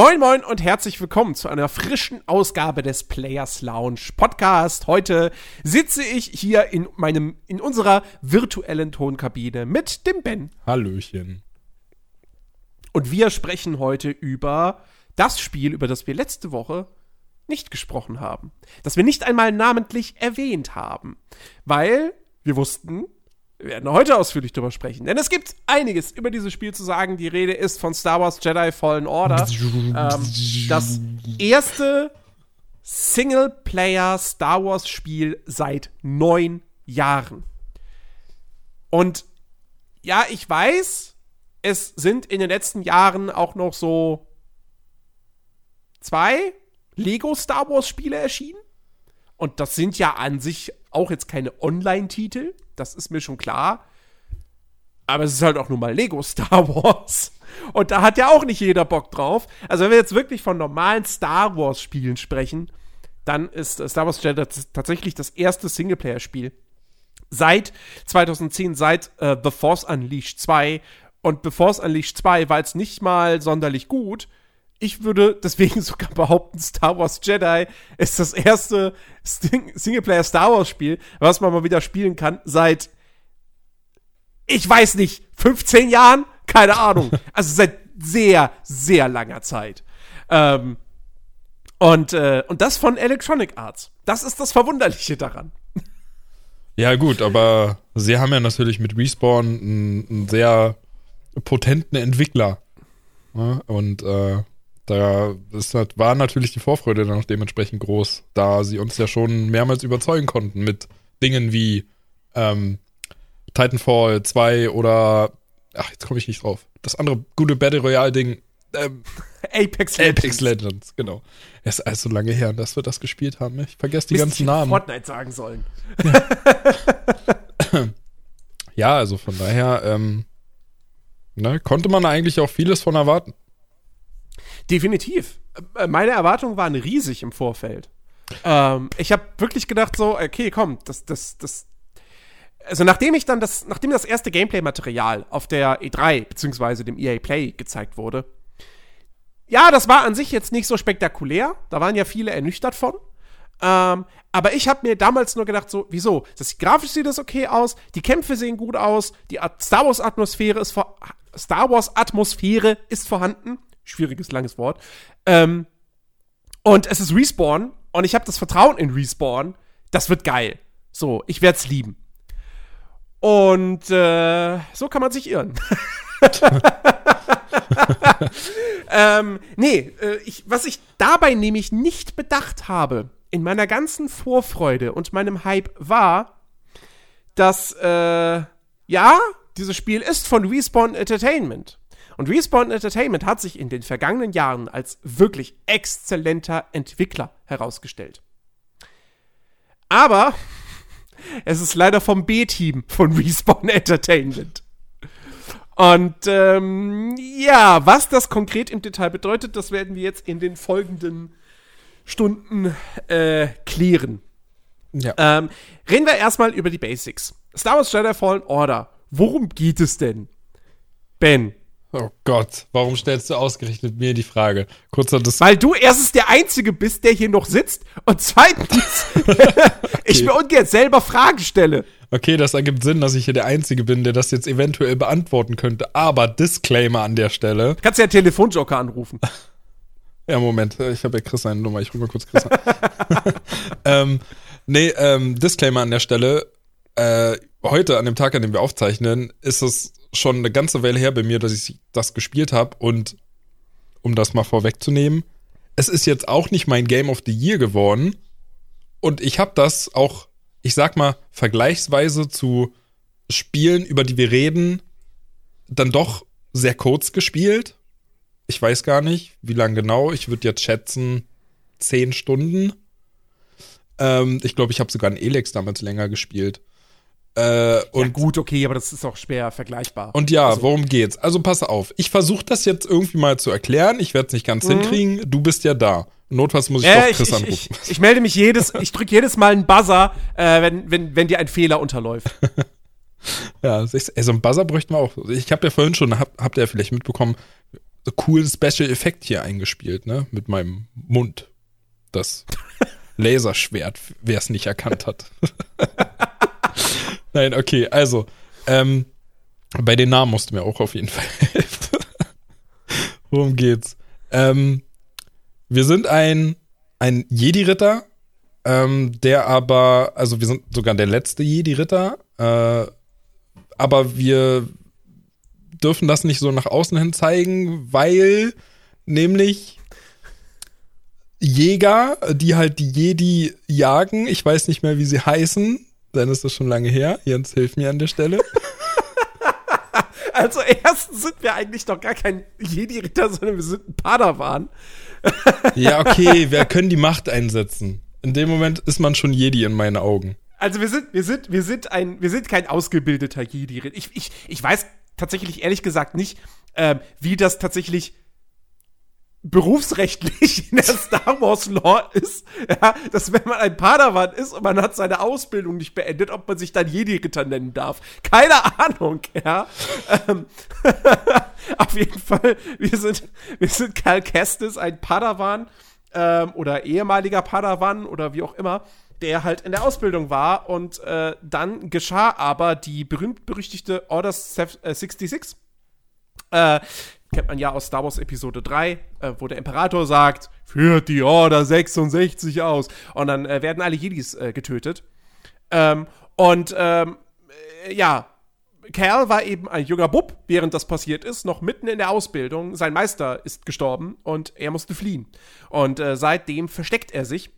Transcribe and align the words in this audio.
Moin 0.00 0.20
Moin 0.20 0.44
und 0.44 0.62
herzlich 0.62 1.00
willkommen 1.00 1.34
zu 1.34 1.48
einer 1.48 1.68
frischen 1.68 2.22
Ausgabe 2.28 2.82
des 2.82 3.02
Players 3.02 3.62
Lounge 3.62 4.10
Podcast. 4.16 4.86
Heute 4.86 5.32
sitze 5.64 6.04
ich 6.04 6.26
hier 6.26 6.72
in 6.72 6.86
meinem 6.94 7.34
in 7.48 7.60
unserer 7.60 8.04
virtuellen 8.22 8.92
Tonkabine 8.92 9.66
mit 9.66 10.06
dem 10.06 10.22
Ben. 10.22 10.50
Hallöchen. 10.64 11.42
Und 12.92 13.10
wir 13.10 13.30
sprechen 13.30 13.80
heute 13.80 14.10
über 14.10 14.84
das 15.16 15.40
Spiel, 15.40 15.72
über 15.72 15.88
das 15.88 16.06
wir 16.06 16.14
letzte 16.14 16.52
Woche 16.52 16.86
nicht 17.48 17.72
gesprochen 17.72 18.20
haben, 18.20 18.52
das 18.84 18.96
wir 18.96 19.02
nicht 19.02 19.24
einmal 19.24 19.50
namentlich 19.50 20.14
erwähnt 20.20 20.76
haben, 20.76 21.16
weil 21.64 22.14
wir 22.44 22.54
wussten, 22.54 23.06
wir 23.58 23.70
werden 23.70 23.90
heute 23.90 24.16
ausführlich 24.16 24.52
darüber 24.52 24.70
sprechen, 24.70 25.04
denn 25.04 25.18
es 25.18 25.30
gibt 25.30 25.56
einiges 25.66 26.12
über 26.12 26.30
dieses 26.30 26.52
Spiel 26.52 26.72
zu 26.72 26.84
sagen. 26.84 27.16
Die 27.16 27.26
Rede 27.26 27.52
ist 27.52 27.80
von 27.80 27.92
Star 27.92 28.20
Wars 28.20 28.38
Jedi 28.40 28.70
Fallen 28.70 29.06
Order. 29.08 29.46
ähm, 29.96 30.68
das 30.68 31.00
erste 31.38 32.12
Singleplayer 32.82 34.16
Star 34.18 34.64
Wars 34.64 34.88
Spiel 34.88 35.42
seit 35.44 35.90
neun 36.02 36.62
Jahren. 36.86 37.42
Und 38.90 39.24
ja, 40.02 40.24
ich 40.30 40.48
weiß, 40.48 41.16
es 41.62 41.92
sind 41.96 42.26
in 42.26 42.38
den 42.38 42.48
letzten 42.48 42.82
Jahren 42.82 43.28
auch 43.28 43.56
noch 43.56 43.74
so 43.74 44.28
zwei 46.00 46.54
Lego 46.94 47.34
Star 47.34 47.68
Wars 47.68 47.88
Spiele 47.88 48.16
erschienen. 48.16 48.60
Und 49.36 49.58
das 49.58 49.74
sind 49.74 49.98
ja 49.98 50.14
an 50.14 50.38
sich 50.38 50.72
auch 50.90 51.10
jetzt 51.10 51.26
keine 51.26 51.60
Online-Titel 51.60 52.54
das 52.78 52.94
ist 52.94 53.10
mir 53.10 53.20
schon 53.20 53.36
klar. 53.36 53.84
Aber 55.06 55.24
es 55.24 55.32
ist 55.32 55.42
halt 55.42 55.56
auch 55.56 55.68
nun 55.68 55.80
mal 55.80 55.94
Lego 55.94 56.22
Star 56.22 56.68
Wars. 56.68 57.32
Und 57.72 57.90
da 57.90 58.02
hat 58.02 58.18
ja 58.18 58.28
auch 58.28 58.44
nicht 58.44 58.60
jeder 58.60 58.84
Bock 58.84 59.10
drauf. 59.10 59.46
Also, 59.68 59.84
wenn 59.84 59.90
wir 59.90 59.98
jetzt 59.98 60.14
wirklich 60.14 60.42
von 60.42 60.58
normalen 60.58 61.04
Star 61.04 61.56
Wars-Spielen 61.56 62.16
sprechen, 62.16 62.70
dann 63.24 63.48
ist 63.48 63.86
Star 63.88 64.06
Wars 64.06 64.22
Jedi 64.22 64.44
tatsächlich 64.72 65.14
das 65.14 65.30
erste 65.30 65.68
Singleplayer-Spiel 65.68 66.52
seit 67.30 67.72
2010, 68.06 68.74
seit 68.74 69.10
äh, 69.18 69.36
The 69.42 69.50
Force 69.50 69.84
Unleashed 69.84 70.40
2. 70.40 70.80
Und 71.20 71.40
The 71.44 71.50
Force 71.50 71.78
Unleashed 71.78 72.18
2 72.18 72.48
war 72.48 72.58
jetzt 72.58 72.76
nicht 72.76 73.02
mal 73.02 73.42
sonderlich 73.42 73.88
gut. 73.88 74.28
Ich 74.78 75.02
würde 75.02 75.38
deswegen 75.42 75.80
sogar 75.82 76.10
behaupten, 76.10 76.58
Star 76.58 76.98
Wars 76.98 77.20
Jedi 77.22 77.66
ist 77.96 78.18
das 78.18 78.32
erste 78.32 78.94
Singleplayer 79.22 80.24
Star 80.24 80.52
Wars 80.52 80.68
Spiel, 80.68 80.98
was 81.18 81.40
man 81.40 81.52
mal 81.52 81.64
wieder 81.64 81.80
spielen 81.80 82.16
kann 82.16 82.40
seit, 82.44 82.90
ich 84.46 84.68
weiß 84.68 84.94
nicht, 84.94 85.24
15 85.36 85.90
Jahren? 85.90 86.24
Keine 86.46 86.78
Ahnung. 86.78 87.10
Also 87.32 87.54
seit 87.54 87.78
sehr, 88.00 88.52
sehr 88.62 89.08
langer 89.08 89.42
Zeit. 89.42 89.84
Ähm, 90.30 90.76
und, 91.78 92.12
äh, 92.12 92.42
und 92.48 92.60
das 92.60 92.76
von 92.76 92.96
Electronic 92.96 93.52
Arts. 93.56 93.92
Das 94.04 94.22
ist 94.22 94.40
das 94.40 94.52
Verwunderliche 94.52 95.16
daran. 95.16 95.52
Ja, 96.76 96.94
gut, 96.94 97.22
aber 97.22 97.78
sie 97.94 98.18
haben 98.18 98.32
ja 98.32 98.38
natürlich 98.38 98.78
mit 98.78 98.96
Respawn 98.96 99.46
einen, 99.46 100.06
einen 100.08 100.28
sehr 100.28 100.76
potenten 101.44 101.96
Entwickler. 101.96 102.62
Ja, 103.34 103.60
und 103.66 104.02
äh, 104.02 104.42
da 104.88 105.34
ist, 105.52 105.74
war 105.74 106.14
natürlich 106.14 106.52
die 106.52 106.60
Vorfreude 106.60 107.04
dann 107.04 107.18
auch 107.18 107.24
dementsprechend 107.24 107.80
groß, 107.80 108.24
da 108.32 108.64
sie 108.64 108.78
uns 108.78 108.96
ja 108.96 109.06
schon 109.06 109.50
mehrmals 109.50 109.82
überzeugen 109.82 110.26
konnten 110.26 110.60
mit 110.60 110.88
Dingen 111.22 111.52
wie 111.52 111.86
ähm, 112.34 112.78
Titanfall 113.52 114.22
2 114.22 114.70
oder 114.70 115.32
ach, 115.74 115.90
jetzt 115.90 116.06
komme 116.06 116.18
ich 116.18 116.28
nicht 116.28 116.42
drauf. 116.42 116.66
Das 116.80 116.94
andere 116.94 117.24
gute 117.36 117.54
Battle 117.54 117.80
Royale-Ding. 117.80 118.40
Ähm, 118.74 119.02
Apex 119.52 119.98
Legends. 119.98 120.18
Apex 120.20 120.40
Legends, 120.40 120.96
genau. 120.96 121.22
Es 121.64 121.78
ist 121.78 121.86
alles 121.86 122.02
so 122.02 122.08
lange 122.08 122.32
her, 122.32 122.54
dass 122.54 122.76
wir 122.76 122.82
das 122.82 122.98
gespielt 123.00 123.40
haben. 123.40 123.60
Ich 123.60 123.76
vergesse 123.76 124.08
die 124.08 124.14
Müsste 124.14 124.26
ganzen 124.26 124.46
Namen. 124.46 124.70
Fortnite 124.70 125.06
sagen 125.06 125.32
sollen. 125.32 125.64
Ja, 126.02 126.24
ja 128.74 128.96
also 128.96 129.18
von 129.18 129.36
daher 129.38 129.82
ähm, 129.84 130.24
ne, 131.34 131.60
konnte 131.60 131.90
man 131.90 132.06
eigentlich 132.06 132.40
auch 132.40 132.48
vieles 132.48 132.80
von 132.80 132.94
erwarten. 132.94 133.34
Definitiv. 134.70 135.40
Äh, 135.74 135.86
meine 135.86 136.12
Erwartungen 136.12 136.56
waren 136.56 136.74
riesig 136.74 137.22
im 137.22 137.32
Vorfeld. 137.32 137.90
Ähm, 138.44 138.90
ich 138.98 139.12
habe 139.12 139.22
wirklich 139.38 139.66
gedacht 139.68 139.96
so, 139.96 140.18
okay, 140.18 140.50
komm, 140.50 140.78
das, 140.84 141.04
das, 141.04 141.38
das. 141.38 141.66
Also 142.66 142.84
nachdem 142.84 143.14
ich 143.14 143.24
dann 143.24 143.40
das, 143.40 143.66
nachdem 143.66 143.90
das 143.90 144.04
erste 144.04 144.30
Gameplay-Material 144.30 145.24
auf 145.30 145.46
der 145.46 145.80
E3 145.80 146.28
beziehungsweise 146.28 146.84
dem 146.84 146.98
EA 146.98 147.18
Play 147.18 147.52
gezeigt 147.52 147.96
wurde, 147.96 148.26
ja, 149.46 149.70
das 149.70 149.88
war 149.88 150.04
an 150.04 150.14
sich 150.14 150.30
jetzt 150.30 150.52
nicht 150.52 150.66
so 150.66 150.76
spektakulär. 150.76 151.56
Da 151.70 151.80
waren 151.80 151.96
ja 151.96 152.04
viele 152.04 152.30
ernüchtert 152.32 152.74
von. 152.74 152.92
Ähm, 153.62 154.04
aber 154.30 154.52
ich 154.52 154.68
habe 154.68 154.86
mir 154.86 154.94
damals 154.94 155.36
nur 155.36 155.46
gedacht, 155.46 155.70
so, 155.70 155.86
wieso? 155.88 156.26
Das 156.36 156.58
grafisch 156.58 156.90
sieht 156.90 157.06
das 157.06 157.18
okay 157.18 157.46
aus, 157.46 157.76
die 157.94 158.02
Kämpfe 158.02 158.36
sehen 158.36 158.58
gut 158.58 158.76
aus, 158.76 159.12
die 159.30 159.40
Star 159.60 159.86
Wars 159.86 160.00
Atmosphäre 160.00 160.60
ist 160.60 160.72
vor 160.72 160.96
Star 161.36 161.70
Wars 161.70 161.96
Atmosphäre 161.96 162.78
ist 162.88 163.08
vorhanden 163.08 163.58
schwieriges, 163.88 164.32
langes 164.32 164.58
Wort. 164.58 164.80
Ähm, 165.26 165.66
und 166.62 166.86
es 166.86 167.00
ist 167.00 167.14
Respawn 167.14 167.72
und 167.92 168.04
ich 168.04 168.14
habe 168.14 168.24
das 168.24 168.38
Vertrauen 168.38 168.78
in 168.78 168.90
Respawn. 168.90 169.54
Das 169.90 170.10
wird 170.10 170.24
geil. 170.24 170.58
So, 170.92 171.24
ich 171.26 171.42
werde 171.42 171.56
es 171.56 171.68
lieben. 171.68 171.96
Und 173.20 173.90
äh, 173.90 174.58
so 174.72 174.88
kann 174.88 175.00
man 175.00 175.10
sich 175.10 175.28
irren. 175.28 175.54
ähm, 178.90 179.40
nee, 179.56 179.92
äh, 180.00 180.16
ich, 180.24 180.44
was 180.46 180.66
ich 180.66 180.80
dabei 180.98 181.34
nämlich 181.34 181.72
nicht 181.72 182.16
bedacht 182.16 182.68
habe, 182.68 183.10
in 183.30 183.42
meiner 183.42 183.66
ganzen 183.66 184.08
Vorfreude 184.08 184.92
und 184.92 185.12
meinem 185.12 185.44
Hype 185.44 185.70
war, 185.78 186.40
dass, 187.34 187.72
äh, 187.72 188.42
ja, 188.86 189.18
dieses 189.56 189.76
Spiel 189.76 190.00
ist 190.00 190.26
von 190.26 190.46
Respawn 190.46 190.94
Entertainment. 190.94 191.78
Und 192.18 192.28
Respawn 192.28 192.72
Entertainment 192.72 193.24
hat 193.24 193.40
sich 193.40 193.58
in 193.58 193.68
den 193.68 193.82
vergangenen 193.82 194.32
Jahren 194.32 194.68
als 194.68 194.98
wirklich 195.04 195.54
exzellenter 195.66 196.66
Entwickler 196.72 197.30
herausgestellt. 197.44 198.22
Aber 199.88 200.34
es 201.44 201.60
ist 201.60 201.76
leider 201.76 202.00
vom 202.00 202.26
B-Team 202.26 202.84
von 202.88 203.12
Respawn 203.16 203.68
Entertainment. 203.68 204.64
Und 205.76 206.26
ähm, 206.26 207.14
ja, 207.16 207.86
was 207.86 208.08
das 208.08 208.28
konkret 208.28 208.68
im 208.70 208.82
Detail 208.82 209.10
bedeutet, 209.10 209.54
das 209.54 209.70
werden 209.70 209.94
wir 209.94 210.02
jetzt 210.02 210.26
in 210.26 210.40
den 210.40 210.56
folgenden 210.56 211.36
Stunden 212.04 212.74
äh, 213.06 213.46
klären. 213.64 214.20
Ja. 214.92 215.14
Ähm, 215.16 215.50
reden 215.88 216.04
wir 216.04 216.16
erstmal 216.16 216.52
über 216.52 216.70
die 216.70 216.78
Basics. 216.78 217.36
Star 217.56 217.76
Wars 217.76 217.92
Jedi 217.92 218.12
Fallen 218.12 218.42
Order. 218.42 218.90
Worum 219.12 219.50
geht 219.50 219.78
es 219.78 219.98
denn? 219.98 220.28
Ben, 221.20 221.54
Oh 221.90 222.10
Gott, 222.24 222.66
warum 222.72 222.96
stellst 222.96 223.30
du 223.30 223.34
ausgerechnet 223.34 223.98
mir 223.98 224.12
die 224.12 224.22
Frage? 224.22 224.66
Kurzer 224.90 225.20
Dis 225.20 225.40
Weil 225.40 225.56
du 225.56 225.72
erstens 225.72 226.12
der 226.12 226.28
Einzige 226.28 226.74
bist, 226.74 227.02
der 227.02 227.12
hier 227.12 227.30
noch 227.30 227.46
sitzt 227.46 227.82
und 228.04 228.20
zweitens 228.20 229.06
okay. 229.16 230.02
ich 230.04 230.22
mir 230.22 230.34
ungern 230.34 230.66
selber 230.66 231.00
Fragen 231.00 231.38
stelle. 231.38 231.86
Okay, 232.10 232.36
das 232.36 232.52
ergibt 232.52 232.82
Sinn, 232.82 233.00
dass 233.00 233.14
ich 233.14 233.24
hier 233.24 233.32
der 233.32 233.46
Einzige 233.46 233.84
bin, 233.84 234.04
der 234.04 234.12
das 234.12 234.30
jetzt 234.30 234.46
eventuell 234.46 234.96
beantworten 234.96 235.56
könnte. 235.56 235.94
Aber 235.94 236.28
Disclaimer 236.28 237.02
an 237.02 237.16
der 237.16 237.30
Stelle. 237.30 237.74
Du 237.74 237.82
kannst 237.82 237.98
ja 237.98 238.06
Telefonjoker 238.06 238.76
anrufen. 238.76 239.18
ja, 240.28 240.38
Moment, 240.38 240.78
ich 240.78 241.04
habe 241.04 241.18
ja 241.18 241.24
Chris 241.24 241.42
seine 241.42 241.60
Nummer. 241.60 241.80
Ich 241.80 241.88
rufe 241.88 241.98
mal 241.98 242.08
kurz 242.08 242.26
Chris 242.26 242.44
an. 242.44 242.58
ähm, 243.86 244.20
nee, 244.66 244.88
ähm, 244.96 245.36
Disclaimer 245.38 245.80
an 245.80 245.90
der 245.90 246.00
Stelle. 246.00 246.52
Äh, 246.96 247.36
heute, 247.62 247.98
an 247.98 248.04
dem 248.04 248.14
Tag, 248.14 248.34
an 248.34 248.42
dem 248.42 248.52
wir 248.52 248.60
aufzeichnen, 248.60 249.32
ist 249.40 249.62
es 249.62 249.94
schon 250.12 250.36
eine 250.36 250.50
ganze 250.50 250.82
Weile 250.82 250.98
her 250.98 251.12
bei 251.12 251.22
mir, 251.22 251.38
dass 251.38 251.52
ich 251.52 251.78
das 251.92 252.14
gespielt 252.14 252.52
habe 252.52 252.76
und 252.78 253.16
um 254.02 254.14
das 254.14 254.34
mal 254.34 254.44
vorwegzunehmen, 254.44 255.24
es 255.76 255.88
ist 255.88 256.06
jetzt 256.06 256.28
auch 256.28 256.50
nicht 256.50 256.66
mein 256.66 256.86
Game 256.86 257.08
of 257.08 257.22
the 257.24 257.32
Year 257.32 257.58
geworden 257.58 258.16
und 259.00 259.20
ich 259.20 259.38
habe 259.38 259.52
das 259.54 259.94
auch, 259.94 260.28
ich 260.62 260.74
sag 260.74 260.96
mal, 260.96 261.16
vergleichsweise 261.30 262.28
zu 262.28 262.72
Spielen, 263.30 263.84
über 263.84 264.04
die 264.04 264.16
wir 264.16 264.30
reden, 264.30 264.80
dann 265.68 265.92
doch 265.92 266.24
sehr 266.52 266.74
kurz 266.74 267.12
gespielt. 267.12 267.74
Ich 268.46 268.60
weiß 268.60 268.82
gar 268.82 269.02
nicht, 269.02 269.36
wie 269.42 269.52
lang 269.52 269.74
genau. 269.74 270.12
Ich 270.12 270.28
würde 270.28 270.48
jetzt 270.48 270.62
schätzen, 270.62 271.28
zehn 271.78 272.12
Stunden. 272.12 272.72
Ähm, 273.98 274.40
ich 274.42 274.56
glaube, 274.56 274.72
ich 274.72 274.80
habe 274.80 274.90
sogar 274.90 275.10
einen 275.10 275.20
Elex 275.20 275.52
damals 275.52 275.82
länger 275.82 276.08
gespielt. 276.08 276.60
Äh, 277.38 277.84
und 277.92 278.06
ja, 278.06 278.12
gut, 278.12 278.36
okay, 278.36 278.64
aber 278.64 278.74
das 278.74 278.92
ist 278.92 279.04
auch 279.04 279.16
schwer 279.16 279.52
vergleichbar. 279.52 280.10
Und 280.12 280.30
ja, 280.30 280.48
also. 280.48 280.62
worum 280.62 280.86
geht's? 280.86 281.16
Also 281.16 281.40
pass 281.40 281.62
auf, 281.62 281.94
ich 281.96 282.10
versuche 282.10 282.44
das 282.44 282.64
jetzt 282.64 282.84
irgendwie 282.84 283.18
mal 283.18 283.38
zu 283.38 283.52
erklären. 283.52 284.00
Ich 284.00 284.12
werde 284.12 284.26
es 284.26 284.32
nicht 284.32 284.44
ganz 284.44 284.64
mhm. 284.64 284.80
hinkriegen. 284.80 285.30
Du 285.30 285.40
bist 285.40 285.62
ja 285.62 285.74
da. 285.74 286.08
Notfalls 286.30 286.68
muss 286.68 286.82
ich 286.82 286.88
äh, 286.88 287.10
doch 287.10 287.16
Chris 287.16 287.28
ich, 287.28 287.34
anrufen. 287.34 287.52
Ich, 287.52 287.70
ich, 287.70 287.90
ich, 287.92 288.00
melde 288.00 288.20
mich 288.20 288.34
jedes, 288.34 288.72
ich 288.80 288.90
drücke 288.90 289.12
jedes 289.12 289.36
Mal 289.36 289.52
einen 289.52 289.66
Buzzer, 289.66 290.12
äh, 290.34 290.62
wenn, 290.62 290.90
wenn, 290.90 291.14
wenn 291.14 291.28
dir 291.28 291.38
ein 291.38 291.46
Fehler 291.46 291.80
unterläuft. 291.80 292.34
ja, 293.62 293.82
ey, 293.82 294.22
so 294.22 294.32
einen 294.32 294.40
Buzzer 294.40 294.64
bräuchten 294.64 294.94
wir 294.94 294.98
auch. 294.98 295.16
Ich 295.28 295.52
habe 295.52 295.68
ja 295.68 295.70
vorhin 295.70 295.94
schon, 295.94 296.18
hab, 296.18 296.30
habt 296.42 296.58
ihr 296.58 296.62
ja 296.62 296.66
vielleicht 296.66 296.92
mitbekommen, 296.92 297.36
coolen 298.16 298.48
Special 298.48 298.90
Effekt 298.90 299.24
hier 299.24 299.42
eingespielt, 299.42 300.06
ne? 300.06 300.26
Mit 300.32 300.48
meinem 300.48 300.88
Mund. 300.94 301.48
Das 302.10 302.46
Laserschwert, 303.16 304.00
wer 304.22 304.38
es 304.38 304.50
nicht 304.50 304.66
erkannt 304.66 305.06
hat. 305.06 305.30
Nein, 307.32 307.54
okay, 307.54 307.88
also, 307.88 308.26
ähm, 308.66 309.06
bei 309.82 309.96
den 309.96 310.08
Namen 310.08 310.30
musst 310.30 310.50
du 310.50 310.54
mir 310.54 310.62
auch 310.62 310.80
auf 310.80 310.94
jeden 310.94 311.08
Fall 311.08 311.24
helfen. 311.52 311.98
Worum 313.30 313.56
geht's? 313.56 313.96
Ähm, 314.30 314.82
wir 315.68 315.84
sind 315.84 316.06
ein, 316.06 316.56
ein 316.98 317.26
Jedi-Ritter, 317.28 318.04
ähm, 318.64 319.12
der 319.20 319.46
aber, 319.46 320.12
also 320.14 320.40
wir 320.40 320.46
sind 320.46 320.62
sogar 320.74 320.94
der 320.94 321.06
letzte 321.06 321.42
Jedi-Ritter, 321.42 322.18
äh, 322.38 322.90
aber 323.76 324.16
wir 324.16 324.66
dürfen 325.82 326.08
das 326.08 326.24
nicht 326.24 326.38
so 326.38 326.50
nach 326.50 326.66
außen 326.66 326.98
hin 326.98 327.12
zeigen, 327.12 327.92
weil 327.92 328.52
nämlich 329.06 329.78
Jäger, 331.40 332.16
die 332.32 332.56
halt 332.56 332.78
die 332.80 332.90
Jedi 332.90 333.54
jagen, 333.68 334.26
ich 334.26 334.44
weiß 334.44 334.66
nicht 334.68 334.82
mehr, 334.82 334.98
wie 334.98 335.04
sie 335.04 335.20
heißen, 335.20 335.86
dann 336.12 336.28
ist 336.28 336.44
das 336.44 336.52
schon 336.52 336.68
lange 336.68 336.88
her. 336.88 337.20
Jens, 337.24 337.52
hilf 337.52 337.76
mir 337.76 337.90
an 337.90 337.98
der 337.98 338.06
Stelle. 338.06 338.40
Also 340.38 340.60
erstens 340.60 341.22
sind 341.22 341.34
wir 341.40 341.54
eigentlich 341.54 341.84
doch 341.84 342.00
gar 342.00 342.14
kein 342.14 342.44
Jedi-Ritter, 342.60 343.28
sondern 343.28 343.56
wir 343.56 343.62
sind 343.62 343.88
ein 343.88 343.94
Padawan. 343.94 344.68
ja, 345.74 345.98
okay, 345.98 346.46
wer 346.50 346.64
können 346.64 346.88
die 346.88 346.96
Macht 346.96 347.28
einsetzen? 347.28 348.02
In 348.22 348.34
dem 348.34 348.48
Moment 348.48 348.78
ist 348.78 349.00
man 349.00 349.16
schon 349.16 349.32
Jedi 349.32 349.64
in 349.64 349.72
meinen 349.72 349.96
Augen. 349.96 350.36
Also 350.56 350.80
wir 350.80 350.88
sind, 350.88 351.12
wir 351.12 351.24
sind, 351.24 351.50
wir 351.50 351.64
sind 351.64 351.90
ein, 351.90 352.20
wir 352.20 352.30
sind 352.30 352.48
kein 352.48 352.68
ausgebildeter 352.68 353.42
Jedi. 353.42 353.80
Ich, 353.94 354.10
ich, 354.14 354.30
ich 354.46 354.62
weiß 354.62 354.86
tatsächlich 355.16 355.64
ehrlich 355.64 355.82
gesagt 355.82 356.14
nicht, 356.14 356.38
ähm, 356.76 357.00
wie 357.18 357.34
das 357.34 357.58
tatsächlich 357.58 358.14
berufsrechtlich 359.42 360.70
in 360.70 360.76
der 360.76 360.84
Star 360.84 361.40
Wars 361.40 361.66
Law 361.66 362.10
ist, 362.12 362.46
ja, 362.68 362.94
dass 363.12 363.32
wenn 363.32 363.42
man 363.44 363.58
ein 363.58 363.76
Padawan 363.76 364.32
ist 364.32 364.52
und 364.52 364.64
man 364.64 364.80
hat 364.80 364.96
seine 364.96 365.20
Ausbildung 365.20 365.76
nicht 365.76 365.94
beendet, 365.94 366.30
ob 366.30 366.48
man 366.48 366.58
sich 366.58 366.72
dann 366.72 366.88
Jedi-Ritter 366.88 367.44
nennen 367.44 367.72
darf. 367.72 368.00
Keine 368.22 368.78
Ahnung, 368.78 369.20
ja. 369.44 369.66
Ähm, 370.26 370.46
auf 371.78 371.94
jeden 371.94 372.18
Fall, 372.18 372.56
wir 372.78 372.98
sind, 372.98 373.28
wir 373.58 373.68
sind 373.68 373.94
Cal 373.94 374.22
Kestis, 374.22 374.76
ein 374.76 375.00
Padawan 375.00 375.68
ähm, 376.12 376.52
oder 376.54 376.84
ehemaliger 376.84 377.42
Padawan 377.42 378.06
oder 378.06 378.34
wie 378.34 378.42
auch 378.42 378.54
immer, 378.54 378.82
der 379.22 379.44
halt 379.44 379.62
in 379.62 379.72
der 379.72 379.84
Ausbildung 379.84 380.30
war 380.30 380.68
und 380.68 381.00
äh, 381.00 381.36
dann 381.42 381.90
geschah 381.90 382.34
aber 382.36 382.74
die 382.74 383.04
berühmt-berüchtigte 383.04 384.10
Order 384.10 384.32
66. 384.32 385.56
Äh, 386.50 386.80
kennt 387.32 387.48
man 387.48 387.58
ja 387.58 387.72
aus 387.72 387.86
Star 387.86 388.04
Wars 388.04 388.18
Episode 388.18 388.62
3, 388.62 388.98
äh, 389.20 389.32
wo 389.38 389.48
der 389.48 389.58
Imperator 389.58 390.06
sagt, 390.06 390.50
führt 390.64 391.08
die 391.08 391.22
Order 391.22 391.64
66 391.64 392.62
aus. 392.62 392.88
Und 393.14 393.26
dann 393.26 393.46
äh, 393.46 393.62
werden 393.62 393.82
alle 393.82 393.96
Jedis 393.96 394.34
äh, 394.34 394.52
getötet. 394.52 395.02
Ähm, 395.70 396.06
und 396.36 396.74
ähm, 396.76 397.16
äh, 397.86 397.94
ja, 397.94 398.28
Cal 398.92 399.28
war 399.28 399.42
eben 399.42 399.68
ein 399.68 399.84
junger 399.84 400.08
Bub, 400.08 400.36
während 400.46 400.72
das 400.72 400.86
passiert 400.86 401.24
ist, 401.24 401.44
noch 401.44 401.60
mitten 401.60 401.88
in 401.88 401.98
der 401.98 402.10
Ausbildung. 402.10 402.74
Sein 402.74 402.92
Meister 402.92 403.44
ist 403.44 403.66
gestorben 403.66 404.16
und 404.22 404.54
er 404.56 404.70
musste 404.70 404.94
fliehen. 404.94 405.26
Und 405.68 406.00
äh, 406.00 406.16
seitdem 406.16 406.68
versteckt 406.68 407.12
er 407.12 407.24
sich. 407.24 407.50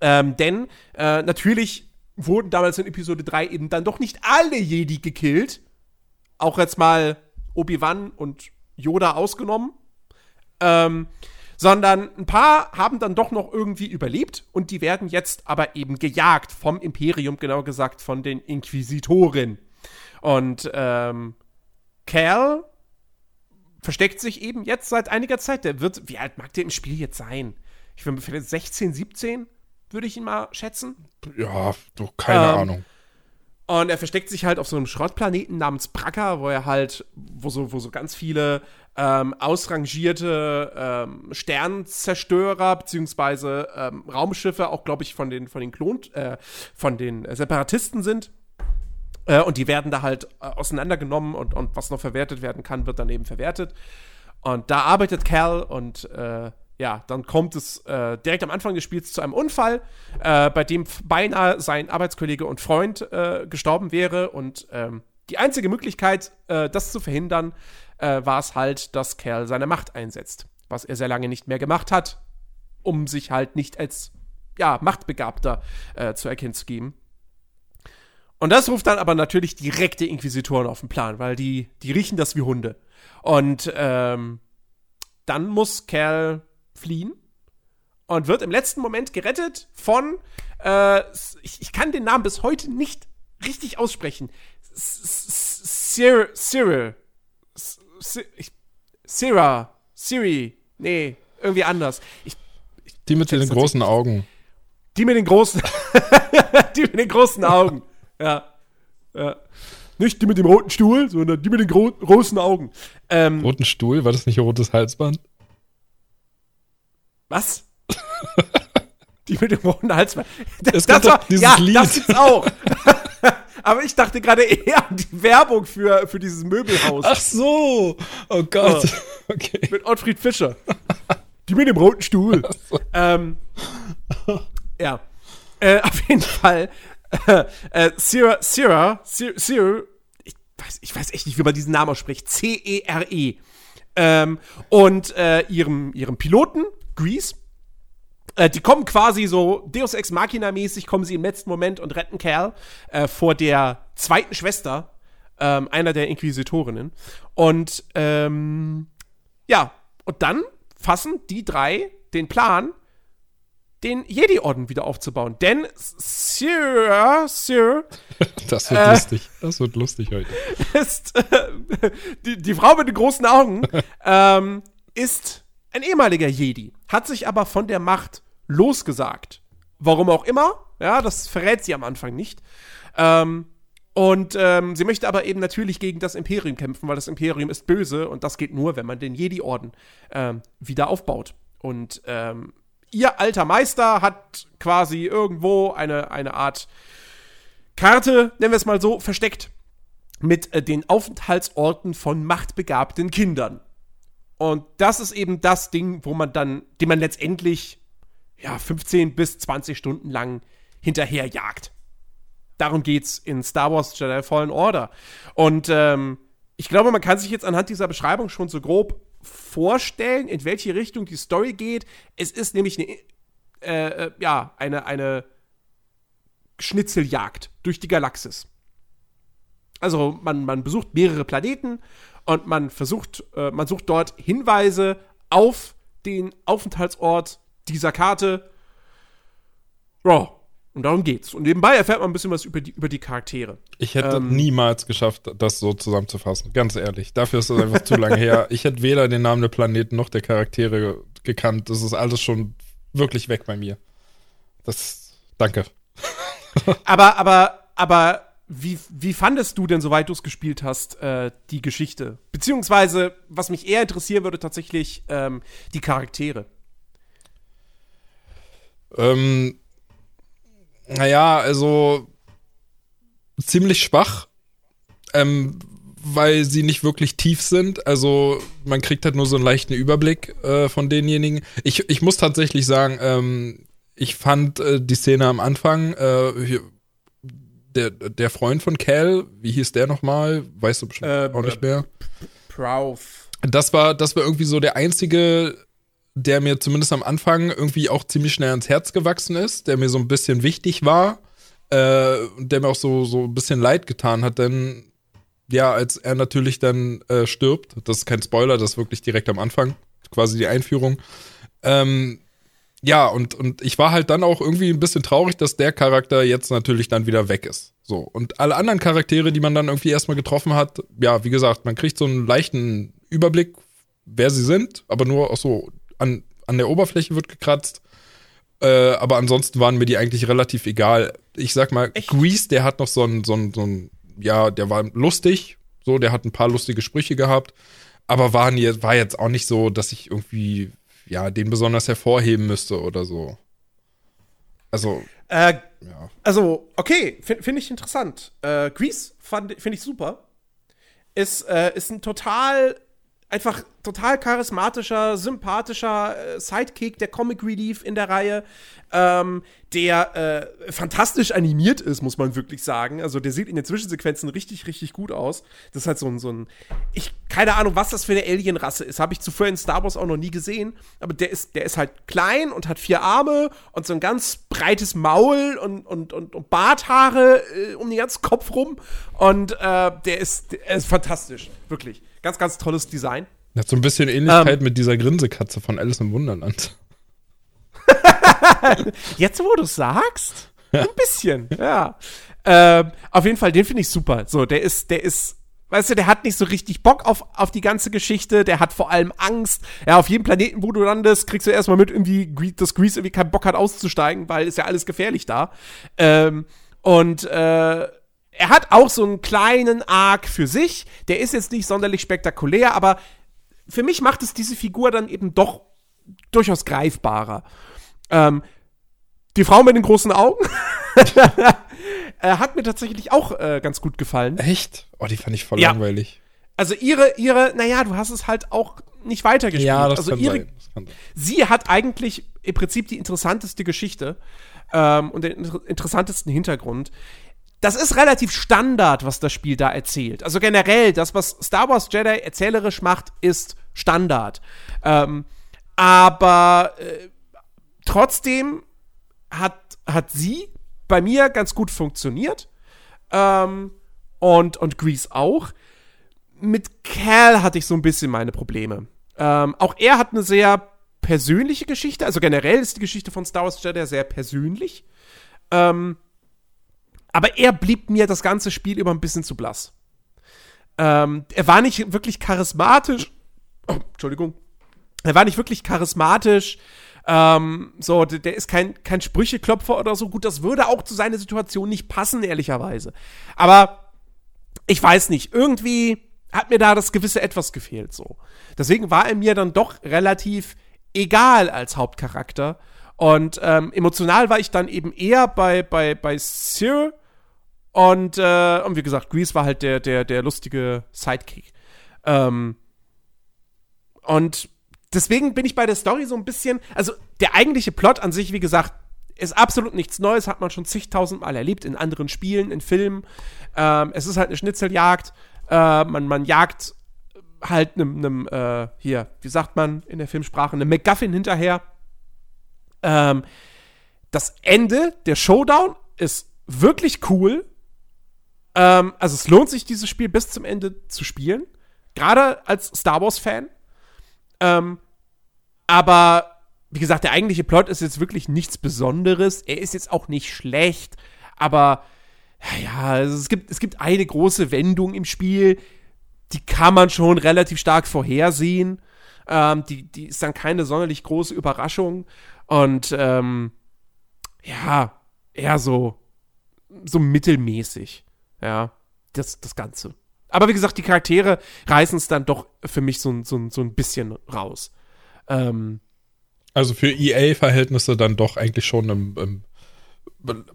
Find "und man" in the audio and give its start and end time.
232.24-232.70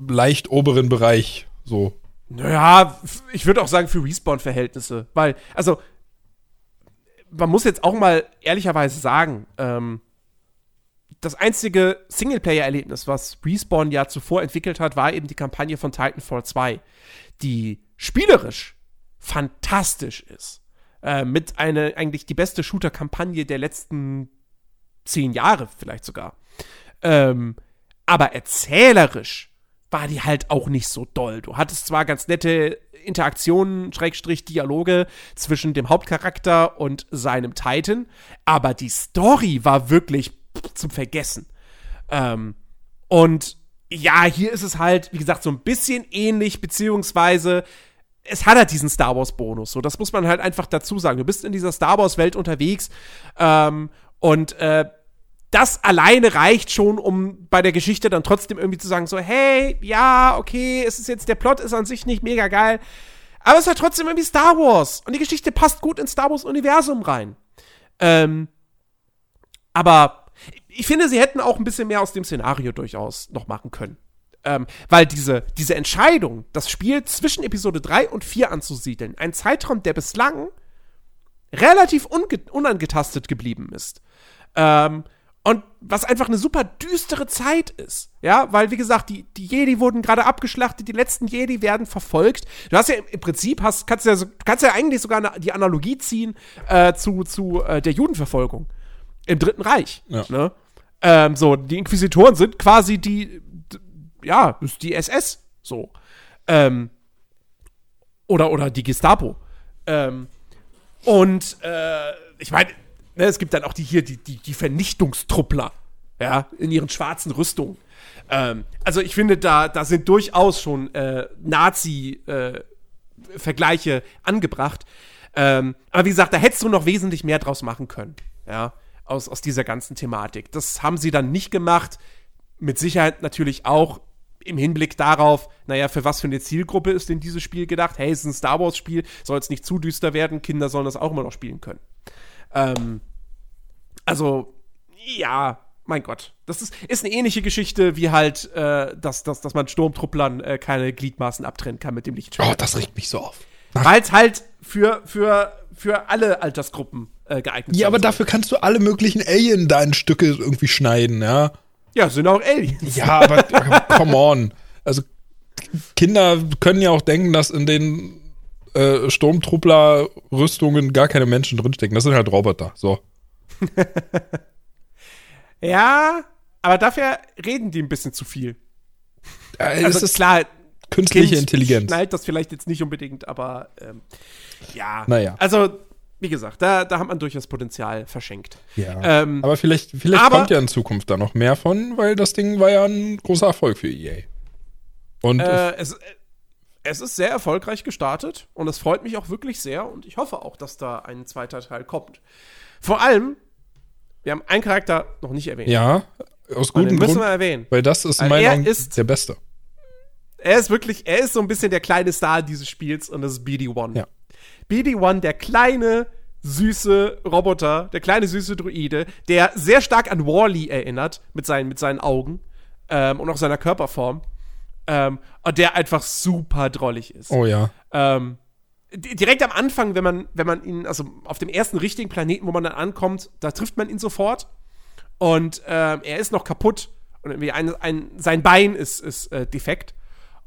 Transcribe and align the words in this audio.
leicht 0.07 0.49
oberen 0.49 0.89
Bereich 0.89 1.47
so. 1.63 1.93
Naja, 2.29 2.99
ich 3.31 3.45
würde 3.45 3.61
auch 3.61 3.67
sagen 3.67 3.87
für 3.87 4.03
Respawn-Verhältnisse. 4.03 5.07
Weil, 5.13 5.35
also, 5.53 5.79
man 7.29 7.49
muss 7.49 7.63
jetzt 7.63 7.83
auch 7.83 7.93
mal 7.93 8.25
ehrlicherweise 8.41 8.99
sagen, 8.99 9.47
ähm, 9.57 10.01
das 11.21 11.35
einzige 11.35 12.05
Singleplayer-Erlebnis, 12.09 13.07
was 13.07 13.37
Respawn 13.43 13.91
ja 13.91 14.07
zuvor 14.07 14.43
entwickelt 14.43 14.79
hat, 14.79 14.95
war 14.95 15.13
eben 15.13 15.27
die 15.27 15.35
Kampagne 15.35 15.77
von 15.77 15.91
Titanfall 15.91 16.43
2, 16.45 16.79
die 17.41 17.83
spielerisch 17.95 18.75
fantastisch 19.19 20.21
ist. 20.21 20.61
Äh, 21.01 21.25
mit 21.25 21.59
einer 21.59 21.93
eigentlich 21.95 22.25
die 22.25 22.33
beste 22.33 22.63
Shooter-Kampagne 22.63 23.45
der 23.45 23.57
letzten 23.57 24.29
zehn 25.05 25.31
Jahre 25.31 25.67
vielleicht 25.77 26.05
sogar. 26.05 26.35
Ähm, 27.01 27.55
aber 28.05 28.33
erzählerisch 28.33 29.53
war 29.91 30.07
die 30.07 30.21
halt 30.21 30.49
auch 30.49 30.67
nicht 30.67 30.87
so 30.87 31.05
doll. 31.05 31.41
Du 31.41 31.55
hattest 31.55 31.87
zwar 31.87 32.05
ganz 32.05 32.27
nette 32.27 32.79
Interaktionen, 33.05 33.93
Schrägstrich 33.93 34.43
Dialoge 34.43 35.07
zwischen 35.35 35.73
dem 35.73 35.89
Hauptcharakter 35.89 36.79
und 36.79 37.05
seinem 37.09 37.53
Titan, 37.53 38.07
aber 38.43 38.73
die 38.73 38.89
Story 38.89 39.63
war 39.63 39.89
wirklich 39.89 40.37
zum 40.73 40.89
Vergessen. 40.89 41.47
Ähm, 42.09 42.55
und 43.07 43.57
ja, 43.89 44.23
hier 44.23 44.51
ist 44.51 44.63
es 44.63 44.77
halt, 44.77 45.11
wie 45.13 45.17
gesagt, 45.17 45.43
so 45.43 45.49
ein 45.49 45.59
bisschen 45.59 46.05
ähnlich, 46.11 46.61
beziehungsweise 46.61 47.63
es 48.23 48.45
hat 48.45 48.57
halt 48.57 48.71
diesen 48.71 48.89
Star 48.89 49.15
Wars-Bonus. 49.15 49.71
So, 49.71 49.81
das 49.81 49.99
muss 49.99 50.11
man 50.11 50.27
halt 50.27 50.41
einfach 50.41 50.65
dazu 50.65 50.99
sagen. 50.99 51.17
Du 51.17 51.23
bist 51.23 51.45
in 51.45 51.53
dieser 51.53 51.71
Star 51.71 51.97
Wars-Welt 51.97 52.35
unterwegs 52.35 52.89
ähm, 53.37 53.89
und 54.19 54.53
äh, 54.59 54.85
das 55.51 55.81
alleine 55.83 56.35
reicht 56.35 56.71
schon, 56.71 56.99
um 56.99 57.47
bei 57.49 57.61
der 57.61 57.71
Geschichte 57.71 58.09
dann 58.09 58.23
trotzdem 58.23 58.57
irgendwie 58.57 58.77
zu 58.77 58.87
sagen, 58.87 59.07
so, 59.07 59.17
hey, 59.17 59.77
ja, 59.81 60.37
okay, 60.37 60.83
es 60.85 60.99
ist 60.99 61.07
jetzt, 61.07 61.29
der 61.29 61.35
Plot 61.35 61.61
ist 61.61 61.73
an 61.73 61.85
sich 61.85 62.05
nicht 62.05 62.21
mega 62.21 62.49
geil, 62.49 62.79
aber 63.39 63.53
es 63.53 63.61
ist 63.61 63.67
halt 63.67 63.77
trotzdem 63.77 64.07
irgendwie 64.07 64.25
Star 64.25 64.57
Wars 64.57 65.01
und 65.05 65.13
die 65.13 65.19
Geschichte 65.19 65.53
passt 65.53 65.79
gut 65.79 65.99
ins 65.99 66.11
Star 66.11 66.29
Wars-Universum 66.29 67.01
rein. 67.01 67.37
Ähm, 67.99 68.49
aber 69.73 70.26
ich 70.77 70.87
finde, 70.87 71.09
sie 71.09 71.19
hätten 71.19 71.39
auch 71.39 71.57
ein 71.57 71.63
bisschen 71.63 71.87
mehr 71.87 72.01
aus 72.01 72.13
dem 72.13 72.23
Szenario 72.23 72.71
durchaus 72.71 73.29
noch 73.31 73.47
machen 73.47 73.71
können. 73.71 73.97
Ähm, 74.43 74.67
weil 74.89 75.05
diese, 75.05 75.43
diese 75.57 75.75
Entscheidung, 75.75 76.45
das 76.53 76.69
Spiel 76.69 77.03
zwischen 77.03 77.43
Episode 77.43 77.81
3 77.81 78.09
und 78.09 78.23
4 78.23 78.51
anzusiedeln, 78.51 79.15
ein 79.17 79.33
Zeitraum, 79.33 79.83
der 79.83 79.93
bislang 79.93 80.49
relativ 81.53 82.05
unangetastet 82.05 83.27
geblieben 83.27 83.69
ist. 83.73 84.01
Ähm, 84.55 85.03
und 85.43 85.63
was 85.79 86.03
einfach 86.03 86.27
eine 86.27 86.37
super 86.37 86.65
düstere 86.65 87.25
Zeit 87.25 87.69
ist. 87.69 88.11
Ja, 88.21 88.51
weil, 88.51 88.69
wie 88.69 88.75
gesagt, 88.75 89.09
die, 89.09 89.23
die 89.37 89.45
Jedi 89.45 89.79
wurden 89.79 90.01
gerade 90.01 90.25
abgeschlachtet, 90.25 90.87
die 90.89 90.93
letzten 90.93 91.25
Jedi 91.27 91.61
werden 91.61 91.85
verfolgt. 91.85 92.45
Du 92.69 92.75
hast 92.75 92.89
ja 92.89 92.95
im, 92.95 93.19
Prinzip, 93.21 93.61
hast, 93.61 93.87
kannst, 93.87 94.05
ja, 94.05 94.15
kannst 94.43 94.63
ja 94.63 94.73
eigentlich 94.73 95.01
sogar 95.01 95.19
eine, 95.19 95.39
die 95.39 95.53
Analogie 95.53 95.97
ziehen 95.97 96.35
äh, 96.67 96.93
zu, 96.93 97.23
zu 97.23 97.63
äh, 97.63 97.81
der 97.81 97.93
Judenverfolgung 97.93 98.67
im 99.25 99.39
Dritten 99.39 99.61
Reich. 99.61 100.03
Ja. 100.07 100.25
Ne? 100.27 100.51
Ähm, 101.01 101.35
so, 101.35 101.55
die 101.55 101.77
Inquisitoren 101.77 102.35
sind 102.35 102.57
quasi 102.57 102.97
die, 102.97 103.41
ja, 104.23 104.57
die 104.81 104.93
SS. 104.93 105.43
So. 105.61 105.91
Ähm, 106.47 106.89
oder, 108.27 108.51
oder 108.51 108.69
die 108.69 108.83
Gestapo. 108.83 109.35
Ähm, 109.85 110.27
und 111.05 111.57
äh, 111.61 112.11
ich 112.37 112.51
meine, 112.51 112.71
ne, 113.15 113.25
es 113.25 113.39
gibt 113.39 113.53
dann 113.53 113.63
auch 113.63 113.73
die 113.73 113.83
hier, 113.83 114.03
die, 114.03 114.17
die, 114.17 114.37
die 114.37 114.53
Vernichtungstruppler, 114.53 115.71
ja, 116.19 116.47
in 116.57 116.71
ihren 116.71 116.89
schwarzen 116.89 117.31
Rüstungen. 117.31 117.77
Ähm, 118.29 118.65
also 118.83 118.99
ich 119.01 119.15
finde, 119.15 119.37
da, 119.37 119.69
da 119.69 119.85
sind 119.85 120.09
durchaus 120.09 120.61
schon 120.61 120.93
äh, 120.93 121.27
Nazi-Vergleiche 121.41 123.91
äh, 123.91 124.01
angebracht. 124.23 124.85
Ähm, 125.35 125.75
aber 125.91 126.05
wie 126.05 126.09
gesagt, 126.09 126.33
da 126.33 126.37
hättest 126.37 126.63
du 126.63 126.69
noch 126.69 126.85
wesentlich 126.85 127.23
mehr 127.23 127.39
draus 127.39 127.61
machen 127.61 127.87
können, 127.87 128.15
ja, 128.47 128.73
aus, 129.07 129.29
aus 129.29 129.41
dieser 129.41 129.63
ganzen 129.63 129.95
Thematik. 129.95 130.51
Das 130.51 130.83
haben 130.83 130.97
sie 130.97 131.11
dann 131.11 131.31
nicht 131.31 131.51
gemacht. 131.51 131.97
Mit 132.59 132.77
Sicherheit 132.77 133.21
natürlich 133.21 133.65
auch 133.65 134.01
im 134.43 134.57
Hinblick 134.57 134.97
darauf, 134.97 135.49
naja, 135.67 135.89
für 135.89 136.05
was 136.05 136.21
für 136.21 136.27
eine 136.27 136.39
Zielgruppe 136.39 136.91
ist 136.91 137.09
denn 137.09 137.19
dieses 137.19 137.43
Spiel 137.43 137.67
gedacht? 137.67 137.97
Hey, 137.97 138.11
es 138.11 138.19
ist 138.19 138.25
ein 138.25 138.33
Star 138.33 138.59
Wars-Spiel, 138.59 139.03
soll 139.23 139.37
es 139.39 139.49
nicht 139.49 139.65
zu 139.65 139.77
düster 139.77 140.13
werden, 140.13 140.41
Kinder 140.41 140.69
sollen 140.69 140.85
das 140.85 140.95
auch 140.95 141.11
immer 141.11 141.23
noch 141.23 141.33
spielen 141.33 141.59
können. 141.59 141.79
Ähm, 142.53 143.01
also, 144.05 144.53
ja, 144.95 145.59
mein 145.85 146.03
Gott. 146.03 146.33
Das 146.45 146.61
ist, 146.61 146.73
ist 146.87 147.03
eine 147.03 147.13
ähnliche 147.13 147.41
Geschichte 147.41 147.95
wie 147.97 148.09
halt, 148.09 148.51
äh, 148.53 148.95
dass, 148.97 149.23
dass, 149.23 149.41
dass 149.41 149.53
man 149.53 149.67
Sturmtrupplern 149.67 150.39
äh, 150.39 150.57
keine 150.57 150.93
Gliedmaßen 150.93 151.45
abtrennen 151.45 151.79
kann 151.79 151.93
mit 151.93 152.07
dem 152.07 152.15
Lichtschwert. 152.15 152.49
Oh, 152.49 152.55
das 152.57 152.77
regt 152.77 152.95
mich 152.95 153.09
so 153.09 153.19
auf. 153.19 153.39
Weil 153.73 154.01
es 154.01 154.11
halt 154.11 154.43
für, 154.61 155.01
für, 155.05 155.53
für 155.73 156.09
alle 156.09 156.41
Altersgruppen 156.41 157.09
äh, 157.29 157.41
geeignet. 157.41 157.75
Ja, 157.75 157.87
aber 157.87 157.99
dafür 157.99 158.25
kannst 158.25 158.51
du 158.51 158.57
alle 158.57 158.79
möglichen 158.79 159.21
Alien 159.25 159.67
da 159.67 159.81
in 159.83 159.93
Stücke 159.93 160.25
irgendwie 160.25 160.67
schneiden, 160.67 161.21
ja. 161.21 161.51
Ja, 161.95 162.09
sind 162.09 162.27
auch 162.27 162.41
Aliens. 162.41 162.95
Ja, 162.95 163.21
aber 163.21 163.43
come 163.97 164.15
on. 164.15 164.53
Also 164.83 165.01
Kinder 165.95 166.37
können 166.59 166.81
ja 166.81 166.91
auch 166.91 167.01
denken, 167.01 167.33
dass 167.33 167.49
in 167.49 167.65
den 167.65 168.21
äh, 168.73 169.09
Sturmtruppler-Rüstungen 169.09 170.93
gar 170.93 171.07
keine 171.07 171.25
Menschen 171.25 171.57
drinstecken. 171.57 171.95
Das 171.95 172.03
sind 172.03 172.13
halt 172.13 172.31
Roboter. 172.31 172.71
So. 172.75 172.99
ja, 175.61 176.23
aber 176.61 176.77
dafür 176.77 177.17
reden 177.43 177.71
die 177.71 177.81
ein 177.81 177.89
bisschen 177.89 178.13
zu 178.13 178.25
viel. 178.25 178.55
Äh, 179.57 179.83
also 179.83 180.05
ist 180.05 180.15
klar, 180.15 180.45
künstliche 180.91 181.29
kind 181.29 181.41
Intelligenz. 181.41 181.89
Schnallt 181.89 182.13
das 182.13 182.25
vielleicht 182.25 182.51
jetzt 182.51 182.67
nicht 182.67 182.83
unbedingt, 182.83 183.27
aber 183.27 183.69
ähm, 183.81 184.01
ja. 184.73 185.05
Naja. 185.07 185.35
Also, 185.39 185.79
wie 186.19 186.29
gesagt, 186.29 186.61
da, 186.61 186.83
da 186.83 186.99
hat 186.99 187.07
man 187.07 187.19
durchaus 187.19 187.47
Potenzial 187.47 188.05
verschenkt. 188.07 188.57
Ja. 188.75 189.21
Ähm, 189.21 189.43
aber 189.43 189.57
vielleicht, 189.57 189.91
vielleicht 189.91 190.23
aber, 190.23 190.37
kommt 190.37 190.49
ja 190.49 190.57
in 190.57 190.67
Zukunft 190.67 191.09
da 191.09 191.17
noch 191.17 191.33
mehr 191.33 191.55
von, 191.55 191.97
weil 191.97 192.15
das 192.15 192.33
Ding 192.33 192.59
war 192.59 192.69
ja 192.69 192.85
ein 192.85 193.17
großer 193.17 193.47
Erfolg 193.47 193.77
für 193.77 193.89
EA. 193.89 194.23
Und 195.21 195.39
äh, 195.39 195.75
es, 195.75 195.95
es 196.83 197.01
ist 197.01 197.15
sehr 197.15 197.29
erfolgreich 197.29 197.83
gestartet 197.83 198.47
und 198.53 198.67
es 198.67 198.77
freut 198.77 199.03
mich 199.03 199.17
auch 199.17 199.29
wirklich 199.29 199.59
sehr 199.61 199.91
und 199.91 200.05
ich 200.05 200.17
hoffe 200.17 200.41
auch, 200.41 200.55
dass 200.55 200.77
da 200.77 200.99
ein 200.99 201.25
zweiter 201.25 201.59
Teil 201.61 201.83
kommt. 201.83 202.21
Vor 202.81 203.01
allem, 203.01 203.37
wir 204.23 204.31
haben 204.31 204.43
einen 204.47 204.63
Charakter 204.63 205.05
noch 205.21 205.31
nicht 205.31 205.47
erwähnt. 205.47 205.69
Ja, 205.69 206.03
aus 206.55 206.73
gutem 206.73 206.97
Grund. 206.97 207.09
müssen 207.09 207.19
wir 207.19 207.27
erwähnen. 207.27 207.67
Weil 207.69 207.81
das 207.81 208.05
ist 208.05 208.19
weil 208.21 208.29
meiner 208.29 208.49
Meinung 208.49 208.75
der 208.95 209.03
beste. 209.03 209.37
er 210.37 210.59
ist 210.59 210.69
wirklich, 210.69 211.05
er 211.05 211.19
ist 211.19 211.33
so 211.33 211.41
ein 211.41 211.47
bisschen 211.47 211.69
der 211.69 211.79
kleine 211.79 212.11
Star 212.11 212.41
dieses 212.41 212.67
Spiels 212.67 213.09
und 213.09 213.21
das 213.21 213.33
ist 213.33 213.45
BD-1. 213.45 213.97
Ja. 213.97 214.07
BD-1, 214.69 215.21
der 215.21 215.33
kleine, 215.33 216.07
süße 216.41 217.21
Roboter, 217.25 217.89
der 217.91 217.99
kleine, 217.99 218.27
süße 218.27 218.55
Druide, 218.55 219.05
der 219.27 219.51
sehr 219.55 219.81
stark 219.81 220.11
an 220.11 220.25
Wally 220.25 220.67
erinnert 220.69 221.21
mit 221.33 221.45
seinen, 221.45 221.67
mit 221.67 221.79
seinen 221.79 221.99
Augen 221.99 222.39
ähm, 222.89 223.19
und 223.19 223.29
auch 223.29 223.37
seiner 223.37 223.57
Körperform. 223.57 224.21
Ähm, 224.87 225.19
und 225.43 225.57
der 225.57 225.75
einfach 225.75 226.01
super 226.01 226.69
drollig 226.69 227.13
ist. 227.13 227.31
Oh 227.31 227.45
ja. 227.45 227.69
Ähm, 227.91 228.37
direkt 228.93 229.43
am 229.43 229.51
Anfang, 229.51 229.95
wenn 229.95 230.03
man, 230.03 230.27
wenn 230.33 230.47
man 230.47 230.63
ihn, 230.63 230.87
also 230.87 231.05
auf 231.25 231.39
dem 231.39 231.49
ersten 231.49 231.77
richtigen 231.77 232.09
Planeten, 232.09 232.47
wo 232.47 232.51
man 232.51 232.63
dann 232.63 232.73
ankommt, 232.73 233.29
da 233.41 233.51
trifft 233.51 233.75
man 233.77 233.89
ihn 233.89 233.99
sofort. 233.99 234.47
Und 235.17 235.61
ähm, 235.67 236.01
er 236.03 236.17
ist 236.17 236.31
noch 236.31 236.43
kaputt. 236.43 236.89
Und 237.21 237.31
irgendwie 237.31 237.51
ein, 237.51 237.75
ein, 237.75 238.11
sein 238.15 238.43
Bein 238.43 238.75
ist, 238.75 239.01
ist 239.01 239.27
äh, 239.33 239.45
defekt. 239.45 239.93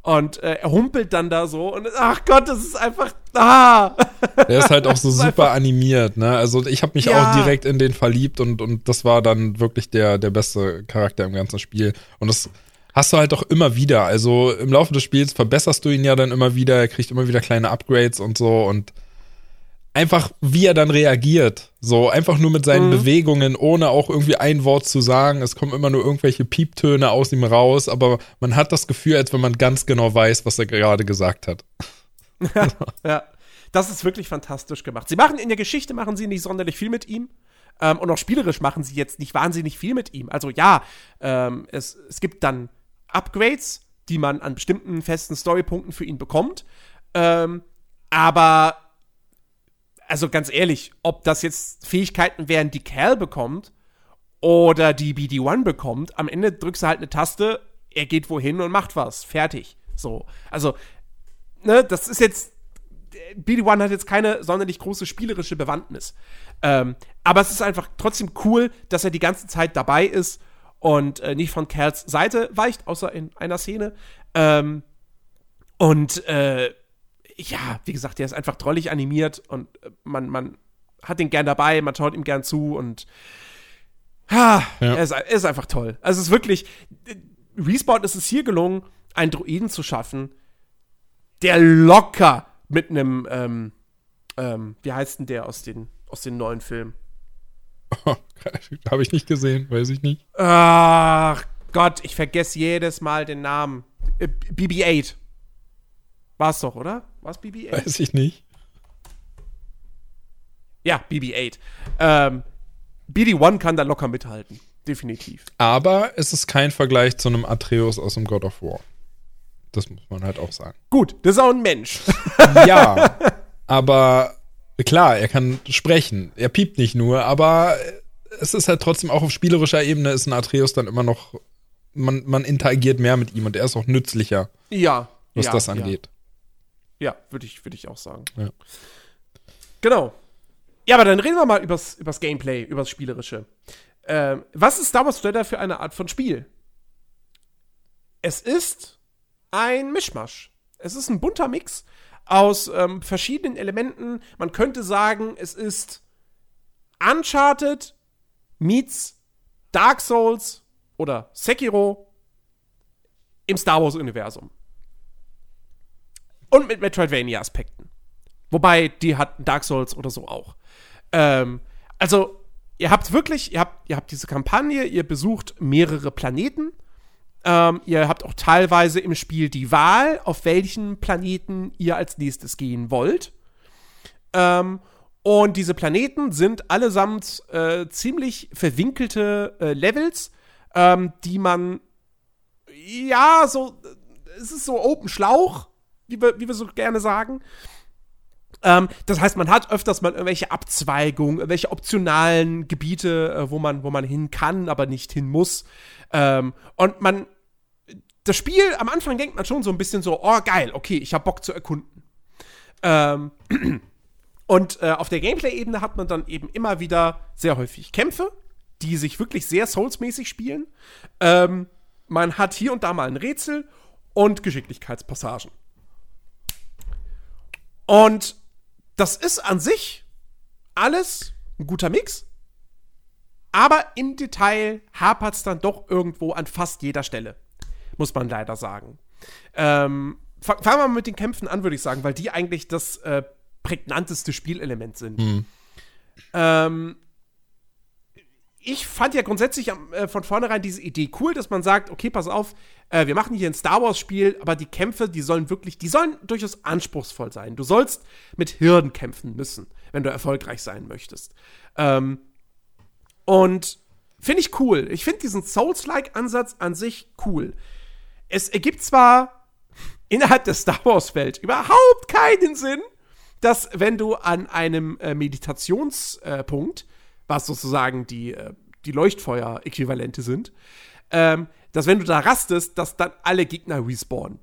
Und 0.03 0.43
äh, 0.43 0.55
er 0.63 0.71
humpelt 0.71 1.13
dann 1.13 1.29
da 1.29 1.47
so 1.47 1.75
und 1.75 1.87
ach 1.99 2.25
Gott, 2.25 2.49
das 2.49 2.59
ist 2.59 2.77
einfach. 2.77 3.13
Ah! 3.35 3.91
Der 4.49 4.59
ist 4.61 4.71
halt 4.71 4.87
auch 4.87 4.97
so 4.97 5.11
super 5.11 5.51
animiert, 5.51 6.17
ne? 6.17 6.37
Also 6.37 6.65
ich 6.67 6.83
habe 6.83 6.93
mich 6.95 7.05
Ja. 7.05 7.31
auch 7.33 7.35
direkt 7.37 7.65
in 7.67 7.79
den 7.79 7.93
verliebt 7.93 8.41
und, 8.41 8.63
und 8.63 8.89
das 8.89 9.05
war 9.05 9.21
dann 9.21 9.61
wirklich 9.61 9.91
der, 9.91 10.17
der 10.19 10.31
beste 10.31 10.85
Charakter 10.85 11.25
im 11.25 11.33
ganzen 11.35 11.59
Spiel. 11.59 11.93
Und 12.19 12.29
das 12.29 12.49
hast 12.95 13.13
du 13.13 13.19
halt 13.19 13.35
auch 13.35 13.43
immer 13.45 13.77
wieder. 13.77 14.05
Also 14.05 14.53
im 14.53 14.73
Laufe 14.73 14.95
des 14.95 15.03
Spiels 15.03 15.33
verbesserst 15.35 15.85
du 15.85 15.91
ihn 15.91 16.03
ja 16.05 16.17
dann 16.17 16.33
immer 16.33 16.55
wieder, 16.55 16.77
er 16.77 16.89
kriegt 16.89 17.11
immer 17.11 17.29
wieder 17.29 17.41
kleine 17.41 17.71
Upgrades 17.71 18.21
und 18.21 18.39
so 18.39 18.65
und 18.65 18.93
einfach 19.93 20.31
wie 20.41 20.67
er 20.67 20.75
dann 20.75 20.91
reagiert. 20.91 21.73
So 21.81 22.11
einfach 22.11 22.39
nur 22.39 22.51
mit 22.51 22.65
seinen 22.65 22.87
Mhm. 22.87 22.91
Bewegungen, 22.91 23.57
ohne 23.57 23.89
auch 23.91 24.09
irgendwie 24.09 24.37
ein 24.37 24.65
Wort 24.65 24.87
zu 24.87 25.01
sagen. 25.01 25.43
Es 25.43 25.57
kommen 25.57 25.73
immer 25.73 25.91
nur 25.91 26.05
irgendwelche 26.05 26.45
Pieptöne 26.45 27.11
aus 27.11 27.33
ihm 27.33 27.45
raus, 27.45 27.89
aber 27.89 28.19
man 28.39 28.55
hat 28.57 28.73
das 28.73 28.87
Gefühl, 28.87 29.17
als 29.17 29.33
wenn 29.33 29.41
man 29.41 29.55
ganz 29.55 29.87
genau 29.87 30.15
weiß, 30.15 30.47
was 30.47 30.59
er 30.59 30.67
gerade 30.67 31.05
gesagt 31.05 31.49
hat. 31.49 31.65
Ja, 33.05 33.25
das 33.73 33.91
ist 33.91 34.05
wirklich 34.05 34.29
fantastisch 34.29 34.83
gemacht. 34.83 35.09
Sie 35.09 35.17
machen 35.17 35.39
in 35.39 35.49
der 35.49 35.57
Geschichte 35.57 35.95
machen 35.95 36.17
sie 36.17 36.27
nicht 36.27 36.43
sonderlich 36.43 36.77
viel 36.77 36.91
mit 36.91 37.09
ihm. 37.09 37.29
Ähm, 37.81 37.99
und 37.99 38.11
auch 38.11 38.19
spielerisch 38.19 38.61
machen 38.61 38.83
sie 38.85 38.95
jetzt 38.95 39.19
nicht 39.19 39.33
wahnsinnig 39.35 39.79
viel 39.79 39.95
mit 39.95 40.13
ihm. 40.13 40.29
Also 40.29 40.51
ja, 40.51 40.83
ähm, 41.21 41.67
es, 41.73 41.97
es 42.09 42.21
gibt 42.21 42.45
dann 42.45 42.69
Upgrades, 43.09 43.83
die 44.09 44.19
man 44.19 44.41
an 44.41 44.55
bestimmten 44.55 45.03
festen 45.03 45.35
Storypunkten 45.37 45.93
für 45.93 46.05
ihn 46.05 46.19
bekommt. 46.19 46.65
Ähm, 47.15 47.63
aber 48.11 48.77
also 50.11 50.29
ganz 50.29 50.51
ehrlich, 50.53 50.93
ob 51.03 51.23
das 51.25 51.43
jetzt 51.43 51.87
Fähigkeiten 51.87 52.49
wären, 52.49 52.71
die 52.71 52.83
Cal 52.83 53.17
bekommt 53.17 53.73
oder 54.41 54.93
die 54.93 55.15
BD-1 55.15 55.63
bekommt, 55.63 56.19
am 56.19 56.29
Ende 56.29 56.53
drückst 56.53 56.83
du 56.83 56.87
halt 56.89 56.99
eine 56.99 57.09
Taste, 57.09 57.61
er 57.91 58.07
geht 58.07 58.29
wohin 58.29 58.61
und 58.61 58.73
macht 58.73 58.97
was. 58.97 59.23
Fertig. 59.23 59.77
So. 59.95 60.27
Also, 60.51 60.75
ne, 61.63 61.85
das 61.85 62.09
ist 62.09 62.21
jetzt. 62.21 62.53
BD-1 63.37 63.83
hat 63.83 63.91
jetzt 63.91 64.07
keine 64.07 64.43
sonderlich 64.43 64.79
große 64.79 65.05
spielerische 65.07 65.57
Bewandtnis. 65.57 66.15
Ähm, 66.63 66.97
aber 67.25 67.41
es 67.41 67.51
ist 67.51 67.63
einfach 67.63 67.89
trotzdem 67.97 68.31
cool, 68.45 68.71
dass 68.89 69.05
er 69.05 69.11
die 69.11 69.19
ganze 69.19 69.47
Zeit 69.47 69.77
dabei 69.77 70.07
ist 70.07 70.41
und 70.79 71.21
äh, 71.21 71.35
nicht 71.35 71.51
von 71.51 71.69
Cals 71.69 72.03
Seite 72.03 72.49
weicht, 72.53 72.87
außer 72.87 73.13
in 73.13 73.31
einer 73.37 73.59
Szene. 73.59 73.95
Ähm, 74.35 74.83
und 75.77 76.25
äh, 76.27 76.73
ja, 77.41 77.81
wie 77.85 77.93
gesagt, 77.93 78.19
der 78.19 78.27
ist 78.27 78.33
einfach 78.33 78.57
drollig 78.57 78.91
animiert 78.91 79.41
und 79.49 79.69
äh, 79.83 79.91
man, 80.05 80.29
man 80.29 80.59
hat 81.03 81.21
ihn 81.21 81.31
gern 81.31 81.47
dabei, 81.47 81.81
man 81.83 81.95
schaut 81.95 82.15
ihm 82.15 82.25
gern 82.25 82.43
zu 82.43 82.77
und 82.77 83.07
ha, 84.31 84.63
Ja. 84.81 84.95
er, 84.95 85.03
ist, 85.03 85.11
er 85.13 85.27
ist 85.31 85.45
einfach 85.45 85.67
toll. 85.67 85.99
Also 86.03 86.21
es 86.21 86.27
ist 86.27 86.31
wirklich, 86.33 86.67
Respawn 87.57 88.05
ist 88.05 88.15
es 88.15 88.27
hier 88.27 88.45
gelungen, 88.45 88.83
einen 89.15 89.31
Druiden 89.31 89.69
zu 89.71 89.83
schaffen, 89.83 90.31
der 91.43 91.59
locker 91.59 92.47
mit 92.69 92.91
einem, 92.91 93.27
ähm, 93.31 93.73
ähm, 94.37 94.77
wie 94.83 94.93
heißt 94.93 95.21
denn 95.21 95.27
der 95.27 95.47
aus 95.47 95.63
den, 95.63 95.89
aus 96.07 96.21
den 96.21 96.37
neuen 96.37 96.61
Filmen? 96.61 96.95
Habe 98.91 99.03
ich 99.03 99.11
nicht 99.13 99.27
gesehen, 99.27 99.69
weiß 99.71 99.89
ich 99.89 100.03
nicht. 100.03 100.25
Ach 100.35 101.43
Gott, 101.73 102.01
ich 102.05 102.15
vergesse 102.15 102.59
jedes 102.59 103.01
Mal 103.01 103.25
den 103.25 103.41
Namen. 103.43 103.85
Äh, 104.19 104.29
BB-8. 104.53 105.15
War 106.39 106.51
es 106.51 106.61
doch, 106.61 106.77
oder? 106.77 107.05
War 107.23 107.33
es 107.33 107.39
BB-8? 107.39 107.73
Weiß 107.73 108.01
ich 108.01 108.13
nicht. 108.13 108.45
Ja, 110.85 111.03
BB-8. 111.11 111.59
Ähm, 111.99 112.43
BD-1 113.13 113.59
kann 113.59 113.77
da 113.77 113.83
locker 113.83 114.09
mithalten. 114.09 114.61
Definitiv. 114.87 115.45
Aber 115.59 116.13
es 116.17 116.33
ist 116.33 116.47
kein 116.47 116.71
Vergleich 116.71 117.19
zu 117.19 117.29
einem 117.29 117.45
Atreus 117.45 117.99
aus 117.99 118.15
dem 118.15 118.25
God 118.25 118.45
of 118.45 118.63
War. 118.63 118.81
Das 119.73 119.89
muss 119.91 120.03
man 120.09 120.25
halt 120.25 120.39
auch 120.39 120.53
sagen. 120.53 120.77
Gut, 120.89 121.15
das 121.23 121.37
ist 121.37 121.39
auch 121.39 121.51
ein 121.51 121.63
Mensch. 121.63 122.01
Ja, 122.67 123.17
aber 123.67 124.35
klar, 124.85 125.19
er 125.19 125.29
kann 125.29 125.61
sprechen. 125.69 126.33
Er 126.37 126.49
piept 126.49 126.79
nicht 126.79 126.95
nur, 126.95 127.25
aber 127.25 127.77
es 128.41 128.55
ist 128.55 128.69
halt 128.69 128.81
trotzdem 128.81 129.11
auch 129.11 129.23
auf 129.23 129.31
spielerischer 129.31 129.83
Ebene 129.83 130.11
ist 130.11 130.27
ein 130.27 130.33
Atreus 130.33 130.73
dann 130.73 130.87
immer 130.87 131.03
noch, 131.03 131.35
man, 131.95 132.23
man 132.27 132.45
interagiert 132.45 132.99
mehr 132.99 133.17
mit 133.17 133.35
ihm 133.35 133.47
und 133.47 133.57
er 133.57 133.65
ist 133.65 133.77
auch 133.77 133.87
nützlicher, 133.87 134.49
ja. 134.71 135.09
was 135.35 135.47
ja, 135.47 135.53
das 135.53 135.69
angeht. 135.69 136.07
Ja, 136.07 136.20
würde 137.31 137.47
ich, 137.47 137.65
würd 137.65 137.75
ich 137.75 137.89
auch 137.89 137.97
sagen. 137.97 138.25
Ja. 138.37 138.51
Genau. 139.81 140.13
Ja, 140.87 140.97
aber 140.97 141.05
dann 141.05 141.21
reden 141.21 141.37
wir 141.37 141.47
mal 141.47 141.63
übers, 141.63 141.95
übers 141.95 142.21
Gameplay, 142.21 142.63
übers 142.63 142.89
Spielerische. 142.89 143.47
Ähm, 144.05 144.45
was 144.53 144.79
ist 144.79 144.89
Star 144.89 145.05
Wars 145.05 145.23
Jedi 145.23 145.45
für 145.45 145.59
eine 145.59 145.81
Art 145.81 145.95
von 145.95 146.09
Spiel? 146.09 146.47
Es 148.23 148.41
ist 148.41 148.99
ein 149.51 149.93
Mischmasch. 149.93 150.53
Es 150.79 150.95
ist 150.95 151.09
ein 151.09 151.21
bunter 151.21 151.49
Mix 151.49 151.85
aus 152.27 152.69
ähm, 152.69 153.03
verschiedenen 153.03 153.57
Elementen. 153.57 154.23
Man 154.39 154.53
könnte 154.53 154.83
sagen, 154.83 155.37
es 155.37 155.55
ist 155.55 156.03
Uncharted 157.03 157.95
meets 158.59 159.21
Dark 159.73 160.01
Souls 160.01 160.63
oder 160.97 161.31
Sekiro 161.33 162.13
im 163.47 163.57
Star 163.57 163.83
Wars-Universum. 163.83 164.51
Und 166.51 166.69
mit 166.69 166.81
Metroidvania-Aspekten. 166.81 167.89
Wobei, 168.51 168.89
die 168.89 169.17
hat 169.17 169.35
Dark 169.39 169.65
Souls 169.65 169.97
oder 169.97 170.11
so 170.11 170.27
auch. 170.27 170.57
Ähm, 171.13 171.61
also, 171.99 172.41
ihr 172.79 172.91
habt 172.91 173.13
wirklich, 173.13 173.53
ihr 173.53 173.61
habt, 173.61 173.89
ihr 173.89 173.97
habt 173.97 174.11
diese 174.11 174.27
Kampagne, 174.27 174.85
ihr 174.85 175.07
besucht 175.07 175.55
mehrere 175.61 176.11
Planeten. 176.11 176.73
Ähm, 177.45 177.81
ihr 177.87 178.09
habt 178.09 178.25
auch 178.25 178.35
teilweise 178.35 179.01
im 179.01 179.15
Spiel 179.15 179.49
die 179.49 179.73
Wahl, 179.73 180.21
auf 180.25 180.45
welchen 180.45 180.99
Planeten 181.01 181.73
ihr 181.79 181.97
als 181.97 182.19
nächstes 182.19 182.57
gehen 182.57 182.91
wollt. 182.91 183.33
Ähm, 184.33 184.81
und 185.23 185.57
diese 185.57 185.75
Planeten 185.75 186.33
sind 186.33 186.71
allesamt 186.71 187.43
äh, 187.51 187.89
ziemlich 187.89 188.51
verwinkelte 188.53 189.57
äh, 189.61 189.73
Levels, 189.73 190.33
ähm, 190.75 191.13
die 191.25 191.39
man, 191.39 191.81
ja, 192.73 193.47
so, 193.47 193.81
es 194.37 194.51
ist 194.51 194.65
so 194.65 194.83
Open 194.83 195.09
Schlauch, 195.09 195.70
wie 196.11 196.21
wir, 196.21 196.39
wie 196.39 196.49
wir 196.49 196.55
so 196.55 196.67
gerne 196.67 197.01
sagen. 197.01 197.41
Ähm, 198.63 198.89
das 199.07 199.21
heißt, 199.21 199.37
man 199.37 199.49
hat 199.49 199.71
öfters 199.71 200.03
mal 200.03 200.13
irgendwelche 200.13 200.51
Abzweigungen, 200.51 201.39
irgendwelche 201.39 201.73
optionalen 201.73 202.69
Gebiete, 202.69 203.35
äh, 203.35 203.51
wo, 203.51 203.59
man, 203.59 203.83
wo 203.83 203.91
man 203.91 204.05
hin 204.05 204.31
kann, 204.31 204.69
aber 204.69 204.87
nicht 204.87 205.13
hin 205.13 205.29
muss. 205.29 205.65
Ähm, 206.13 206.53
und 206.77 207.01
man, 207.01 207.27
das 208.25 208.37
Spiel, 208.37 208.63
am 208.79 208.89
Anfang 208.89 209.17
denkt 209.17 209.37
man 209.37 209.45
schon 209.45 209.63
so 209.63 209.71
ein 209.71 209.79
bisschen 209.79 210.03
so, 210.03 210.23
oh 210.23 210.41
geil, 210.45 210.71
okay, 210.75 210.99
ich 210.99 211.15
hab 211.15 211.25
Bock 211.25 211.43
zu 211.45 211.53
erkunden. 211.53 212.03
Ähm, 212.83 213.31
und 214.47 214.83
äh, 214.83 214.93
auf 214.93 215.09
der 215.09 215.21
Gameplay-Ebene 215.21 215.81
hat 215.81 215.97
man 215.97 216.09
dann 216.09 216.27
eben 216.27 216.49
immer 216.51 216.81
wieder 216.81 217.21
sehr 217.35 217.57
häufig 217.57 217.93
Kämpfe, 217.93 218.31
die 218.83 218.97
sich 218.97 219.19
wirklich 219.19 219.47
sehr 219.47 219.67
Souls-mäßig 219.67 220.29
spielen. 220.29 220.67
Ähm, 221.21 221.67
man 222.09 222.37
hat 222.37 222.55
hier 222.55 222.73
und 222.73 222.83
da 222.83 222.93
mal 222.93 223.09
ein 223.09 223.17
Rätsel 223.17 223.69
und 224.13 224.43
Geschicklichkeitspassagen. 224.43 225.51
Und 227.91 228.37
das 228.95 229.17
ist 229.17 229.41
an 229.41 229.59
sich 229.59 230.05
alles 230.77 231.33
ein 231.59 231.67
guter 231.67 231.91
Mix. 231.91 232.25
Aber 233.51 233.85
im 233.97 234.15
Detail 234.15 234.81
hapert 234.95 235.35
es 235.35 235.43
dann 235.43 235.59
doch 235.59 235.91
irgendwo 235.91 236.31
an 236.31 236.47
fast 236.47 236.83
jeder 236.83 237.03
Stelle. 237.03 237.35
Muss 237.97 238.15
man 238.15 238.29
leider 238.29 238.55
sagen. 238.55 239.01
Ähm, 239.55 240.19
fa- 240.41 240.63
fangen 240.63 240.79
wir 240.79 240.87
mal 240.87 240.95
mit 240.95 241.09
den 241.09 241.17
Kämpfen 241.17 241.49
an, 241.49 241.65
würde 241.65 241.75
ich 241.75 241.83
sagen, 241.83 242.05
weil 242.05 242.15
die 242.15 242.31
eigentlich 242.31 242.69
das 242.69 242.99
äh, 242.99 243.25
prägnanteste 243.65 244.33
Spielelement 244.33 244.97
sind. 244.97 245.45
Ähm, 246.33 246.97
ich 248.63 248.87
fand 248.87 249.15
ja 249.15 249.23
grundsätzlich 249.23 249.69
äh, 249.69 250.07
von 250.07 250.23
vornherein 250.23 250.61
diese 250.61 250.83
Idee 250.83 251.11
cool, 251.19 251.33
dass 251.33 251.49
man 251.49 251.63
sagt, 251.63 251.91
okay, 251.91 252.11
pass 252.11 252.29
auf, 252.29 252.55
äh, 252.91 253.07
wir 253.07 253.15
machen 253.15 253.35
hier 253.35 253.49
ein 253.49 253.55
Star 253.55 253.81
Wars 253.83 253.99
Spiel, 253.99 254.37
aber 254.41 254.55
die 254.55 254.67
Kämpfe, 254.67 255.09
die 255.09 255.23
sollen 255.23 255.49
wirklich, 255.49 255.79
die 255.79 255.89
sollen 255.89 256.17
durchaus 256.23 256.63
anspruchsvoll 256.65 257.33
sein. 257.33 257.57
Du 257.57 257.63
sollst 257.63 258.05
mit 258.37 258.51
Hirn 258.51 258.93
kämpfen 258.93 259.35
müssen, 259.35 259.67
wenn 259.93 260.03
du 260.03 260.11
erfolgreich 260.11 260.63
sein 260.63 260.87
möchtest. 260.87 261.35
Ähm, 261.77 262.21
und 263.25 263.79
finde 264.19 264.41
ich 264.41 264.61
cool. 264.61 264.89
Ich 264.91 265.05
finde 265.05 265.21
diesen 265.21 265.43
Souls-like 265.43 266.15
Ansatz 266.15 266.57
an 266.59 266.75
sich 266.75 267.09
cool. 267.25 267.55
Es 268.29 268.51
ergibt 268.51 268.83
zwar 268.83 269.47
innerhalb 270.11 270.45
der 270.45 270.55
Star 270.55 270.81
Wars-Welt 270.85 271.39
überhaupt 271.39 272.09
keinen 272.09 272.55
Sinn, 272.57 272.81
dass 273.41 273.71
wenn 273.73 273.97
du 273.97 274.17
an 274.17 274.49
einem 274.49 274.99
äh, 275.01 275.15
Meditationspunkt, 275.15 276.85
was 277.31 277.47
sozusagen 277.47 278.07
die, 278.07 278.35
äh, 278.35 278.53
die 278.85 278.93
Leuchtfeuer-Äquivalente 278.93 280.21
sind, 280.21 280.53
ähm, 281.11 281.47
dass 281.73 281.87
wenn 281.87 281.99
du 281.99 282.05
da 282.05 282.19
rastest, 282.19 282.77
dass 282.77 282.97
dann 282.97 283.13
alle 283.23 283.47
Gegner 283.47 283.87
respawnen. 283.87 284.41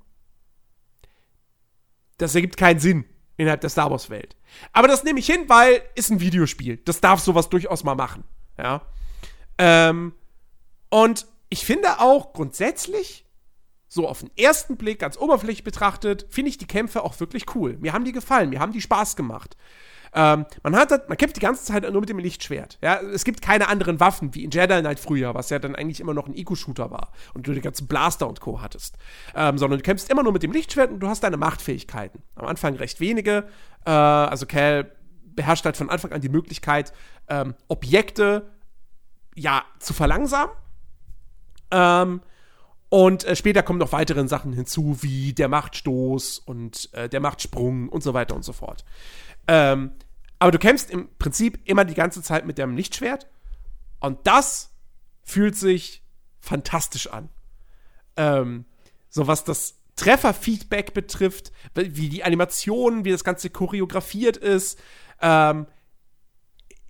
Das 2.18 2.34
ergibt 2.34 2.58
keinen 2.58 2.80
Sinn 2.80 3.06
innerhalb 3.36 3.62
der 3.62 3.70
Star 3.70 3.92
Wars-Welt. 3.92 4.36
Aber 4.74 4.88
das 4.88 5.04
nehme 5.04 5.20
ich 5.20 5.28
hin, 5.28 5.44
weil 5.48 5.82
ist 5.94 6.10
ein 6.10 6.20
Videospiel. 6.20 6.78
Das 6.78 7.00
darf 7.02 7.20
sowas 7.20 7.50
durchaus 7.50 7.84
mal 7.84 7.96
machen. 7.96 8.24
Ja. 8.58 8.82
Ähm, 9.60 10.14
und 10.90 11.28
ich 11.50 11.66
finde 11.66 12.00
auch 12.00 12.34
grundsätzlich, 12.34 13.26
so 13.88 14.08
auf 14.08 14.20
den 14.20 14.32
ersten 14.38 14.78
Blick, 14.78 15.00
ganz 15.00 15.18
oberflächlich 15.18 15.64
betrachtet, 15.64 16.26
finde 16.30 16.50
ich 16.50 16.58
die 16.58 16.68
Kämpfe 16.68 17.04
auch 17.04 17.20
wirklich 17.20 17.56
cool. 17.56 17.78
Mir 17.78 17.94
haben 17.94 18.06
die 18.06 18.12
gefallen, 18.12 18.50
mir 18.50 18.60
haben 18.60 18.74
die 18.74 18.82
Spaß 18.82 19.16
gemacht. 19.16 19.56
Ähm, 20.14 20.46
man, 20.64 20.76
hat, 20.76 21.10
man 21.10 21.18
kämpft 21.18 21.36
die 21.36 21.42
ganze 21.42 21.66
Zeit 21.66 21.90
nur 21.92 22.02
mit 22.02 22.10
dem 22.10 22.20
Lichtschwert. 22.20 22.78
Ja? 22.82 23.00
Es 23.02 23.24
gibt 23.24 23.42
keine 23.42 23.68
anderen 23.68 24.00
Waffen, 24.00 24.34
wie 24.36 24.44
in 24.44 24.52
Jedi 24.52 24.80
Knight 24.80 25.00
früher, 25.00 25.34
was 25.34 25.50
ja 25.50 25.60
dann 25.60 25.76
eigentlich 25.76 26.00
immer 26.00 26.14
noch 26.14 26.28
ein 26.28 26.36
Eco-Shooter 26.36 26.92
war 26.92 27.12
und 27.34 27.48
du 27.48 27.54
die 27.54 27.62
ganzen 27.62 27.88
Blaster 27.88 28.28
und 28.28 28.40
Co. 28.40 28.62
hattest. 28.62 28.98
Ähm, 29.36 29.58
sondern 29.58 29.80
du 29.80 29.84
kämpfst 29.84 30.10
immer 30.10 30.24
nur 30.24 30.34
mit 30.34 30.44
dem 30.44 30.52
Lichtschwert 30.52 30.92
und 30.92 31.00
du 31.00 31.08
hast 31.08 31.24
deine 31.24 31.38
Machtfähigkeiten. 31.38 32.24
Am 32.36 32.46
Anfang 32.46 32.76
recht 32.76 33.00
wenige. 33.00 33.48
Äh, 33.86 33.92
also 33.92 34.46
Cal 34.46 34.92
beherrscht 35.24 35.66
halt 35.66 35.78
von 35.78 35.90
Anfang 35.90 36.12
an 36.12 36.22
die 36.22 36.30
Möglichkeit, 36.30 36.92
ähm, 37.30 37.54
Objekte 37.68 38.50
ja 39.36 39.64
zu 39.80 39.94
verlangsamen. 39.94 40.54
Ähm, 41.72 42.22
und 42.90 43.26
äh, 43.26 43.36
später 43.36 43.64
kommen 43.64 43.80
noch 43.80 43.92
weitere 43.92 44.28
Sachen 44.28 44.54
hinzu, 44.54 44.98
wie 45.02 45.34
der 45.34 45.50
Machtstoß 45.50 46.40
und 46.40 46.90
äh, 46.94 47.10
der 47.10 47.20
Machtsprung 47.20 47.90
und 47.90 48.02
so 48.02 48.14
weiter 48.14 48.36
und 48.36 48.44
so 48.44 48.54
fort. 48.54 48.86
Ähm, 49.48 49.92
aber 50.40 50.52
du 50.52 50.60
kämpfst 50.60 50.92
im 50.92 51.10
Prinzip 51.18 51.60
immer 51.66 51.86
die 51.86 51.94
ganze 51.94 52.22
Zeit 52.22 52.46
mit 52.46 52.60
deinem 52.60 52.76
Lichtschwert. 52.76 53.28
Und 54.00 54.28
das 54.28 54.72
fühlt 55.24 55.56
sich 55.56 56.04
fantastisch 56.40 57.08
an. 57.08 57.30
Ähm, 58.16 58.66
so 59.10 59.28
was 59.28 59.44
das 59.44 59.76
Trefferfeedback 59.96 60.94
betrifft, 60.94 61.52
wie 61.74 62.10
die 62.10 62.24
Animationen, 62.24 63.04
wie 63.04 63.12
das 63.12 63.24
Ganze 63.24 63.50
choreografiert 63.50 64.38
ist. 64.38 64.80
Ähm, 65.22 65.66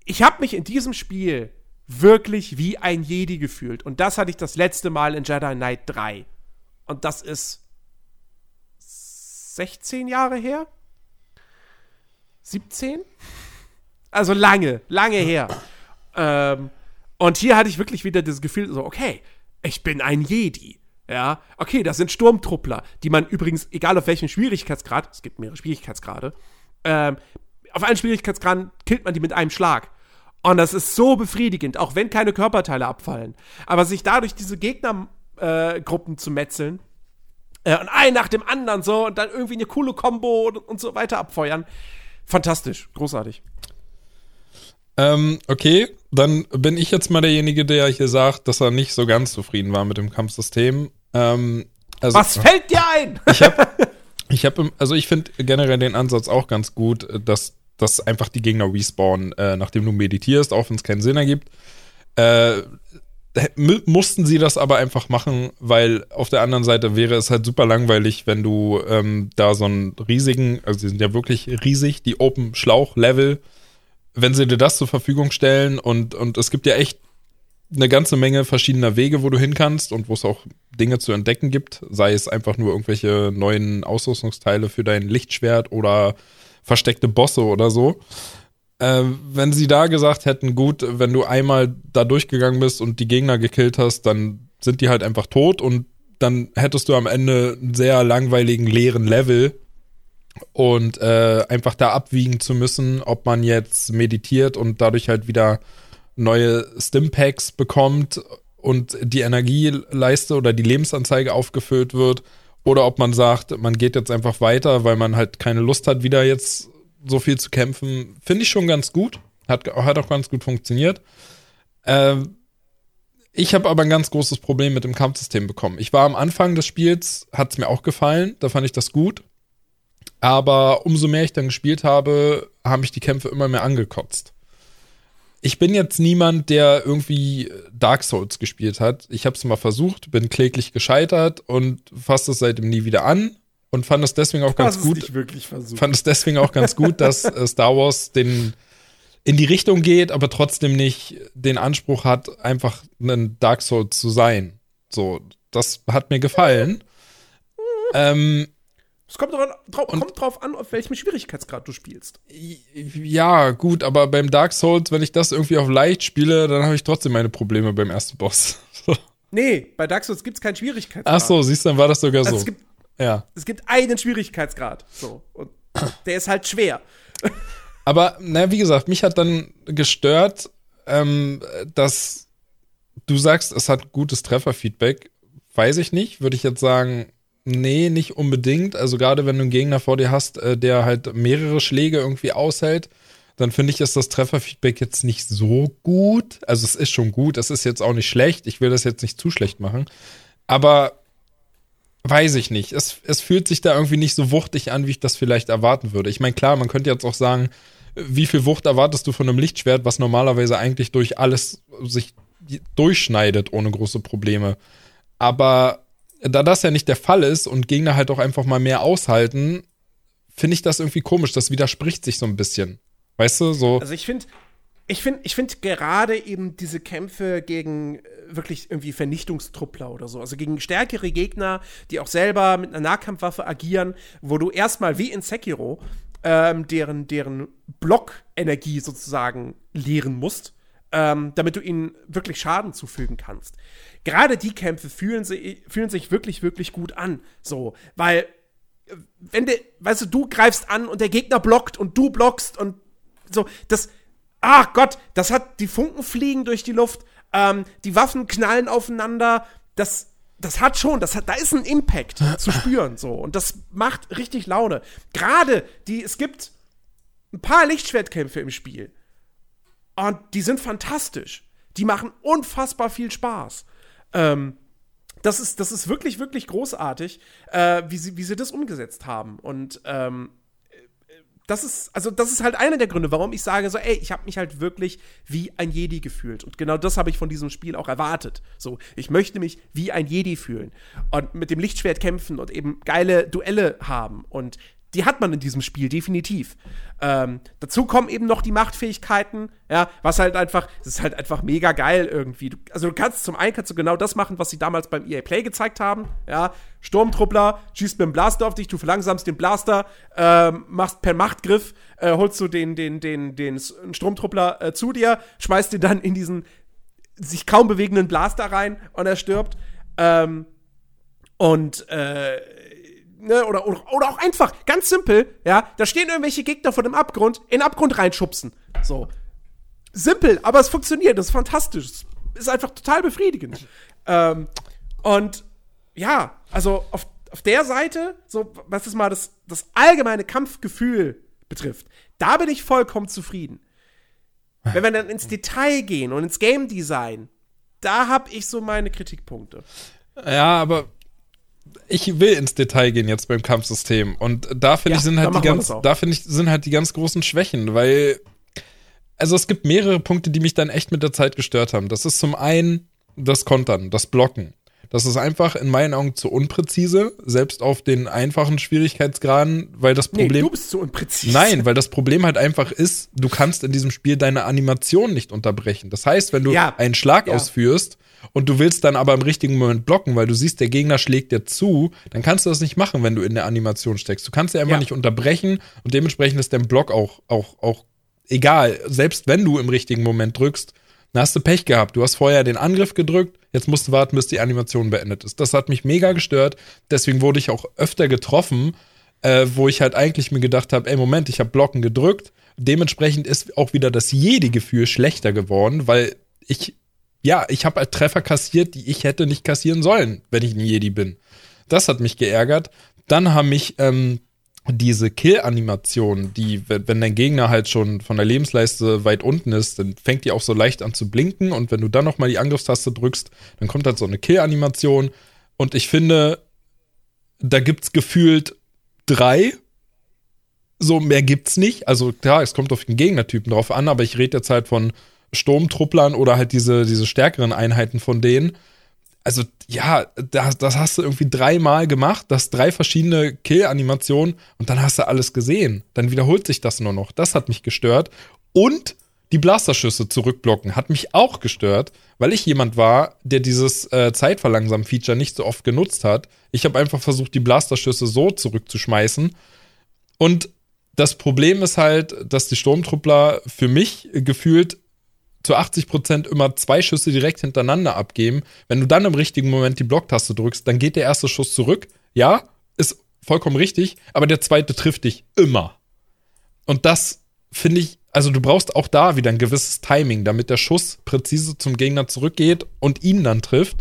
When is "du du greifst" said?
250.03-250.69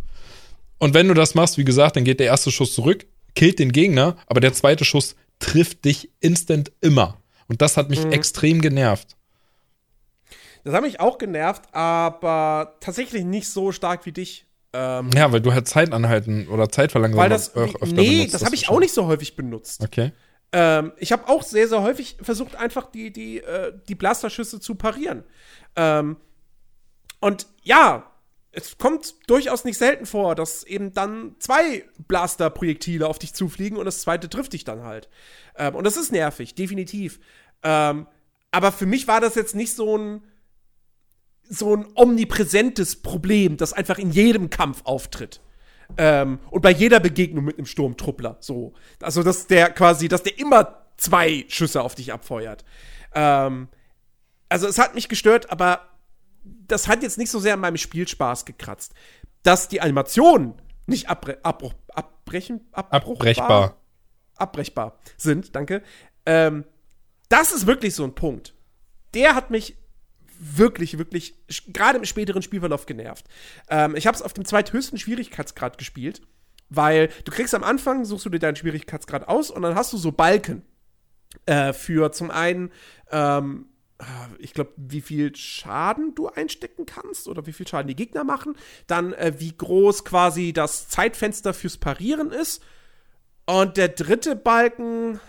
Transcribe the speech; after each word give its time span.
Und 0.79 0.95
wenn 0.95 1.09
du 1.09 1.15
das 1.15 1.35
machst, 1.35 1.59
wie 1.59 1.65
gesagt, 1.65 1.97
dann 1.97 2.05
geht 2.05 2.21
der 2.21 2.27
erste 2.27 2.53
Schuss 2.53 2.75
zurück, 2.75 3.07
killt 3.35 3.59
den 3.59 3.73
Gegner, 3.73 4.17
aber 4.29 4.41
der 4.41 4.53
zweite 4.53 4.85
Schuss 4.85 5.17
trifft 5.41 5.85
dich 5.85 6.11
instant 6.21 6.71
immer. 6.81 7.21
Und 7.49 7.61
das 7.61 7.77
hat 7.77 7.91
mich 7.91 8.05
mhm. 8.05 8.13
extrem 8.13 8.61
genervt. 8.61 9.17
Das 10.67 10.75
hat 10.75 10.83
mich 10.83 10.99
auch 10.99 11.19
genervt, 11.19 11.63
aber 11.71 12.75
tatsächlich 12.81 13.25
nicht 13.25 13.49
so 13.49 13.71
stark 13.71 14.05
wie 14.05 14.11
dich. 14.11 14.47
Ähm, 14.73 15.11
ja, 15.15 15.31
weil 15.31 15.41
du 15.41 15.55
halt 15.55 15.69
Zeit 15.69 15.93
anhalten 15.93 16.49
oder 16.49 16.69
Zeit 16.69 16.91
verlangen 16.91 17.17
weil 17.17 17.31
das, 17.31 17.55
öfter 17.55 17.87
Nee, 17.87 18.17
benutzt, 18.17 18.35
das 18.35 18.45
habe 18.45 18.57
ich 18.57 18.69
auch 18.69 18.81
nicht 18.81 18.93
so 18.93 19.07
häufig 19.07 19.37
benutzt. 19.37 19.81
Okay. 19.85 20.11
Ähm, 20.51 20.93
ich 20.99 21.13
habe 21.13 21.29
auch 21.29 21.45
sehr, 21.45 21.69
sehr 21.69 21.83
häufig 21.83 22.17
versucht, 22.21 22.57
einfach 22.57 22.91
die, 22.91 23.13
die, 23.13 23.39
äh, 23.39 23.75
die 23.89 23.95
Blasterschüsse 23.95 24.59
zu 24.59 24.75
parieren. 24.75 25.23
Ähm, 25.77 26.17
und 27.21 27.47
ja, 27.63 28.11
es 28.51 28.77
kommt 28.77 29.15
durchaus 29.29 29.65
nicht 29.65 29.79
selten 29.79 30.05
vor, 30.05 30.35
dass 30.35 30.65
eben 30.65 30.93
dann 30.93 31.37
zwei 31.39 31.85
Blaster-Projektile 32.09 33.07
auf 33.07 33.21
dich 33.21 33.35
zufliegen 33.35 33.79
und 33.79 33.85
das 33.85 34.01
zweite 34.01 34.29
trifft 34.29 34.53
dich 34.53 34.65
dann 34.65 34.83
halt. 34.83 35.09
Ähm, 35.57 35.77
und 35.77 35.85
das 35.85 35.97
ist 35.97 36.11
nervig, 36.11 36.57
definitiv. 36.57 37.21
Ähm, 37.63 38.09
aber 38.51 38.73
für 38.73 38.87
mich 38.87 39.07
war 39.07 39.21
das 39.21 39.37
jetzt 39.37 39.55
nicht 39.55 39.73
so 39.73 39.97
ein 39.97 40.23
so 41.49 41.75
ein 41.77 41.87
omnipräsentes 41.95 42.97
Problem, 42.97 43.57
das 43.57 43.73
einfach 43.73 43.99
in 43.99 44.11
jedem 44.11 44.51
Kampf 44.51 44.83
auftritt. 44.85 45.41
Ähm, 45.97 46.41
und 46.51 46.63
bei 46.63 46.71
jeder 46.71 47.01
Begegnung 47.01 47.45
mit 47.45 47.59
einem 47.59 47.67
Sturmtruppler. 47.67 48.37
So. 48.41 48.75
Also, 49.01 49.23
dass 49.23 49.47
der 49.47 49.71
quasi, 49.71 50.09
dass 50.09 50.23
der 50.23 50.39
immer 50.39 50.85
zwei 50.97 51.45
Schüsse 51.49 51.83
auf 51.83 51.95
dich 51.95 52.13
abfeuert. 52.13 52.65
Ähm, 53.15 53.69
also, 54.49 54.67
es 54.67 54.79
hat 54.79 54.95
mich 54.95 55.09
gestört, 55.09 55.51
aber 55.51 55.89
das 56.45 56.89
hat 56.89 57.03
jetzt 57.03 57.19
nicht 57.19 57.31
so 57.31 57.39
sehr 57.39 57.55
an 57.55 57.61
meinem 57.61 57.77
Spielspaß 57.77 58.45
gekratzt. 58.45 58.95
Dass 59.43 59.69
die 59.69 59.81
Animationen 59.81 60.55
nicht 60.87 61.09
abbre 61.09 61.39
abbruch, 61.43 61.75
abbrechen, 61.89 62.67
abbrechbar. 62.73 63.77
abbrechbar 64.37 64.99
sind, 65.17 65.55
danke. 65.55 65.83
Ähm, 66.25 66.65
das 67.29 67.53
ist 67.53 67.67
wirklich 67.67 67.95
so 67.95 68.05
ein 68.05 68.15
Punkt. 68.15 68.55
Der 69.15 69.35
hat 69.35 69.51
mich 69.51 69.77
wirklich, 70.39 70.99
wirklich, 70.99 71.35
gerade 71.69 71.99
im 71.99 72.05
späteren 72.05 72.43
Spielverlauf 72.43 72.87
genervt. 72.87 73.27
Ähm, 73.69 73.97
ich 73.97 74.07
habe 74.07 74.17
es 74.17 74.23
auf 74.23 74.33
dem 74.33 74.45
zweithöchsten 74.45 74.99
Schwierigkeitsgrad 74.99 75.79
gespielt, 75.79 76.23
weil 76.69 77.09
du 77.25 77.33
kriegst 77.33 77.55
am 77.55 77.65
Anfang, 77.65 78.05
suchst 78.05 78.27
du 78.27 78.31
dir 78.31 78.39
deinen 78.39 78.57
Schwierigkeitsgrad 78.57 79.29
aus 79.29 79.51
und 79.51 79.63
dann 79.63 79.75
hast 79.75 79.93
du 79.93 79.97
so 79.97 80.13
Balken 80.13 80.63
äh, 81.47 81.73
für 81.73 82.13
zum 82.13 82.31
einen, 82.31 82.71
ähm, 83.11 83.67
äh, 83.99 84.05
ich 84.39 84.53
glaube, 84.53 84.73
wie 84.77 85.01
viel 85.01 85.35
Schaden 85.37 86.15
du 86.15 86.29
einstecken 86.29 86.87
kannst 86.87 87.29
oder 87.29 87.47
wie 87.47 87.53
viel 87.53 87.67
Schaden 87.67 87.89
die 87.89 87.97
Gegner 87.97 88.25
machen, 88.25 88.57
dann 88.87 89.13
äh, 89.13 89.35
wie 89.39 89.57
groß 89.57 90.05
quasi 90.05 90.53
das 90.53 90.89
Zeitfenster 90.89 91.55
fürs 91.55 91.77
Parieren 91.77 92.31
ist 92.31 92.63
und 93.47 93.77
der 93.77 93.89
dritte 93.89 94.35
Balken, 94.35 95.21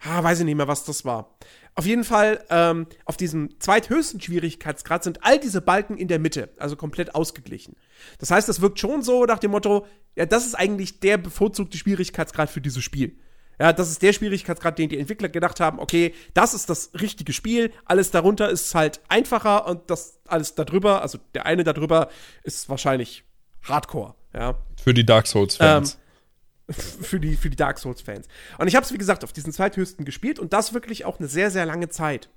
ah, 0.00 0.22
weiß 0.22 0.40
ich 0.40 0.44
nicht 0.44 0.56
mehr, 0.56 0.68
was 0.68 0.84
das 0.84 1.04
war. 1.04 1.38
Auf 1.76 1.86
jeden 1.86 2.04
Fall, 2.04 2.44
ähm, 2.50 2.86
auf 3.04 3.16
diesem 3.16 3.58
zweithöchsten 3.58 4.20
Schwierigkeitsgrad 4.20 5.02
sind 5.02 5.24
all 5.24 5.40
diese 5.40 5.60
Balken 5.60 5.96
in 5.96 6.06
der 6.06 6.20
Mitte, 6.20 6.50
also 6.58 6.76
komplett 6.76 7.14
ausgeglichen. 7.16 7.76
Das 8.18 8.30
heißt, 8.30 8.48
das 8.48 8.60
wirkt 8.60 8.78
schon 8.78 9.02
so 9.02 9.24
nach 9.24 9.40
dem 9.40 9.50
Motto, 9.50 9.86
ja, 10.14 10.24
das 10.24 10.46
ist 10.46 10.54
eigentlich 10.54 11.00
der 11.00 11.18
bevorzugte 11.18 11.76
Schwierigkeitsgrad 11.76 12.48
für 12.48 12.60
dieses 12.60 12.84
Spiel. 12.84 13.18
Ja, 13.58 13.72
das 13.72 13.90
ist 13.90 14.02
der 14.02 14.12
Schwierigkeitsgrad, 14.12 14.78
den 14.78 14.88
die 14.88 14.98
Entwickler 14.98 15.28
gedacht 15.28 15.60
haben, 15.60 15.78
okay, 15.78 16.14
das 16.32 16.54
ist 16.54 16.70
das 16.70 16.90
richtige 17.00 17.32
Spiel, 17.32 17.72
alles 17.84 18.10
darunter 18.10 18.50
ist 18.50 18.74
halt 18.74 19.00
einfacher 19.08 19.66
und 19.66 19.90
das 19.90 20.20
alles 20.26 20.54
darüber, 20.54 21.02
also 21.02 21.18
der 21.34 21.46
eine 21.46 21.64
darüber 21.64 22.08
ist 22.42 22.68
wahrscheinlich 22.68 23.24
Hardcore, 23.62 24.14
ja. 24.32 24.58
Für 24.82 24.94
die 24.94 25.06
Dark 25.06 25.26
Souls-Fans. 25.26 25.94
Ähm, 25.94 26.00
für 26.70 27.20
die, 27.20 27.36
für 27.36 27.50
die 27.50 27.56
Dark 27.56 27.78
Souls-Fans. 27.78 28.26
Und 28.58 28.68
ich 28.68 28.76
habe 28.76 28.84
es, 28.84 28.92
wie 28.92 28.98
gesagt, 28.98 29.24
auf 29.24 29.32
diesen 29.32 29.52
zweithöchsten 29.52 30.04
gespielt 30.04 30.38
und 30.38 30.52
das 30.52 30.72
wirklich 30.72 31.04
auch 31.04 31.18
eine 31.18 31.28
sehr, 31.28 31.50
sehr 31.50 31.66
lange 31.66 31.88
Zeit. 31.88 32.30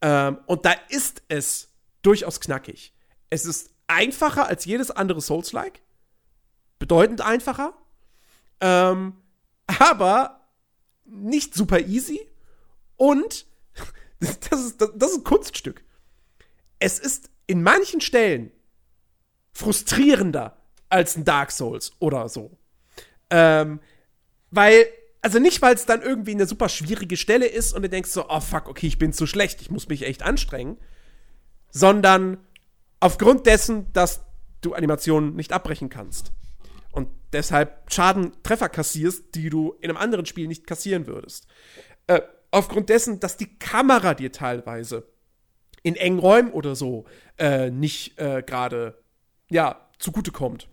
Ähm, 0.00 0.38
und 0.46 0.64
da 0.64 0.72
ist 0.88 1.22
es 1.28 1.68
durchaus 2.02 2.40
knackig. 2.40 2.94
Es 3.30 3.44
ist 3.44 3.70
einfacher 3.86 4.46
als 4.46 4.64
jedes 4.64 4.90
andere 4.90 5.20
Souls-like. 5.20 5.82
Bedeutend 6.78 7.20
einfacher. 7.20 7.74
Ähm, 8.60 9.14
aber 9.66 10.48
nicht 11.04 11.54
super 11.54 11.80
easy. 11.80 12.20
Und 12.96 13.46
das 14.20 14.60
ist, 14.60 14.80
das, 14.80 14.90
das 14.94 15.10
ist 15.12 15.18
ein 15.18 15.24
Kunststück. 15.24 15.84
Es 16.78 16.98
ist 16.98 17.30
in 17.46 17.62
manchen 17.62 18.00
Stellen 18.00 18.50
frustrierender 19.52 20.56
als 20.88 21.16
ein 21.16 21.24
Dark 21.24 21.50
Souls 21.50 21.92
oder 21.98 22.28
so. 22.28 22.56
Ähm, 23.30 23.80
weil, 24.50 24.86
also 25.22 25.38
nicht, 25.38 25.62
weil 25.62 25.74
es 25.74 25.86
dann 25.86 26.02
irgendwie 26.02 26.32
eine 26.32 26.46
super 26.46 26.68
schwierige 26.68 27.16
Stelle 27.16 27.46
ist 27.46 27.72
und 27.72 27.82
du 27.82 27.88
denkst 27.88 28.10
so, 28.10 28.26
oh 28.28 28.40
fuck, 28.40 28.68
okay, 28.68 28.86
ich 28.86 28.98
bin 28.98 29.12
zu 29.12 29.26
schlecht, 29.26 29.60
ich 29.60 29.70
muss 29.70 29.88
mich 29.88 30.02
echt 30.02 30.22
anstrengen, 30.22 30.78
sondern 31.70 32.38
aufgrund 33.00 33.46
dessen, 33.46 33.92
dass 33.92 34.24
du 34.60 34.74
Animationen 34.74 35.34
nicht 35.34 35.52
abbrechen 35.52 35.88
kannst. 35.88 36.32
Und 36.92 37.08
deshalb 37.32 37.92
Schaden, 37.92 38.32
Treffer 38.44 38.68
kassierst, 38.68 39.34
die 39.34 39.50
du 39.50 39.72
in 39.80 39.90
einem 39.90 39.98
anderen 39.98 40.26
Spiel 40.26 40.46
nicht 40.46 40.66
kassieren 40.66 41.06
würdest. 41.06 41.48
Äh, 42.06 42.20
aufgrund 42.52 42.88
dessen, 42.88 43.18
dass 43.18 43.36
die 43.36 43.58
Kamera 43.58 44.14
dir 44.14 44.30
teilweise 44.30 45.08
in 45.82 45.96
engen 45.96 46.20
Räumen 46.20 46.52
oder 46.52 46.76
so 46.76 47.04
äh, 47.36 47.70
nicht 47.70 48.18
äh, 48.18 48.42
gerade 48.46 49.02
ja 49.50 49.88
zugutekommt. 49.98 50.68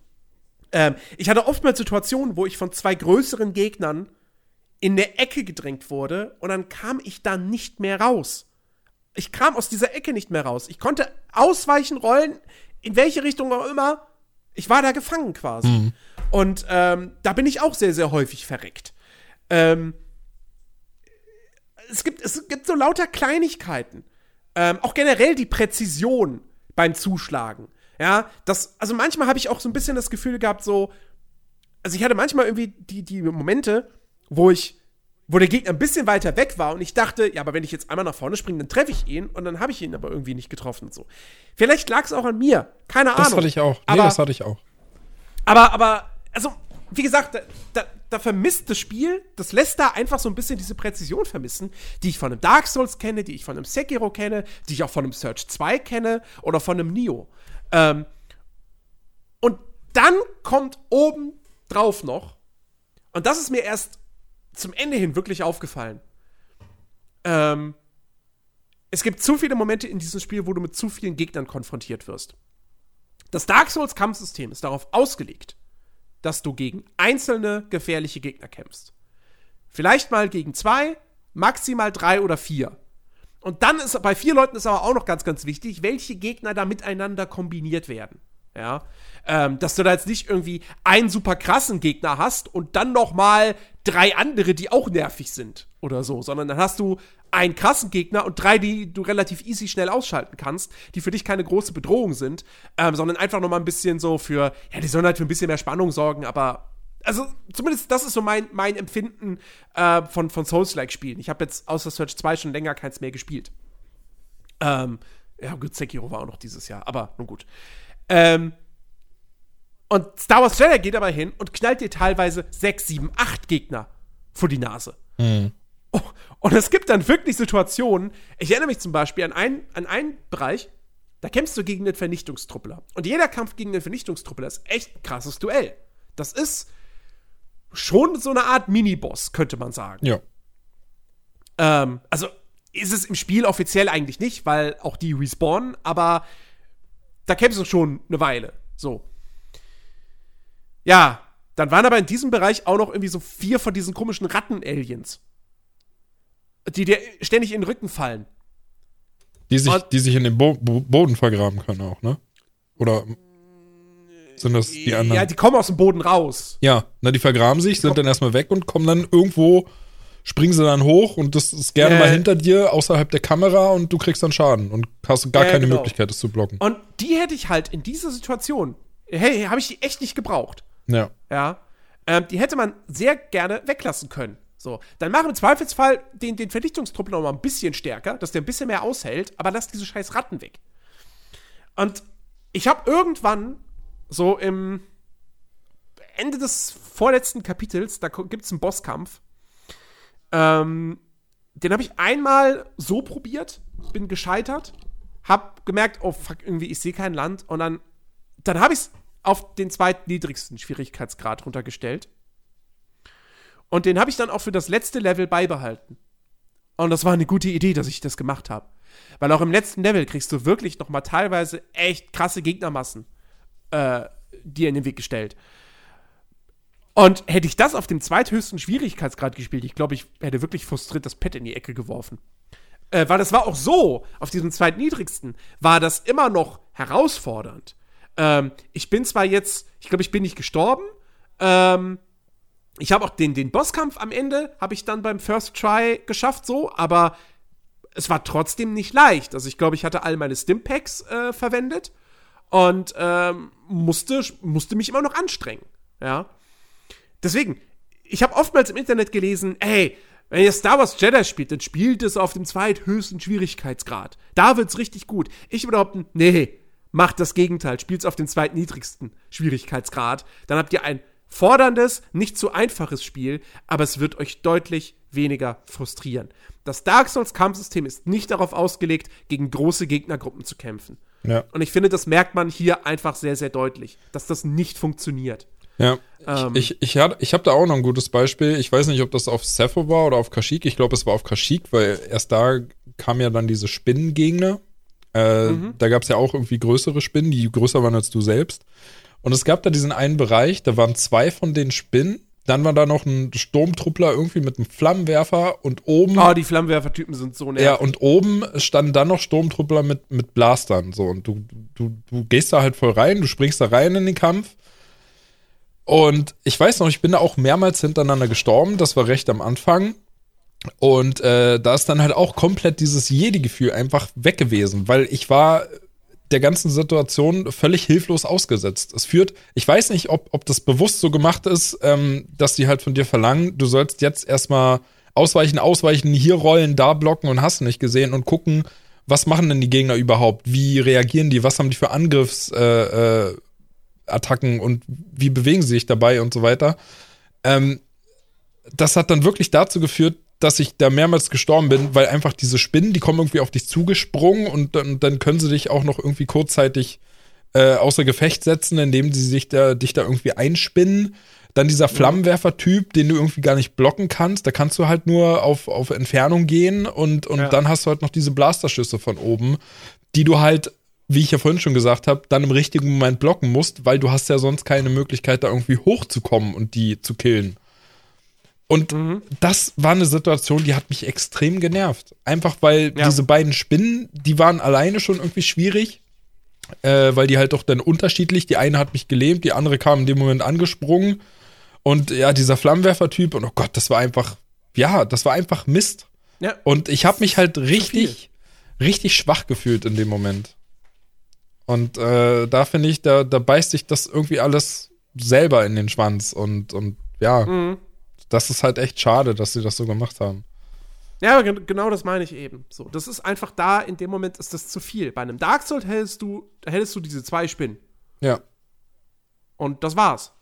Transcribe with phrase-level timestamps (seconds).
[0.72, 4.10] Ähm, ich hatte oftmals Situationen, wo ich von zwei größeren Gegnern
[4.80, 8.48] in der Ecke gedrängt wurde und dann kam ich da nicht mehr raus.
[9.14, 10.68] Ich kam aus dieser Ecke nicht mehr raus.
[10.70, 12.40] Ich konnte ausweichen, rollen,
[12.82, 14.08] in welche Richtung auch immer.
[14.54, 15.68] Ich war da gefangen quasi.
[15.68, 15.94] Mhm.
[16.32, 18.94] Und ähm, da bin ich auch sehr, sehr häufig verreckt.
[19.50, 19.94] Ähm,
[21.90, 24.06] es, gibt, es gibt so lauter Kleinigkeiten.
[24.56, 26.42] Ähm, auch generell die Präzision
[26.76, 27.68] beim Zuschlagen.
[28.02, 30.92] Ja, das, also manchmal habe ich auch so ein bisschen das Gefühl gehabt, so,
[31.84, 33.92] also ich hatte manchmal irgendwie die, die Momente,
[34.28, 34.80] wo ich,
[35.28, 37.72] wo der Gegner ein bisschen weiter weg war und ich dachte, ja, aber wenn ich
[37.72, 40.10] jetzt einmal nach vorne springe, dann treffe ich ihn und dann habe ich ihn aber
[40.10, 41.06] irgendwie nicht getroffen und so.
[41.56, 43.26] Vielleicht lag es auch an mir, keine Ahnung.
[43.26, 43.76] Das hatte ich auch.
[43.76, 44.58] Nee, aber, das hatte ich auch.
[45.46, 46.54] Aber, aber, also,
[46.90, 47.42] wie gesagt, da,
[47.74, 51.70] da, da, vermisst das Spiel, das lässt da einfach so ein bisschen diese Präzision vermissen,
[52.02, 54.82] die ich von einem Dark Souls kenne, die ich von einem Sekiro kenne, die ich
[54.82, 57.28] auch von einem Search 2 kenne oder von einem Nio.
[57.72, 58.06] Ähm,
[59.40, 59.60] und
[59.94, 61.34] dann kommt oben
[61.70, 62.38] drauf noch,
[63.14, 64.00] und das ist mir erst
[64.54, 66.02] zum Ende hin wirklich aufgefallen.
[67.24, 67.76] Ähm,
[68.90, 72.08] es gibt zu viele Momente in diesem Spiel, wo du mit zu vielen Gegnern konfrontiert
[72.08, 72.36] wirst.
[73.32, 75.56] Das Dark Souls Kampfsystem ist darauf ausgelegt,
[76.22, 78.94] dass du gegen einzelne gefährliche Gegner kämpfst.
[79.70, 80.98] Vielleicht mal gegen zwei,
[81.34, 82.78] maximal drei oder vier.
[83.42, 86.54] Und dann ist bei vier Leuten ist aber auch noch ganz, ganz wichtig, welche Gegner
[86.54, 88.22] da miteinander kombiniert werden.
[88.56, 88.84] Ja,
[89.26, 93.14] ähm, dass du da jetzt nicht irgendwie einen super krassen Gegner hast und dann noch
[93.14, 96.98] mal drei andere, die auch nervig sind oder so, sondern dann hast du
[97.32, 101.24] einen krassen Gegner und drei, die du relativ easy schnell ausschalten kannst, die für dich
[101.24, 102.44] keine große Bedrohung sind,
[102.78, 105.30] ähm, sondern einfach noch mal ein bisschen so für, ja, die sollen halt für ein
[105.30, 106.71] bisschen mehr Spannung sorgen, aber
[107.04, 109.40] also zumindest das ist so mein, mein Empfinden
[109.74, 111.20] äh, von, von Souls-like-Spielen.
[111.20, 113.52] Ich habe jetzt außer Search 2 schon länger keins mehr gespielt.
[114.60, 115.00] Ähm,
[115.40, 117.46] ja, gut, Sekiro war auch noch dieses Jahr, aber nun gut.
[118.10, 118.54] Ähm,
[119.90, 123.88] und Star Wars Jedi geht aber hin und knallt dir teilweise 6, 7, 8 Gegner
[124.34, 124.96] vor die Nase.
[125.18, 125.52] Mhm.
[125.92, 126.00] Oh,
[126.40, 130.18] und es gibt dann wirklich Situationen, ich erinnere mich zum Beispiel an einen, an einen
[130.30, 130.70] Bereich,
[131.20, 132.84] da kämpfst du gegen den Vernichtungstruppler.
[132.96, 135.76] Und jeder Kampf gegen den Vernichtungstruppler ist echt ein krasses Duell.
[136.16, 136.70] Das ist
[137.74, 140.06] schon so eine Art Mini-Boss, könnte man sagen.
[140.06, 140.20] Ja.
[141.58, 142.28] Ähm, also
[142.74, 146.26] ist es im Spiel offiziell eigentlich nicht, weil auch die respawnen, aber
[147.26, 148.54] da kämpfst du schon eine Weile.
[148.78, 149.04] So.
[150.84, 151.22] Ja,
[151.56, 155.20] dann waren aber in diesem Bereich auch noch irgendwie so vier von diesen komischen Ratten-Aliens.
[156.76, 158.26] Die dir ständig in den Rücken fallen.
[159.50, 162.20] Die sich, Und- die sich in den Bo Bo Boden vergraben können auch, ne?
[162.78, 163.04] Oder
[164.36, 165.16] sind das die anderen?
[165.16, 166.58] Ja, die kommen aus dem Boden raus.
[166.62, 169.68] Ja, na, die vergraben sich, sind dann erstmal weg und kommen dann irgendwo,
[170.24, 172.00] springen sie dann hoch und das ist gerne Äh.
[172.00, 175.52] mal hinter dir, außerhalb der Kamera und du kriegst dann Schaden und hast gar Ja,
[175.52, 175.78] keine genau.
[175.78, 176.58] Möglichkeit, das zu blocken.
[176.60, 178.76] Und die hätte ich halt in dieser Situation,
[179.08, 180.64] hey, habe ich die echt nicht gebraucht.
[180.88, 181.10] Ja.
[181.30, 181.60] Ja.
[182.08, 184.38] Ähm, die hätte man sehr gerne weglassen können.
[184.58, 188.42] So, dann mach im Zweifelsfall den, den Verdichtungstrupp noch mal ein bisschen stärker, dass der
[188.42, 190.60] ein bisschen mehr aushält, aber lass diese scheiß Ratten weg.
[191.76, 192.04] Und
[192.52, 193.56] ich habe irgendwann
[194.12, 194.82] so im
[196.18, 199.22] Ende des vorletzten Kapitels, da gibt es einen Bosskampf.
[200.32, 201.00] Ähm,
[201.56, 203.62] den habe ich einmal so probiert,
[203.94, 204.74] bin gescheitert,
[205.24, 207.48] hab gemerkt, oh fuck, irgendwie, ich sehe kein Land.
[207.48, 207.80] Und dann,
[208.44, 208.92] dann habe ich es
[209.24, 212.10] auf den zweitniedrigsten Schwierigkeitsgrad runtergestellt.
[213.70, 215.98] Und den habe ich dann auch für das letzte Level beibehalten.
[216.76, 218.68] Und das war eine gute Idee, dass ich das gemacht habe.
[219.20, 223.06] Weil auch im letzten Level kriegst du wirklich noch mal teilweise echt krasse Gegnermassen
[223.72, 224.06] äh,
[224.44, 225.36] dir in den Weg gestellt.
[226.94, 231.06] Und hätte ich das auf dem zweithöchsten Schwierigkeitsgrad gespielt, ich glaube, ich hätte wirklich frustriert
[231.06, 232.20] das Pad in die Ecke geworfen.
[232.92, 237.76] Äh, weil das war auch so, auf diesem zweitniedrigsten, war das immer noch herausfordernd.
[238.18, 240.84] Ähm, ich bin zwar jetzt, ich glaube, ich bin nicht gestorben,
[241.40, 242.00] ähm,
[242.78, 246.46] ich habe auch den, den Bosskampf am Ende, habe ich dann beim First Try geschafft,
[246.46, 247.16] so, aber
[247.94, 249.34] es war trotzdem nicht leicht.
[249.34, 251.92] Also ich glaube, ich hatte all meine Stimpacks äh, verwendet
[252.52, 255.66] und ähm, musste, musste mich immer noch anstrengen.
[256.02, 256.30] Ja.
[257.24, 257.60] Deswegen,
[258.04, 259.98] ich habe oftmals im Internet gelesen, ey,
[260.30, 264.18] wenn ihr Star Wars Jedi spielt, dann spielt es auf dem zweithöchsten Schwierigkeitsgrad.
[264.36, 265.30] Da wird's richtig gut.
[265.50, 266.60] Ich würde behaupten, nee,
[266.92, 270.26] macht das Gegenteil, spielt's auf dem zweitniedrigsten Schwierigkeitsgrad.
[270.48, 275.62] Dann habt ihr ein forderndes, nicht zu einfaches Spiel, aber es wird euch deutlich weniger
[275.66, 276.30] frustrieren.
[276.66, 280.98] Das Dark Souls Kampfsystem ist nicht darauf ausgelegt, gegen große Gegnergruppen zu kämpfen.
[281.24, 281.44] Ja.
[281.52, 285.48] Und ich finde, das merkt man hier einfach sehr, sehr deutlich, dass das nicht funktioniert.
[285.78, 285.98] Ja.
[286.28, 286.56] Ähm.
[286.56, 288.58] ich ich, ich, ich habe da auch noch ein gutes Beispiel.
[288.58, 290.66] Ich weiß nicht, ob das auf Sepho war oder auf Kashyyyk.
[290.66, 292.60] Ich glaube, es war auf Kashyyyk, weil erst da
[292.98, 294.60] kamen ja dann diese Spinnengegner.
[295.14, 295.74] Äh, Mhm.
[295.78, 298.64] Da gab es ja auch irgendwie größere Spinnen, die größer waren als du selbst.
[299.22, 302.28] Und es gab da diesen einen Bereich, da waren zwei von den Spinnen.
[302.48, 307.14] Dann war da noch ein Sturmtruppler irgendwie mit einem Flammenwerfer und oben Oh, die Flammenwerfer-Typen
[307.14, 307.66] sind so nervig.
[307.66, 310.92] ja, und oben standen dann noch Sturmtruppler mit, mit Blastern.
[310.92, 314.06] So, und du, du, du gehst da halt voll rein, du springst da rein in
[314.08, 314.56] den Kampf.
[315.86, 318.78] Und ich weiß noch, ich bin da auch mehrmals hintereinander gestorben.
[318.78, 319.96] Das war recht am Anfang.
[320.80, 325.30] Und äh, da ist dann halt auch komplett dieses Jedi-Gefühl einfach weg gewesen, weil ich
[325.30, 325.64] war
[326.32, 328.94] der ganzen Situation völlig hilflos ausgesetzt.
[328.94, 332.68] Es führt, ich weiß nicht, ob, ob das bewusst so gemacht ist, ähm, dass die
[332.68, 334.80] halt von dir verlangen, du sollst jetzt erstmal
[335.14, 338.64] ausweichen, ausweichen, hier rollen, da blocken und hast nicht gesehen und gucken,
[339.08, 340.52] was machen denn die Gegner überhaupt?
[340.52, 341.44] Wie reagieren die?
[341.44, 346.42] Was haben die für Angriffsattacken äh, äh, und wie bewegen sie sich dabei und so
[346.42, 346.78] weiter?
[347.44, 347.82] Ähm,
[348.76, 352.58] das hat dann wirklich dazu geführt, dass ich da mehrmals gestorben bin, weil einfach diese
[352.58, 356.00] Spinnen, die kommen irgendwie auf dich zugesprungen und dann, dann können sie dich auch noch
[356.00, 357.00] irgendwie kurzzeitig
[357.54, 361.16] äh, außer Gefecht setzen, indem sie sich da, dich da irgendwie einspinnen.
[361.54, 365.44] Dann dieser Flammenwerfer-Typ, den du irgendwie gar nicht blocken kannst, da kannst du halt nur
[365.44, 367.50] auf, auf Entfernung gehen und, und Ja.
[367.50, 369.58] dann hast du halt noch diese Blasterschüsse von oben,
[370.16, 370.72] die du halt,
[371.10, 374.12] wie ich ja vorhin schon gesagt habe, dann im richtigen Moment blocken musst, weil du
[374.12, 377.58] hast ja sonst keine Möglichkeit, da irgendwie hochzukommen und die zu killen.
[378.72, 378.96] Und
[379.42, 382.16] das war eine Situation, die hat mich extrem genervt.
[382.24, 383.06] Einfach weil Ja.
[383.10, 386.02] diese beiden Spinnen, die waren alleine schon irgendwie schwierig,
[386.84, 390.00] äh, weil die halt doch dann unterschiedlich, die eine hat mich gelähmt, die andere kam
[390.02, 391.22] in dem Moment angesprungen.
[391.84, 394.38] Und ja, dieser Flammenwerfer-Typ, und oh Gott, das war einfach,
[394.78, 396.06] ja, das war einfach Mist.
[396.40, 396.56] Ja.
[396.64, 398.30] Und ich habe mich halt richtig,
[398.80, 400.56] richtig schwach gefühlt in dem Moment.
[401.66, 405.90] Und äh, da finde ich, da, da beißt sich das irgendwie alles selber in den
[405.90, 406.32] Schwanz.
[406.34, 407.78] Und, und ja, Mhm.
[408.32, 410.44] Das ist halt echt schade, dass sie das so gemacht haben.
[411.22, 412.66] Ja, genau das meine ich eben.
[412.70, 415.12] So, das ist einfach da, in dem Moment ist das zu viel.
[415.12, 417.78] Bei einem Dark Souls hältst du, hättest du diese zwei Spinnen.
[418.22, 418.42] Ja.
[419.58, 420.34] Und das war's.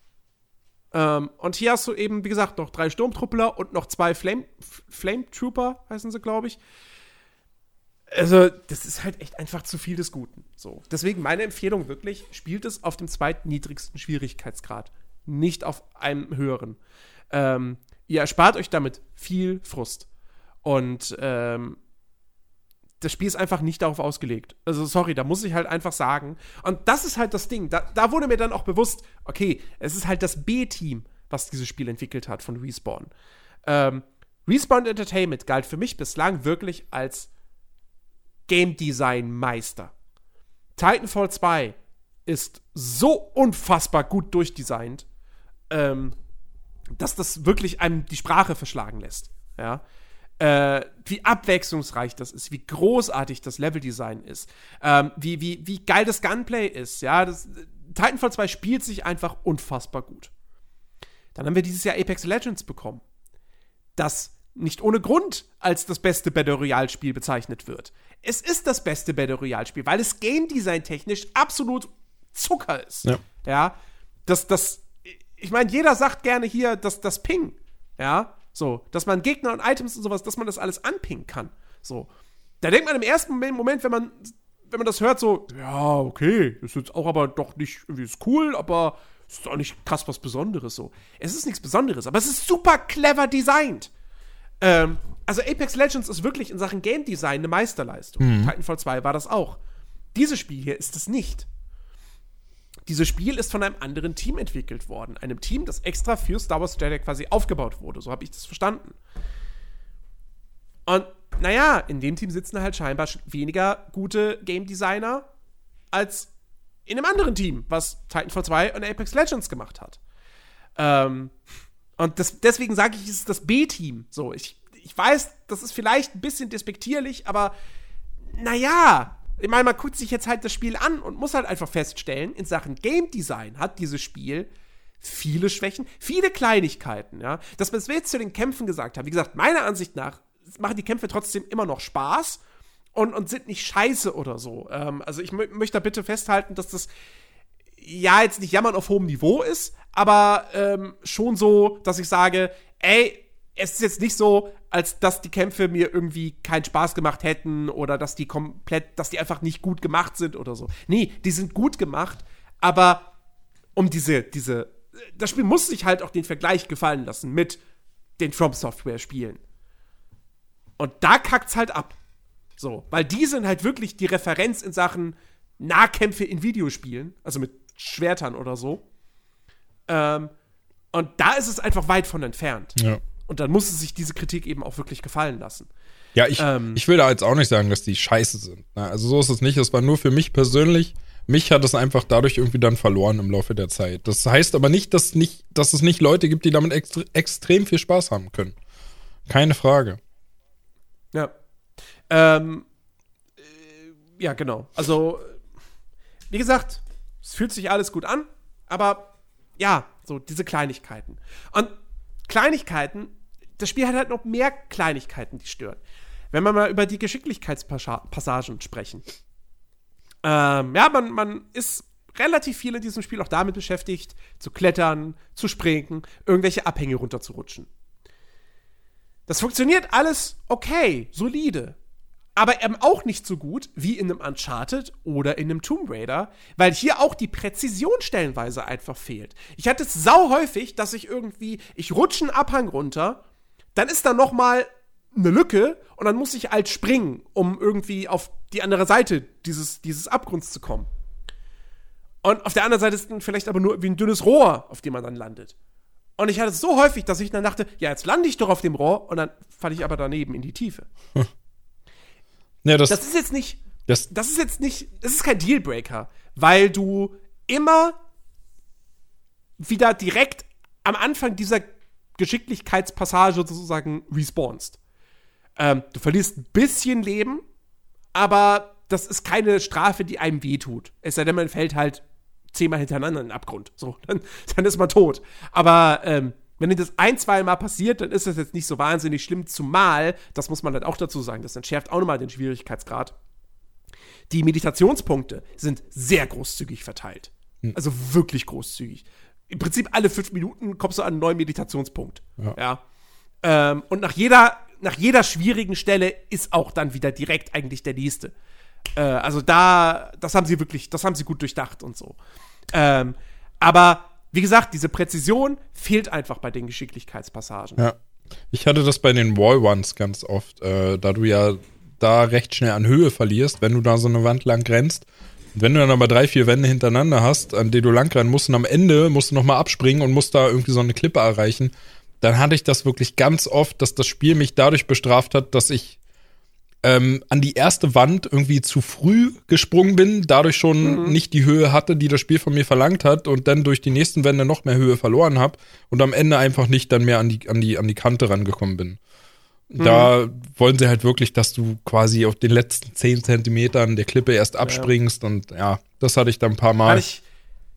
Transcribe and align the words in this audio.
Ähm, 0.94 1.30
und 1.38 1.58
hier 1.58 1.74
hast 1.74 1.86
du 1.88 1.94
eben, 1.94 2.24
wie 2.24 2.30
gesagt, 2.30 2.58
noch 2.58 2.70
drei 2.70 2.90
Sturmtruppler 2.90 3.60
und 3.60 3.74
noch 3.74 3.88
zwei 3.88 4.16
Flame, 4.16 4.46
Flame 4.88 5.30
Trooper, 5.32 5.84
heißen 5.90 6.12
sie, 6.12 6.20
glaube 6.20 6.48
ich. 6.48 6.60
Also, 8.16 8.50
das 8.50 8.86
ist 8.86 9.04
halt 9.04 9.22
echt 9.22 9.38
einfach 9.38 9.64
zu 9.64 9.78
viel 9.78 9.98
des 9.98 10.12
Guten. 10.12 10.46
So. 10.56 10.82
Deswegen 10.90 11.22
meine 11.22 11.44
Empfehlung 11.44 11.90
wirklich, 11.90 12.26
spielt 12.32 12.66
es 12.66 12.84
auf 12.84 12.96
dem 12.96 13.08
zweitniedrigsten 13.08 14.00
Schwierigkeitsgrad. 14.00 14.92
Nicht 15.26 15.64
auf 15.64 15.84
einem 15.94 16.36
höheren. 16.38 16.78
Ähm, 17.32 17.78
ihr 18.08 18.22
erspart 18.22 18.56
euch 18.56 18.70
damit 18.70 19.02
viel 19.14 19.60
Frust. 19.64 20.08
Und 20.62 21.16
ähm, 21.20 21.78
das 23.00 23.12
Spiel 23.12 23.28
ist 23.28 23.36
einfach 23.36 23.62
nicht 23.62 23.82
darauf 23.82 24.00
ausgelegt. 24.00 24.56
Also, 24.66 24.86
sorry, 24.86 25.14
da 25.14 25.24
muss 25.24 25.44
ich 25.44 25.54
halt 25.54 25.68
einfach 25.68 25.94
sagen. 25.94 26.38
Und 26.64 26.88
das 26.88 27.06
ist 27.06 27.18
halt 27.18 27.34
das 27.34 27.48
Ding. 27.48 27.70
Da, 27.70 27.90
da 27.94 28.12
wurde 28.12 28.28
mir 28.28 28.38
dann 28.38 28.52
auch 28.52 28.64
bewusst, 28.64 29.04
okay, 29.24 29.62
es 29.80 29.96
ist 29.96 30.08
halt 30.08 30.22
das 30.22 30.44
B-Team, 30.44 31.06
was 31.30 31.50
dieses 31.50 31.68
Spiel 31.68 31.88
entwickelt 31.88 32.28
hat 32.28 32.44
von 32.44 32.58
Respawn. 32.58 33.08
Ähm, 33.68 34.04
Respawn 34.48 34.86
Entertainment 34.86 35.48
galt 35.48 35.66
für 35.66 35.78
mich 35.78 35.96
bislang 35.96 36.44
wirklich 36.44 36.88
als 36.92 37.32
Game 38.48 38.76
Design 38.76 39.32
Meister. 39.32 39.94
Titanfall 40.76 41.30
2 41.30 41.76
ist 42.26 42.62
so 42.74 43.14
unfassbar 43.14 44.04
gut 44.04 44.34
durchdesignt, 44.34 45.08
ähm, 45.70 46.14
dass 46.98 47.16
das 47.16 47.46
wirklich 47.46 47.82
einem 47.82 48.06
die 48.06 48.16
Sprache 48.16 48.56
verschlagen 48.56 49.00
lässt. 49.00 49.32
Ja. 49.58 49.82
Äh, 50.40 50.86
wie 51.06 51.26
abwechslungsreich 51.26 52.16
das 52.16 52.32
ist, 52.32 52.52
wie 52.52 52.66
großartig 52.66 53.42
das 53.42 53.58
Leveldesign 53.58 54.24
ist, 54.24 54.50
ähm, 54.82 55.12
wie, 55.18 55.42
wie, 55.42 55.68
wie 55.68 55.86
geil 55.86 56.06
das 56.06 56.22
Gunplay 56.22 56.68
ist, 56.68 57.02
ja. 57.02 57.26
Das, 57.26 57.50
Titanfall 57.94 58.32
2 58.32 58.48
spielt 58.48 58.84
sich 58.84 59.06
einfach 59.06 59.38
unfassbar 59.44 60.02
gut. 60.02 60.32
Dann 61.34 61.46
haben 61.46 61.56
wir 61.56 61.62
dieses 61.62 61.84
Jahr 61.84 61.96
Apex 61.98 62.24
Legends 62.24 62.64
bekommen, 62.64 63.02
das 63.96 64.40
nicht 64.56 64.82
ohne 64.82 65.00
Grund 65.00 65.46
als 65.60 65.86
das 65.86 66.00
beste 66.00 66.32
Battle 66.32 66.54
Royale 66.54 66.90
Spiel 66.90 67.14
bezeichnet 67.14 67.68
wird. 67.68 67.94
Es 68.22 68.42
ist 68.42 68.68
das 68.68 68.84
beste 68.84 69.14
Battle 69.14 69.36
Royale 69.36 69.66
Spiel, 69.66 69.86
weil 69.86 70.00
es 70.00 70.20
Game 70.20 70.48
Design 70.48 70.84
technisch 70.84 71.28
absolut 71.34 71.90
Zucker 72.34 72.86
ist. 72.86 73.06
Ja. 73.06 73.20
ja? 73.46 73.76
Das, 74.26 74.48
das, 74.48 74.84
ich 75.42 75.52
meine, 75.52 75.70
jeder 75.70 75.96
sagt 75.96 76.24
gerne 76.24 76.46
hier, 76.46 76.76
dass 76.76 77.02
das 77.02 77.24
Ping, 77.24 77.54
ja, 77.98 78.36
so, 78.52 78.86
dass 78.92 79.06
man 79.06 79.22
Gegner 79.22 79.54
und 79.54 79.62
Items 79.64 79.96
und 79.96 80.04
sowas, 80.04 80.24
dass 80.24 80.38
man 80.38 80.46
das 80.46 80.58
alles 80.58 80.84
anpingen 80.84 81.28
kann. 81.28 81.50
So. 81.82 82.08
Da 82.62 82.72
denkt 82.72 82.86
man 82.86 82.96
im 82.96 83.02
ersten 83.02 83.34
Moment, 83.34 83.84
wenn 83.84 83.92
man, 83.92 84.12
wenn 84.70 84.80
man 84.80 84.86
das 84.86 85.00
hört, 85.02 85.20
so, 85.20 85.48
ja, 85.58 85.98
okay, 85.98 86.58
ist 86.62 86.76
jetzt 86.76 86.94
auch 86.94 87.08
aber 87.08 87.28
doch 87.28 87.56
nicht, 87.56 87.82
irgendwie 87.88 88.04
ist 88.04 88.26
cool, 88.26 88.56
aber 88.56 88.98
ist 89.28 89.48
auch 89.48 89.56
nicht 89.56 89.86
krass 89.86 90.08
was 90.08 90.20
Besonderes 90.20 90.76
so. 90.76 90.92
Es 91.20 91.36
ist 91.36 91.46
nichts 91.46 91.62
Besonderes, 91.62 92.08
aber 92.08 92.18
es 92.18 92.26
ist 92.26 92.48
super 92.48 92.78
clever 92.78 93.28
designt. 93.28 93.92
Ähm, 94.62 94.98
also 95.26 95.42
Apex 95.42 95.76
Legends 95.76 96.10
ist 96.10 96.24
wirklich 96.24 96.52
in 96.52 96.58
Sachen 96.58 96.82
Game 96.82 97.06
Design 97.06 97.42
eine 97.42 97.48
Meisterleistung. 97.48 98.26
Mhm. 98.26 98.46
Titanfall 98.48 98.80
2 98.80 99.04
war 99.04 99.14
das 99.14 99.28
auch. 99.28 99.60
Dieses 100.18 100.40
Spiel 100.40 100.64
hier 100.64 100.80
ist 100.80 100.96
es 100.96 101.08
nicht. 101.08 101.48
Dieses 102.90 103.08
Spiel 103.08 103.38
ist 103.38 103.52
von 103.52 103.62
einem 103.62 103.76
anderen 103.80 104.16
Team 104.16 104.40
entwickelt 104.40 104.90
worden. 104.90 105.16
Einem 105.18 105.40
Team, 105.40 105.64
das 105.64 105.80
extra 105.82 106.16
für 106.16 106.40
Star 106.40 106.60
Wars 106.60 106.76
Jedi 106.82 106.98
quasi 106.98 107.28
aufgebaut 107.30 107.82
wurde. 107.82 108.02
So 108.02 108.10
habe 108.10 108.24
ich 108.24 108.32
das 108.32 108.48
verstanden. 108.48 108.96
Und 110.88 111.06
naja, 111.40 111.78
in 111.78 112.02
dem 112.02 112.16
Team 112.16 112.32
sitzen 112.32 112.60
halt 112.60 112.76
scheinbar 112.76 113.08
weniger 113.28 113.86
gute 113.92 114.42
Game 114.44 114.66
Designer 114.66 115.30
als 115.92 116.34
in 116.84 116.98
einem 116.98 117.06
anderen 117.06 117.36
Team, 117.36 117.64
was 117.70 118.08
Titanfall 118.08 118.46
2 118.46 118.74
und 118.74 118.84
Apex 118.84 119.14
Legends 119.14 119.50
gemacht 119.50 119.82
hat. 119.82 120.00
Ähm, 120.76 121.30
und 121.98 122.18
das, 122.18 122.40
deswegen 122.40 122.74
sage 122.74 122.96
ich, 122.96 123.04
es 123.04 123.20
ist 123.20 123.30
das 123.30 123.46
B-Team. 123.46 124.08
So, 124.10 124.34
ich, 124.34 124.60
ich 124.74 124.98
weiß, 124.98 125.30
das 125.46 125.62
ist 125.62 125.74
vielleicht 125.74 126.16
ein 126.16 126.22
bisschen 126.22 126.50
despektierlich, 126.50 127.28
aber 127.28 127.54
naja, 128.34 129.19
ich 129.40 129.50
meine, 129.50 129.64
man 129.64 129.78
guckt 129.78 129.96
sich 129.96 130.12
jetzt 130.12 130.28
halt 130.28 130.44
das 130.44 130.54
Spiel 130.54 130.76
an 130.76 131.00
und 131.00 131.18
muss 131.18 131.34
halt 131.34 131.46
einfach 131.46 131.70
feststellen, 131.70 132.34
in 132.34 132.46
Sachen 132.46 132.76
Game 132.76 133.10
Design 133.12 133.58
hat 133.58 133.80
dieses 133.80 134.02
Spiel 134.02 134.50
viele 135.00 135.50
Schwächen, 135.50 135.88
viele 136.00 136.30
Kleinigkeiten, 136.30 137.22
ja. 137.22 137.40
Das, 137.58 137.72
was 137.72 137.88
wir 137.88 137.96
jetzt 137.96 138.12
zu 138.12 138.20
den 138.20 138.34
Kämpfen 138.34 138.68
gesagt 138.68 138.98
haben, 138.98 139.06
wie 139.06 139.12
gesagt, 139.12 139.36
meiner 139.36 139.64
Ansicht 139.64 139.96
nach 139.96 140.22
machen 140.58 140.76
die 140.76 140.84
Kämpfe 140.84 141.08
trotzdem 141.08 141.46
immer 141.50 141.66
noch 141.66 141.80
Spaß 141.80 142.40
und, 142.94 143.14
und 143.14 143.30
sind 143.30 143.48
nicht 143.48 143.66
scheiße 143.66 144.16
oder 144.16 144.40
so. 144.40 144.68
Ähm, 144.72 145.02
also 145.06 145.22
ich 145.22 145.32
möchte 145.32 145.74
da 145.74 145.80
bitte 145.80 146.04
festhalten, 146.04 146.56
dass 146.56 146.68
das 146.70 146.88
ja 147.78 148.22
jetzt 148.22 148.42
nicht 148.42 148.52
jammern 148.52 148.76
auf 148.76 148.90
hohem 148.90 149.06
Niveau 149.06 149.42
ist, 149.42 149.76
aber 149.92 150.48
ähm, 150.54 150.96
schon 151.04 151.36
so, 151.36 151.80
dass 151.84 152.00
ich 152.00 152.08
sage, 152.08 152.52
ey, 152.80 153.26
es 153.60 153.74
ist 153.74 153.82
jetzt 153.82 154.02
nicht 154.02 154.16
so, 154.16 154.52
als 154.70 155.00
dass 155.00 155.22
die 155.22 155.30
Kämpfe 155.30 155.68
mir 155.68 155.94
irgendwie 155.94 156.32
keinen 156.44 156.64
Spaß 156.64 156.96
gemacht 156.96 157.24
hätten 157.24 157.70
oder 157.70 157.98
dass 157.98 158.16
die 158.16 158.26
komplett, 158.26 158.98
dass 158.98 159.10
die 159.10 159.20
einfach 159.20 159.42
nicht 159.42 159.62
gut 159.62 159.82
gemacht 159.82 160.16
sind 160.18 160.36
oder 160.36 160.56
so. 160.56 160.68
Nee, 160.88 161.12
die 161.26 161.32
sind 161.32 161.54
gut 161.54 161.78
gemacht, 161.78 162.20
aber 162.62 163.14
um 163.74 163.90
diese, 163.90 164.24
diese, 164.24 164.74
das 165.18 165.30
Spiel 165.30 165.44
muss 165.44 165.68
sich 165.68 165.86
halt 165.86 166.02
auch 166.02 166.10
den 166.10 166.24
Vergleich 166.24 166.68
gefallen 166.68 167.06
lassen 167.06 167.34
mit 167.34 167.60
den 168.22 168.32
From 168.32 168.54
Software 168.54 168.98
Spielen. 168.98 169.40
Und 170.78 170.94
da 171.02 171.18
kackt's 171.18 171.56
halt 171.56 171.76
ab. 171.76 171.94
So, 172.56 172.86
weil 172.90 173.06
die 173.06 173.26
sind 173.26 173.46
halt 173.46 173.64
wirklich 173.64 173.98
die 173.98 174.06
Referenz 174.06 174.62
in 174.62 174.74
Sachen 174.74 175.16
Nahkämpfe 175.58 176.24
in 176.24 176.44
Videospielen, 176.44 177.14
also 177.24 177.40
mit 177.40 177.52
Schwertern 177.76 178.36
oder 178.36 178.56
so. 178.56 178.90
Ähm, 179.88 180.30
und 180.92 181.10
da 181.18 181.34
ist 181.34 181.48
es 181.48 181.60
einfach 181.60 181.88
weit 181.88 182.08
von 182.08 182.24
entfernt. 182.24 182.74
Ja. 182.80 183.00
Und 183.30 183.40
dann 183.40 183.52
muss 183.52 183.70
es 183.70 183.80
sich 183.80 183.94
diese 183.94 184.16
Kritik 184.16 184.48
eben 184.48 184.64
auch 184.64 184.80
wirklich 184.80 185.04
gefallen 185.04 185.38
lassen. 185.38 185.68
Ja, 186.16 186.26
ich, 186.26 186.40
ähm, 186.42 186.74
ich 186.76 186.88
will 186.88 186.98
da 186.98 187.12
jetzt 187.12 187.24
auch 187.24 187.36
nicht 187.36 187.48
sagen, 187.48 187.70
dass 187.70 187.84
die 187.84 187.96
scheiße 187.96 188.40
sind. 188.40 188.66
Also 188.74 189.08
so 189.08 189.20
ist 189.20 189.30
es 189.30 189.42
nicht. 189.42 189.56
Es 189.58 189.72
war 189.72 189.82
nur 189.82 190.00
für 190.00 190.10
mich 190.10 190.34
persönlich. 190.34 190.96
Mich 191.28 191.52
hat 191.52 191.64
es 191.64 191.76
einfach 191.76 192.04
dadurch 192.04 192.40
irgendwie 192.40 192.58
dann 192.58 192.76
verloren 192.76 193.20
im 193.20 193.30
Laufe 193.30 193.54
der 193.54 193.68
Zeit. 193.68 194.08
Das 194.08 194.26
heißt 194.26 194.56
aber 194.56 194.68
nicht, 194.68 194.96
dass, 194.96 195.14
nicht, 195.14 195.46
dass 195.52 195.74
es 195.74 195.84
nicht 195.84 196.02
Leute 196.02 196.28
gibt, 196.28 196.44
die 196.44 196.50
damit 196.50 196.74
extre 196.74 197.06
extrem 197.14 197.68
viel 197.68 197.78
Spaß 197.78 198.10
haben 198.10 198.32
können. 198.32 198.56
Keine 199.28 199.54
Frage. 199.54 200.00
Ja. 201.14 201.30
Ähm, 202.10 202.66
äh, 203.38 204.24
ja, 204.24 204.34
genau. 204.34 204.68
Also, 204.74 205.20
wie 206.32 206.40
gesagt, 206.40 206.82
es 207.22 207.36
fühlt 207.36 207.52
sich 207.52 207.70
alles 207.70 207.92
gut 207.92 208.06
an, 208.06 208.26
aber 208.66 209.20
ja, 209.60 209.86
so 210.04 210.18
diese 210.18 210.44
Kleinigkeiten. 210.44 211.18
Und 211.52 211.70
Kleinigkeiten 212.28 213.10
das 213.60 213.70
Spiel 213.70 213.88
hat 213.88 213.96
halt 213.96 214.10
noch 214.10 214.26
mehr 214.26 214.52
Kleinigkeiten, 214.52 215.38
die 215.38 215.48
stören. 215.48 215.78
Wenn 216.32 216.44
wir 216.44 216.54
mal 216.54 216.70
über 216.70 216.86
die 216.86 217.00
Geschicklichkeitspassagen 217.00 218.62
sprechen. 218.62 219.04
Ähm, 220.24 220.76
ja, 220.76 220.90
man, 220.90 221.12
man 221.12 221.46
ist 221.54 221.84
relativ 222.18 222.58
viel 222.58 222.76
in 222.76 222.82
diesem 222.82 223.04
Spiel 223.04 223.22
auch 223.22 223.28
damit 223.28 223.56
beschäftigt, 223.56 224.16
zu 224.40 224.52
klettern, 224.52 225.16
zu 225.36 225.48
springen, 225.48 226.04
irgendwelche 226.26 226.66
Abhänge 226.66 226.96
runterzurutschen. 226.96 227.68
Das 229.26 229.40
funktioniert 229.40 229.94
alles 229.94 230.38
okay, 230.48 231.08
solide. 231.12 231.76
Aber 232.36 232.64
eben 232.64 232.78
auch 232.78 233.04
nicht 233.06 233.28
so 233.28 233.38
gut 233.38 233.70
wie 233.76 233.98
in 233.98 234.10
einem 234.10 234.22
Uncharted 234.22 234.94
oder 235.04 235.38
in 235.38 235.52
einem 235.52 235.62
Tomb 235.62 235.90
Raider, 235.90 236.32
weil 236.56 236.74
hier 236.74 237.00
auch 237.00 237.14
die 237.14 237.28
Präzision 237.28 238.00
stellenweise 238.00 238.66
einfach 238.66 238.96
fehlt. 238.96 239.36
Ich 239.58 239.68
hatte 239.68 239.84
es 239.84 239.94
sau 239.94 240.30
häufig, 240.30 240.76
dass 240.76 240.94
ich 240.94 241.08
irgendwie, 241.08 241.60
ich 241.76 241.92
rutsche 241.92 242.26
einen 242.26 242.34
Abhang 242.34 242.70
runter 242.70 243.26
dann 243.80 243.88
ist 243.88 244.06
da 244.06 244.14
noch 244.14 244.34
mal 244.34 244.68
eine 245.16 245.30
Lücke 245.30 245.78
und 245.96 246.06
dann 246.06 246.18
muss 246.18 246.34
ich 246.34 246.52
halt 246.52 246.68
springen, 246.68 247.24
um 247.32 247.58
irgendwie 247.62 248.10
auf 248.10 248.30
die 248.52 248.62
andere 248.62 248.86
Seite 248.86 249.22
dieses, 249.46 249.80
dieses 249.80 250.10
Abgrunds 250.10 250.52
zu 250.52 250.60
kommen. 250.60 250.86
Und 252.22 252.46
auf 252.46 252.52
der 252.54 252.66
anderen 252.66 252.82
Seite 252.82 252.96
ist 252.96 253.10
dann 253.10 253.22
vielleicht 253.22 253.48
aber 253.48 253.62
nur 253.62 253.82
wie 253.82 253.90
ein 253.90 253.96
dünnes 253.96 254.26
Rohr, 254.26 254.70
auf 254.70 254.82
dem 254.82 254.92
man 254.92 255.04
dann 255.04 255.16
landet. 255.16 255.56
Und 256.18 256.28
ich 256.28 256.42
hatte 256.42 256.50
es 256.50 256.60
so 256.60 256.76
häufig, 256.76 257.06
dass 257.06 257.22
ich 257.22 257.32
dann 257.32 257.46
dachte, 257.46 257.66
ja, 257.78 257.90
jetzt 257.90 258.06
lande 258.06 258.28
ich 258.28 258.36
doch 258.36 258.50
auf 258.50 258.60
dem 258.60 258.76
Rohr 258.76 259.10
und 259.10 259.16
dann 259.16 259.32
falle 259.48 259.74
ich 259.74 259.86
aber 259.86 259.96
daneben 259.96 260.36
in 260.36 260.42
die 260.42 260.52
Tiefe. 260.52 260.86
ja, 262.66 262.76
das, 262.78 262.90
das 262.90 263.06
ist 263.06 263.16
jetzt 263.16 263.32
nicht, 263.32 263.60
das, 263.88 264.10
das 264.10 264.28
ist 264.28 264.38
jetzt 264.38 264.60
nicht, 264.60 264.90
das 265.02 265.14
ist 265.14 265.24
kein 265.24 265.40
Dealbreaker, 265.40 266.10
weil 266.36 266.70
du 266.70 267.16
immer 267.48 267.94
wieder 269.58 269.94
direkt 269.94 270.44
am 270.84 270.96
Anfang 270.96 271.38
dieser 271.38 271.62
Geschicklichkeitspassage 272.20 273.34
sozusagen 273.34 274.04
respawnst. 274.12 274.80
Ähm, 275.58 275.84
du 275.94 276.00
verlierst 276.00 276.38
ein 276.38 276.46
bisschen 276.54 277.02
Leben, 277.02 277.42
aber 278.14 278.76
das 278.90 279.08
ist 279.08 279.24
keine 279.24 279.60
Strafe, 279.60 280.06
die 280.06 280.20
einem 280.20 280.44
wehtut. 280.44 280.92
Es 281.02 281.16
sei 281.16 281.24
denn, 281.24 281.36
man 281.36 281.50
fällt 281.50 281.76
halt 281.76 282.04
zehnmal 282.54 282.80
hintereinander 282.80 283.22
in 283.22 283.28
den 283.28 283.32
Abgrund. 283.32 283.72
So, 283.76 283.98
dann, 284.08 284.22
dann 284.56 284.66
ist 284.66 284.78
man 284.78 284.90
tot. 284.90 285.22
Aber 285.52 286.02
ähm, 286.04 286.34
wenn 286.60 286.70
dir 286.70 286.76
das 286.76 286.94
ein, 286.98 287.18
zwei 287.18 287.42
Mal 287.42 287.56
passiert, 287.56 288.02
dann 288.02 288.12
ist 288.12 288.28
das 288.28 288.38
jetzt 288.38 288.54
nicht 288.54 288.68
so 288.68 288.78
wahnsinnig 288.78 289.24
schlimm, 289.24 289.48
zumal, 289.48 290.16
das 290.34 290.50
muss 290.50 290.62
man 290.62 290.74
halt 290.74 290.84
auch 290.84 290.98
dazu 290.98 291.22
sagen, 291.22 291.42
das 291.42 291.56
entschärft 291.56 291.92
auch 291.92 292.00
nochmal 292.00 292.20
den 292.20 292.30
Schwierigkeitsgrad. 292.30 293.18
Die 294.34 294.44
Meditationspunkte 294.44 295.42
sind 295.56 295.82
sehr 295.90 296.28
großzügig 296.28 296.84
verteilt. 296.84 297.32
Hm. 297.62 297.74
Also 297.76 297.92
wirklich 298.14 298.46
großzügig 298.46 299.06
im 299.50 299.60
Prinzip 299.60 299.90
alle 299.92 300.10
fünf 300.10 300.32
Minuten 300.32 300.78
kommst 300.78 301.00
du 301.00 301.02
an 301.02 301.14
einen 301.14 301.20
neuen 301.20 301.38
Meditationspunkt. 301.38 302.22
Ja. 302.38 302.56
ja. 302.58 302.84
Ähm, 303.44 303.84
und 303.90 304.02
nach 304.02 304.12
jeder, 304.12 304.58
nach 304.80 304.98
jeder 304.98 305.24
schwierigen 305.24 305.76
Stelle 305.76 306.14
ist 306.30 306.54
auch 306.54 306.72
dann 306.72 306.94
wieder 306.94 307.12
direkt 307.12 307.56
eigentlich 307.56 307.84
der 307.84 307.96
nächste. 307.96 308.32
Äh, 308.96 309.02
also 309.02 309.42
da, 309.42 310.12
das 310.20 310.36
haben 310.36 310.46
sie 310.46 310.60
wirklich, 310.60 310.90
das 310.90 311.04
haben 311.04 311.16
sie 311.16 311.24
gut 311.24 311.42
durchdacht 311.42 311.84
und 311.84 311.98
so. 311.98 312.16
Ähm, 312.74 313.16
aber 313.60 314.06
wie 314.32 314.42
gesagt, 314.42 314.74
diese 314.74 314.90
Präzision 314.90 315.58
fehlt 315.74 316.12
einfach 316.14 316.38
bei 316.38 316.52
den 316.52 316.68
Geschicklichkeitspassagen. 316.68 317.78
Ja. 317.78 317.96
Ich 318.52 318.68
hatte 318.68 318.84
das 318.84 319.00
bei 319.00 319.12
den 319.12 319.38
Wall 319.38 319.58
Ones 319.58 319.96
ganz 319.96 320.24
oft, 320.24 320.62
äh, 320.62 321.00
da 321.00 321.14
du 321.14 321.24
ja 321.24 321.54
da 321.98 322.24
recht 322.24 322.54
schnell 322.54 322.72
an 322.72 322.86
Höhe 322.86 323.10
verlierst, 323.10 323.62
wenn 323.62 323.74
du 323.74 323.82
da 323.82 323.98
so 323.98 324.08
eine 324.08 324.24
Wand 324.24 324.46
lang 324.46 324.66
rennst. 324.68 325.06
Wenn 325.62 325.74
du 325.74 325.80
dann 325.80 325.92
aber 325.92 326.08
drei, 326.08 326.28
vier 326.28 326.48
Wände 326.48 326.68
hintereinander 326.68 327.22
hast, 327.22 327.54
an 327.54 327.72
denen 327.72 327.84
du 327.84 327.92
lang 327.92 328.12
rennen 328.14 328.30
musst 328.30 328.50
und 328.50 328.56
am 328.56 328.66
Ende 328.66 329.10
musst 329.10 329.32
du 329.32 329.36
nochmal 329.36 329.58
abspringen 329.58 330.02
und 330.02 330.12
musst 330.12 330.36
da 330.36 330.48
irgendwie 330.48 330.72
so 330.72 330.80
eine 330.80 330.94
Klippe 330.94 331.20
erreichen, 331.20 331.72
dann 332.22 332.38
hatte 332.38 332.56
ich 332.56 332.64
das 332.64 332.86
wirklich 332.86 333.16
ganz 333.16 333.48
oft, 333.48 333.82
dass 333.82 333.96
das 333.96 334.08
Spiel 334.08 334.36
mich 334.36 334.56
dadurch 334.56 334.88
bestraft 334.88 335.36
hat, 335.36 335.56
dass 335.56 335.70
ich 335.70 336.00
ähm, 336.82 337.24
an 337.30 337.42
die 337.42 337.54
erste 337.54 337.94
Wand 337.94 338.28
irgendwie 338.32 338.62
zu 338.62 338.82
früh 338.82 339.32
gesprungen 339.48 339.96
bin, 339.96 340.22
dadurch 340.22 340.56
schon 340.56 341.04
mhm. 341.04 341.12
nicht 341.12 341.34
die 341.34 341.44
Höhe 341.44 341.72
hatte, 341.74 341.96
die 341.96 342.08
das 342.08 342.22
Spiel 342.22 342.40
von 342.40 342.54
mir 342.54 342.66
verlangt 342.66 343.04
hat 343.04 343.28
und 343.28 343.48
dann 343.48 343.64
durch 343.64 343.82
die 343.82 343.90
nächsten 343.90 344.24
Wände 344.24 344.46
noch 344.46 344.64
mehr 344.64 344.76
Höhe 344.76 344.96
verloren 344.96 345.40
habe 345.40 345.58
und 345.90 346.02
am 346.02 346.14
Ende 346.14 346.38
einfach 346.38 346.68
nicht 346.68 346.92
dann 346.92 347.04
mehr 347.04 347.20
an 347.20 347.30
die, 347.30 347.50
an 347.50 347.60
die, 347.60 347.78
an 347.78 347.88
die 347.88 347.96
Kante 347.96 348.30
rangekommen 348.30 348.78
bin. 348.78 348.98
Mhm. 349.70 349.84
Da 349.84 350.30
wollen 350.56 350.80
sie 350.80 350.88
halt 350.88 351.04
wirklich, 351.04 351.32
dass 351.32 351.54
du 351.54 351.78
quasi 351.86 352.26
auf 352.26 352.36
den 352.36 352.52
letzten 352.52 352.96
zehn 352.96 353.24
Zentimetern 353.24 353.96
der 353.96 354.06
Klippe 354.06 354.34
erst 354.34 354.56
abspringst 354.56 355.22
ja. 355.22 355.30
und 355.30 355.52
ja, 355.52 355.80
das 356.00 356.18
hatte 356.18 356.32
ich 356.32 356.40
dann 356.40 356.52
ein 356.52 356.58
paar 356.58 356.74
Mal. 356.74 356.90
Hatte 356.90 357.00
ich, 357.00 357.22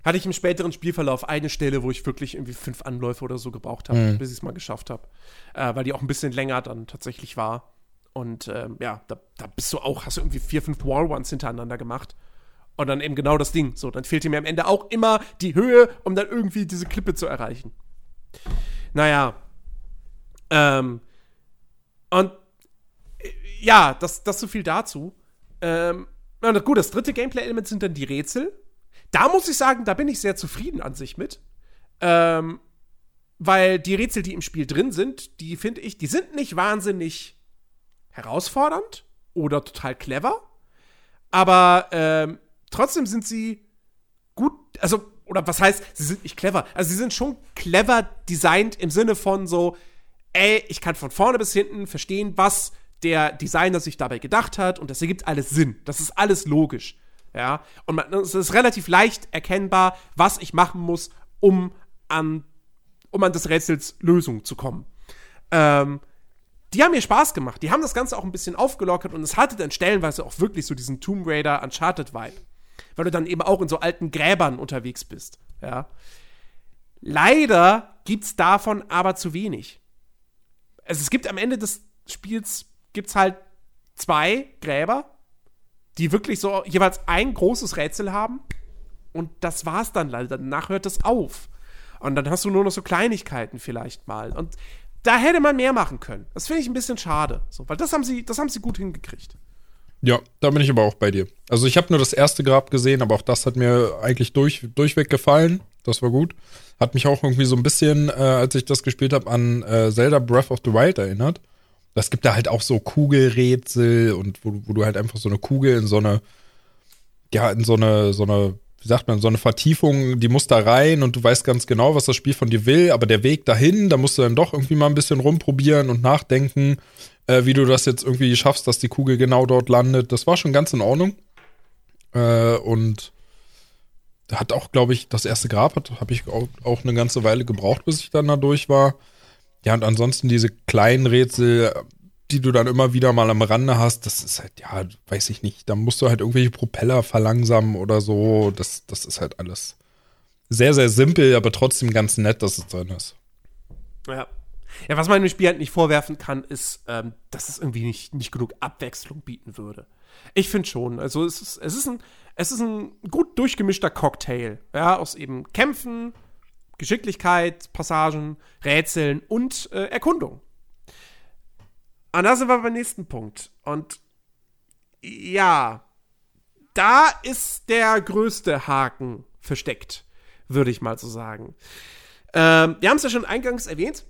hatte 0.03 0.17
ich 0.17 0.25
im 0.25 0.33
späteren 0.33 0.73
Spielverlauf 0.73 1.29
eine 1.29 1.51
Stelle, 1.51 1.83
wo 1.83 1.91
ich 1.91 2.05
wirklich 2.07 2.35
irgendwie 2.35 2.55
fünf 2.55 2.83
Anläufe 2.83 3.23
oder 3.25 3.37
so 3.37 3.51
gebraucht 3.51 3.91
habe, 3.91 3.99
mhm. 3.99 4.19
bis 4.19 4.31
ich 4.31 4.39
es 4.39 4.43
mal 4.43 4.53
geschafft 4.53 4.89
habe. 4.89 5.07
Äh, 5.53 5.75
weil 5.75 5.85
die 5.85 5.93
auch 5.93 6.01
ein 6.01 6.07
bisschen 6.07 6.33
länger 6.33 6.63
dann 6.63 6.87
tatsächlich 6.87 7.37
war. 7.37 7.75
Und 8.15 8.49
ähm, 8.49 8.77
ja, 8.81 9.03
da, 9.09 9.21
da 9.37 9.47
bist 9.47 9.71
du 9.73 9.79
auch, 9.79 10.07
hast 10.07 10.17
du 10.17 10.23
irgendwie 10.23 10.39
vier, 10.39 10.63
fünf 10.63 10.85
Wall-Ones 10.85 11.29
hintereinander 11.29 11.77
gemacht. 11.77 12.17
Und 12.77 12.87
dann 12.87 13.03
eben 13.03 13.15
genau 13.15 13.37
das 13.37 13.53
Ding. 13.53 13.73
So, 13.77 13.91
dann 13.91 14.05
fehlte 14.05 14.31
mir 14.31 14.39
am 14.39 14.47
Ende 14.47 14.67
auch 14.67 14.91
immer 14.91 15.21
die 15.43 15.55
Höhe, 15.55 15.91
um 16.05 16.15
dann 16.15 16.27
irgendwie 16.27 16.65
diese 16.65 16.87
Klippe 16.87 17.15
zu 17.15 17.27
erreichen. 17.27 17.71
Naja. 18.95 19.35
Ähm. 20.49 21.03
Und 22.13 22.31
äh, 23.19 23.31
ja, 23.61 23.95
das, 23.95 24.23
das 24.23 24.39
so 24.39 24.47
viel 24.47 24.63
dazu. 24.63 25.15
Ähm, 25.63 26.07
na 26.43 26.53
gut, 26.59 26.77
das 26.77 26.91
dritte 26.91 27.15
Gameplay-Element 27.15 27.67
sind 27.67 27.83
dann 27.83 27.95
die 27.95 28.05
Rätsel. 28.05 28.53
Da 29.11 29.29
muss 29.29 29.49
ich 29.49 29.57
sagen, 29.57 29.85
da 29.85 29.95
bin 29.95 30.09
ich 30.09 30.21
sehr 30.21 30.37
zufrieden 30.37 30.83
an 30.83 30.95
sich 30.95 31.17
mit. 31.17 31.41
Ähm, 32.01 32.61
weil 33.39 33.79
die 33.79 33.95
Rätsel, 33.95 34.23
die 34.23 34.35
im 34.35 34.43
Spiel 34.43 34.67
drin 34.67 34.93
sind, 34.93 35.41
die 35.41 35.57
finde 35.57 35.81
ich, 35.81 35.97
die 35.97 36.07
sind 36.07 36.35
nicht 36.35 36.55
wahnsinnig 36.55 37.39
herausfordernd 38.11 39.05
oder 39.33 39.65
total 39.65 39.95
clever, 39.95 40.43
aber 41.31 41.89
ähm, 41.93 42.39
trotzdem 42.71 43.07
sind 43.07 43.27
sie 43.27 43.65
gut, 44.35 44.53
also, 44.81 45.11
oder 45.25 45.47
was 45.47 45.61
heißt, 45.61 45.83
sie 45.95 46.05
sind 46.05 46.23
nicht 46.23 46.37
clever, 46.37 46.67
also 46.75 46.91
sie 46.91 46.97
sind 46.97 47.15
schon 47.15 47.37
clever 47.55 48.09
designt 48.29 48.77
im 48.77 48.91
Sinne 48.91 49.17
von 49.17 49.47
so, 49.47 49.77
ey, 50.33 50.65
ich 50.69 50.81
kann 50.81 50.95
von 50.95 51.11
vorne 51.11 51.39
bis 51.39 51.53
hinten 51.53 51.87
verstehen, 51.87 52.33
was 52.37 52.73
der 53.03 53.33
Designer 53.33 53.81
sich 53.81 53.97
dabei 53.97 54.19
gedacht 54.19 54.59
hat 54.59 54.79
und 54.79 54.91
das 54.91 55.01
ergibt 55.01 55.27
alles 55.27 55.51
Sinn. 55.51 55.77
Das 55.85 56.01
ist 56.01 56.13
alles 56.13 56.47
logisch. 56.47 56.97
Ja, 57.35 57.63
und 57.87 57.97
man, 57.97 58.13
es 58.15 58.35
ist 58.35 58.53
relativ 58.53 58.89
leicht 58.89 59.29
erkennbar, 59.31 59.97
was 60.17 60.39
ich 60.39 60.53
machen 60.53 60.81
muss, 60.81 61.11
um 61.41 61.73
an, 62.09 62.45
um 63.11 63.23
an 63.23 63.33
des 63.33 63.49
Rätsels 63.49 63.97
Lösung 64.01 64.45
zu 64.45 64.55
kommen. 64.55 64.85
Ähm, 65.51 66.01
die 66.75 66.83
haben 66.83 66.93
mir 66.93 67.03
Spaß 67.03 67.35
gemacht. 67.35 67.63
Die 67.63 67.71
haben 67.71 67.83
das 67.83 67.95
Ganze 67.95 68.17
auch 68.17 68.25
ein 68.25 68.33
bisschen 68.33 68.57
aufgelockert 68.57 69.13
und 69.13 69.23
es 69.23 69.37
hatte 69.37 69.57
dann 69.57 69.71
stellenweise 69.71 70.25
auch 70.25 70.39
wirklich 70.39 70.67
so 70.67 70.75
diesen 70.75 71.01
Tomb 71.01 71.27
Raider 71.27 71.63
Uncharted 71.63 72.15
Vibe. 72.15 72.37
Weil 72.97 73.05
du 73.07 73.11
dann 73.11 73.27
eben 73.27 73.43
auch 73.43 73.61
in 73.61 73.69
so 73.69 73.81
alten 73.81 74.11
Gräbern 74.11 74.59
unterwegs 74.59 75.05
bist. 75.05 75.39
Ja. 75.61 75.89
Leider 77.01 77.97
gibt's 78.05 78.37
davon 78.37 78.85
aber 78.89 79.17
zu 79.17 79.35
wenig. 79.35 79.82
Also 80.85 81.01
es 81.01 81.11
gibt 81.11 81.27
am 81.27 81.39
Ende 81.39 81.59
des 81.59 81.85
Spiels 82.07 82.67
gibt's 82.93 83.15
halt 83.15 83.37
zwei 83.95 84.49
Gräber, 84.61 85.05
die 85.99 86.13
wirklich 86.13 86.41
so 86.41 86.65
jeweils 86.65 87.01
ein 87.07 87.35
großes 87.35 87.77
Rätsel 87.77 88.13
haben. 88.13 88.41
Und 89.13 89.31
das 89.41 89.67
war's 89.67 89.93
dann 89.93 90.09
leider. 90.09 90.39
Danach 90.39 90.69
hört 90.69 90.87
es 90.87 91.05
auf. 91.05 91.49
Und 92.01 92.17
dann 92.17 92.29
hast 92.29 92.45
du 92.45 92.51
nur 92.51 92.65
noch 92.65 92.73
so 92.73 92.83
Kleinigkeiten 92.83 93.61
vielleicht 93.61 94.09
mal. 94.09 94.33
Und 94.33 94.57
da 95.03 95.19
hätte 95.19 95.41
man 95.41 95.57
mehr 95.57 95.73
machen 95.73 96.01
können. 96.01 96.27
Das 96.35 96.47
finde 96.47 96.63
ich 96.63 96.69
ein 96.69 96.73
bisschen 96.73 96.99
schade. 96.99 97.43
So, 97.51 97.69
weil 97.69 97.77
das 97.77 97.93
haben 97.93 98.05
sie, 98.05 98.25
das 98.25 98.39
haben 98.39 98.49
sie 98.49 98.61
gut 98.61 98.79
hingekriegt. 98.79 99.37
Ja, 100.01 100.21
da 100.41 100.51
bin 100.51 100.63
ich 100.63 100.71
aber 100.71 100.83
auch 100.83 100.95
bei 100.95 101.13
dir. 101.13 101.29
Also 101.49 101.67
ich 101.67 101.77
habe 101.77 101.87
nur 101.91 101.99
das 101.99 102.13
erste 102.13 102.43
Grab 102.43 102.71
gesehen, 102.71 103.03
aber 103.03 103.15
auch 103.15 103.23
das 103.23 103.47
hat 103.47 103.55
mir 103.55 104.01
eigentlich 104.03 104.33
durch, 104.33 104.67
durchweg 104.75 105.09
gefallen. 105.09 105.61
Das 105.85 106.03
war 106.03 106.11
gut. 106.11 106.35
Hat 106.83 106.95
mich 106.95 107.07
auch 107.07 107.23
irgendwie 107.23 107.45
so 107.45 107.55
ein 107.55 107.63
bisschen, 107.63 108.09
äh, 108.09 108.13
als 108.13 108.57
ich 108.57 108.65
das 108.65 108.83
gespielt 108.83 109.13
habe, 109.13 109.31
an 109.31 109.63
äh, 109.63 109.93
Zelda 109.93 110.19
Breath 110.19 110.51
of 110.51 110.59
the 110.65 110.73
Wild 110.73 110.99
erinnert. 110.99 111.41
Es 111.95 112.11
gibt 112.11 112.25
da 112.25 112.35
halt 112.35 112.49
auch 112.49 112.61
so 112.61 112.81
Kugelrätsel 112.81 114.15
und 114.15 114.41
wo, 114.43 114.63
wo 114.67 114.73
du 114.73 114.85
halt 114.85 114.97
einfach 114.97 115.19
so 115.19 115.29
eine 115.29 115.39
Kugel 115.39 115.79
in 115.79 115.87
so 115.87 115.99
eine, 115.99 116.23
ja, 117.33 117.53
in 117.53 117.63
so 117.63 117.75
eine, 117.75 118.13
so 118.13 118.25
eine 118.25 118.55
wie 118.81 118.89
sagt 118.89 119.07
man, 119.07 119.21
so 119.21 119.29
eine 119.29 119.39
Vertiefung, 119.39 120.19
die 120.19 120.27
muss 120.27 120.49
da 120.49 120.59
rein 120.59 121.05
und 121.05 121.15
du 121.15 121.23
weißt 121.23 121.45
ganz 121.45 121.69
genau, 121.69 121.95
was 121.95 122.07
das 122.07 122.17
Spiel 122.17 122.35
von 122.35 122.51
dir 122.51 122.67
will, 122.67 122.91
aber 122.91 123.07
der 123.07 123.23
Weg 123.23 123.45
dahin, 123.45 123.89
da 123.89 123.97
musst 123.97 124.19
du 124.19 124.23
dann 124.23 124.35
doch 124.35 124.53
irgendwie 124.53 124.75
mal 124.75 124.87
ein 124.87 124.97
bisschen 124.97 125.21
rumprobieren 125.21 125.89
und 125.89 126.03
nachdenken, 126.03 126.79
äh, 127.29 127.45
wie 127.45 127.53
du 127.53 127.65
das 127.65 127.85
jetzt 127.85 128.03
irgendwie 128.03 128.35
schaffst, 128.35 128.67
dass 128.67 128.81
die 128.81 128.89
Kugel 128.89 129.19
genau 129.19 129.47
dort 129.47 129.69
landet. 129.69 130.11
Das 130.11 130.27
war 130.27 130.37
schon 130.37 130.53
ganz 130.53 130.73
in 130.73 130.81
Ordnung. 130.81 131.15
Äh, 132.13 132.57
und 132.57 133.13
hat 134.31 134.53
auch, 134.53 134.73
glaube 134.73 134.93
ich, 134.93 135.09
das 135.09 135.25
erste 135.25 135.49
Grab 135.49 135.77
hat, 135.77 136.01
habe 136.01 136.13
ich 136.13 136.27
auch, 136.29 136.49
auch 136.63 136.85
eine 136.85 136.95
ganze 136.95 137.25
Weile 137.25 137.45
gebraucht, 137.45 137.85
bis 137.85 138.01
ich 138.01 138.11
dann 138.11 138.29
da 138.29 138.37
durch 138.37 138.69
war. 138.69 138.95
Ja, 139.65 139.75
und 139.75 139.85
ansonsten 139.85 140.29
diese 140.29 140.49
kleinen 140.49 141.07
Rätsel, 141.07 141.73
die 142.31 142.41
du 142.41 142.51
dann 142.51 142.67
immer 142.67 142.93
wieder 142.93 143.13
mal 143.13 143.31
am 143.31 143.43
Rande 143.43 143.79
hast, 143.79 144.07
das 144.07 144.25
ist 144.25 144.41
halt, 144.41 144.53
ja, 144.59 144.85
weiß 145.09 145.31
ich 145.31 145.43
nicht, 145.43 145.69
da 145.69 145.75
musst 145.75 146.01
du 146.03 146.09
halt 146.09 146.21
irgendwelche 146.21 146.51
Propeller 146.51 147.03
verlangsamen 147.03 147.77
oder 147.77 148.01
so. 148.01 148.51
Das, 148.51 148.87
das 148.87 149.05
ist 149.05 149.21
halt 149.21 149.39
alles 149.39 149.77
sehr, 150.49 150.75
sehr 150.75 150.89
simpel, 150.89 151.35
aber 151.35 151.53
trotzdem 151.53 151.91
ganz 151.91 152.19
nett, 152.19 152.43
dass 152.43 152.59
es 152.59 152.67
drin 152.67 152.89
ist. 152.89 153.17
Ja. 154.07 154.27
Ja, 154.89 154.97
was 154.97 155.09
man 155.09 155.21
dem 155.21 155.29
Spiel 155.29 155.49
halt 155.49 155.59
nicht 155.59 155.71
vorwerfen 155.71 156.17
kann, 156.19 156.45
ist, 156.45 156.83
ähm, 156.89 157.13
dass 157.31 157.51
es 157.51 157.59
irgendwie 157.59 157.85
nicht, 157.85 158.15
nicht 158.15 158.33
genug 158.33 158.55
Abwechslung 158.61 159.21
bieten 159.21 159.59
würde. 159.59 159.87
Ich 160.35 160.49
finde 160.49 160.69
schon. 160.69 160.99
Also 160.99 161.25
es 161.25 161.43
ist, 161.43 161.59
es, 161.59 161.77
ist 161.77 161.87
ein, 161.87 162.01
es 162.35 162.53
ist 162.53 162.61
ein 162.61 162.93
gut 163.11 163.39
durchgemischter 163.39 163.91
Cocktail, 163.91 164.59
ja, 164.75 164.97
aus 164.97 165.15
eben 165.15 165.45
Kämpfen, 165.53 166.15
Geschicklichkeit, 166.79 167.73
Passagen, 167.73 168.37
Rätseln 168.65 169.23
und 169.29 169.71
äh, 169.73 169.85
Erkundung. 169.87 170.41
Und 172.15 172.25
da 172.25 172.37
sind 172.37 172.49
wir 172.49 172.59
beim 172.59 172.73
nächsten 172.73 173.07
Punkt. 173.07 173.51
Und 173.63 174.01
ja, 175.03 175.85
da 176.75 177.09
ist 177.23 177.69
der 177.69 178.01
größte 178.01 178.67
Haken 178.67 179.25
versteckt, 179.41 180.05
würde 180.49 180.71
ich 180.71 180.81
mal 180.81 180.99
so 180.99 181.09
sagen. 181.09 181.55
Ähm, 182.35 182.77
wir 182.81 182.91
haben 182.91 182.97
es 182.97 183.03
ja 183.03 183.11
schon 183.11 183.25
eingangs 183.25 183.67
erwähnt. 183.67 184.05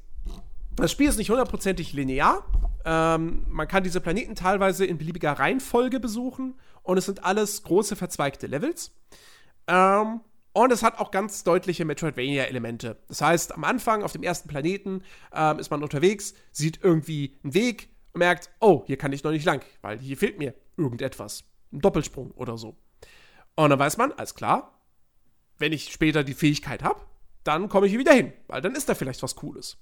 Das 0.76 0.90
Spiel 0.90 1.08
ist 1.08 1.18
nicht 1.18 1.30
hundertprozentig 1.30 1.92
linear. 1.92 2.44
Ähm, 2.84 3.44
man 3.48 3.68
kann 3.68 3.84
diese 3.84 4.00
Planeten 4.00 4.34
teilweise 4.34 4.84
in 4.86 4.98
beliebiger 4.98 5.32
Reihenfolge 5.32 6.00
besuchen 6.00 6.58
und 6.82 6.96
es 6.96 7.06
sind 7.06 7.24
alles 7.24 7.62
große 7.62 7.94
verzweigte 7.94 8.46
Levels. 8.46 8.92
Ähm, 9.66 10.20
und 10.54 10.72
es 10.72 10.82
hat 10.82 10.98
auch 10.98 11.10
ganz 11.10 11.44
deutliche 11.44 11.84
Metroidvania-Elemente. 11.84 12.98
Das 13.08 13.20
heißt, 13.20 13.52
am 13.52 13.64
Anfang 13.64 14.02
auf 14.02 14.12
dem 14.12 14.22
ersten 14.22 14.48
Planeten 14.48 15.02
ähm, 15.32 15.58
ist 15.58 15.70
man 15.70 15.82
unterwegs, 15.82 16.34
sieht 16.50 16.82
irgendwie 16.82 17.38
einen 17.42 17.54
Weg 17.54 17.88
und 18.12 18.18
merkt, 18.18 18.50
oh, 18.60 18.82
hier 18.86 18.96
kann 18.96 19.12
ich 19.12 19.24
noch 19.24 19.30
nicht 19.30 19.46
lang, 19.46 19.62
weil 19.80 19.98
hier 19.98 20.16
fehlt 20.16 20.38
mir 20.38 20.54
irgendetwas. 20.76 21.44
Ein 21.72 21.80
Doppelsprung 21.80 22.32
oder 22.32 22.58
so. 22.58 22.76
Und 23.54 23.70
dann 23.70 23.78
weiß 23.78 23.96
man, 23.96 24.12
alles 24.12 24.34
klar, 24.34 24.78
wenn 25.58 25.72
ich 25.72 25.92
später 25.92 26.24
die 26.24 26.34
Fähigkeit 26.34 26.82
habe, 26.82 27.00
dann 27.44 27.68
komme 27.68 27.86
ich 27.86 27.92
hier 27.92 28.00
wieder 28.00 28.12
hin, 28.12 28.32
weil 28.46 28.60
dann 28.60 28.74
ist 28.74 28.88
da 28.88 28.94
vielleicht 28.94 29.22
was 29.22 29.36
Cooles. 29.36 29.78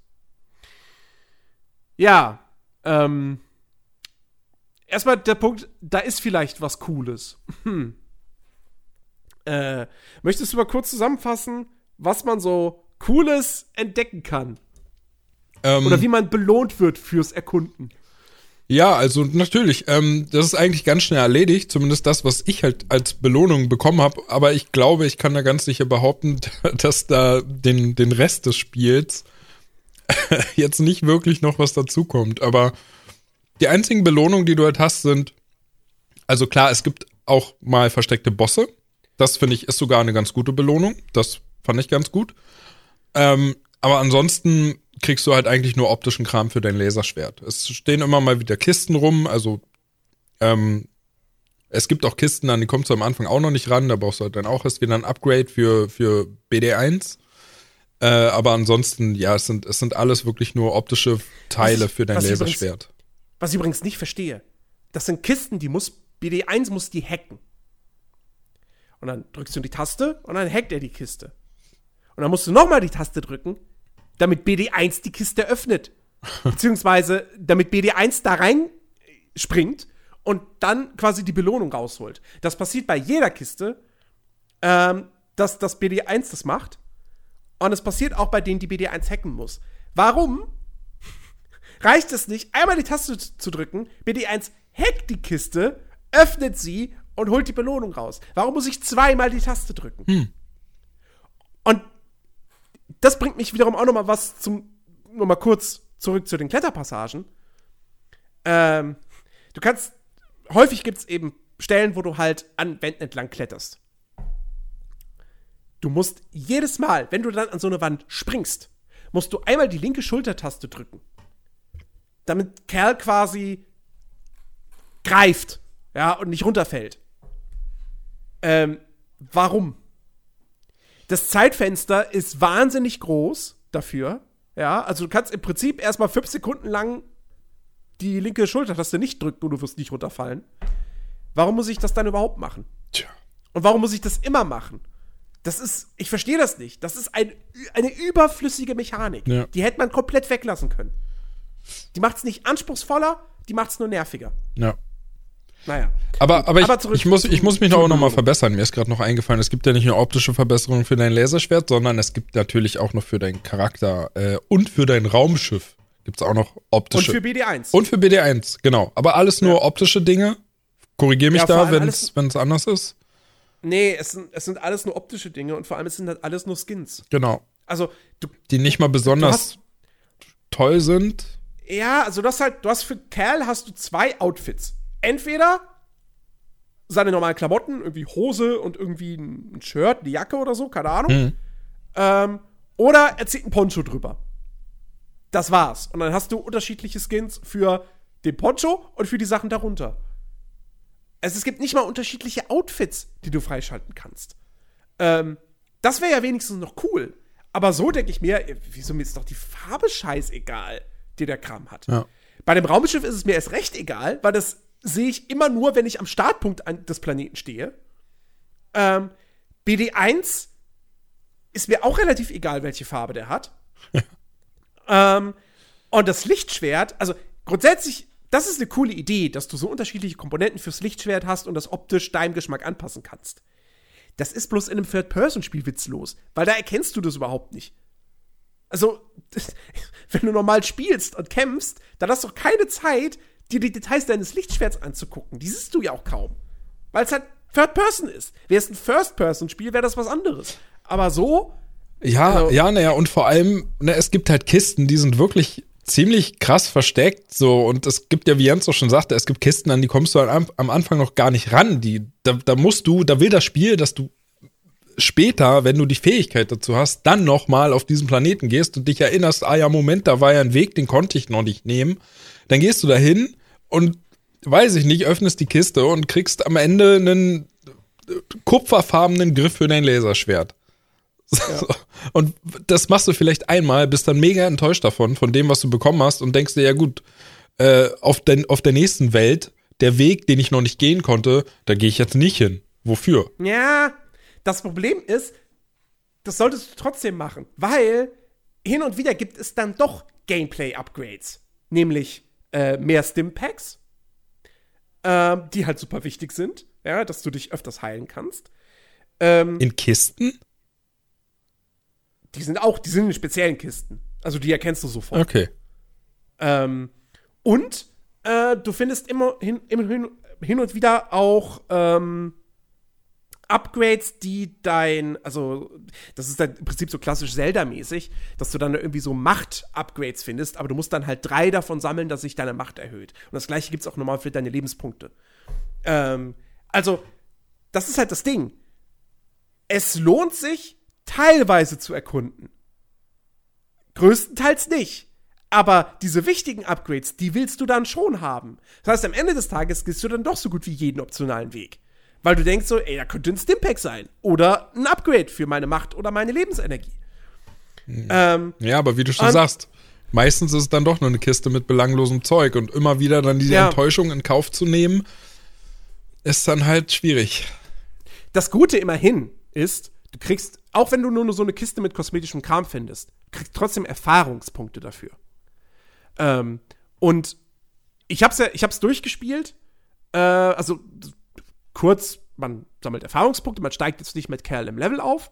Ja, 2.01 2.39
ähm, 2.83 3.41
erstmal 4.87 5.19
der 5.19 5.35
Punkt, 5.35 5.69
da 5.83 5.99
ist 5.99 6.23
vielleicht 6.23 6.63
was 6.63 6.79
Cooles. 6.79 7.37
Hm. 7.65 7.95
Äh, 9.45 9.87
möchtest 10.23 10.53
du 10.53 10.57
mal 10.57 10.65
kurz 10.65 10.89
zusammenfassen, 10.89 11.67
was 11.99 12.25
man 12.25 12.41
so 12.41 12.85
Cooles 12.99 13.67
entdecken 13.75 14.23
kann? 14.23 14.59
Ähm, 15.63 15.87
Oder 15.87 16.01
wie 16.01 16.09
man 16.09 16.31
belohnt 16.31 16.81
wird 16.81 16.97
fürs 16.97 17.33
Erkunden? 17.33 17.91
Ja, 18.67 18.95
also 18.95 19.25
natürlich, 19.25 19.85
ähm, 19.89 20.27
das 20.31 20.47
ist 20.47 20.55
eigentlich 20.55 20.85
ganz 20.85 21.03
schnell 21.03 21.21
erledigt, 21.21 21.71
zumindest 21.71 22.07
das, 22.07 22.25
was 22.25 22.43
ich 22.47 22.63
halt 22.63 22.87
als 22.89 23.13
Belohnung 23.13 23.69
bekommen 23.69 24.01
habe. 24.01 24.23
Aber 24.29 24.55
ich 24.55 24.73
glaube, 24.73 25.05
ich 25.05 25.19
kann 25.19 25.35
da 25.35 25.43
ganz 25.43 25.67
sicher 25.67 25.85
behaupten, 25.85 26.41
dass 26.79 27.07
da 27.07 27.43
den, 27.43 27.95
den 27.95 28.13
Rest 28.13 28.47
des 28.47 28.57
Spiels 28.57 29.25
jetzt 30.57 30.81
nicht 30.81 31.07
wirklich 31.07 31.43
noch 31.43 31.59
was 31.59 31.73
dazukommt. 31.73 32.43
Aber 32.43 32.73
die 33.61 33.69
einzigen 33.69 34.05
Belohnungen, 34.05 34.47
die 34.47 34.57
du 34.57 34.65
halt 34.65 34.79
hast, 34.79 35.03
sind, 35.03 35.35
also 36.27 36.47
klar, 36.47 36.71
es 36.71 36.83
gibt 36.83 37.07
auch 37.27 37.55
mal 37.61 37.91
versteckte 37.91 38.31
Bosse. 38.31 38.69
Das 39.17 39.37
finde 39.37 39.55
ich 39.55 39.69
ist 39.69 39.79
sogar 39.79 40.01
eine 40.01 40.13
ganz 40.13 40.33
gute 40.33 40.53
Belohnung. 40.53 40.97
Das 41.13 41.41
fand 41.63 41.79
ich 41.81 41.89
ganz 41.89 42.11
gut. 42.11 42.35
Ähm, 43.15 43.57
aber 43.81 43.99
ansonsten 43.99 44.79
kriegst 45.03 45.27
du 45.27 45.35
halt 45.35 45.47
eigentlich 45.47 45.77
nur 45.77 45.91
optischen 45.91 46.25
Kram 46.25 46.51
für 46.51 46.61
dein 46.61 46.77
Laserschwert. 46.77 47.43
Es 47.43 47.69
stehen 47.69 48.03
immer 48.03 48.21
mal 48.21 48.41
wieder 48.41 48.57
Kisten 48.57 48.95
rum, 48.95 49.27
also 49.27 49.61
Ähm, 50.41 50.87
es 51.71 51.87
gibt 51.87 52.05
auch 52.05 52.17
Kisten, 52.17 52.51
an 52.51 52.61
die 52.61 52.67
kommst 52.67 52.91
du 52.91 52.95
am 52.95 53.03
Anfang 53.03 53.27
auch 53.27 53.41
noch 53.41 53.53
nicht 53.53 53.71
ran. 53.71 53.89
Da 53.89 53.97
brauchst 53.97 54.21
du 54.21 54.25
halt 54.25 54.37
dann 54.37 54.47
auch 54.47 54.65
erst 54.65 54.81
wieder 54.81 54.95
ein 54.95 55.05
Upgrade 55.05 55.47
für, 55.47 55.89
für 55.89 56.27
BD1. 56.51 57.17
Äh, 58.01 58.07
aber 58.07 58.53
ansonsten, 58.53 59.15
ja, 59.15 59.35
es 59.35 59.47
sind, 59.47 59.67
es 59.67 59.79
sind 59.79 59.95
alles 59.95 60.25
wirklich 60.25 60.55
nur 60.55 60.75
optische 60.75 61.19
Teile 61.49 61.85
Was- 61.85 61.93
für 61.93 62.07
dein 62.07 62.17
was 62.17 62.25
übrigens- 62.25 62.41
Laserschwert. 62.41 62.93
Was 63.39 63.51
ich 63.51 63.57
übrigens 63.57 63.83
nicht 63.85 63.99
verstehe. 63.99 64.43
Das 64.93 65.07
sind 65.07 65.23
Kisten, 65.23 65.59
die 65.59 65.69
muss, 65.69 65.93
BD1 66.23 66.71
muss 66.71 66.91
die 66.91 67.03
hacken. 67.03 67.39
Und 69.01 69.09
dann 69.09 69.25
drückst 69.33 69.55
du 69.57 69.61
die 69.61 69.71
Taste 69.71 70.21
und 70.25 70.35
dann 70.35 70.53
hackt 70.53 70.73
er 70.73 70.81
die 70.81 70.91
Kiste. 70.91 71.33
Und 72.17 72.23
dann 72.23 72.31
musst 72.31 72.47
du 72.47 72.53
nochmal 72.53 72.81
die 72.81 72.91
Taste 72.91 73.21
drücken, 73.21 73.57
damit 74.19 74.47
BD1 74.47 75.03
die 75.03 75.13
Kiste 75.13 75.49
öffnet. 75.49 75.91
Beziehungsweise 76.45 77.27
damit 77.39 77.73
BD1 77.73 78.23
da 78.23 78.35
rein 78.35 78.69
springt 79.37 79.87
und 80.23 80.43
dann 80.61 80.95
quasi 80.97 81.25
die 81.25 81.33
Belohnung 81.33 81.73
rausholt. 81.73 82.21
Das 82.43 82.57
passiert 82.57 82.87
bei 82.87 82.97
jeder 82.97 83.31
Kiste, 83.31 83.83
ähm, 84.61 85.09
dass 85.37 85.59
das 85.59 85.81
BD1 85.81 86.31
das 86.31 86.45
macht. 86.45 86.79
Und 87.61 87.73
es 87.73 87.83
passiert 87.83 88.17
auch 88.17 88.29
bei 88.29 88.41
denen, 88.41 88.59
die 88.59 88.67
BD1 88.67 89.09
hacken 89.11 89.33
muss. 89.33 89.61
Warum? 89.95 90.49
reicht 91.81 92.11
es 92.13 92.27
nicht, 92.27 92.55
einmal 92.55 92.77
die 92.77 92.83
Taste 92.83 93.17
zu 93.17 93.51
drücken, 93.51 93.89
BD1 94.05 94.51
hackt 94.73 95.11
die 95.11 95.21
Kiste, 95.21 95.85
öffnet 96.11 96.59
sie 96.59 96.95
und 97.15 97.29
holt 97.29 97.47
die 97.49 97.53
Belohnung 97.53 97.93
raus. 97.93 98.21
Warum 98.35 98.55
muss 98.55 98.67
ich 98.67 98.83
zweimal 98.83 99.31
die 99.31 99.41
Taste 99.41 99.75
drücken? 99.75 100.05
Und 101.65 101.83
das 103.01 103.19
bringt 103.19 103.37
mich 103.37 103.53
wiederum 103.53 103.77
auch 103.77 103.85
noch 103.85 103.93
mal 103.93 104.07
was 104.07 104.39
zum, 104.39 104.71
noch 105.13 105.27
mal 105.27 105.37
kurz 105.37 105.83
zurück 105.99 106.27
zu 106.27 106.37
den 106.37 106.49
Kletterpassagen. 106.49 107.27
Ähm, 108.45 108.97
du 109.53 109.61
kannst, 109.61 109.93
häufig 110.53 110.83
gibt 110.83 110.99
es 110.99 111.05
eben 111.09 111.35
Stellen, 111.59 111.95
wo 111.95 112.03
du 112.03 112.17
halt 112.17 112.47
an 112.57 112.81
Wänden 112.81 113.03
entlang 113.03 113.29
kletterst. 113.29 113.80
Du 115.81 115.89
musst 115.89 116.23
jedes 116.31 116.79
Mal, 116.79 117.09
wenn 117.11 117.23
du 117.23 117.31
dann 117.31 117.49
an 117.49 117.59
so 117.59 117.67
eine 117.67 117.81
Wand 117.81 118.05
springst, 118.09 118.71
musst 119.13 119.33
du 119.33 119.41
einmal 119.41 119.69
die 119.69 119.79
linke 119.79 120.03
Schultertaste 120.03 120.69
drücken. 120.69 121.01
Damit 122.27 122.69
Kerl 122.69 122.97
quasi 122.99 123.67
greift, 125.05 125.61
ja, 125.95 126.13
und 126.13 126.29
nicht 126.29 126.45
runterfällt. 126.45 127.01
Ähm, 128.43 128.79
warum? 129.19 129.77
Das 131.09 131.29
Zeitfenster 131.31 132.13
ist 132.13 132.41
wahnsinnig 132.41 133.01
groß 133.01 133.59
dafür, 133.73 134.21
ja, 134.57 134.83
also 134.83 135.05
du 135.05 135.09
kannst 135.09 135.33
im 135.33 135.41
Prinzip 135.41 135.81
erstmal 135.81 136.09
fünf 136.09 136.27
Sekunden 136.27 136.69
lang 136.69 137.03
die 138.01 138.21
linke 138.21 138.47
Schultertaste 138.47 138.99
nicht 138.99 139.23
drücken 139.23 139.45
und 139.45 139.51
du 139.51 139.61
wirst 139.63 139.79
nicht 139.79 139.93
runterfallen. 139.93 140.45
Warum 141.35 141.55
muss 141.55 141.69
ich 141.69 141.79
das 141.79 141.95
dann 141.95 142.07
überhaupt 142.07 142.39
machen? 142.39 142.65
Tja. 142.93 143.09
Und 143.53 143.65
warum 143.65 143.81
muss 143.81 143.93
ich 143.93 144.01
das 144.01 144.19
immer 144.19 144.45
machen? 144.45 144.81
Das 145.43 145.59
ist, 145.59 145.89
ich 145.97 146.11
verstehe 146.11 146.37
das 146.37 146.59
nicht. 146.59 146.85
Das 146.85 146.97
ist 146.97 147.15
ein, 147.15 147.33
eine 147.73 147.91
überflüssige 147.93 148.75
Mechanik. 148.75 149.27
Ja. 149.27 149.47
Die 149.47 149.63
hätte 149.63 149.79
man 149.79 149.91
komplett 149.91 150.29
weglassen 150.29 150.69
können. 150.69 150.91
Die 151.97 152.01
macht 152.01 152.19
es 152.19 152.25
nicht 152.25 152.47
anspruchsvoller, 152.47 153.23
die 153.49 153.55
macht 153.55 153.71
es 153.71 153.79
nur 153.79 153.89
nerviger. 153.89 154.33
Ja. 154.57 154.75
Naja. 155.67 155.91
Aber, 156.19 156.49
aber, 156.49 156.63
Aber 156.63 156.75
ich, 156.75 156.81
zurück 156.81 156.97
ich, 156.97 157.07
muss, 157.07 157.25
ich 157.25 157.43
muss 157.43 157.61
mich 157.61 157.75
auch 157.75 157.89
noch 157.89 157.99
mal 157.99 158.11
verbessern. 158.11 158.55
Mir 158.55 158.63
ist 158.63 158.73
gerade 158.73 158.89
noch 158.91 159.01
eingefallen, 159.01 159.41
es 159.41 159.51
gibt 159.51 159.67
ja 159.67 159.73
nicht 159.73 159.85
nur 159.85 159.99
optische 159.99 160.33
Verbesserungen 160.33 160.85
für 160.85 160.97
dein 160.97 161.13
Laserschwert, 161.13 161.69
sondern 161.69 161.99
es 161.99 162.13
gibt 162.13 162.35
natürlich 162.35 162.79
auch 162.79 162.95
noch 162.95 163.03
für 163.03 163.19
deinen 163.19 163.43
Charakter 163.43 164.11
äh, 164.15 164.39
und 164.49 164.71
für 164.71 164.87
dein 164.87 165.07
Raumschiff 165.07 165.77
gibt 166.05 166.21
es 166.21 166.27
auch 166.27 166.35
noch 166.35 166.57
Und 166.57 166.63
optische. 166.71 167.13
für 167.13 167.19
BD1. 167.19 167.73
Und 167.73 167.89
für 167.89 167.97
BD1, 167.97 168.59
genau. 168.63 168.91
Aber 168.95 169.17
alles 169.17 169.43
nur 169.43 169.63
optische 169.63 170.01
Dinge. 170.01 170.37
Korrigier 170.97 171.31
mich 171.31 171.41
Ja, 171.43 171.47
da, 171.47 171.71
wenn 171.71 171.89
es 171.89 172.37
anders 172.37 172.67
ist. 172.67 172.97
Nee, 173.63 173.95
es 173.95 174.11
sind, 174.13 174.29
es 174.33 174.45
sind 174.45 174.59
alles 174.63 174.85
nur 174.85 174.97
optische 174.97 175.31
Dinge 175.31 175.57
und 175.57 175.67
vor 175.67 175.77
allem 175.77 175.87
es 175.87 175.97
sind 175.97 176.09
halt 176.09 176.23
alles 176.25 176.47
nur 176.47 176.57
Skins. 176.57 177.03
Genau. 177.11 177.41
Also, 177.67 177.91
du, 178.21 178.29
Die 178.51 178.59
nicht 178.59 178.79
mal 178.79 178.89
besonders 178.89 179.33
hast- 179.33 179.59
toll 180.51 180.81
sind. 180.81 181.39
ja, 181.69 182.03
also 182.03 182.21
du 182.23 182.29
hast 182.29 182.41
halt, 182.41 182.65
du 182.65 182.69
hast 182.69 182.83
für 182.83 182.97
Kerl 182.97 183.47
hast 183.47 183.69
du 183.69 183.73
zwei 183.73 184.21
Outfits. 184.21 184.75
Entweder 185.01 185.61
seine 186.89 187.13
normalen 187.13 187.37
Klamotten, 187.37 187.81
irgendwie 187.83 188.05
Hose 188.05 188.59
und 188.61 188.77
irgendwie 188.77 189.15
ein 189.15 189.61
Shirt, 189.63 190.01
eine 190.01 190.11
Jacke 190.11 190.37
oder 190.37 190.55
so, 190.57 190.69
keine 190.69 190.91
Ahnung. 190.91 191.11
Hm. 191.13 191.33
Ähm, 191.95 192.41
oder 192.77 193.15
er 193.19 193.27
zieht 193.27 193.47
ein 193.47 193.51
Poncho 193.51 193.83
drüber. 193.83 194.19
Das 195.31 195.53
war's. 195.53 195.87
Und 195.93 196.01
dann 196.01 196.13
hast 196.13 196.33
du 196.33 196.39
unterschiedliche 196.39 196.99
Skins 196.99 197.41
für 197.45 197.85
den 198.25 198.37
Poncho 198.37 198.85
und 198.97 199.07
für 199.07 199.19
die 199.19 199.25
Sachen 199.25 199.49
darunter. 199.49 199.97
Also 201.21 201.37
es 201.37 201.45
gibt 201.45 201.61
nicht 201.61 201.75
mal 201.75 201.83
unterschiedliche 201.83 202.49
Outfits, 202.51 203.09
die 203.25 203.31
du 203.31 203.41
freischalten 203.41 203.95
kannst. 203.95 204.37
Ähm, 204.99 205.37
das 205.83 206.01
wäre 206.01 206.13
ja 206.13 206.23
wenigstens 206.23 206.59
noch 206.59 206.75
cool. 206.85 207.15
Aber 207.53 207.73
so 207.73 207.91
denke 207.91 208.11
ich 208.11 208.21
mir, 208.21 208.49
äh, 208.49 208.57
wieso 208.71 208.95
mir 208.95 209.03
ist 209.03 209.17
doch 209.17 209.25
die 209.25 209.35
Farbe 209.35 209.89
scheißegal, 209.89 210.83
die 211.19 211.27
der 211.27 211.39
Kram 211.39 211.71
hat. 211.71 211.87
Ja. 211.87 212.07
Bei 212.45 212.55
dem 212.55 212.65
Raumschiff 212.65 213.05
ist 213.05 213.15
es 213.15 213.25
mir 213.25 213.33
erst 213.33 213.53
recht 213.53 213.77
egal, 213.77 214.19
weil 214.23 214.33
das 214.33 214.59
sehe 214.83 215.09
ich 215.09 215.31
immer 215.31 215.49
nur, 215.49 215.75
wenn 215.75 215.87
ich 215.87 216.01
am 216.01 216.07
Startpunkt 216.07 216.63
des 216.89 217.01
Planeten 217.01 217.37
stehe. 217.37 217.75
Ähm, 218.73 219.11
BD1 219.67 220.49
ist 221.53 221.69
mir 221.69 221.85
auch 221.85 221.99
relativ 221.99 222.31
egal, 222.31 222.63
welche 222.63 222.85
Farbe 222.85 223.13
der 223.13 223.29
hat. 223.29 223.53
ähm, 224.89 225.35
und 225.91 226.09
das 226.09 226.25
Lichtschwert, 226.25 226.95
also 226.99 227.15
grundsätzlich, 227.45 228.07
das 228.31 228.49
ist 228.49 228.59
eine 228.59 228.67
coole 228.69 228.93
Idee, 228.93 229.29
dass 229.29 229.49
du 229.49 229.57
so 229.57 229.69
unterschiedliche 229.69 230.17
Komponenten 230.17 230.59
fürs 230.59 230.81
Lichtschwert 230.81 231.27
hast 231.27 231.47
und 231.47 231.55
das 231.55 231.73
optisch 231.73 232.13
deinem 232.13 232.35
Geschmack 232.35 232.65
anpassen 232.65 233.03
kannst. 233.03 233.43
Das 234.17 234.33
ist 234.33 234.49
bloß 234.49 234.69
in 234.69 234.79
einem 234.79 234.89
Third-Person-Spiel 234.91 235.67
witzlos, 235.67 236.17
weil 236.35 236.47
da 236.47 236.53
erkennst 236.53 236.97
du 236.97 237.01
das 237.01 237.17
überhaupt 237.17 237.53
nicht. 237.55 237.75
Also, 238.69 239.01
wenn 240.11 240.21
du 240.23 240.33
normal 240.33 240.63
spielst 240.63 241.17
und 241.17 241.29
kämpfst, 241.31 241.81
dann 241.99 242.11
hast 242.11 242.23
du 242.25 242.29
doch 242.29 242.35
keine 242.35 242.69
Zeit, 242.69 243.19
dir 243.51 243.59
die 243.61 243.73
Details 243.73 244.07
deines 244.07 244.35
Lichtschwerts 244.35 244.81
anzugucken. 244.83 245.39
Die 245.41 245.49
siehst 245.49 245.75
du 245.75 245.83
ja 245.83 245.93
auch 245.93 246.05
kaum. 246.05 246.37
Weil 246.93 247.05
es 247.05 247.13
halt 247.13 247.25
Third 247.53 247.75
Person 247.75 248.09
ist. 248.09 248.33
Wäre 248.47 248.59
es 248.61 248.71
ein 248.71 248.77
First-Person-Spiel, 248.77 249.73
wäre 249.73 249.83
das 249.83 249.97
was 249.97 250.07
anderes. 250.07 250.59
Aber 250.85 251.11
so, 251.11 251.55
Ja, 252.03 252.33
Also- 252.35 252.51
ja, 252.51 252.71
naja, 252.71 252.93
und 252.93 253.09
vor 253.09 253.27
allem, 253.27 253.73
ne, 253.81 253.95
es 253.95 254.11
gibt 254.11 254.31
halt 254.31 254.47
Kisten, 254.47 254.87
die 254.87 254.97
sind 254.97 255.19
wirklich 255.19 255.65
ziemlich 255.91 256.39
krass 256.39 256.69
versteckt, 256.69 257.35
so, 257.35 257.67
und 257.67 257.87
es 257.87 258.09
gibt 258.09 258.29
ja, 258.29 258.39
wie 258.39 258.45
Jens 258.45 258.69
auch 258.69 258.75
schon 258.75 258.91
sagte, 258.91 259.15
es 259.15 259.27
gibt 259.27 259.41
Kisten, 259.41 259.71
an 259.71 259.83
die 259.83 259.89
kommst 259.89 260.15
du 260.15 260.21
am, 260.21 260.47
am 260.57 260.71
Anfang 260.71 260.99
noch 260.99 261.15
gar 261.15 261.31
nicht 261.31 261.53
ran, 261.53 261.81
die, 261.81 262.03
da, 262.23 262.39
da 262.45 262.57
musst 262.57 262.87
du, 262.87 263.05
da 263.05 263.21
will 263.21 263.29
das 263.29 263.45
Spiel, 263.45 263.77
dass 263.77 263.95
du 263.95 264.11
später, 264.99 265.65
wenn 265.65 265.77
du 265.77 265.87
die 265.87 265.95
Fähigkeit 265.95 266.53
dazu 266.53 266.77
hast, 266.77 267.03
dann 267.05 267.25
noch 267.25 267.49
mal 267.49 267.73
auf 267.73 267.85
diesen 267.85 268.07
Planeten 268.07 268.49
gehst 268.49 268.77
und 268.77 268.87
dich 268.87 269.01
erinnerst, 269.01 269.45
ah 269.45 269.57
ja, 269.57 269.69
Moment, 269.69 270.07
da 270.07 270.21
war 270.21 270.33
ja 270.33 270.41
ein 270.41 270.55
Weg, 270.55 270.75
den 270.75 270.87
konnte 270.87 271.19
ich 271.19 271.29
noch 271.29 271.43
nicht 271.43 271.67
nehmen, 271.67 271.99
dann 272.49 272.61
gehst 272.61 272.83
du 272.83 272.87
dahin 272.87 273.37
und, 273.69 273.99
weiß 274.45 274.77
ich 274.77 274.85
nicht, 274.85 275.07
öffnest 275.07 275.41
die 275.41 275.47
Kiste 275.47 275.85
und 275.85 276.09
kriegst 276.09 276.47
am 276.47 276.57
Ende 276.57 276.97
einen 276.97 277.49
äh, 278.09 278.13
kupferfarbenen 278.45 279.35
Griff 279.35 279.55
für 279.55 279.69
dein 279.69 279.85
Laserschwert. 279.85 280.55
So. 281.37 281.69
Und 282.13 282.35
das 282.67 282.89
machst 282.89 283.07
du 283.07 283.13
vielleicht 283.13 283.49
einmal, 283.49 283.87
bist 283.87 284.09
dann 284.09 284.19
mega 284.19 284.47
enttäuscht 284.47 284.83
davon, 284.83 285.15
von 285.15 285.33
dem, 285.33 285.49
was 285.49 285.61
du 285.61 285.71
bekommen 285.71 286.03
hast 286.03 286.23
und 286.23 286.35
denkst 286.35 286.55
dir, 286.55 286.63
ja 286.63 286.73
gut, 286.73 287.03
äh, 287.59 287.89
auf, 288.01 288.21
den, 288.21 288.49
auf 288.49 288.63
der 288.63 288.73
nächsten 288.73 289.13
Welt, 289.13 289.53
der 289.81 289.97
Weg, 289.99 290.27
den 290.27 290.41
ich 290.41 290.51
noch 290.51 290.61
nicht 290.61 290.79
gehen 290.79 291.03
konnte, 291.03 291.45
da 291.67 291.75
gehe 291.75 291.89
ich 291.89 291.99
jetzt 291.99 292.15
nicht 292.15 292.37
hin. 292.37 292.63
Wofür? 292.83 293.31
ja, 293.39 293.95
das 294.43 294.63
Problem 294.63 295.03
ist, 295.07 295.35
das 296.25 296.39
solltest 296.39 296.73
du 296.73 296.77
trotzdem 296.77 297.17
machen, 297.17 297.47
weil 297.57 298.11
hin 298.67 298.83
und 298.83 298.97
wieder 298.97 299.15
gibt 299.15 299.39
es 299.39 299.55
dann 299.55 299.77
doch 299.77 300.05
Gameplay-Upgrades. 300.27 301.43
Nämlich 301.71 302.25
äh, 302.53 302.79
mehr 302.79 303.03
Stimpacks, 303.03 303.79
ähm, 305.05 305.49
die 305.53 305.67
halt 305.67 305.79
super 305.79 306.05
wichtig 306.05 306.33
sind, 306.33 306.67
ja, 306.85 307.05
dass 307.05 307.23
du 307.23 307.31
dich 307.31 307.53
öfters 307.53 307.83
heilen 307.83 308.09
kannst. 308.09 308.51
Ähm, 309.21 309.59
In 309.61 309.77
Kisten? 309.77 310.39
Die 312.35 312.43
sind 312.43 312.61
auch, 312.61 312.79
die 312.79 312.91
sind 312.91 313.07
in 313.07 313.13
speziellen 313.13 313.59
Kisten. 313.59 314.01
Also 314.23 314.39
die 314.39 314.53
erkennst 314.53 314.83
du 314.85 314.89
sofort. 314.89 315.21
Okay. 315.21 315.49
Ähm, 316.39 316.91
und 317.43 317.87
äh, 318.23 318.57
du 318.57 318.73
findest 318.73 319.09
immer 319.09 319.37
hin, 319.41 319.61
immer 319.69 319.87
hin, 319.87 320.09
hin 320.43 320.61
und 320.61 320.75
wieder 320.75 321.13
auch 321.13 321.63
ähm, 321.69 322.35
Upgrades, 323.51 324.19
die 324.21 324.61
dein, 324.63 325.23
also 325.25 325.71
das 326.15 326.29
ist 326.29 326.39
dann 326.39 326.55
im 326.57 326.65
Prinzip 326.65 326.91
so 326.91 326.99
klassisch 326.99 327.35
Zelda-mäßig, 327.35 328.11
dass 328.39 328.53
du 328.53 328.59
dann 328.59 328.75
irgendwie 328.75 329.01
so 329.01 329.13
Macht-Upgrades 329.13 330.23
findest, 330.23 330.57
aber 330.57 330.69
du 330.69 330.75
musst 330.75 330.93
dann 330.93 331.07
halt 331.07 331.21
drei 331.23 331.51
davon 331.51 331.81
sammeln, 331.81 332.09
dass 332.09 332.21
sich 332.21 332.35
deine 332.37 332.53
Macht 332.53 332.79
erhöht. 332.79 333.13
Und 333.27 333.35
das 333.35 333.47
gleiche 333.47 333.71
gibt's 333.71 333.87
auch 333.87 333.97
nochmal 333.97 334.19
für 334.19 334.31
deine 334.31 334.51
Lebenspunkte. 334.51 335.11
Ähm, 335.85 336.35
also, 336.69 337.03
das 337.73 337.89
ist 337.89 337.99
halt 337.99 338.13
das 338.13 338.23
Ding. 338.23 338.53
Es 339.67 339.99
lohnt 339.99 340.35
sich, 340.35 340.80
teilweise 341.11 341.79
zu 341.79 341.93
erkunden. 341.93 342.51
Größtenteils 343.95 344.69
nicht. 344.69 345.09
Aber 345.51 345.97
diese 346.01 346.27
wichtigen 346.27 346.65
Upgrades, 346.65 347.17
die 347.17 347.35
willst 347.35 347.61
du 347.61 347.67
dann 347.67 347.85
schon 347.85 348.21
haben. 348.21 348.59
Das 348.85 348.93
heißt, 348.95 349.05
am 349.05 349.13
Ende 349.13 349.35
des 349.35 349.49
Tages 349.49 349.85
gehst 349.85 350.03
du 350.05 350.09
dann 350.09 350.23
doch 350.23 350.37
so 350.37 350.49
gut 350.49 350.67
wie 350.67 350.73
jeden 350.73 351.01
optionalen 351.01 351.53
Weg. 351.53 351.81
Weil 352.23 352.37
du 352.37 352.45
denkst 352.45 352.67
so, 352.67 352.79
ey, 352.79 352.97
da 352.97 353.05
könnte 353.05 353.31
ein 353.31 353.37
Stimpack 353.37 353.81
sein. 353.81 354.09
Oder 354.23 354.71
ein 354.77 354.87
Upgrade 354.87 355.29
für 355.29 355.47
meine 355.47 355.67
Macht 355.67 355.97
oder 355.97 356.13
meine 356.13 356.31
Lebensenergie. 356.31 356.93
Ähm, 357.89 358.55
ja, 358.61 358.79
aber 358.79 358.97
wie 358.97 359.03
du 359.03 359.13
schon 359.13 359.33
sagst, 359.33 359.69
meistens 360.13 360.53
ist 360.53 360.63
es 360.63 360.69
dann 360.69 360.85
doch 360.85 361.01
nur 361.01 361.09
eine 361.09 361.19
Kiste 361.19 361.51
mit 361.51 361.67
belanglosem 361.67 362.23
Zeug 362.23 362.55
und 362.55 362.71
immer 362.71 363.01
wieder 363.01 363.21
dann 363.21 363.41
diese 363.41 363.55
Ja. 363.55 363.67
Enttäuschung 363.69 364.13
in 364.13 364.23
Kauf 364.23 364.53
zu 364.53 364.65
nehmen, 364.67 365.05
ist 366.23 366.47
dann 366.47 366.67
halt 366.67 366.93
schwierig. 366.93 367.49
Das 368.33 368.53
Gute 368.53 368.79
immerhin 368.79 369.31
ist, 369.53 369.91
du 370.13 370.19
kriegst, 370.19 370.59
auch 370.73 370.93
wenn 370.93 371.03
du 371.03 371.11
nur 371.11 371.33
so 371.33 371.43
eine 371.43 371.53
Kiste 371.53 371.81
mit 371.81 371.95
kosmetischem 371.95 372.43
Kram 372.43 372.65
findest, 372.65 373.13
kriegst 373.31 373.55
trotzdem 373.55 373.85
Erfahrungspunkte 373.85 374.81
dafür. 374.81 375.11
Ähm, 376.19 376.61
und 376.99 377.37
ich 378.09 378.23
hab's 378.23 378.39
ja, 378.39 378.47
ich 378.53 378.63
hab's 378.63 378.81
durchgespielt. 378.81 379.55
Äh, 380.13 380.19
also 380.19 380.81
kurz, 381.73 382.19
man 382.37 382.67
sammelt 382.83 383.03
Erfahrungspunkte, 383.03 383.63
man 383.63 383.73
steigt 383.73 384.01
jetzt 384.01 384.17
nicht 384.17 384.29
mit 384.29 384.45
Kerl 384.45 384.69
im 384.69 384.79
Level 384.79 385.01
auf, 385.01 385.31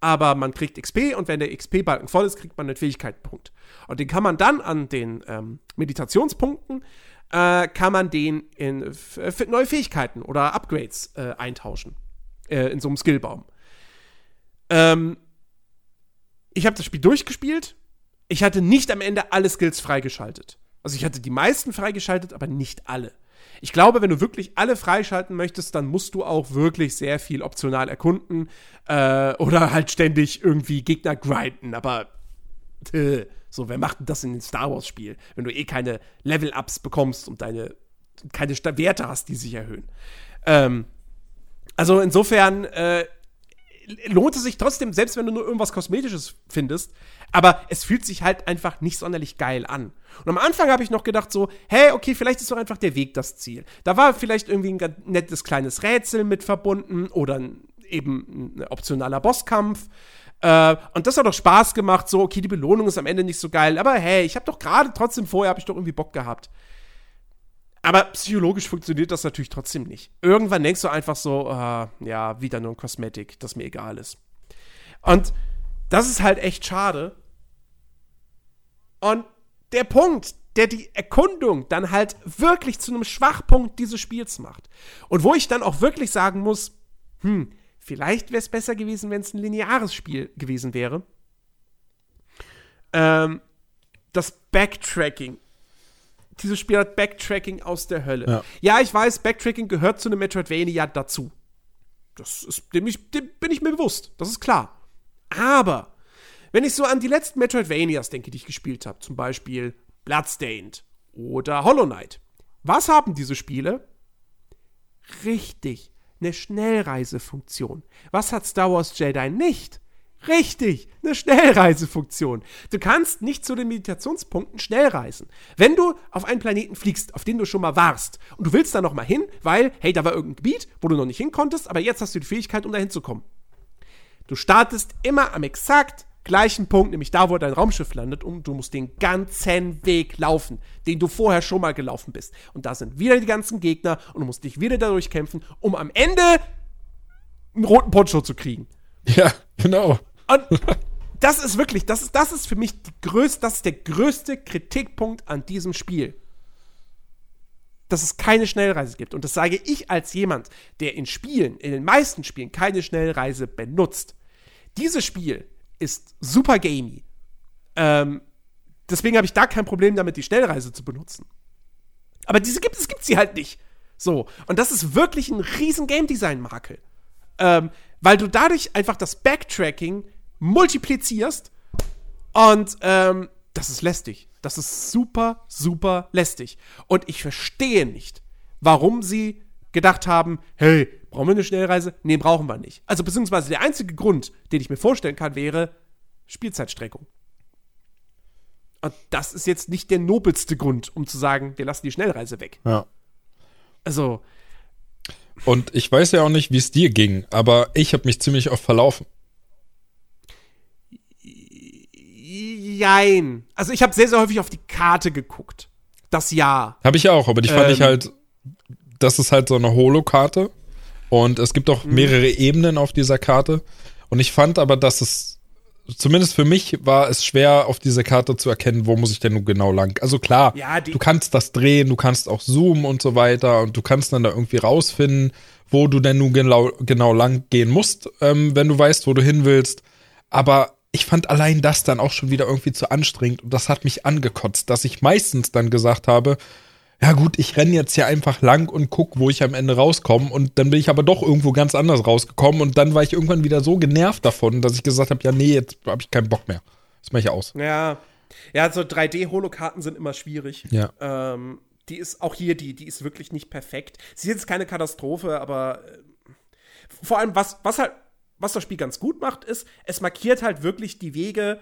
aber 0.00 0.34
man 0.34 0.52
kriegt 0.52 0.80
XP 0.80 1.14
und 1.16 1.28
wenn 1.28 1.40
der 1.40 1.54
XP-Balken 1.56 2.08
voll 2.08 2.26
ist, 2.26 2.36
kriegt 2.36 2.56
man 2.56 2.66
einen 2.66 2.76
Fähigkeitenpunkt. 2.76 3.52
Und 3.88 4.00
den 4.00 4.08
kann 4.08 4.22
man 4.22 4.36
dann 4.36 4.60
an 4.60 4.88
den 4.88 5.24
ähm, 5.26 5.60
Meditationspunkten, 5.76 6.84
äh, 7.32 7.68
kann 7.68 7.92
man 7.92 8.10
den 8.10 8.44
in 8.56 8.92
neue 9.48 9.66
Fähigkeiten 9.66 10.22
oder 10.22 10.54
Upgrades 10.54 11.12
äh, 11.16 11.34
eintauschen. 11.38 11.96
Äh, 12.50 12.72
in 12.72 12.80
so 12.80 12.88
einem 12.88 12.96
Skillbaum. 12.96 13.44
Ähm, 14.70 15.18
ich 16.54 16.66
habe 16.66 16.76
das 16.76 16.86
Spiel 16.86 17.00
durchgespielt. 17.00 17.76
Ich 18.28 18.42
hatte 18.42 18.62
nicht 18.62 18.90
am 18.90 19.00
Ende 19.00 19.32
alle 19.32 19.48
Skills 19.48 19.80
freigeschaltet. 19.80 20.58
Also 20.82 20.96
ich 20.96 21.04
hatte 21.04 21.20
die 21.20 21.30
meisten 21.30 21.72
freigeschaltet, 21.72 22.32
aber 22.32 22.46
nicht 22.46 22.88
alle. 22.88 23.12
Ich 23.60 23.72
glaube, 23.72 24.00
wenn 24.00 24.10
du 24.10 24.20
wirklich 24.20 24.52
alle 24.56 24.76
freischalten 24.76 25.36
möchtest, 25.36 25.74
dann 25.74 25.86
musst 25.86 26.14
du 26.14 26.24
auch 26.24 26.52
wirklich 26.52 26.96
sehr 26.96 27.18
viel 27.18 27.42
optional 27.42 27.88
erkunden 27.88 28.48
äh, 28.86 29.34
oder 29.34 29.72
halt 29.72 29.90
ständig 29.90 30.42
irgendwie 30.42 30.82
Gegner 30.82 31.16
grinden. 31.16 31.74
Aber 31.74 32.08
äh, 32.92 33.26
so, 33.50 33.68
wer 33.68 33.78
macht 33.78 34.00
denn 34.00 34.06
das 34.06 34.24
in 34.24 34.32
den 34.32 34.40
Star 34.40 34.70
Wars 34.70 34.86
Spiel, 34.86 35.16
wenn 35.34 35.44
du 35.44 35.52
eh 35.52 35.64
keine 35.64 36.00
Level-Ups 36.22 36.78
bekommst 36.78 37.28
und 37.28 37.42
deine 37.42 37.74
keine 38.32 38.54
Werte 38.54 39.08
hast, 39.08 39.28
die 39.28 39.34
sich 39.34 39.54
erhöhen? 39.54 39.88
Ähm, 40.46 40.86
also 41.76 42.00
insofern 42.00 42.64
äh, 42.64 43.04
lohnt 44.06 44.36
es 44.36 44.42
sich 44.42 44.56
trotzdem, 44.58 44.92
selbst 44.92 45.16
wenn 45.16 45.26
du 45.26 45.32
nur 45.32 45.44
irgendwas 45.44 45.72
Kosmetisches 45.72 46.34
findest, 46.48 46.92
aber 47.32 47.62
es 47.68 47.84
fühlt 47.84 48.04
sich 48.04 48.22
halt 48.22 48.48
einfach 48.48 48.80
nicht 48.80 48.98
sonderlich 48.98 49.38
geil 49.38 49.66
an. 49.66 49.92
Und 50.24 50.28
am 50.28 50.38
Anfang 50.38 50.70
habe 50.70 50.82
ich 50.82 50.90
noch 50.90 51.04
gedacht 51.04 51.32
so, 51.32 51.48
hey, 51.68 51.92
okay, 51.92 52.14
vielleicht 52.14 52.40
ist 52.40 52.50
doch 52.50 52.56
einfach 52.56 52.76
der 52.76 52.94
Weg 52.94 53.14
das 53.14 53.36
Ziel. 53.36 53.64
Da 53.84 53.96
war 53.96 54.14
vielleicht 54.14 54.48
irgendwie 54.48 54.72
ein 54.72 54.96
nettes 55.04 55.44
kleines 55.44 55.82
Rätsel 55.82 56.24
mit 56.24 56.42
verbunden 56.42 57.08
oder 57.08 57.40
eben 57.88 58.54
ein 58.56 58.66
optionaler 58.68 59.20
Bosskampf. 59.20 59.88
Äh, 60.40 60.76
und 60.94 61.06
das 61.06 61.16
hat 61.16 61.26
doch 61.26 61.34
Spaß 61.34 61.74
gemacht, 61.74 62.08
so, 62.08 62.20
okay, 62.20 62.40
die 62.40 62.48
Belohnung 62.48 62.86
ist 62.86 62.98
am 62.98 63.06
Ende 63.06 63.24
nicht 63.24 63.38
so 63.38 63.50
geil, 63.50 63.78
aber 63.78 63.94
hey, 63.94 64.24
ich 64.24 64.36
habe 64.36 64.46
doch 64.46 64.58
gerade 64.58 64.90
trotzdem 64.94 65.26
vorher, 65.26 65.50
habe 65.50 65.60
ich 65.60 65.66
doch 65.66 65.74
irgendwie 65.74 65.92
Bock 65.92 66.12
gehabt. 66.12 66.50
Aber 67.82 68.04
psychologisch 68.12 68.68
funktioniert 68.68 69.10
das 69.10 69.24
natürlich 69.24 69.48
trotzdem 69.48 69.84
nicht. 69.84 70.12
Irgendwann 70.20 70.62
denkst 70.62 70.82
du 70.82 70.88
einfach 70.88 71.16
so, 71.16 71.48
äh, 71.48 71.86
ja, 72.00 72.40
wieder 72.40 72.60
nur 72.60 72.72
ein 72.72 72.76
Kosmetik, 72.76 73.40
das 73.40 73.56
mir 73.56 73.64
egal 73.64 73.96
ist. 73.96 74.18
Und 75.02 75.32
das 75.88 76.08
ist 76.08 76.20
halt 76.20 76.38
echt 76.38 76.64
schade. 76.66 77.16
Und 79.00 79.24
der 79.72 79.84
Punkt, 79.84 80.34
der 80.56 80.66
die 80.66 80.94
Erkundung 80.94 81.68
dann 81.68 81.90
halt 81.90 82.16
wirklich 82.24 82.78
zu 82.80 82.92
einem 82.92 83.04
Schwachpunkt 83.04 83.78
dieses 83.78 84.00
Spiels 84.00 84.38
macht. 84.38 84.68
Und 85.08 85.22
wo 85.22 85.34
ich 85.34 85.48
dann 85.48 85.62
auch 85.62 85.80
wirklich 85.80 86.10
sagen 86.10 86.40
muss, 86.40 86.78
hm, 87.20 87.50
vielleicht 87.78 88.30
wäre 88.30 88.40
es 88.40 88.48
besser 88.48 88.74
gewesen, 88.74 89.10
wenn 89.10 89.22
es 89.22 89.32
ein 89.32 89.38
lineares 89.38 89.94
Spiel 89.94 90.30
gewesen 90.36 90.74
wäre. 90.74 91.02
Ähm, 92.92 93.40
das 94.12 94.32
Backtracking. 94.50 95.38
Dieses 96.42 96.58
Spiel 96.58 96.78
hat 96.78 96.96
Backtracking 96.96 97.62
aus 97.62 97.86
der 97.86 98.04
Hölle. 98.04 98.26
Ja. 98.26 98.44
Ja, 98.60 98.80
ich 98.80 98.92
weiß, 98.92 99.20
Backtracking 99.20 99.68
gehört 99.68 100.00
zu 100.00 100.08
einem 100.08 100.18
Metroidvania 100.18 100.86
dazu. 100.86 101.30
Das 102.14 102.42
ist, 102.42 102.74
dem, 102.74 102.86
ich, 102.86 103.10
dem 103.10 103.30
bin 103.40 103.50
ich 103.50 103.62
mir 103.62 103.72
bewusst. 103.72 104.12
Das 104.18 104.28
ist 104.28 104.40
klar. 104.40 104.80
Aber, 105.30 105.94
wenn 106.52 106.64
ich 106.64 106.74
so 106.74 106.84
an 106.84 107.00
die 107.00 107.08
letzten 107.08 107.38
Metroidvanias 107.38 108.10
denke, 108.10 108.30
die 108.30 108.36
ich 108.36 108.46
gespielt 108.46 108.86
habe, 108.86 108.98
zum 108.98 109.16
Beispiel 109.16 109.74
Bloodstained 110.04 110.84
oder 111.12 111.64
Hollow 111.64 111.86
Knight, 111.86 112.20
was 112.62 112.88
haben 112.88 113.14
diese 113.14 113.34
Spiele? 113.34 113.88
Richtig, 115.24 115.92
eine 116.20 116.32
Schnellreisefunktion. 116.32 117.82
Was 118.10 118.32
hat 118.32 118.46
Star 118.46 118.70
Wars 118.70 118.98
Jedi 118.98 119.30
nicht? 119.30 119.80
Richtig, 120.28 120.88
eine 121.02 121.14
Schnellreisefunktion. 121.14 122.42
Du 122.70 122.78
kannst 122.78 123.22
nicht 123.22 123.44
zu 123.44 123.54
den 123.54 123.68
Meditationspunkten 123.68 124.58
schnell 124.58 124.88
reisen. 124.88 125.28
Wenn 125.56 125.76
du 125.76 125.94
auf 126.10 126.26
einen 126.26 126.40
Planeten 126.40 126.76
fliegst, 126.76 127.14
auf 127.14 127.24
den 127.24 127.38
du 127.38 127.46
schon 127.46 127.62
mal 127.62 127.74
warst, 127.74 128.18
und 128.36 128.46
du 128.46 128.52
willst 128.52 128.74
da 128.74 128.82
noch 128.82 128.92
mal 128.92 129.04
hin, 129.04 129.24
weil, 129.42 129.72
hey, 129.80 129.94
da 129.94 130.04
war 130.04 130.12
irgendein 130.12 130.36
Gebiet, 130.36 130.68
wo 130.82 130.88
du 130.88 130.96
noch 130.96 131.06
nicht 131.06 131.16
hin 131.16 131.32
konntest, 131.32 131.70
aber 131.70 131.80
jetzt 131.80 132.02
hast 132.02 132.14
du 132.14 132.20
die 132.20 132.26
Fähigkeit, 132.26 132.66
um 132.66 132.72
da 132.72 132.78
hinzukommen. 132.78 133.22
Du 134.26 134.36
startest 134.36 134.94
immer 135.02 135.32
am 135.34 135.42
exakt 135.42 136.06
gleichen 136.22 136.66
Punkt, 136.66 136.90
nämlich 136.90 137.10
da, 137.10 137.30
wo 137.30 137.38
dein 137.38 137.54
Raumschiff 137.54 137.94
landet, 137.94 138.22
und 138.22 138.46
du 138.46 138.52
musst 138.52 138.74
den 138.74 138.94
ganzen 138.98 139.84
Weg 139.86 140.18
laufen, 140.18 140.58
den 140.86 140.98
du 140.98 141.08
vorher 141.08 141.40
schon 141.40 141.62
mal 141.62 141.72
gelaufen 141.72 142.12
bist. 142.12 142.34
Und 142.52 142.66
da 142.66 142.74
sind 142.74 142.98
wieder 142.98 143.18
die 143.18 143.26
ganzen 143.26 143.58
Gegner 143.58 143.98
und 144.12 144.20
du 144.20 144.26
musst 144.26 144.44
dich 144.44 144.60
wieder 144.60 144.76
dadurch 144.76 145.08
kämpfen, 145.08 145.42
um 145.60 145.74
am 145.74 145.90
Ende 145.94 146.22
einen 147.54 147.64
roten 147.64 147.90
Poncho 147.90 148.20
zu 148.20 148.34
kriegen. 148.34 148.68
Ja, 149.06 149.32
genau. 149.56 149.98
Und 150.30 150.60
das 151.20 151.42
ist 151.44 151.58
wirklich, 151.58 151.86
das 151.86 152.02
ist, 152.02 152.14
das 152.14 152.32
ist 152.32 152.46
für 152.46 152.56
mich 152.56 152.82
die 152.82 152.92
größte, 153.02 153.40
das 153.40 153.56
ist 153.56 153.64
der 153.64 153.72
größte 153.72 154.36
Kritikpunkt 154.36 155.28
an 155.28 155.44
diesem 155.44 155.72
Spiel. 155.72 156.14
Dass 157.88 158.02
es 158.02 158.16
keine 158.16 158.46
Schnellreise 158.46 158.96
gibt. 158.96 159.14
Und 159.14 159.24
das 159.24 159.34
sage 159.34 159.60
ich 159.64 159.90
als 159.90 160.12
jemand, 160.14 160.48
der 160.78 160.94
in 160.94 161.06
Spielen, 161.06 161.58
in 161.58 161.72
den 161.72 161.84
meisten 161.84 162.22
Spielen, 162.22 162.52
keine 162.52 162.82
Schnellreise 162.82 163.48
benutzt. 163.48 164.14
Dieses 164.78 165.04
Spiel 165.04 165.48
ist 165.80 166.14
super 166.20 166.58
gamey. 166.58 167.04
Ähm, 167.74 168.20
deswegen 168.88 169.16
habe 169.16 169.24
ich 169.24 169.32
da 169.32 169.46
kein 169.46 169.64
Problem 169.64 169.96
damit, 169.96 170.16
die 170.16 170.22
Schnellreise 170.22 170.72
zu 170.72 170.84
benutzen. 170.84 171.26
Aber 172.26 172.38
diese 172.38 172.60
gibt 172.60 172.76
es 172.76 172.86
gibt 172.86 173.04
sie 173.04 173.16
halt 173.16 173.34
nicht. 173.34 173.60
So. 173.96 174.26
Und 174.46 174.58
das 174.58 174.70
ist 174.70 174.94
wirklich 174.94 175.30
ein 175.30 175.40
riesen 175.40 175.88
Game 175.88 176.06
Design 176.06 176.40
Makel. 176.40 176.78
Ähm, 177.38 177.70
weil 178.00 178.16
du 178.16 178.28
dadurch 178.28 178.76
einfach 178.76 178.96
das 178.96 179.16
Backtracking 179.16 180.04
multiplizierst 180.40 181.52
und 182.32 182.76
ähm, 182.80 183.28
das 183.54 183.70
ist 183.70 183.82
lästig. 183.82 184.28
Das 184.42 184.58
ist 184.58 184.90
super, 184.90 185.44
super 185.48 186.08
lästig. 186.12 186.58
Und 186.86 187.08
ich 187.08 187.22
verstehe 187.22 187.86
nicht, 187.86 188.22
warum 188.60 189.02
sie 189.02 189.42
gedacht 189.72 190.06
haben, 190.06 190.40
hey, 190.56 190.88
brauchen 191.10 191.28
wir 191.28 191.32
eine 191.32 191.44
Schnellreise? 191.44 191.94
Nee, 192.02 192.16
brauchen 192.16 192.46
wir 192.46 192.58
nicht. 192.58 192.82
Also 192.86 193.04
beziehungsweise 193.04 193.50
der 193.50 193.60
einzige 193.60 193.94
Grund, 193.94 194.32
den 194.50 194.60
ich 194.60 194.70
mir 194.70 194.76
vorstellen 194.76 195.16
kann, 195.16 195.34
wäre 195.34 195.74
Spielzeitstreckung. 196.26 197.06
Und 198.82 198.94
das 199.10 199.34
ist 199.34 199.46
jetzt 199.46 199.68
nicht 199.68 199.90
der 199.90 199.98
nobelste 199.98 200.56
Grund, 200.56 200.94
um 200.96 201.06
zu 201.06 201.18
sagen, 201.18 201.52
wir 201.56 201.66
lassen 201.66 201.84
die 201.84 201.92
Schnellreise 201.92 202.40
weg. 202.40 202.60
Ja. 202.64 202.86
Also, 203.84 204.22
Und 205.44 205.74
ich 205.74 205.90
weiß 205.90 206.12
ja 206.12 206.22
auch 206.22 206.28
nicht, 206.28 206.50
wie 206.50 206.56
es 206.56 206.70
dir 206.70 206.90
ging, 206.90 207.26
aber 207.30 207.70
ich 207.74 207.92
habe 207.92 208.06
mich 208.06 208.20
ziemlich 208.20 208.50
oft 208.50 208.64
verlaufen. 208.64 209.06
Jein. 212.80 213.44
Also 213.54 213.72
ich 213.72 213.82
habe 213.82 213.94
sehr, 213.94 214.08
sehr 214.08 214.20
häufig 214.20 214.40
auf 214.40 214.50
die 214.50 214.60
Karte 214.66 215.10
geguckt. 215.12 215.68
Das 216.10 216.30
Ja. 216.32 216.76
Habe 216.82 216.96
ich 216.96 217.08
auch, 217.08 217.28
aber 217.28 217.40
die 217.40 217.48
fand 217.48 217.66
Ähm. 217.68 217.72
ich 217.72 217.80
halt, 217.82 218.10
das 218.98 219.18
ist 219.18 219.30
halt 219.32 219.48
so 219.48 219.56
eine 219.56 219.72
Holo-Karte. 219.72 220.50
Und 221.08 221.38
es 221.38 221.52
gibt 221.54 221.68
auch 221.70 221.84
mehrere 221.84 222.28
Ebenen 222.28 222.78
auf 222.78 222.92
dieser 222.92 223.18
Karte. 223.18 223.62
Und 224.10 224.20
ich 224.20 224.30
fand 224.32 224.58
aber, 224.58 224.76
dass 224.76 225.00
es, 225.00 225.38
zumindest 225.96 226.34
für 226.34 226.44
mich 226.44 226.78
war 226.82 227.08
es 227.10 227.24
schwer, 227.24 227.66
auf 227.66 227.78
dieser 227.80 228.04
Karte 228.04 228.36
zu 228.36 228.48
erkennen, 228.48 228.86
wo 228.86 228.96
muss 228.96 229.10
ich 229.10 229.18
denn 229.20 229.32
nun 229.34 229.44
genau 229.44 229.72
lang. 229.72 229.98
Also 230.02 230.18
klar, 230.20 230.52
Ja, 230.56 230.80
du 230.80 230.98
kannst 230.98 231.34
das 231.34 231.50
drehen, 231.52 231.88
du 231.88 231.96
kannst 231.96 232.28
auch 232.28 232.40
zoomen 232.40 232.84
und 232.84 233.02
so 233.02 233.14
weiter. 233.16 233.62
Und 233.62 233.76
du 233.76 233.82
kannst 233.82 234.12
dann 234.12 234.22
da 234.22 234.30
irgendwie 234.30 234.58
rausfinden, 234.58 235.32
wo 235.68 235.86
du 235.88 235.98
denn 236.00 236.18
nun 236.18 236.32
genau, 236.32 236.70
genau 236.80 237.12
lang 237.12 237.44
gehen 237.50 237.70
musst, 237.70 238.08
ähm, 238.20 238.54
wenn 238.56 238.68
du 238.68 238.78
weißt, 238.78 239.06
wo 239.06 239.14
du 239.14 239.22
hin 239.22 239.44
willst. 239.44 239.82
Aber 240.28 240.74
ich 240.92 241.06
fand 241.06 241.30
allein 241.30 241.60
das 241.60 241.84
dann 241.84 242.00
auch 242.00 242.10
schon 242.10 242.30
wieder 242.30 242.46
irgendwie 242.46 242.72
zu 242.72 242.90
anstrengend 242.90 243.42
und 243.42 243.54
das 243.54 243.68
hat 243.68 243.84
mich 243.84 244.06
angekotzt, 244.06 244.70
dass 244.70 244.84
ich 244.84 245.02
meistens 245.02 245.52
dann 245.52 245.70
gesagt 245.70 246.08
habe, 246.08 246.36
ja 247.02 247.12
gut, 247.12 247.38
ich 247.38 247.56
renne 247.56 247.70
jetzt 247.70 247.94
hier 247.94 248.06
einfach 248.06 248.42
lang 248.42 248.68
und 248.68 248.90
guck, 248.90 249.18
wo 249.18 249.30
ich 249.30 249.42
am 249.42 249.54
Ende 249.54 249.76
rauskomme 249.76 250.30
und 250.30 250.58
dann 250.58 250.70
bin 250.70 250.80
ich 250.80 250.90
aber 250.90 251.02
doch 251.02 251.22
irgendwo 251.22 251.52
ganz 251.52 251.74
anders 251.74 252.06
rausgekommen 252.06 252.60
und 252.60 252.76
dann 252.76 252.94
war 252.94 253.02
ich 253.02 253.12
irgendwann 253.12 253.44
wieder 253.44 253.62
so 253.62 253.78
genervt 253.78 254.24
davon, 254.24 254.60
dass 254.60 254.74
ich 254.74 254.82
gesagt 254.82 255.10
habe, 255.10 255.20
ja 255.22 255.32
nee, 255.32 255.54
jetzt 255.54 255.78
habe 255.86 256.02
ich 256.02 256.10
keinen 256.10 256.28
Bock 256.28 256.46
mehr. 256.48 256.62
Das 257.00 257.12
mache 257.12 257.20
ich 257.20 257.30
aus. 257.30 257.54
Ja. 257.56 257.98
Ja, 258.52 258.70
so 258.70 258.82
3D-Holokarten 258.82 259.82
sind 259.82 259.96
immer 259.96 260.12
schwierig. 260.12 260.64
Ja. 260.70 260.90
Ähm, 261.00 261.60
die 261.88 261.98
ist 261.98 262.22
auch 262.22 262.34
hier, 262.34 262.56
die, 262.56 262.74
die 262.74 262.86
ist 262.86 263.02
wirklich 263.02 263.32
nicht 263.32 263.50
perfekt. 263.50 263.98
Sie 264.14 264.28
ist 264.28 264.34
jetzt 264.34 264.46
keine 264.46 264.66
Katastrophe, 264.66 265.40
aber 265.40 265.80
äh, 265.84 265.98
vor 267.02 267.18
allem, 267.18 267.34
was, 267.34 267.58
was 267.62 267.78
halt, 267.78 267.92
was 268.40 268.52
das 268.52 268.62
Spiel 268.62 268.76
ganz 268.76 268.98
gut 268.98 269.20
macht, 269.20 269.44
ist, 269.44 269.66
es 269.84 270.00
markiert 270.00 270.42
halt 270.42 270.62
wirklich 270.62 270.98
die 270.98 271.14
Wege, 271.14 271.60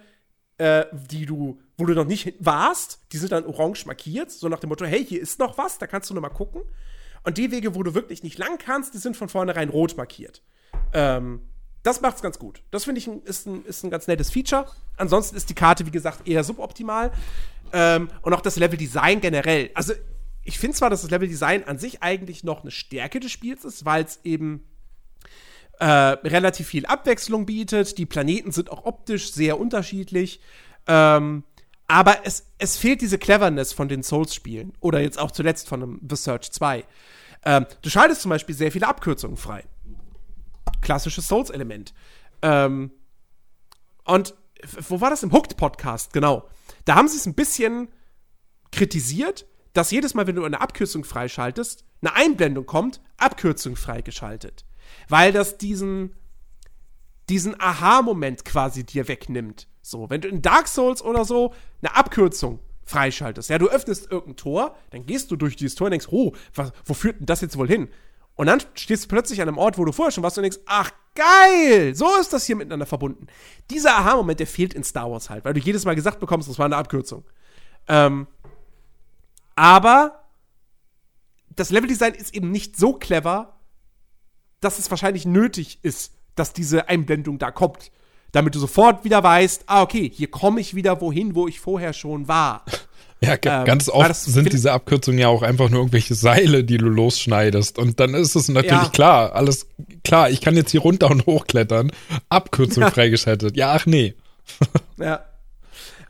äh, 0.58 0.86
die 0.92 1.26
du, 1.26 1.60
wo 1.76 1.84
du 1.86 1.94
noch 1.94 2.04
nicht 2.04 2.34
warst, 2.40 3.00
die 3.12 3.18
sind 3.18 3.32
dann 3.32 3.44
orange 3.44 3.86
markiert, 3.86 4.30
so 4.30 4.48
nach 4.48 4.60
dem 4.60 4.68
Motto, 4.68 4.86
hey, 4.86 5.04
hier 5.04 5.20
ist 5.20 5.38
noch 5.38 5.58
was, 5.58 5.78
da 5.78 5.86
kannst 5.86 6.08
du 6.10 6.14
noch 6.14 6.22
mal 6.22 6.28
gucken. 6.30 6.62
Und 7.24 7.36
die 7.36 7.50
Wege, 7.50 7.74
wo 7.74 7.82
du 7.82 7.94
wirklich 7.94 8.22
nicht 8.22 8.38
lang 8.38 8.58
kannst, 8.58 8.94
die 8.94 8.98
sind 8.98 9.16
von 9.16 9.28
vornherein 9.28 9.68
rot 9.68 9.96
markiert. 9.96 10.42
Ähm, 10.92 11.42
das 11.82 12.00
macht's 12.00 12.22
ganz 12.22 12.38
gut. 12.38 12.62
Das 12.70 12.84
finde 12.84 13.00
ich 13.00 13.06
ein, 13.06 13.22
ist, 13.22 13.46
ein, 13.46 13.64
ist 13.64 13.84
ein 13.84 13.90
ganz 13.90 14.06
nettes 14.06 14.30
Feature. 14.30 14.66
Ansonsten 14.96 15.36
ist 15.36 15.48
die 15.48 15.54
Karte, 15.54 15.86
wie 15.86 15.90
gesagt, 15.90 16.26
eher 16.26 16.44
suboptimal. 16.44 17.12
Ähm, 17.72 18.08
und 18.22 18.32
auch 18.34 18.40
das 18.40 18.56
Level-Design 18.56 19.20
generell. 19.20 19.70
Also, 19.74 19.94
ich 20.42 20.58
finde 20.58 20.76
zwar, 20.76 20.90
dass 20.90 21.02
das 21.02 21.10
Level-Design 21.10 21.64
an 21.64 21.78
sich 21.78 22.02
eigentlich 22.02 22.42
noch 22.44 22.62
eine 22.62 22.70
Stärke 22.70 23.20
des 23.20 23.30
Spiels 23.30 23.64
ist, 23.64 23.84
weil 23.84 24.04
es 24.04 24.20
eben 24.24 24.64
äh, 25.80 25.84
relativ 25.84 26.68
viel 26.68 26.86
Abwechslung 26.86 27.46
bietet. 27.46 27.98
Die 27.98 28.06
Planeten 28.06 28.52
sind 28.52 28.70
auch 28.70 28.84
optisch 28.84 29.32
sehr 29.32 29.58
unterschiedlich. 29.60 30.40
Ähm, 30.86 31.44
aber 31.86 32.26
es, 32.26 32.46
es 32.58 32.76
fehlt 32.76 33.00
diese 33.00 33.18
Cleverness 33.18 33.72
von 33.72 33.88
den 33.88 34.02
Souls-Spielen. 34.02 34.72
Oder 34.80 35.00
jetzt 35.00 35.18
auch 35.18 35.30
zuletzt 35.30 35.68
von 35.68 35.82
einem 35.82 36.00
The 36.08 36.16
Search 36.16 36.52
2. 36.52 36.84
Ähm, 37.44 37.66
du 37.82 37.90
schaltest 37.90 38.22
zum 38.22 38.30
Beispiel 38.30 38.54
sehr 38.54 38.72
viele 38.72 38.86
Abkürzungen 38.86 39.36
frei. 39.36 39.64
Klassisches 40.82 41.28
Souls-Element. 41.28 41.94
Ähm, 42.42 42.90
und 44.04 44.34
wo 44.88 45.00
war 45.00 45.10
das? 45.10 45.22
Im 45.22 45.32
Hooked-Podcast, 45.32 46.12
genau. 46.12 46.48
Da 46.84 46.96
haben 46.96 47.08
sie 47.08 47.16
es 47.16 47.26
ein 47.26 47.34
bisschen 47.34 47.88
kritisiert, 48.72 49.46
dass 49.72 49.90
jedes 49.90 50.14
Mal, 50.14 50.26
wenn 50.26 50.36
du 50.36 50.44
eine 50.44 50.60
Abkürzung 50.60 51.04
freischaltest, 51.04 51.84
eine 52.00 52.14
Einblendung 52.14 52.66
kommt, 52.66 53.00
Abkürzung 53.16 53.76
freigeschaltet. 53.76 54.64
Weil 55.08 55.32
das 55.32 55.58
diesen, 55.58 56.14
diesen 57.28 57.60
Aha-Moment 57.60 58.44
quasi 58.44 58.84
dir 58.84 59.08
wegnimmt. 59.08 59.68
So, 59.82 60.10
wenn 60.10 60.20
du 60.20 60.28
in 60.28 60.42
Dark 60.42 60.68
Souls 60.68 61.02
oder 61.02 61.24
so 61.24 61.54
eine 61.80 61.96
Abkürzung 61.96 62.60
freischaltest, 62.84 63.50
ja, 63.50 63.58
du 63.58 63.68
öffnest 63.68 64.10
irgendein 64.10 64.36
Tor, 64.36 64.76
dann 64.90 65.06
gehst 65.06 65.30
du 65.30 65.36
durch 65.36 65.56
dieses 65.56 65.74
Tor 65.74 65.86
und 65.86 65.92
denkst, 65.92 66.08
oh, 66.10 66.32
was, 66.54 66.72
wo 66.84 66.94
führt 66.94 67.20
denn 67.20 67.26
das 67.26 67.40
jetzt 67.40 67.56
wohl 67.56 67.68
hin? 67.68 67.88
Und 68.34 68.46
dann 68.46 68.62
stehst 68.74 69.04
du 69.04 69.08
plötzlich 69.08 69.42
an 69.42 69.48
einem 69.48 69.58
Ort, 69.58 69.78
wo 69.78 69.84
du 69.84 69.92
vorher 69.92 70.12
schon 70.12 70.22
warst 70.22 70.38
und 70.38 70.42
denkst, 70.42 70.60
ach 70.66 70.90
geil, 71.14 71.94
so 71.94 72.06
ist 72.20 72.32
das 72.32 72.46
hier 72.46 72.54
miteinander 72.54 72.86
verbunden. 72.86 73.26
Dieser 73.70 73.96
Aha-Moment, 73.96 74.38
der 74.38 74.46
fehlt 74.46 74.74
in 74.74 74.84
Star 74.84 75.10
Wars 75.10 75.28
halt, 75.28 75.44
weil 75.44 75.54
du 75.54 75.60
jedes 75.60 75.84
Mal 75.84 75.96
gesagt 75.96 76.20
bekommst, 76.20 76.48
das 76.48 76.58
war 76.58 76.66
eine 76.66 76.76
Abkürzung. 76.76 77.24
Ähm, 77.88 78.28
aber 79.56 80.22
das 81.56 81.70
Leveldesign 81.70 82.14
ist 82.14 82.32
eben 82.34 82.52
nicht 82.52 82.76
so 82.76 82.92
clever, 82.92 83.57
dass 84.60 84.78
es 84.78 84.90
wahrscheinlich 84.90 85.24
nötig 85.24 85.78
ist, 85.82 86.12
dass 86.34 86.52
diese 86.52 86.88
Einblendung 86.88 87.38
da 87.38 87.50
kommt. 87.50 87.90
Damit 88.32 88.54
du 88.54 88.58
sofort 88.58 89.04
wieder 89.04 89.22
weißt, 89.22 89.64
ah, 89.66 89.82
okay, 89.82 90.10
hier 90.14 90.30
komme 90.30 90.60
ich 90.60 90.74
wieder 90.74 91.00
wohin, 91.00 91.34
wo 91.34 91.48
ich 91.48 91.60
vorher 91.60 91.92
schon 91.92 92.28
war. 92.28 92.64
Ja, 93.20 93.32
ähm, 93.32 93.64
ganz 93.64 93.88
oft 93.88 94.14
sind 94.14 94.52
diese 94.52 94.70
Abkürzungen 94.70 95.18
ja 95.18 95.26
auch 95.26 95.42
einfach 95.42 95.70
nur 95.70 95.80
irgendwelche 95.80 96.14
Seile, 96.14 96.62
die 96.62 96.76
du 96.76 96.86
losschneidest. 96.86 97.76
Und 97.76 97.98
dann 97.98 98.14
ist 98.14 98.36
es 98.36 98.46
natürlich 98.46 98.82
ja. 98.84 98.88
klar, 98.90 99.32
alles 99.34 99.66
klar, 100.04 100.30
ich 100.30 100.40
kann 100.40 100.54
jetzt 100.54 100.70
hier 100.70 100.82
runter 100.82 101.10
und 101.10 101.26
hochklettern. 101.26 101.90
Abkürzung 102.28 102.84
ja. 102.84 102.90
freigeschaltet. 102.92 103.56
Ja, 103.56 103.72
ach 103.72 103.86
nee. 103.86 104.14
ja. 104.98 105.24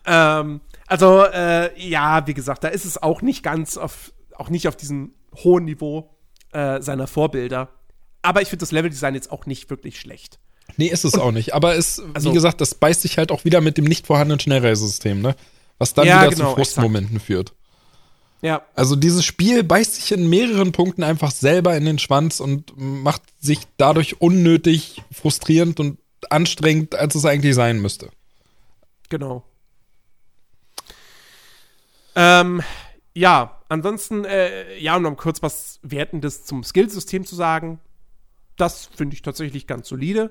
Ähm, 0.05 0.61
also, 0.87 1.25
äh, 1.25 1.71
ja, 1.81 2.27
wie 2.27 2.35
gesagt, 2.35 2.63
da 2.65 2.69
ist 2.69 2.85
es 2.85 3.03
auch 3.03 3.23
nicht 3.23 3.43
ganz 3.43 3.79
auf, 3.79 4.13
auch 4.37 4.51
nicht 4.51 4.69
auf 4.69 4.77
diesem 4.77 5.13
hohen 5.35 5.65
Niveau 5.65 6.11
äh, 6.53 6.83
seiner 6.83 7.07
Vorbilder. 7.07 7.71
Aber 8.23 8.43
ich 8.43 8.49
finde 8.49 8.63
das 8.63 8.73
Leveldesign 8.73 9.15
jetzt 9.15 9.31
auch 9.31 9.47
nicht 9.47 9.71
wirklich 9.71 10.01
schlecht. 10.01 10.39
Nee, 10.77 10.89
ist 10.89 11.05
es 11.05 11.15
und, 11.15 11.21
auch 11.21 11.33
nicht. 11.33 11.55
Aber 11.55 11.77
es, 11.77 12.03
also, 12.15 12.31
wie 12.31 12.35
gesagt, 12.35 12.61
das 12.61 12.75
beißt 12.75 13.03
sich 13.03 13.19
halt 13.19 13.33
auch 13.33 13.45
wieder 13.45 13.61
mit 13.61 13.79
dem 13.79 13.85
nicht 13.85 14.07
vorhandenen 14.07 14.41
Schnellreisesystem, 14.41 15.21
ne? 15.21 15.35
Was 15.79 15.95
dann 15.95 16.07
ja, 16.07 16.23
wieder 16.23 16.31
genau, 16.35 16.51
zu 16.51 16.55
Frustmomenten 16.57 17.17
exakt. 17.17 17.27
führt. 17.27 17.53
Ja. 18.41 18.63
Also 18.75 18.95
dieses 18.95 19.25
Spiel 19.25 19.65
beißt 19.65 19.97
sich 19.97 20.13
in 20.13 20.29
mehreren 20.29 20.73
Punkten 20.73 21.03
einfach 21.03 21.31
selber 21.31 21.77
in 21.77 21.85
den 21.85 21.99
Schwanz 21.99 22.41
und 22.41 22.73
macht 22.77 23.23
sich 23.41 23.61
dadurch 23.77 24.21
unnötig 24.21 25.03
frustrierend 25.13 25.81
und 25.81 25.99
anstrengend, 26.31 26.95
als 26.95 27.15
es 27.15 27.25
eigentlich 27.25 27.55
sein 27.55 27.81
müsste. 27.81 28.11
Genau. 29.09 29.45
Ähm, 32.15 32.63
ja, 33.15 33.61
ansonsten, 33.69 34.25
äh, 34.25 34.79
ja, 34.79 34.97
um 34.97 35.03
noch 35.03 35.17
kurz 35.17 35.43
was 35.43 35.79
Wertendes 35.83 36.45
zum 36.45 36.63
Skillsystem 36.63 37.25
zu 37.25 37.35
sagen. 37.35 37.81
Das 38.59 38.87
finde 38.87 39.15
ich 39.15 39.23
tatsächlich 39.23 39.67
ganz 39.67 39.89
solide. 39.89 40.31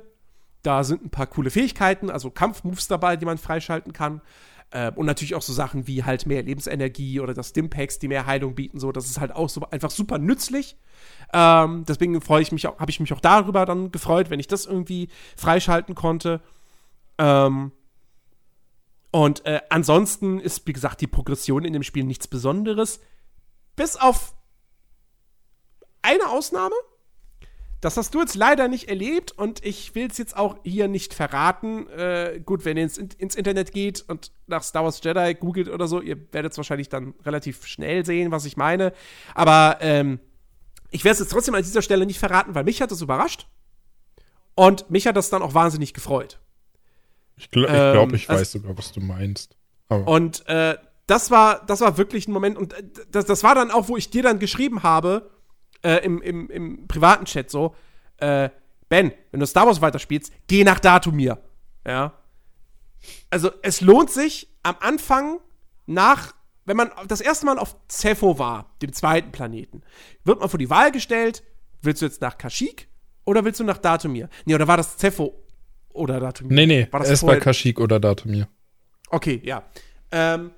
Da 0.61 0.83
sind 0.83 1.03
ein 1.03 1.09
paar 1.09 1.27
coole 1.27 1.49
Fähigkeiten, 1.49 2.09
also 2.11 2.29
Kampfmoves 2.29 2.87
dabei, 2.87 3.15
die 3.15 3.25
man 3.25 3.37
freischalten 3.37 3.93
kann. 3.93 4.21
Äh, 4.69 4.91
und 4.91 5.05
natürlich 5.05 5.33
auch 5.33 5.41
so 5.41 5.53
Sachen 5.53 5.87
wie 5.87 6.03
halt 6.03 6.25
mehr 6.25 6.43
Lebensenergie 6.43 7.21
oder 7.21 7.33
das 7.33 7.49
Stimpacks, 7.49 7.99
die 7.99 8.09
mehr 8.09 8.25
Heilung 8.25 8.53
bieten. 8.53 8.79
So, 8.79 8.91
das 8.91 9.05
ist 9.05 9.19
halt 9.19 9.31
auch 9.31 9.49
so 9.49 9.61
einfach 9.71 9.91
super 9.91 10.17
nützlich. 10.17 10.75
Ähm, 11.33 11.85
deswegen 11.87 12.19
freue 12.21 12.41
ich 12.41 12.51
mich 12.51 12.67
auch, 12.67 12.79
habe 12.79 12.91
ich 12.91 12.99
mich 12.99 13.13
auch 13.13 13.21
darüber 13.21 13.65
dann 13.65 13.91
gefreut, 13.91 14.29
wenn 14.29 14.41
ich 14.41 14.47
das 14.47 14.65
irgendwie 14.65 15.07
freischalten 15.37 15.95
konnte. 15.95 16.41
Ähm, 17.17 17.71
und 19.11 19.45
äh, 19.45 19.61
ansonsten 19.69 20.39
ist, 20.39 20.67
wie 20.67 20.73
gesagt, 20.73 20.99
die 20.99 21.07
Progression 21.07 21.63
in 21.63 21.71
dem 21.71 21.83
Spiel 21.83 22.03
nichts 22.03 22.27
Besonderes. 22.27 22.99
Bis 23.77 23.95
auf 23.95 24.35
eine 26.01 26.27
Ausnahme. 26.27 26.75
Das 27.79 27.95
hast 27.95 28.15
du 28.15 28.21
jetzt 28.21 28.35
leider 28.35 28.67
nicht 28.67 28.89
erlebt 28.89 29.31
und 29.31 29.63
ich 29.63 29.93
will 29.93 30.07
es 30.09 30.17
jetzt 30.17 30.35
auch 30.35 30.57
hier 30.63 30.87
nicht 30.87 31.13
verraten. 31.13 31.87
Äh, 31.89 32.41
gut, 32.43 32.65
wenn 32.65 32.75
ihr 32.75 32.83
ins, 32.83 32.97
ins, 32.97 33.35
Internet 33.35 33.71
geht 33.71 34.03
und 34.07 34.31
nach 34.47 34.63
Star 34.63 34.83
Wars 34.83 34.99
Jedi 35.03 35.35
googelt 35.35 35.69
oder 35.69 35.87
so, 35.87 36.01
ihr 36.01 36.17
werdet 36.33 36.53
es 36.53 36.57
wahrscheinlich 36.57 36.89
dann 36.89 37.13
relativ 37.23 37.67
schnell 37.67 38.03
sehen, 38.03 38.31
was 38.31 38.45
ich 38.45 38.57
meine. 38.57 38.93
Aber 39.35 39.77
ähm, 39.81 40.19
ich 40.89 41.03
werde 41.03 41.13
es 41.13 41.19
jetzt 41.19 41.31
trotzdem 41.31 41.53
an 41.53 41.61
dieser 41.61 41.83
Stelle 41.83 42.07
nicht 42.07 42.19
verraten, 42.19 42.55
weil 42.55 42.63
mich 42.63 42.81
hat 42.81 42.91
es 42.91 43.01
überrascht. 43.01 43.47
Und 44.55 44.89
mich 44.89 45.05
hat 45.05 45.15
das 45.15 45.29
dann 45.29 45.43
auch 45.43 45.53
wahnsinnig 45.53 45.93
gefreut. 45.93 46.39
Ich 47.35 47.51
glaube, 47.51 47.67
ich, 47.67 47.73
glaub, 47.73 48.13
ich 48.13 48.23
ähm, 48.23 48.29
weiß 48.29 48.39
also, 48.39 48.59
sogar, 48.59 48.75
was 48.75 48.91
du 48.91 49.01
meinst. 49.01 49.55
Aber. 49.87 50.07
Und 50.07 50.47
äh, 50.47 50.77
das 51.05 51.29
war, 51.29 51.63
das 51.67 51.81
war 51.81 51.97
wirklich 51.99 52.27
ein 52.27 52.31
Moment. 52.31 52.57
Und 52.57 52.73
äh, 52.73 52.83
das, 53.11 53.25
das 53.25 53.43
war 53.43 53.53
dann 53.53 53.69
auch, 53.69 53.87
wo 53.87 53.97
ich 53.97 54.09
dir 54.09 54.23
dann 54.23 54.39
geschrieben 54.39 54.81
habe, 54.81 55.29
äh, 55.83 56.03
im, 56.03 56.21
im, 56.21 56.49
im 56.49 56.87
privaten 56.87 57.25
Chat 57.25 57.49
so, 57.49 57.75
äh, 58.17 58.49
Ben, 58.89 59.11
wenn 59.31 59.39
du 59.39 59.45
Star 59.45 59.65
Wars 59.67 59.81
weiterspielst, 59.81 60.31
geh 60.47 60.63
nach 60.63 60.79
Datumir. 60.79 61.39
Ja. 61.85 62.13
Also 63.29 63.51
es 63.61 63.81
lohnt 63.81 64.09
sich 64.09 64.47
am 64.63 64.75
Anfang 64.79 65.39
nach, 65.85 66.33
wenn 66.65 66.77
man 66.77 66.91
das 67.07 67.21
erste 67.21 67.45
Mal 67.45 67.59
auf 67.59 67.75
Zepho 67.87 68.39
war, 68.39 68.75
dem 68.81 68.93
zweiten 68.93 69.31
Planeten, 69.31 69.81
wird 70.23 70.39
man 70.39 70.49
vor 70.49 70.57
die 70.57 70.69
Wahl 70.69 70.91
gestellt, 70.91 71.43
willst 71.81 72.01
du 72.01 72.05
jetzt 72.05 72.21
nach 72.21 72.37
Kashyyyk 72.37 72.87
oder 73.25 73.43
willst 73.43 73.59
du 73.59 73.63
nach 73.63 73.77
Datumir? 73.77 74.29
Nee, 74.45 74.55
oder 74.55 74.67
war 74.67 74.77
das 74.77 74.97
Zepho 74.97 75.43
oder 75.89 76.19
Datumir? 76.19 76.53
Nee, 76.53 76.65
nee, 76.65 76.87
war 76.91 77.01
das 77.01 77.09
es 77.09 77.23
war 77.23 77.35
Kashyyyk 77.37 77.79
oder 77.79 77.99
Datumir. 77.99 78.47
Okay, 79.09 79.41
ja. 79.43 79.63
Ähm, 80.11 80.51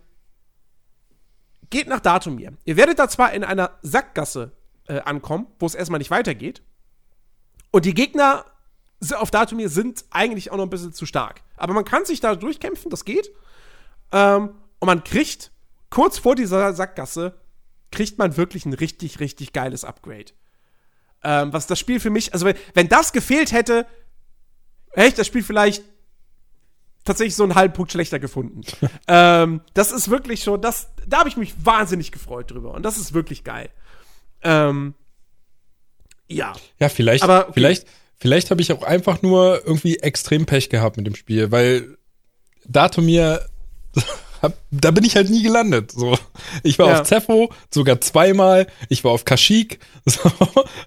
geht 1.69 1.87
nach 1.87 1.99
Datumir. 1.99 2.53
Ihr 2.65 2.77
werdet 2.77 2.99
da 2.99 3.07
zwar 3.09 3.33
in 3.33 3.43
einer 3.43 3.77
Sackgasse 3.81 4.51
äh, 4.89 4.99
ankommen, 5.01 5.47
wo 5.59 5.65
es 5.65 5.75
erstmal 5.75 5.99
nicht 5.99 6.11
weitergeht. 6.11 6.61
Und 7.71 7.85
die 7.85 7.93
Gegner 7.93 8.45
auf 9.15 9.31
Datumir 9.31 9.69
sind 9.69 10.03
eigentlich 10.09 10.51
auch 10.51 10.57
noch 10.57 10.65
ein 10.65 10.69
bisschen 10.69 10.93
zu 10.93 11.05
stark. 11.05 11.41
Aber 11.55 11.73
man 11.73 11.85
kann 11.85 12.05
sich 12.05 12.19
da 12.19 12.35
durchkämpfen, 12.35 12.89
das 12.89 13.05
geht. 13.05 13.31
Ähm, 14.11 14.49
und 14.79 14.85
man 14.85 15.03
kriegt, 15.03 15.51
kurz 15.89 16.17
vor 16.17 16.35
dieser 16.35 16.73
Sackgasse, 16.73 17.39
kriegt 17.91 18.17
man 18.17 18.35
wirklich 18.35 18.65
ein 18.65 18.73
richtig, 18.73 19.19
richtig 19.19 19.53
geiles 19.53 19.83
Upgrade. 19.83 20.33
Ähm, 21.23 21.53
was 21.53 21.67
das 21.67 21.79
Spiel 21.79 21.99
für 21.99 22.09
mich, 22.09 22.33
also 22.33 22.45
wenn, 22.45 22.55
wenn 22.73 22.87
das 22.87 23.13
gefehlt 23.13 23.51
hätte, 23.51 23.85
hätte 24.91 25.07
ich 25.07 25.13
das 25.13 25.27
Spiel 25.27 25.43
vielleicht 25.43 25.83
tatsächlich 27.05 27.35
so 27.35 27.43
einen 27.43 27.55
halben 27.55 27.73
Punkt 27.73 27.91
schlechter 27.91 28.19
gefunden. 28.19 28.61
ähm, 29.07 29.61
das 29.73 29.91
ist 29.91 30.09
wirklich 30.09 30.43
schon, 30.43 30.61
das, 30.61 30.89
da 31.07 31.19
habe 31.19 31.29
ich 31.29 31.37
mich 31.37 31.53
wahnsinnig 31.63 32.11
gefreut 32.11 32.51
drüber. 32.51 32.73
Und 32.73 32.83
das 32.83 32.97
ist 32.97 33.13
wirklich 33.13 33.43
geil. 33.43 33.69
Ähm, 34.43 34.93
ja. 36.27 36.53
Ja, 36.79 36.89
vielleicht, 36.89 37.23
Aber, 37.23 37.43
okay. 37.43 37.53
vielleicht, 37.55 37.87
vielleicht 38.17 38.51
habe 38.51 38.61
ich 38.61 38.71
auch 38.71 38.83
einfach 38.83 39.21
nur 39.21 39.61
irgendwie 39.65 39.97
extrem 39.97 40.45
Pech 40.45 40.69
gehabt 40.69 40.97
mit 40.97 41.07
dem 41.07 41.15
Spiel, 41.15 41.51
weil 41.51 41.97
Datumir, 42.65 43.45
da 44.71 44.91
bin 44.91 45.03
ich 45.03 45.15
halt 45.15 45.29
nie 45.29 45.41
gelandet. 45.41 45.91
So, 45.91 46.17
ich 46.63 46.77
war 46.77 46.87
ja. 46.87 47.01
auf 47.01 47.07
Zepho 47.07 47.51
sogar 47.73 47.99
zweimal. 47.99 48.67
Ich 48.87 49.03
war 49.03 49.11
auf 49.11 49.25
Kashyyyk. 49.25 49.79
So, 50.05 50.31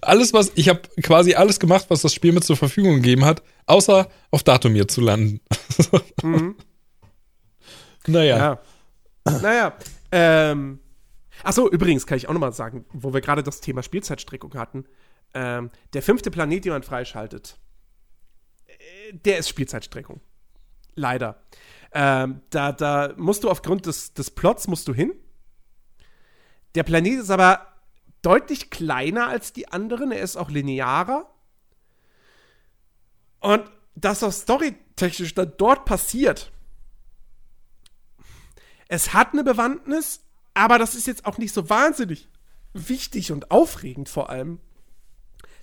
alles 0.00 0.32
was, 0.32 0.50
ich 0.56 0.68
habe 0.68 0.80
quasi 1.00 1.34
alles 1.34 1.60
gemacht, 1.60 1.86
was 1.88 2.02
das 2.02 2.12
Spiel 2.12 2.32
mir 2.32 2.40
zur 2.40 2.56
Verfügung 2.56 2.96
gegeben 2.96 3.24
hat, 3.24 3.42
außer 3.66 4.08
auf 4.32 4.42
Datumir 4.42 4.88
zu 4.88 5.00
landen. 5.00 5.40
mhm. 6.22 6.56
Naja. 8.06 8.36
Ja. 9.26 9.38
naja, 9.40 9.76
ähm. 10.10 10.81
Achso, 11.44 11.68
übrigens 11.68 12.06
kann 12.06 12.18
ich 12.18 12.28
auch 12.28 12.32
nochmal 12.32 12.52
sagen, 12.52 12.84
wo 12.92 13.12
wir 13.12 13.20
gerade 13.20 13.42
das 13.42 13.60
Thema 13.60 13.82
Spielzeitstreckung 13.82 14.54
hatten. 14.54 14.84
Ähm, 15.34 15.70
der 15.92 16.02
fünfte 16.02 16.30
Planet, 16.30 16.64
den 16.64 16.72
man 16.72 16.82
freischaltet, 16.82 17.58
äh, 18.66 19.12
der 19.12 19.38
ist 19.38 19.48
Spielzeitstreckung. 19.48 20.20
Leider. 20.94 21.42
Ähm, 21.92 22.42
da, 22.50 22.72
da 22.72 23.14
musst 23.16 23.44
du 23.44 23.50
aufgrund 23.50 23.86
des, 23.86 24.14
des 24.14 24.30
Plots 24.30 24.68
musst 24.68 24.88
du 24.88 24.94
hin. 24.94 25.12
Der 26.74 26.82
Planet 26.82 27.20
ist 27.20 27.30
aber 27.30 27.66
deutlich 28.22 28.70
kleiner 28.70 29.28
als 29.28 29.52
die 29.52 29.68
anderen. 29.68 30.12
Er 30.12 30.22
ist 30.22 30.36
auch 30.36 30.50
linearer. 30.50 31.28
Und 33.40 33.64
das, 33.94 34.22
was 34.22 34.42
storytechnisch 34.42 35.34
dann 35.34 35.52
dort 35.58 35.84
passiert, 35.84 36.52
es 38.88 39.12
hat 39.12 39.32
eine 39.32 39.44
Bewandtnis, 39.44 40.21
aber 40.54 40.78
das 40.78 40.94
ist 40.94 41.06
jetzt 41.06 41.26
auch 41.26 41.38
nicht 41.38 41.54
so 41.54 41.68
wahnsinnig 41.68 42.28
wichtig 42.72 43.32
und 43.32 43.50
aufregend 43.50 44.08
vor 44.08 44.30
allem, 44.30 44.60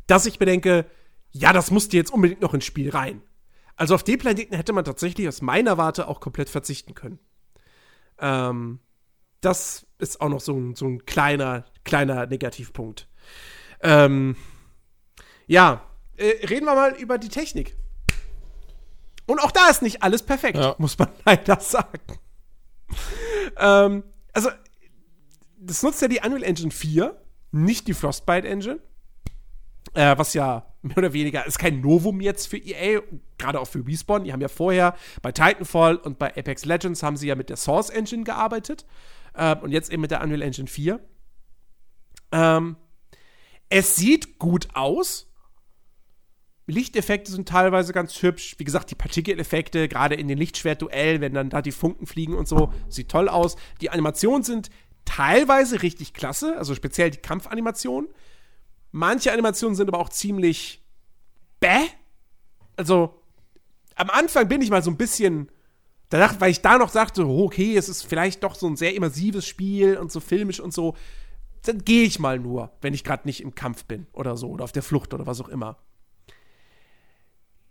dass 0.07 0.25
ich 0.25 0.39
bedenke, 0.39 0.85
ja, 1.31 1.53
das 1.53 1.71
musste 1.71 1.97
jetzt 1.97 2.11
unbedingt 2.11 2.41
noch 2.41 2.53
ins 2.53 2.65
Spiel 2.65 2.89
rein. 2.89 3.21
Also 3.75 3.95
auf 3.95 4.03
den 4.03 4.17
Planeten 4.17 4.55
hätte 4.55 4.73
man 4.73 4.83
tatsächlich 4.83 5.27
aus 5.27 5.41
meiner 5.41 5.77
Warte 5.77 6.07
auch 6.07 6.19
komplett 6.19 6.49
verzichten 6.49 6.95
können. 6.95 7.19
Ähm, 8.19 8.79
das 9.41 9.87
ist 9.99 10.19
auch 10.19 10.29
noch 10.29 10.41
so 10.41 10.53
ein, 10.53 10.75
so 10.75 10.85
ein 10.85 11.05
kleiner, 11.05 11.65
kleiner 11.85 12.25
Negativpunkt. 12.25 13.07
Ähm, 13.81 14.35
ja, 15.47 15.85
äh, 16.17 16.45
reden 16.47 16.65
wir 16.65 16.75
mal 16.75 16.95
über 16.95 17.17
die 17.17 17.29
Technik. 17.29 17.75
Und 19.25 19.39
auch 19.39 19.51
da 19.51 19.69
ist 19.69 19.81
nicht 19.81 20.03
alles 20.03 20.23
perfekt, 20.23 20.57
ja. 20.57 20.75
muss 20.77 20.97
man 20.97 21.09
leider 21.25 21.59
sagen. 21.59 22.01
ähm, 23.57 24.03
also, 24.33 24.49
das 25.59 25.83
nutzt 25.83 26.01
ja 26.01 26.07
die 26.07 26.19
Unreal 26.19 26.43
Engine 26.43 26.71
4, 26.71 27.21
nicht 27.51 27.87
die 27.87 27.93
Frostbite 27.93 28.47
Engine. 28.47 28.79
Äh, 29.93 30.17
was 30.17 30.33
ja 30.33 30.69
mehr 30.81 30.97
oder 30.97 31.13
weniger 31.13 31.45
ist 31.45 31.57
kein 31.57 31.81
Novum 31.81 32.21
jetzt 32.21 32.47
für 32.47 32.57
EA, 32.57 33.01
gerade 33.37 33.59
auch 33.59 33.67
für 33.67 33.85
Respawn. 33.85 34.23
Die 34.23 34.31
haben 34.31 34.41
ja 34.41 34.47
vorher 34.47 34.95
bei 35.21 35.31
Titanfall 35.31 35.95
und 35.95 36.19
bei 36.19 36.35
Apex 36.35 36.65
Legends 36.65 37.03
haben 37.03 37.17
sie 37.17 37.27
ja 37.27 37.35
mit 37.35 37.49
der 37.49 37.57
Source 37.57 37.89
Engine 37.89 38.23
gearbeitet. 38.23 38.85
Äh, 39.33 39.55
und 39.55 39.71
jetzt 39.71 39.91
eben 39.91 40.01
mit 40.01 40.11
der 40.11 40.21
Unreal 40.21 40.41
Engine 40.41 40.67
4. 40.67 40.99
Ähm, 42.31 42.75
es 43.69 43.95
sieht 43.95 44.39
gut 44.39 44.69
aus. 44.73 45.27
Lichteffekte 46.67 47.31
sind 47.31 47.49
teilweise 47.49 47.93
ganz 47.93 48.21
hübsch. 48.21 48.55
Wie 48.59 48.63
gesagt, 48.63 48.91
die 48.91 48.95
Partikeleffekte, 48.95 49.87
gerade 49.87 50.15
in 50.15 50.27
den 50.27 50.37
Lichtschwertduellen, 50.37 51.19
wenn 51.19 51.33
dann 51.33 51.49
da 51.49 51.61
die 51.63 51.71
Funken 51.71 52.05
fliegen 52.05 52.35
und 52.35 52.47
so, 52.47 52.71
sieht 52.89 53.09
toll 53.09 53.27
aus. 53.27 53.55
Die 53.81 53.89
Animationen 53.89 54.43
sind 54.43 54.69
teilweise 55.09 55.81
richtig 55.81 56.13
klasse, 56.13 56.55
also 56.57 56.75
speziell 56.75 57.09
die 57.09 57.17
Kampfanimationen. 57.17 58.09
Manche 58.91 59.31
Animationen 59.31 59.75
sind 59.75 59.87
aber 59.87 59.99
auch 59.99 60.09
ziemlich 60.09 60.83
bäh. 61.59 61.87
Also, 62.75 63.19
am 63.95 64.09
Anfang 64.11 64.47
bin 64.47 64.61
ich 64.61 64.69
mal 64.69 64.83
so 64.83 64.91
ein 64.91 64.97
bisschen. 64.97 65.51
Danach, 66.09 66.39
weil 66.39 66.51
ich 66.51 66.61
da 66.61 66.77
noch 66.77 66.89
sagte, 66.89 67.27
oh, 67.27 67.45
okay, 67.45 67.75
es 67.75 67.89
ist 67.89 68.03
vielleicht 68.03 68.43
doch 68.43 68.55
so 68.55 68.67
ein 68.67 68.75
sehr 68.75 68.95
immersives 68.95 69.45
Spiel 69.45 69.97
und 69.97 70.11
so 70.11 70.19
filmisch 70.19 70.59
und 70.59 70.73
so, 70.73 70.95
dann 71.63 71.85
gehe 71.85 72.03
ich 72.03 72.17
mal 72.17 72.39
nur, 72.39 72.71
wenn 72.81 72.95
ich 72.95 73.03
gerade 73.03 73.27
nicht 73.27 73.41
im 73.41 73.53
Kampf 73.53 73.85
bin 73.85 74.07
oder 74.13 74.35
so 74.35 74.49
oder 74.49 74.63
auf 74.63 74.71
der 74.71 74.81
Flucht 74.81 75.13
oder 75.13 75.27
was 75.27 75.41
auch 75.41 75.49
immer. 75.49 75.77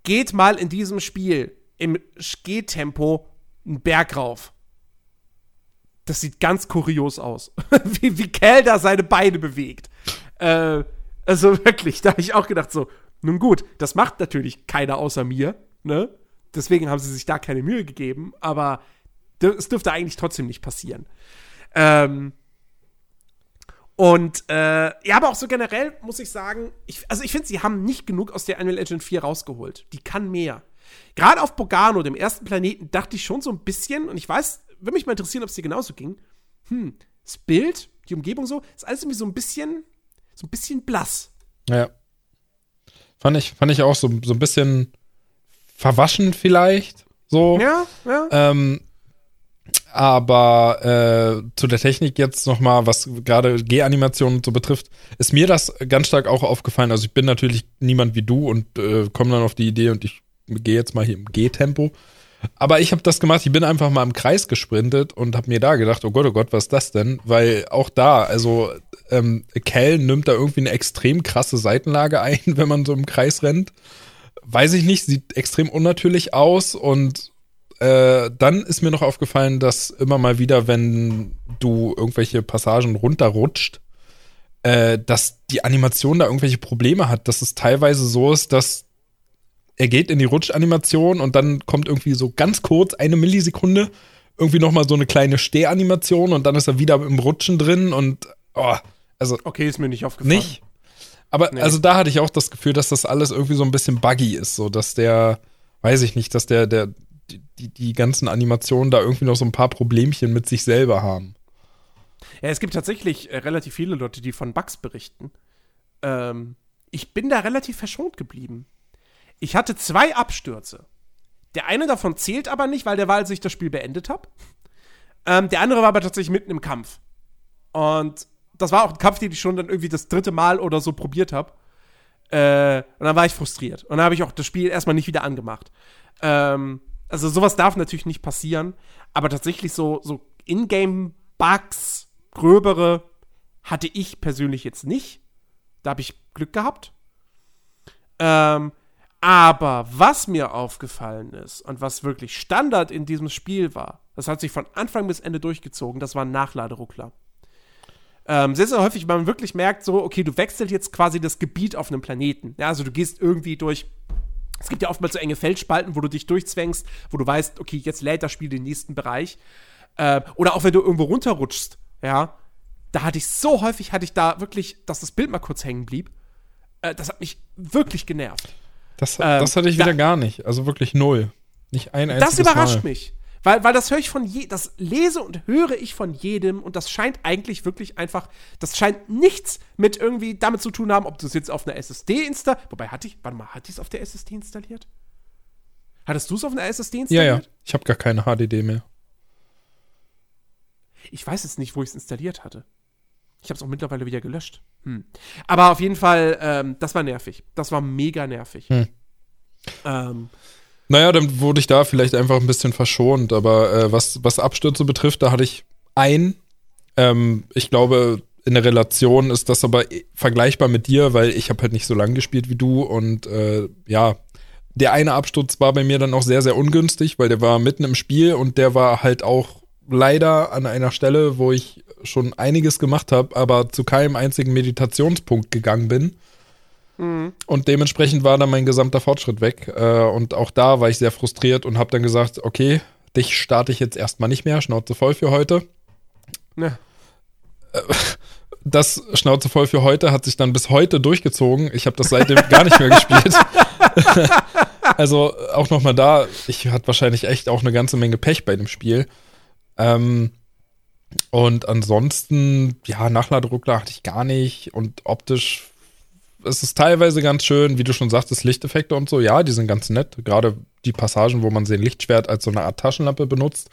Geht 0.05 0.33
mal 0.33 0.57
in 0.57 0.69
diesem 0.69 1.01
Spiel 1.01 1.57
im 1.79 1.99
Gehtempo 2.45 3.27
einen 3.67 3.81
Berg 3.81 4.17
rauf. 4.17 4.53
Das 6.09 6.23
sieht 6.23 6.41
ganz 6.41 6.69
kurios 6.69 7.19
aus. 7.19 7.53
wie, 8.01 8.17
wie 8.17 8.33
Cal 8.33 8.63
da 8.63 8.79
seine 8.79 9.03
Beine 9.03 9.39
bewegt. 9.39 9.91
Äh, 10.39 10.85
also 11.27 11.59
wirklich, 11.65 12.01
da 12.01 12.11
habe 12.11 12.21
ich 12.23 12.35
auch 12.35 12.47
gedacht 12.47 12.73
so, 12.73 12.89
nun 13.21 13.39
gut, 13.39 13.65
das 13.77 13.95
macht 13.95 14.19
natürlich 14.19 14.67
keiner 14.67 14.97
außer 14.97 15.25
mir, 15.25 15.55
ne? 15.83 16.09
Deswegen 16.55 16.89
haben 16.89 16.99
sie 16.99 17.13
sich 17.13 17.27
da 17.27 17.39
keine 17.39 17.63
Mühe 17.63 17.85
gegeben, 17.85 18.33
aber 18.41 18.81
es 19.41 19.69
dürfte 19.69 19.93
eigentlich 19.93 20.17
trotzdem 20.17 20.47
nicht 20.47 20.63
passieren. 20.63 21.07
Ähm, 21.75 22.33
und 23.97 24.45
äh, 24.49 24.87
ja, 25.07 25.17
aber 25.17 25.29
auch 25.29 25.35
so 25.35 25.47
generell 25.47 25.95
muss 26.01 26.21
ich 26.21 26.31
sagen, 26.31 26.73
ich, 26.87 27.05
also 27.11 27.23
ich 27.23 27.33
finde, 27.33 27.49
sie 27.49 27.61
haben 27.61 27.85
nicht 27.85 28.07
genug 28.07 28.33
aus 28.33 28.47
der 28.47 28.59
Unreal 28.61 28.79
Engine 28.79 29.01
4 29.01 29.21
rausgeholt. 29.21 29.87
Die 29.93 29.99
kann 29.99 30.31
mehr. 30.31 30.63
Gerade 31.17 31.43
auf 31.43 31.55
Bogano, 31.55 32.03
dem 32.03 32.15
ersten 32.15 32.47
Planeten, 32.47 32.91
dachte 32.91 33.17
ich 33.17 33.25
schon 33.25 33.43
so 33.43 33.51
ein 33.51 33.59
bisschen, 33.59 34.09
und 34.09 34.17
ich 34.17 34.29
weiß, 34.29 34.65
würde 34.81 34.93
mich 34.93 35.07
mal 35.07 35.13
interessieren, 35.13 35.43
ob 35.43 35.49
es 35.49 35.55
dir 35.55 35.63
genauso 35.63 35.95
ging. 35.95 36.17
Hm, 36.69 36.95
das 37.25 37.39
Bild, 37.39 37.89
die 38.09 38.15
Umgebung 38.15 38.47
so, 38.47 38.63
ist 38.77 38.87
alles 38.87 39.03
irgendwie 39.03 39.19
so 39.19 39.25
ein 39.25 39.35
bisschen 39.35 39.85
so 40.39 40.47
ein 40.47 40.51
bisschen 40.51 40.83
blass. 40.83 41.33
Ja. 41.69 41.91
Fand 43.19 43.37
ich, 43.37 43.53
fand 43.55 43.73
ich 43.73 43.83
auch 43.83 43.97
so, 43.97 44.09
so 44.25 44.33
ein 44.33 44.39
bisschen 44.39 44.93
verwaschen 45.67 46.33
vielleicht. 46.33 47.05
So. 47.27 47.59
Ja, 47.61 47.87
ja. 48.05 48.29
Ähm, 48.31 48.81
aber 49.93 51.43
äh, 51.45 51.51
zu 51.57 51.67
der 51.67 51.81
Technik 51.81 52.19
jetzt 52.19 52.47
nochmal, 52.47 52.87
was 52.87 53.11
gerade 53.25 53.57
G-Animationen 53.57 54.43
so 54.45 54.53
betrifft, 54.53 54.91
ist 55.19 55.33
mir 55.33 55.49
das 55.49 55.75
ganz 55.89 56.07
stark 56.07 56.29
auch 56.29 56.45
aufgefallen. 56.45 56.93
Also 56.93 57.07
ich 57.07 57.15
bin 57.15 57.27
natürlich 57.27 57.65
niemand 57.81 58.15
wie 58.15 58.23
du 58.23 58.49
und 58.49 58.79
äh, 58.79 59.09
komme 59.13 59.33
dann 59.33 59.43
auf 59.43 59.57
die 59.57 59.67
Idee 59.67 59.91
und 59.91 60.05
ich 60.05 60.23
gehe 60.47 60.77
jetzt 60.77 60.95
mal 60.95 61.05
hier 61.05 61.17
im 61.17 61.25
G-Tempo. 61.25 61.91
Aber 62.57 62.81
ich 62.81 62.93
habe 62.93 63.03
das 63.03 63.21
gemacht, 63.21 63.45
ich 63.45 63.53
bin 63.53 63.65
einfach 63.65 63.91
mal 63.91 64.03
im 64.03 64.13
Kreis 64.13 64.49
gesprintet 64.49 65.13
und 65.13 65.37
habe 65.37 65.49
mir 65.49 65.61
da 65.61 65.77
gedacht, 65.77 66.05
oh 66.05 66.11
Gott, 66.11 66.27
oh 66.27 66.33
Gott, 66.33 66.53
was 66.53 66.65
ist 66.65 66.73
das 66.73 66.93
denn? 66.93 67.21
Weil 67.25 67.67
auch 67.71 67.91
da, 67.91 68.23
also 68.23 68.71
ähm, 69.11 69.45
Cal 69.65 69.99
nimmt 69.99 70.29
da 70.29 70.33
irgendwie 70.33 70.61
eine 70.61 70.71
extrem 70.71 71.23
krasse 71.23 71.57
Seitenlage 71.57 72.21
ein, 72.23 72.41
wenn 72.45 72.69
man 72.69 72.85
so 72.85 72.93
im 72.93 73.07
Kreis 73.07 73.43
rennt. 73.43 73.73
Weiß 74.43 74.73
ich 74.73 74.85
nicht, 74.85 75.05
sieht 75.05 75.37
extrem 75.37 75.69
unnatürlich 75.69 76.33
aus 76.33 76.75
und 76.75 77.33
äh, 77.81 78.31
dann 78.37 78.63
ist 78.63 78.83
mir 78.83 78.91
noch 78.91 79.03
aufgefallen, 79.03 79.61
dass 79.61 79.91
immer 79.91 80.19
mal 80.19 80.39
wieder, 80.39 80.67
wenn 80.67 81.35
du 81.61 81.95
irgendwelche 81.97 82.43
Passagen 82.43 82.97
runterrutscht, 82.97 83.81
äh, 84.63 84.99
dass 84.99 85.45
die 85.51 85.65
Animation 85.65 86.19
da 86.19 86.27
irgendwelche 86.27 86.59
Probleme 86.59 87.09
hat, 87.09 87.29
dass 87.29 87.43
es 87.43 87.55
teilweise 87.55 88.07
so 88.07 88.33
ist, 88.33 88.53
dass 88.53 88.88
er 89.79 89.89
geht 89.89 90.11
in 90.11 90.19
die 90.19 90.25
Rutschanimation 90.25 91.21
und 91.21 91.37
dann 91.37 91.65
kommt 91.65 91.89
irgendwie 91.89 92.15
so 92.15 92.33
ganz 92.35 92.63
kurz, 92.63 92.95
eine 92.95 93.17
Millisekunde, 93.17 93.91
irgendwie 94.37 94.59
nochmal 94.59 94.89
so 94.89 94.95
eine 94.95 95.07
kleine 95.07 95.39
Stehanimation 95.39 96.33
und 96.33 96.47
dann 96.47 96.57
ist 96.57 96.67
er 96.67 96.79
wieder 96.79 96.97
im 96.97 97.19
Rutschen 97.19 97.59
drin 97.59 97.93
und 97.93 98.27
oh, 98.55 98.77
also. 99.19 99.39
Okay, 99.45 99.69
ist 99.69 99.79
mir 99.79 99.89
nicht 99.89 100.05
aufgefallen. 100.05 100.37
Nicht? 100.37 100.63
Aber 101.31 101.51
nee. 101.53 101.61
also 101.61 101.79
da 101.79 101.97
hatte 101.97 102.11
ich 102.11 102.21
auch 102.21 102.31
das 102.31 102.51
Gefühl, 102.51 102.73
dass 102.73 102.89
das 102.89 103.05
alles 103.07 103.31
irgendwie 103.31 103.55
so 103.55 103.63
ein 103.63 103.71
bisschen 103.71 104.01
buggy 104.01 104.35
ist, 104.35 104.57
so 104.57 104.69
dass 104.69 104.95
der, 104.95 105.39
weiß 105.83 106.03
ich 106.03 106.17
nicht, 106.17 106.35
dass 106.35 106.47
der, 106.47 106.67
der, 106.67 106.89
die, 107.59 107.69
die 107.69 107.93
ganzen 107.93 108.29
Animationen 108.29 108.91
da 108.91 109.01
irgendwie 109.01 109.27
noch 109.27 109.37
so 109.37 109.45
ein 109.45 109.53
paar 109.53 109.69
Problemchen 109.69 110.33
mit 110.33 110.49
sich 110.49 110.65
selber 110.65 111.03
haben. 111.03 111.35
Ja, 112.43 112.49
es 112.49 112.59
gibt 112.59 112.75
tatsächlich 112.75 113.31
äh, 113.31 113.39
relativ 113.39 113.75
viele 113.75 113.95
Leute, 113.95 114.21
die 114.21 114.33
von 114.33 114.53
Bugs 114.53 114.77
berichten. 114.77 115.31
Ähm, 116.03 116.57
ich 116.91 117.13
bin 117.13 117.29
da 117.29 117.41
relativ 117.41 117.77
verschont 117.77 118.17
geblieben. 118.17 118.67
Ich 119.41 119.57
hatte 119.57 119.77
zwei 119.77 120.15
Abstürze. 120.15 120.87
Der 121.55 121.67
eine 121.67 121.87
davon 121.87 122.17
zählt 122.17 122.49
aber 122.49 122.67
nicht, 122.67 122.87
weil 122.87 122.97
der 122.97 123.09
war, 123.09 123.17
als 123.17 123.31
ich 123.31 123.41
das 123.41 123.53
Spiel 123.53 123.71
beendet 123.71 124.09
habe. 124.09 124.29
Ähm, 125.27 125.49
der 125.49 125.61
andere 125.61 125.81
war 125.81 125.89
aber 125.89 126.01
tatsächlich 126.01 126.31
mitten 126.31 126.51
im 126.51 126.61
Kampf. 126.61 127.01
Und 127.73 128.27
das 128.55 128.73
war 128.73 128.85
auch 128.85 128.93
ein 128.93 128.99
Kampf, 128.99 129.19
den 129.19 129.33
ich 129.33 129.41
schon 129.41 129.57
dann 129.57 129.69
irgendwie 129.69 129.89
das 129.89 130.09
dritte 130.09 130.33
Mal 130.33 130.61
oder 130.61 130.81
so 130.81 130.93
probiert 130.93 131.33
habe. 131.33 131.53
Äh, 132.31 132.83
und 132.99 133.07
dann 133.07 133.17
war 133.17 133.27
ich 133.27 133.35
frustriert. 133.35 133.85
Und 133.85 133.97
dann 133.97 134.05
habe 134.05 134.15
ich 134.15 134.23
auch 134.23 134.33
das 134.33 134.47
Spiel 134.47 134.69
erstmal 134.69 134.95
nicht 134.95 135.07
wieder 135.07 135.25
angemacht. 135.25 135.71
Ähm, 136.23 136.81
also 137.09 137.29
sowas 137.29 137.57
darf 137.57 137.77
natürlich 137.77 138.07
nicht 138.07 138.23
passieren. 138.23 138.75
Aber 139.15 139.29
tatsächlich 139.29 139.73
so, 139.73 140.01
so 140.03 140.27
Ingame-Bugs, 140.45 142.09
gröbere, 142.33 143.05
hatte 143.63 143.87
ich 143.87 144.21
persönlich 144.21 144.65
jetzt 144.65 144.85
nicht. 144.85 145.21
Da 145.83 145.91
habe 145.91 146.01
ich 146.01 146.15
Glück 146.35 146.53
gehabt. 146.53 146.93
Ähm, 148.19 148.73
aber 149.21 149.89
was 149.91 150.29
mir 150.29 150.55
aufgefallen 150.55 151.33
ist 151.33 151.61
und 151.63 151.81
was 151.81 152.05
wirklich 152.05 152.39
Standard 152.39 152.91
in 152.91 153.05
diesem 153.05 153.29
Spiel 153.29 153.75
war, 153.75 154.01
das 154.15 154.29
hat 154.29 154.41
sich 154.41 154.53
von 154.53 154.67
Anfang 154.75 155.07
bis 155.07 155.21
Ende 155.21 155.41
durchgezogen, 155.41 156.01
das 156.01 156.15
waren 156.15 156.31
Nachladeruckler. 156.31 157.13
Ähm, 158.31 158.55
sehr, 158.55 158.67
sehr 158.67 158.83
häufig, 158.83 159.07
man 159.07 159.27
wirklich 159.27 159.55
merkt, 159.55 159.85
so, 159.85 160.05
okay, 160.05 160.23
du 160.23 160.37
wechselst 160.37 160.71
jetzt 160.71 160.93
quasi 160.93 161.19
das 161.19 161.39
Gebiet 161.39 161.75
auf 161.75 161.91
einem 161.91 162.03
Planeten. 162.03 162.55
Ja, 162.59 162.69
also 162.69 162.85
du 162.85 162.93
gehst 162.93 163.21
irgendwie 163.21 163.57
durch. 163.57 163.87
Es 164.61 164.69
gibt 164.69 164.83
ja 164.83 164.91
oftmals 164.91 165.15
so 165.15 165.19
enge 165.19 165.35
Feldspalten, 165.35 165.97
wo 165.97 166.01
du 166.01 166.09
dich 166.09 166.27
durchzwängst, 166.27 166.87
wo 167.11 167.17
du 167.17 167.27
weißt, 167.27 167.59
okay, 167.59 167.79
jetzt 167.79 168.03
lädt 168.03 168.23
das 168.23 168.33
Spiel 168.33 168.51
den 168.51 168.65
nächsten 168.65 168.95
Bereich. 168.95 169.39
Äh, 169.97 170.21
oder 170.35 170.55
auch 170.55 170.63
wenn 170.63 170.73
du 170.73 170.81
irgendwo 170.81 171.05
runterrutschst, 171.05 171.79
ja. 172.03 172.37
Da 172.93 173.03
hatte 173.03 173.19
ich 173.19 173.27
so 173.27 173.63
häufig, 173.63 173.93
hatte 173.93 174.05
ich 174.05 174.13
da 174.13 174.41
wirklich, 174.41 174.85
dass 174.85 175.01
das 175.01 175.11
Bild 175.11 175.31
mal 175.31 175.39
kurz 175.39 175.65
hängen 175.65 175.87
blieb. 175.87 176.11
Äh, 176.83 176.95
das 176.95 177.09
hat 177.09 177.21
mich 177.21 177.39
wirklich 177.57 178.05
genervt. 178.05 178.55
Das, 178.99 179.15
ähm, 179.19 179.41
das 179.41 179.57
hatte 179.57 179.69
ich 179.71 179.77
wieder 179.77 179.87
da, 179.87 179.93
gar 179.95 180.17
nicht. 180.17 180.45
Also 180.45 180.67
wirklich 180.67 180.93
null. 180.93 181.33
Nicht 181.71 181.95
ein 181.95 182.11
einziges 182.11 182.37
Das 182.37 182.39
überrascht 182.41 182.83
Mal. 182.85 182.91
mich. 182.91 183.15
Weil, 183.45 183.63
weil 183.63 183.73
das 183.73 183.91
höre 183.91 183.99
ich 183.99 184.11
von 184.11 184.25
je, 184.25 184.47
das 184.47 184.73
lese 184.79 185.23
und 185.23 185.47
höre 185.47 185.71
ich 185.81 185.95
von 185.95 186.13
jedem 186.13 186.61
und 186.63 186.75
das 186.75 186.91
scheint 186.91 187.21
eigentlich 187.23 187.65
wirklich 187.65 187.97
einfach, 187.97 188.29
das 188.59 188.77
scheint 188.77 189.09
nichts 189.09 189.61
mit 189.77 189.97
irgendwie 189.97 190.35
damit 190.35 190.61
zu 190.61 190.71
tun 190.73 190.93
haben, 190.93 191.07
ob 191.07 191.19
du 191.19 191.27
es 191.27 191.35
jetzt 191.35 191.51
auf 191.51 191.67
einer 191.67 191.77
SSD 191.77 192.27
installierst. 192.27 192.71
Wobei 192.71 192.89
hatte 192.89 193.07
ich, 193.07 193.17
warte 193.23 193.37
mal, 193.37 193.47
hatte 193.47 193.71
ich 193.71 193.77
es 193.77 193.81
auf 193.81 193.89
der 193.89 194.03
SSD 194.03 194.35
installiert? 194.35 194.89
Hattest 196.05 196.29
du 196.31 196.35
es 196.35 196.43
auf 196.45 196.51
einer 196.53 196.65
SSD 196.65 196.97
Ja, 196.99 197.03
installiert? 197.03 197.45
ja. 197.47 197.51
Ich 197.65 197.75
habe 197.75 197.85
gar 197.85 197.97
keine 197.97 198.23
HDD 198.25 198.63
mehr. 198.65 198.83
Ich 201.11 201.25
weiß 201.27 201.45
jetzt 201.45 201.59
nicht, 201.59 201.77
wo 201.77 201.83
ich 201.83 201.91
es 201.91 201.95
installiert 201.95 202.45
hatte. 202.45 202.65
Ich 203.43 203.51
habe 203.51 203.57
es 203.57 203.63
auch 203.63 203.69
mittlerweile 203.69 204.07
wieder 204.07 204.21
gelöscht. 204.21 204.63
Hm. 204.85 205.05
Aber 205.47 205.71
auf 205.71 205.81
jeden 205.81 205.97
Fall, 205.97 206.39
ähm, 206.41 206.77
das 206.81 206.95
war 206.95 207.03
nervig. 207.03 207.45
Das 207.55 207.73
war 207.73 207.81
mega 207.81 208.27
nervig. 208.27 208.69
Hm. 208.69 208.89
Ähm, 209.85 210.31
Naja, 210.89 211.13
dann 211.13 211.41
wurde 211.41 211.61
ich 211.61 211.67
da 211.67 211.85
vielleicht 211.85 212.15
einfach 212.15 212.41
ein 212.41 212.47
bisschen 212.47 212.73
verschont, 212.73 213.33
aber 213.33 213.73
äh, 213.73 213.93
was, 213.93 214.25
was 214.25 214.39
Abstürze 214.39 214.85
betrifft, 214.85 215.23
da 215.23 215.31
hatte 215.31 215.45
ich 215.45 215.65
ein. 215.95 216.35
Ähm, 216.97 217.45
ich 217.55 217.71
glaube, 217.71 218.23
in 218.45 218.55
der 218.55 218.65
Relation 218.65 219.31
ist 219.31 219.49
das 219.49 219.63
aber 219.63 219.85
vergleichbar 220.15 220.69
mit 220.69 220.87
dir, 220.87 221.13
weil 221.13 221.31
ich 221.31 221.51
habe 221.51 221.63
halt 221.63 221.73
nicht 221.73 221.87
so 221.87 221.95
lange 221.95 222.15
gespielt 222.15 222.49
wie 222.49 222.57
du 222.57 222.83
und 222.83 223.27
äh, 223.27 223.69
ja, 223.87 224.17
der 224.75 224.93
eine 224.93 225.13
Absturz 225.13 225.61
war 225.61 225.73
bei 225.73 225.85
mir 225.85 225.99
dann 225.99 226.15
auch 226.15 226.23
sehr, 226.23 226.41
sehr 226.41 226.57
ungünstig, 226.57 227.19
weil 227.19 227.29
der 227.29 227.41
war 227.41 227.59
mitten 227.59 227.85
im 227.85 227.95
Spiel 227.95 228.35
und 228.35 228.57
der 228.59 228.75
war 228.75 229.03
halt 229.03 229.23
auch 229.23 229.63
leider 229.91 230.53
an 230.53 230.67
einer 230.67 230.93
Stelle, 230.93 231.37
wo 231.37 231.53
ich 231.53 231.85
schon 232.03 232.33
einiges 232.35 232.79
gemacht 232.79 233.13
habe, 233.13 233.37
aber 233.37 233.69
zu 233.71 233.85
keinem 233.85 234.17
einzigen 234.17 234.53
Meditationspunkt 234.53 235.51
gegangen 235.51 235.89
bin. 235.89 236.17
Und 237.47 237.69
dementsprechend 237.69 238.25
war 238.25 238.39
dann 238.39 238.51
mein 238.51 238.67
gesamter 238.67 239.01
Fortschritt 239.01 239.41
weg. 239.41 239.73
Äh, 239.75 240.03
und 240.03 240.35
auch 240.35 240.51
da 240.51 240.81
war 240.81 240.89
ich 240.89 240.99
sehr 240.99 241.13
frustriert 241.13 241.65
und 241.65 241.79
habe 241.79 241.91
dann 241.93 242.03
gesagt, 242.03 242.41
okay, 242.43 242.81
dich 243.17 243.39
starte 243.39 243.71
ich 243.71 243.79
jetzt 243.79 243.97
erstmal 243.97 244.29
nicht 244.29 244.45
mehr, 244.45 244.61
Schnauze 244.61 244.95
voll 244.95 245.15
für 245.15 245.31
heute. 245.31 245.63
ne. 246.57 246.79
Das 248.65 249.03
Schnauze 249.15 249.49
voll 249.49 249.67
für 249.67 249.83
heute 249.83 250.13
hat 250.13 250.27
sich 250.27 250.37
dann 250.37 250.53
bis 250.53 250.69
heute 250.69 251.01
durchgezogen. 251.01 251.71
Ich 251.73 251.87
habe 251.87 251.97
das 251.97 252.11
seitdem 252.11 252.37
gar 252.51 252.65
nicht 252.65 252.79
mehr 252.79 252.91
gespielt. 252.91 253.35
also 254.83 255.35
auch 255.55 255.71
nochmal 255.71 255.95
da, 255.95 256.27
ich 256.49 256.67
hatte 256.67 256.87
wahrscheinlich 256.89 257.25
echt 257.25 257.49
auch 257.49 257.63
eine 257.63 257.73
ganze 257.73 257.97
Menge 257.97 258.19
Pech 258.19 258.45
bei 258.45 258.57
dem 258.57 258.67
Spiel. 258.67 259.07
Ähm, 259.79 260.33
und 261.31 261.69
ansonsten, 261.69 262.77
ja, 262.87 263.09
Nachladeruckler 263.11 263.81
hatte 263.81 263.93
ich 263.93 264.03
gar 264.03 264.25
nicht. 264.25 264.75
Und 264.75 265.03
optisch 265.05 265.69
es 266.45 266.63
ist 266.63 266.77
teilweise 266.77 267.23
ganz 267.23 267.45
schön, 267.45 267.79
wie 267.79 267.85
du 267.85 267.93
schon 267.93 268.11
sagtest, 268.11 268.45
Lichteffekte 268.45 268.95
und 268.95 269.09
so. 269.09 269.21
Ja, 269.21 269.43
die 269.43 269.53
sind 269.53 269.67
ganz 269.67 269.91
nett. 269.91 270.17
Gerade 270.25 270.57
die 270.85 270.93
Passagen, 270.93 271.43
wo 271.43 271.51
man 271.51 271.67
sein 271.67 271.83
Lichtschwert 271.83 272.29
als 272.29 272.45
so 272.45 272.51
eine 272.51 272.63
Art 272.63 272.79
Taschenlampe 272.79 273.27
benutzt. 273.27 273.71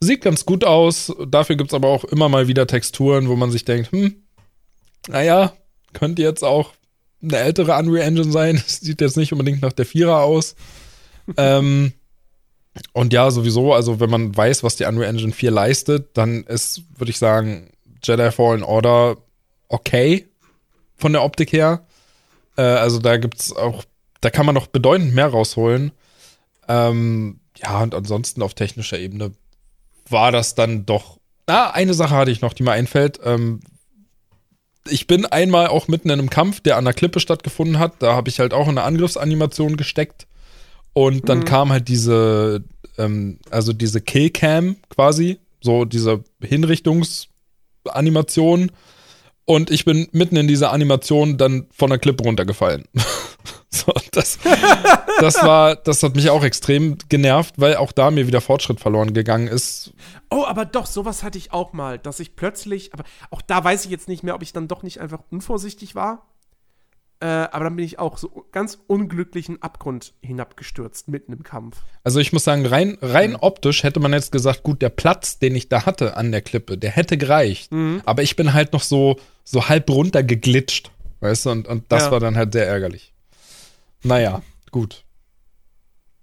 Sieht 0.00 0.22
ganz 0.22 0.44
gut 0.44 0.64
aus. 0.64 1.12
Dafür 1.26 1.56
gibt's 1.56 1.74
aber 1.74 1.88
auch 1.88 2.04
immer 2.04 2.28
mal 2.28 2.46
wieder 2.48 2.66
Texturen, 2.66 3.28
wo 3.28 3.36
man 3.36 3.50
sich 3.50 3.64
denkt, 3.64 3.92
hm, 3.92 4.16
naja, 5.08 5.54
könnte 5.92 6.22
jetzt 6.22 6.44
auch 6.44 6.72
eine 7.22 7.38
ältere 7.38 7.76
Unreal 7.78 8.06
Engine 8.06 8.32
sein. 8.32 8.62
Sieht 8.66 9.00
jetzt 9.00 9.16
nicht 9.16 9.32
unbedingt 9.32 9.62
nach 9.62 9.72
der 9.72 9.86
Vierer 9.86 10.22
aus. 10.22 10.56
ähm, 11.36 11.92
und 12.92 13.12
ja, 13.12 13.30
sowieso, 13.30 13.72
also 13.72 14.00
wenn 14.00 14.10
man 14.10 14.36
weiß, 14.36 14.62
was 14.62 14.76
die 14.76 14.84
Unreal 14.84 15.10
Engine 15.10 15.32
4 15.32 15.50
leistet, 15.50 16.16
dann 16.16 16.44
ist, 16.44 16.82
würde 16.96 17.10
ich 17.10 17.18
sagen, 17.18 17.70
Jedi 18.02 18.30
Fallen 18.30 18.62
Order 18.62 19.16
okay 19.68 20.28
von 20.96 21.12
der 21.12 21.22
Optik 21.22 21.52
her. 21.52 21.86
Äh, 22.56 22.62
also 22.62 22.98
da 22.98 23.16
gibt's 23.16 23.54
auch, 23.54 23.84
da 24.20 24.30
kann 24.30 24.46
man 24.46 24.54
noch 24.54 24.66
bedeutend 24.66 25.14
mehr 25.14 25.28
rausholen. 25.28 25.92
Ähm, 26.68 27.40
ja, 27.56 27.82
und 27.82 27.94
ansonsten 27.94 28.42
auf 28.42 28.54
technischer 28.54 28.98
Ebene 28.98 29.32
war 30.08 30.32
das 30.32 30.54
dann 30.54 30.86
doch. 30.86 31.18
Ah, 31.46 31.70
eine 31.70 31.94
Sache 31.94 32.14
hatte 32.14 32.30
ich 32.30 32.40
noch, 32.40 32.52
die 32.52 32.62
mir 32.62 32.72
einfällt. 32.72 33.20
Ähm, 33.22 33.60
ich 34.88 35.06
bin 35.06 35.26
einmal 35.26 35.68
auch 35.68 35.88
mitten 35.88 36.10
in 36.10 36.18
einem 36.18 36.30
Kampf, 36.30 36.60
der 36.60 36.76
an 36.76 36.84
der 36.84 36.94
Klippe 36.94 37.20
stattgefunden 37.20 37.78
hat. 37.78 37.94
Da 38.00 38.14
habe 38.14 38.28
ich 38.28 38.40
halt 38.40 38.52
auch 38.52 38.64
in 38.64 38.78
eine 38.78 38.82
Angriffsanimation 38.82 39.76
gesteckt. 39.76 40.26
Und 40.94 41.28
dann 41.28 41.44
kam 41.44 41.70
halt 41.70 41.88
diese, 41.88 42.64
ähm, 42.96 43.38
also 43.50 43.72
diese 43.72 44.00
Killcam 44.00 44.76
quasi, 44.88 45.38
so 45.60 45.84
diese 45.84 46.22
Hinrichtungsanimation. 46.40 48.70
Und 49.44 49.70
ich 49.70 49.84
bin 49.84 50.08
mitten 50.12 50.36
in 50.36 50.48
dieser 50.48 50.72
Animation 50.72 51.36
dann 51.36 51.66
von 51.70 51.90
der 51.90 51.98
Klippe 51.98 52.24
runtergefallen. 52.24 52.84
so, 53.68 53.92
das, 54.12 54.38
das 55.20 55.42
war, 55.42 55.76
das 55.76 56.02
hat 56.02 56.14
mich 56.14 56.30
auch 56.30 56.44
extrem 56.44 56.96
genervt, 57.08 57.56
weil 57.58 57.76
auch 57.76 57.92
da 57.92 58.10
mir 58.10 58.26
wieder 58.26 58.40
Fortschritt 58.40 58.80
verloren 58.80 59.12
gegangen 59.12 59.48
ist. 59.48 59.92
Oh, 60.30 60.44
aber 60.46 60.64
doch, 60.64 60.86
sowas 60.86 61.22
hatte 61.22 61.36
ich 61.36 61.52
auch 61.52 61.74
mal, 61.74 61.98
dass 61.98 62.20
ich 62.20 62.36
plötzlich, 62.36 62.94
aber 62.94 63.04
auch 63.30 63.42
da 63.42 63.62
weiß 63.62 63.84
ich 63.84 63.90
jetzt 63.90 64.08
nicht 64.08 64.22
mehr, 64.22 64.34
ob 64.34 64.40
ich 64.42 64.54
dann 64.54 64.68
doch 64.68 64.82
nicht 64.82 65.00
einfach 65.00 65.20
unvorsichtig 65.30 65.94
war. 65.94 66.22
Äh, 67.20 67.26
aber 67.26 67.64
dann 67.64 67.76
bin 67.76 67.84
ich 67.84 67.98
auch 67.98 68.18
so 68.18 68.44
ganz 68.52 68.78
unglücklichen 68.86 69.62
Abgrund 69.62 70.14
hinabgestürzt, 70.20 71.08
mitten 71.08 71.32
im 71.32 71.42
Kampf. 71.42 71.78
Also 72.02 72.18
ich 72.20 72.32
muss 72.32 72.44
sagen, 72.44 72.66
rein, 72.66 72.98
rein 73.00 73.36
optisch 73.36 73.82
hätte 73.82 74.00
man 74.00 74.12
jetzt 74.12 74.32
gesagt, 74.32 74.62
gut, 74.62 74.82
der 74.82 74.88
Platz, 74.90 75.38
den 75.38 75.54
ich 75.56 75.68
da 75.68 75.86
hatte 75.86 76.16
an 76.16 76.32
der 76.32 76.42
Klippe, 76.42 76.76
der 76.76 76.90
hätte 76.90 77.16
gereicht. 77.16 77.70
Aber 78.04 78.22
ich 78.22 78.36
bin 78.36 78.52
halt 78.52 78.72
noch 78.72 78.82
so, 78.82 79.16
so 79.44 79.68
halb 79.68 79.88
runter 79.90 80.22
geglitscht, 80.22 80.90
weißt 81.20 81.46
du, 81.46 81.50
und, 81.50 81.68
und 81.68 81.84
das 81.90 82.04
Ja. 82.04 82.10
war 82.10 82.20
dann 82.20 82.36
halt 82.36 82.52
sehr 82.52 82.66
ärgerlich. 82.66 83.14
Naja, 84.02 84.42
gut. 84.70 85.04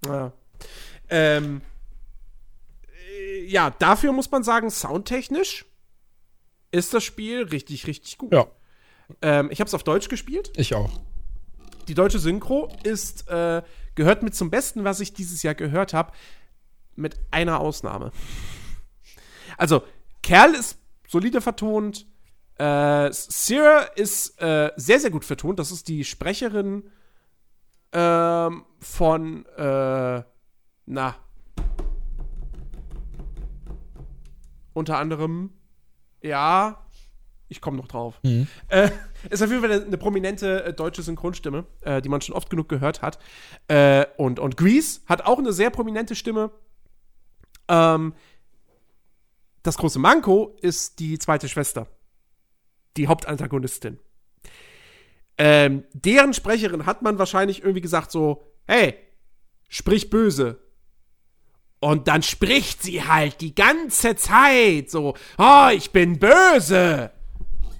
Ja. 0.05 0.33
Ähm, 1.09 1.61
äh, 3.19 3.45
ja, 3.45 3.71
dafür 3.71 4.11
muss 4.11 4.29
man 4.29 4.43
sagen, 4.43 4.69
soundtechnisch 4.69 5.65
ist 6.71 6.93
das 6.93 7.03
Spiel 7.03 7.43
richtig, 7.43 7.87
richtig 7.87 8.17
gut. 8.17 8.33
Ja, 8.33 8.45
Ähm, 9.21 9.49
ich 9.51 9.59
habe 9.59 9.67
es 9.67 9.73
auf 9.73 9.83
Deutsch 9.83 10.09
gespielt. 10.09 10.51
ich 10.55 10.73
auch. 10.75 10.91
Die 11.87 11.93
deutsche 11.93 12.19
Synchro 12.19 12.69
ist, 12.83 13.27
äh, 13.29 13.61
gehört 13.95 14.23
mit 14.23 14.35
zum 14.35 14.49
Besten, 14.49 14.83
was 14.83 14.99
ich 14.99 15.13
dieses 15.13 15.43
Jahr 15.43 15.55
gehört 15.55 15.93
habe, 15.93 16.13
mit 16.95 17.17
einer 17.31 17.59
Ausnahme. 17.59 18.11
Also, 19.57 19.83
Kerl 20.21 20.53
ist 20.53 20.77
solide 21.07 21.41
vertont. 21.41 22.05
Äh, 22.57 23.11
Sierra 23.11 23.79
ist 23.95 24.39
äh, 24.41 24.71
sehr, 24.75 24.99
sehr 24.99 25.09
gut 25.09 25.25
vertont. 25.25 25.59
Das 25.59 25.71
ist 25.71 25.87
die 25.87 26.03
Sprecherin 26.03 26.83
ähm, 27.91 28.65
von, 28.79 29.45
äh, 29.57 30.23
na, 30.85 31.15
unter 34.73 34.97
anderem, 34.97 35.51
ja, 36.21 36.85
ich 37.51 37.59
komme 37.59 37.77
noch 37.77 37.87
drauf. 37.87 38.19
Äh, 38.69 38.89
ist 39.29 39.43
auf 39.43 39.49
jeden 39.49 39.61
Fall 39.61 39.71
eine, 39.71 39.85
eine 39.85 39.97
prominente 39.97 40.63
äh, 40.63 40.73
deutsche 40.73 41.03
Synchronstimme, 41.03 41.65
äh, 41.81 42.01
die 42.01 42.07
man 42.07 42.21
schon 42.21 42.33
oft 42.33 42.49
genug 42.49 42.69
gehört 42.69 43.01
hat. 43.01 43.19
Äh, 43.67 44.05
und, 44.17 44.39
und 44.39 44.55
Grease 44.55 45.01
hat 45.05 45.25
auch 45.25 45.37
eine 45.37 45.51
sehr 45.51 45.69
prominente 45.69 46.15
Stimme. 46.15 46.51
Ähm, 47.67 48.13
das 49.63 49.77
große 49.77 49.99
Manko 49.99 50.57
ist 50.61 50.99
die 50.99 51.19
zweite 51.19 51.49
Schwester. 51.49 51.87
Die 52.95 53.07
Hauptantagonistin. 53.07 53.99
Ähm, 55.37 55.83
deren 55.93 56.33
Sprecherin 56.33 56.85
hat 56.85 57.01
man 57.01 57.19
wahrscheinlich 57.19 57.61
irgendwie 57.61 57.81
gesagt 57.81 58.11
so, 58.11 58.47
hey, 58.65 58.95
sprich 59.67 60.09
böse. 60.09 60.61
Und 61.81 62.07
dann 62.07 62.23
spricht 62.23 62.81
sie 62.81 63.03
halt 63.03 63.41
die 63.41 63.55
ganze 63.55 64.15
Zeit 64.15 64.89
so, 64.89 65.15
oh, 65.37 65.69
ich 65.73 65.91
bin 65.91 66.17
böse. 66.19 67.11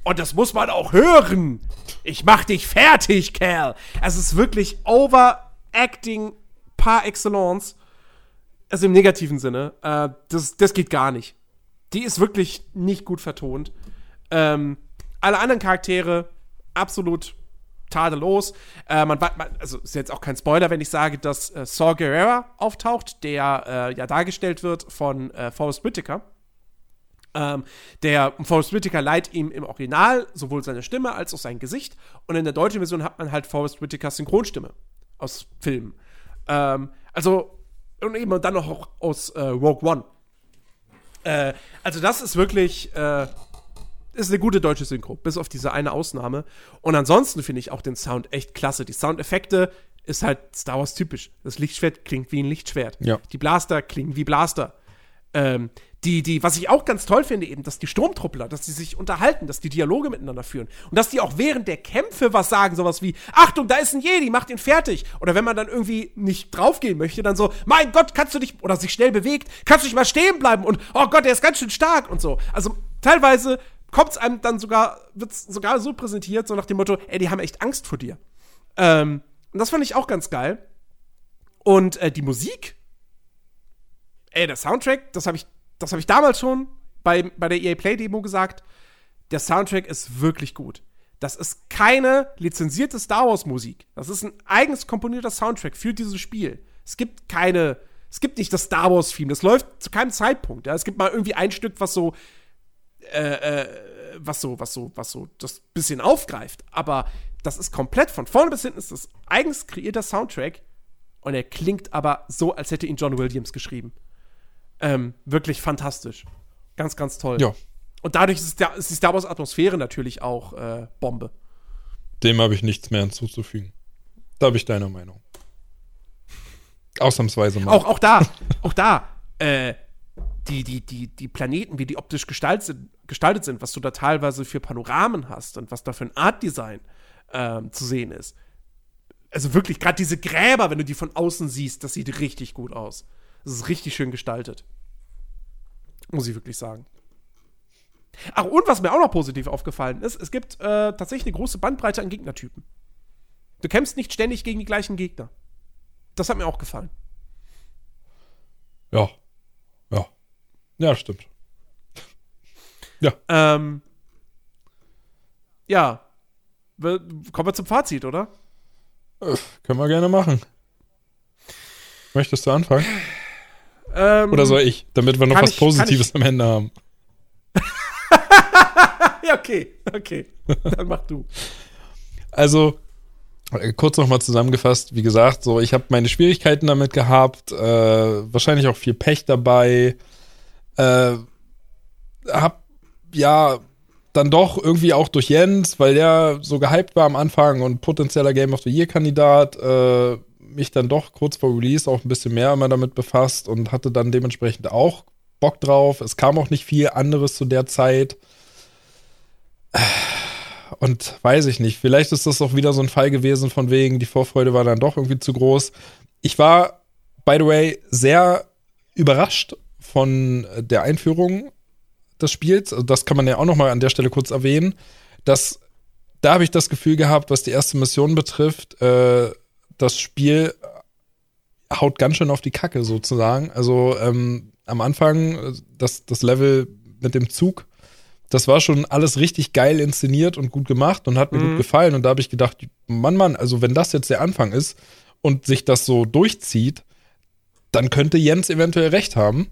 Und 0.03 0.19
das 0.19 0.33
muss 0.33 0.53
man 0.53 0.69
auch 0.69 0.93
hören. 0.93 1.59
Ich 2.03 2.23
mach 2.23 2.43
dich 2.43 2.67
fertig, 2.67 3.33
Kerl. 3.33 3.75
Es 4.01 4.17
ist 4.17 4.35
wirklich 4.35 4.79
Overacting 4.85 6.33
par 6.77 7.05
excellence. 7.05 7.75
Also 8.69 8.87
im 8.87 8.93
negativen 8.93 9.37
Sinne. 9.37 9.73
Äh, 9.81 10.09
das, 10.29 10.57
das 10.57 10.73
geht 10.73 10.89
gar 10.89 11.11
nicht. 11.11 11.35
Die 11.93 12.03
ist 12.03 12.19
wirklich 12.19 12.63
nicht 12.73 13.05
gut 13.05 13.21
vertont. 13.21 13.71
Ähm, 14.31 14.77
alle 15.19 15.39
anderen 15.39 15.59
Charaktere 15.59 16.29
absolut 16.73 17.35
tadellos. 17.91 18.53
Äh, 18.89 19.05
man, 19.05 19.19
man, 19.19 19.55
also 19.59 19.77
ist 19.79 19.93
jetzt 19.93 20.11
auch 20.11 20.21
kein 20.21 20.35
Spoiler, 20.35 20.69
wenn 20.69 20.81
ich 20.81 20.89
sage, 20.89 21.17
dass 21.19 21.51
äh, 21.51 21.65
Saw 21.65 21.93
Gerrera 21.93 22.45
auftaucht, 22.57 23.23
der 23.23 23.63
äh, 23.67 23.93
ja 23.95 24.07
dargestellt 24.07 24.63
wird 24.63 24.91
von 24.91 25.31
äh, 25.31 25.51
Forrest 25.51 25.83
Whitaker. 25.83 26.21
Ähm, 27.33 27.63
der 28.03 28.33
Forrest 28.43 28.73
Whitaker 28.73 29.01
leiht 29.01 29.33
ihm 29.33 29.51
im 29.51 29.63
Original 29.63 30.27
sowohl 30.33 30.63
seine 30.63 30.83
Stimme 30.83 31.13
als 31.13 31.33
auch 31.33 31.37
sein 31.37 31.59
Gesicht. 31.59 31.95
Und 32.27 32.35
in 32.35 32.43
der 32.43 32.53
deutschen 32.53 32.79
Version 32.79 33.03
hat 33.03 33.19
man 33.19 33.31
halt 33.31 33.47
Forrest 33.47 33.81
Whitakers 33.81 34.17
Synchronstimme 34.17 34.73
aus 35.17 35.47
Filmen. 35.59 35.93
Ähm, 36.47 36.89
also, 37.13 37.59
und 38.01 38.15
eben 38.15 38.41
dann 38.41 38.53
noch 38.53 38.67
auch 38.67 38.89
aus 38.99 39.29
äh, 39.29 39.41
Rogue 39.41 39.89
One. 39.89 40.03
Äh, 41.23 41.53
also, 41.83 41.99
das 41.99 42.21
ist 42.21 42.35
wirklich, 42.35 42.93
äh, 42.95 43.27
ist 44.13 44.29
eine 44.29 44.39
gute 44.39 44.59
deutsche 44.59 44.85
Synchro, 44.85 45.15
bis 45.15 45.37
auf 45.37 45.47
diese 45.47 45.71
eine 45.71 45.91
Ausnahme. 45.91 46.43
Und 46.81 46.95
ansonsten 46.95 47.43
finde 47.43 47.59
ich 47.59 47.71
auch 47.71 47.81
den 47.81 47.95
Sound 47.95 48.33
echt 48.33 48.53
klasse. 48.53 48.83
Die 48.83 48.93
Soundeffekte 48.93 49.71
ist 50.03 50.23
halt 50.23 50.55
Star 50.55 50.79
Wars 50.79 50.95
typisch. 50.95 51.31
Das 51.43 51.59
Lichtschwert 51.59 52.05
klingt 52.05 52.31
wie 52.31 52.41
ein 52.41 52.47
Lichtschwert. 52.47 52.97
Ja. 52.99 53.19
Die 53.31 53.37
Blaster 53.37 53.81
klingen 53.81 54.15
wie 54.15 54.23
Blaster. 54.23 54.73
Ähm, 55.33 55.69
die, 56.03 56.23
die, 56.23 56.41
was 56.41 56.57
ich 56.57 56.67
auch 56.67 56.83
ganz 56.83 57.05
toll 57.05 57.23
finde, 57.23 57.45
eben, 57.45 57.61
dass 57.61 57.77
die 57.77 57.85
Sturmtruppler, 57.85 58.47
dass 58.47 58.61
die 58.61 58.71
sich 58.71 58.97
unterhalten, 58.97 59.45
dass 59.45 59.59
die 59.59 59.69
Dialoge 59.69 60.09
miteinander 60.09 60.41
führen 60.41 60.67
und 60.89 60.97
dass 60.97 61.09
die 61.09 61.21
auch 61.21 61.37
während 61.37 61.67
der 61.67 61.77
Kämpfe 61.77 62.33
was 62.33 62.49
sagen, 62.49 62.75
sowas 62.75 63.03
wie, 63.03 63.13
Achtung, 63.33 63.67
da 63.67 63.75
ist 63.75 63.93
ein 63.93 64.01
Jedi, 64.01 64.31
macht 64.31 64.49
ihn 64.49 64.57
fertig. 64.57 65.05
Oder 65.19 65.35
wenn 65.35 65.43
man 65.43 65.55
dann 65.55 65.67
irgendwie 65.67 66.11
nicht 66.15 66.49
draufgehen 66.49 66.97
möchte, 66.97 67.21
dann 67.21 67.35
so, 67.35 67.53
mein 67.65 67.91
Gott, 67.91 68.15
kannst 68.15 68.33
du 68.33 68.39
dich, 68.39 68.55
oder 68.63 68.77
sich 68.77 68.91
schnell 68.91 69.11
bewegt, 69.11 69.47
kannst 69.65 69.85
du 69.85 69.87
dich 69.87 69.95
mal 69.95 70.05
stehen 70.05 70.39
bleiben 70.39 70.63
und, 70.63 70.79
oh 70.95 71.07
Gott, 71.07 71.25
der 71.25 71.33
ist 71.33 71.43
ganz 71.43 71.59
schön 71.59 71.69
stark 71.69 72.09
und 72.09 72.19
so. 72.19 72.39
Also 72.51 72.75
teilweise 73.01 73.59
kommt 73.91 74.11
es 74.11 74.17
einem 74.17 74.41
dann 74.41 74.57
sogar, 74.57 74.99
wird 75.13 75.31
es 75.31 75.43
sogar 75.43 75.79
so 75.79 75.93
präsentiert, 75.93 76.47
so 76.47 76.55
nach 76.55 76.65
dem 76.65 76.77
Motto, 76.77 76.97
ey, 77.09 77.19
die 77.19 77.29
haben 77.29 77.39
echt 77.39 77.61
Angst 77.61 77.85
vor 77.85 77.99
dir. 77.99 78.17
Ähm, 78.75 79.21
und 79.53 79.59
das 79.59 79.69
fand 79.69 79.83
ich 79.83 79.93
auch 79.93 80.07
ganz 80.07 80.31
geil. 80.31 80.65
Und 81.59 81.97
äh, 81.97 82.11
die 82.11 82.23
Musik, 82.23 82.75
ey, 84.31 84.47
der 84.47 84.55
Soundtrack, 84.55 85.13
das 85.13 85.27
habe 85.27 85.37
ich 85.37 85.45
das 85.81 85.91
habe 85.91 85.99
ich 85.99 86.07
damals 86.07 86.39
schon 86.39 86.67
bei, 87.03 87.23
bei 87.37 87.49
der 87.49 87.61
EA 87.61 87.75
Play 87.75 87.97
Demo 87.97 88.21
gesagt, 88.21 88.63
der 89.31 89.39
Soundtrack 89.39 89.87
ist 89.87 90.21
wirklich 90.21 90.53
gut. 90.53 90.83
Das 91.19 91.35
ist 91.35 91.69
keine 91.69 92.29
lizenzierte 92.37 92.99
Star 92.99 93.27
Wars 93.27 93.45
Musik. 93.45 93.85
Das 93.95 94.09
ist 94.09 94.23
ein 94.23 94.33
eigens 94.45 94.87
komponierter 94.87 95.29
Soundtrack 95.29 95.77
für 95.77 95.93
dieses 95.93 96.19
Spiel. 96.19 96.63
Es 96.83 96.97
gibt 96.97 97.29
keine, 97.29 97.77
es 98.09 98.19
gibt 98.19 98.39
nicht 98.39 98.51
das 98.51 98.63
Star 98.63 98.91
Wars 98.91 99.11
Theme. 99.11 99.29
Das 99.29 99.43
läuft 99.43 99.67
zu 99.81 99.91
keinem 99.91 100.11
Zeitpunkt. 100.11 100.65
Ja. 100.65 100.73
Es 100.73 100.83
gibt 100.83 100.97
mal 100.97 101.11
irgendwie 101.11 101.35
ein 101.35 101.51
Stück, 101.51 101.79
was 101.79 101.93
so, 101.93 102.15
äh, 103.11 103.61
äh, 103.61 103.67
was 104.17 104.41
so, 104.41 104.59
was 104.59 104.73
so, 104.73 104.91
was 104.95 105.11
so 105.11 105.27
das 105.37 105.59
bisschen 105.73 106.01
aufgreift. 106.01 106.63
Aber 106.71 107.05
das 107.43 107.57
ist 107.57 107.71
komplett 107.71 108.09
von 108.11 108.25
vorne 108.25 108.49
bis 108.51 108.63
hinten 108.63 108.79
ist 108.79 108.91
das 108.91 109.07
eigens 109.27 109.67
kreierter 109.67 110.01
Soundtrack 110.01 110.61
und 111.21 111.35
er 111.35 111.43
klingt 111.43 111.93
aber 111.93 112.25
so, 112.27 112.55
als 112.55 112.71
hätte 112.71 112.87
ihn 112.87 112.95
John 112.95 113.17
Williams 113.17 113.53
geschrieben. 113.53 113.93
Ähm, 114.81 115.13
wirklich 115.25 115.61
fantastisch. 115.61 116.25
Ganz, 116.75 116.95
ganz 116.95 117.17
toll. 117.17 117.39
Ja. 117.39 117.53
Und 118.01 118.15
dadurch 118.15 118.39
ist, 118.39 118.59
der, 118.59 118.73
ist 118.75 118.89
die 118.89 118.95
Star 118.95 119.13
Wars-Atmosphäre 119.13 119.77
natürlich 119.77 120.21
auch 120.21 120.53
äh, 120.53 120.87
Bombe. 120.99 121.31
Dem 122.23 122.41
habe 122.41 122.55
ich 122.55 122.63
nichts 122.63 122.89
mehr 122.89 123.01
hinzuzufügen. 123.01 123.73
Da 124.39 124.47
habe 124.47 124.57
ich 124.57 124.65
deine 124.65 124.89
Meinung. 124.89 125.21
Ausnahmsweise 126.99 127.59
mal. 127.59 127.71
Auch, 127.71 127.85
auch 127.85 127.99
da, 127.99 128.21
auch 128.63 128.73
da, 128.73 129.07
äh, 129.39 129.75
die, 130.47 130.63
die, 130.63 130.81
die, 130.81 131.07
die 131.07 131.27
Planeten, 131.27 131.79
wie 131.79 131.85
die 131.85 131.97
optisch 131.97 132.27
gestaltet 132.27 132.65
sind, 132.65 132.89
gestaltet 133.07 133.45
sind, 133.45 133.61
was 133.61 133.71
du 133.71 133.79
da 133.79 133.91
teilweise 133.91 134.45
für 134.45 134.59
Panoramen 134.59 135.29
hast 135.29 135.57
und 135.57 135.71
was 135.71 135.83
da 135.83 135.93
für 135.93 136.05
ein 136.05 136.17
Art-Design 136.17 136.79
ähm, 137.33 137.71
zu 137.71 137.85
sehen 137.85 138.11
ist. 138.11 138.35
Also 139.31 139.53
wirklich, 139.53 139.79
gerade 139.79 139.95
diese 139.95 140.17
Gräber, 140.17 140.69
wenn 140.69 140.77
du 140.77 140.85
die 140.85 140.93
von 140.93 141.15
außen 141.15 141.47
siehst, 141.47 141.83
das 141.83 141.93
sieht 141.93 142.19
richtig 142.19 142.53
gut 142.53 142.73
aus. 142.73 143.05
Das 143.43 143.53
ist 143.53 143.69
richtig 143.69 143.95
schön 143.95 144.11
gestaltet. 144.11 144.63
Muss 146.11 146.27
ich 146.27 146.35
wirklich 146.35 146.57
sagen. 146.57 146.85
Ach, 148.33 148.43
und 148.43 148.67
was 148.67 148.81
mir 148.81 148.91
auch 148.91 148.99
noch 148.99 149.11
positiv 149.11 149.47
aufgefallen 149.47 150.01
ist, 150.01 150.21
es 150.21 150.31
gibt 150.31 150.59
äh, 150.59 150.93
tatsächlich 150.93 151.27
eine 151.27 151.37
große 151.37 151.57
Bandbreite 151.57 152.01
an 152.01 152.09
Gegnertypen. 152.09 152.63
Du 153.61 153.69
kämpfst 153.69 153.95
nicht 153.95 154.11
ständig 154.11 154.43
gegen 154.43 154.59
die 154.59 154.65
gleichen 154.65 154.95
Gegner. 154.95 155.29
Das 156.15 156.29
hat 156.29 156.37
mir 156.37 156.45
auch 156.45 156.57
gefallen. 156.57 156.89
Ja. 158.91 159.09
Ja. 159.89 160.05
Ja, 160.77 160.95
stimmt. 160.95 161.25
Ja. 162.99 163.13
Ähm, 163.29 163.81
ja. 165.67 166.05
Kommen 166.79 167.47
wir 167.47 167.53
zum 167.53 167.65
Fazit, 167.65 168.03
oder? 168.05 168.27
Äh, 169.21 169.35
können 169.63 169.79
wir 169.79 169.87
gerne 169.87 170.09
machen. 170.09 170.41
Möchtest 172.13 172.45
du 172.45 172.51
anfangen? 172.51 172.85
Ähm, 173.95 174.31
Oder 174.31 174.45
soll 174.45 174.61
ich, 174.61 174.85
damit 174.93 175.19
wir 175.19 175.27
noch 175.27 175.41
was 175.41 175.51
ich, 175.51 175.57
Positives 175.57 176.13
am 176.15 176.21
Ende 176.21 176.45
haben? 176.45 176.71
ja, 179.23 179.35
okay, 179.35 179.67
okay. 179.93 180.25
Dann 180.75 180.87
mach 180.87 181.01
du. 181.01 181.25
Also, 182.31 182.79
äh, 183.51 183.73
kurz 183.73 183.97
nochmal 183.97 184.21
zusammengefasst, 184.21 184.95
wie 184.95 185.01
gesagt, 185.01 185.43
so, 185.43 185.59
ich 185.59 185.73
habe 185.73 185.83
meine 185.89 186.09
Schwierigkeiten 186.09 186.67
damit 186.67 186.93
gehabt, 186.93 187.51
äh, 187.51 187.57
wahrscheinlich 187.57 188.67
auch 188.67 188.77
viel 188.77 188.93
Pech 188.93 189.25
dabei, 189.25 189.97
äh, 190.77 191.13
hab, 192.27 192.63
ja, 193.13 193.59
dann 194.13 194.29
doch 194.29 194.61
irgendwie 194.61 194.93
auch 194.93 195.07
durch 195.07 195.29
Jens, 195.29 195.79
weil 195.79 195.95
der 195.95 196.39
so 196.41 196.59
gehypt 196.59 196.95
war 196.95 197.05
am 197.05 197.15
Anfang 197.15 197.61
und 197.61 197.81
potenzieller 197.81 198.33
Game 198.33 198.53
of 198.53 198.61
the 198.61 198.69
Year 198.69 198.85
Kandidat, 198.85 199.55
äh, 199.57 200.17
mich 200.55 200.71
dann 200.71 200.89
doch 200.89 201.13
kurz 201.13 201.37
vor 201.37 201.55
Release 201.55 201.89
auch 201.89 202.03
ein 202.03 202.09
bisschen 202.09 202.33
mehr 202.33 202.53
immer 202.53 202.69
damit 202.69 202.95
befasst 202.95 203.47
und 203.47 203.71
hatte 203.71 203.91
dann 203.91 204.11
dementsprechend 204.11 204.71
auch 204.71 205.03
Bock 205.39 205.59
drauf. 205.59 206.01
Es 206.01 206.17
kam 206.17 206.37
auch 206.37 206.49
nicht 206.49 206.65
viel 206.65 206.89
anderes 206.89 207.35
zu 207.35 207.45
der 207.45 207.65
Zeit. 207.65 208.17
Und 210.79 211.19
weiß 211.21 211.45
ich 211.47 211.59
nicht, 211.59 211.79
vielleicht 211.79 212.11
ist 212.11 212.25
das 212.25 212.41
auch 212.41 212.55
wieder 212.55 212.73
so 212.73 212.81
ein 212.81 212.89
Fall 212.89 213.11
gewesen, 213.11 213.49
von 213.49 213.69
wegen, 213.69 213.99
die 213.99 214.05
Vorfreude 214.05 214.53
war 214.53 214.63
dann 214.63 214.79
doch 214.79 214.97
irgendwie 214.97 215.19
zu 215.19 215.33
groß. 215.33 215.71
Ich 216.21 216.39
war, 216.39 216.81
by 217.25 217.37
the 217.39 217.45
way, 217.45 217.79
sehr 217.89 218.45
überrascht 218.95 219.55
von 219.79 220.47
der 220.57 220.83
Einführung 220.83 221.51
des 222.21 222.31
Spiels. 222.31 222.71
Also 222.71 222.83
das 222.83 223.05
kann 223.05 223.17
man 223.17 223.27
ja 223.27 223.37
auch 223.37 223.45
noch 223.45 223.55
mal 223.55 223.71
an 223.71 223.79
der 223.79 223.89
Stelle 223.89 224.09
kurz 224.09 224.31
erwähnen. 224.31 224.75
Dass 225.25 225.59
da 226.21 226.33
habe 226.33 226.43
ich 226.43 226.51
das 226.51 226.69
Gefühl 226.69 226.95
gehabt, 226.95 227.31
was 227.31 227.43
die 227.43 227.51
erste 227.51 227.77
Mission 227.77 228.15
betrifft, 228.15 228.81
äh, 228.81 229.31
das 229.81 229.99
Spiel 229.99 230.53
haut 231.71 231.97
ganz 231.97 232.17
schön 232.17 232.29
auf 232.29 232.41
die 232.41 232.51
Kacke 232.51 232.83
sozusagen. 232.83 233.51
Also 233.51 233.95
ähm, 233.99 234.51
am 234.65 234.81
Anfang, 234.81 235.55
das, 235.77 236.05
das 236.05 236.21
Level 236.21 236.67
mit 236.99 237.15
dem 237.15 237.29
Zug, 237.29 237.65
das 238.29 238.47
war 238.47 238.61
schon 238.61 238.85
alles 238.85 239.17
richtig 239.17 239.53
geil 239.53 239.79
inszeniert 239.79 240.37
und 240.37 240.51
gut 240.51 240.67
gemacht 240.67 241.07
und 241.07 241.17
hat 241.17 241.31
mir 241.31 241.39
mhm. 241.39 241.49
gut 241.49 241.57
gefallen. 241.57 241.95
Und 241.95 242.03
da 242.03 242.09
habe 242.09 242.21
ich 242.21 242.29
gedacht, 242.29 242.65
Mann, 242.87 243.15
Mann, 243.15 243.35
also 243.35 243.61
wenn 243.61 243.73
das 243.73 243.91
jetzt 243.91 244.09
der 244.09 244.21
Anfang 244.21 244.53
ist 244.53 244.77
und 245.21 245.45
sich 245.45 245.65
das 245.65 245.85
so 245.85 246.05
durchzieht, 246.05 246.83
dann 247.71 247.89
könnte 247.89 248.17
Jens 248.17 248.49
eventuell 248.49 248.89
recht 248.89 249.15
haben. 249.15 249.47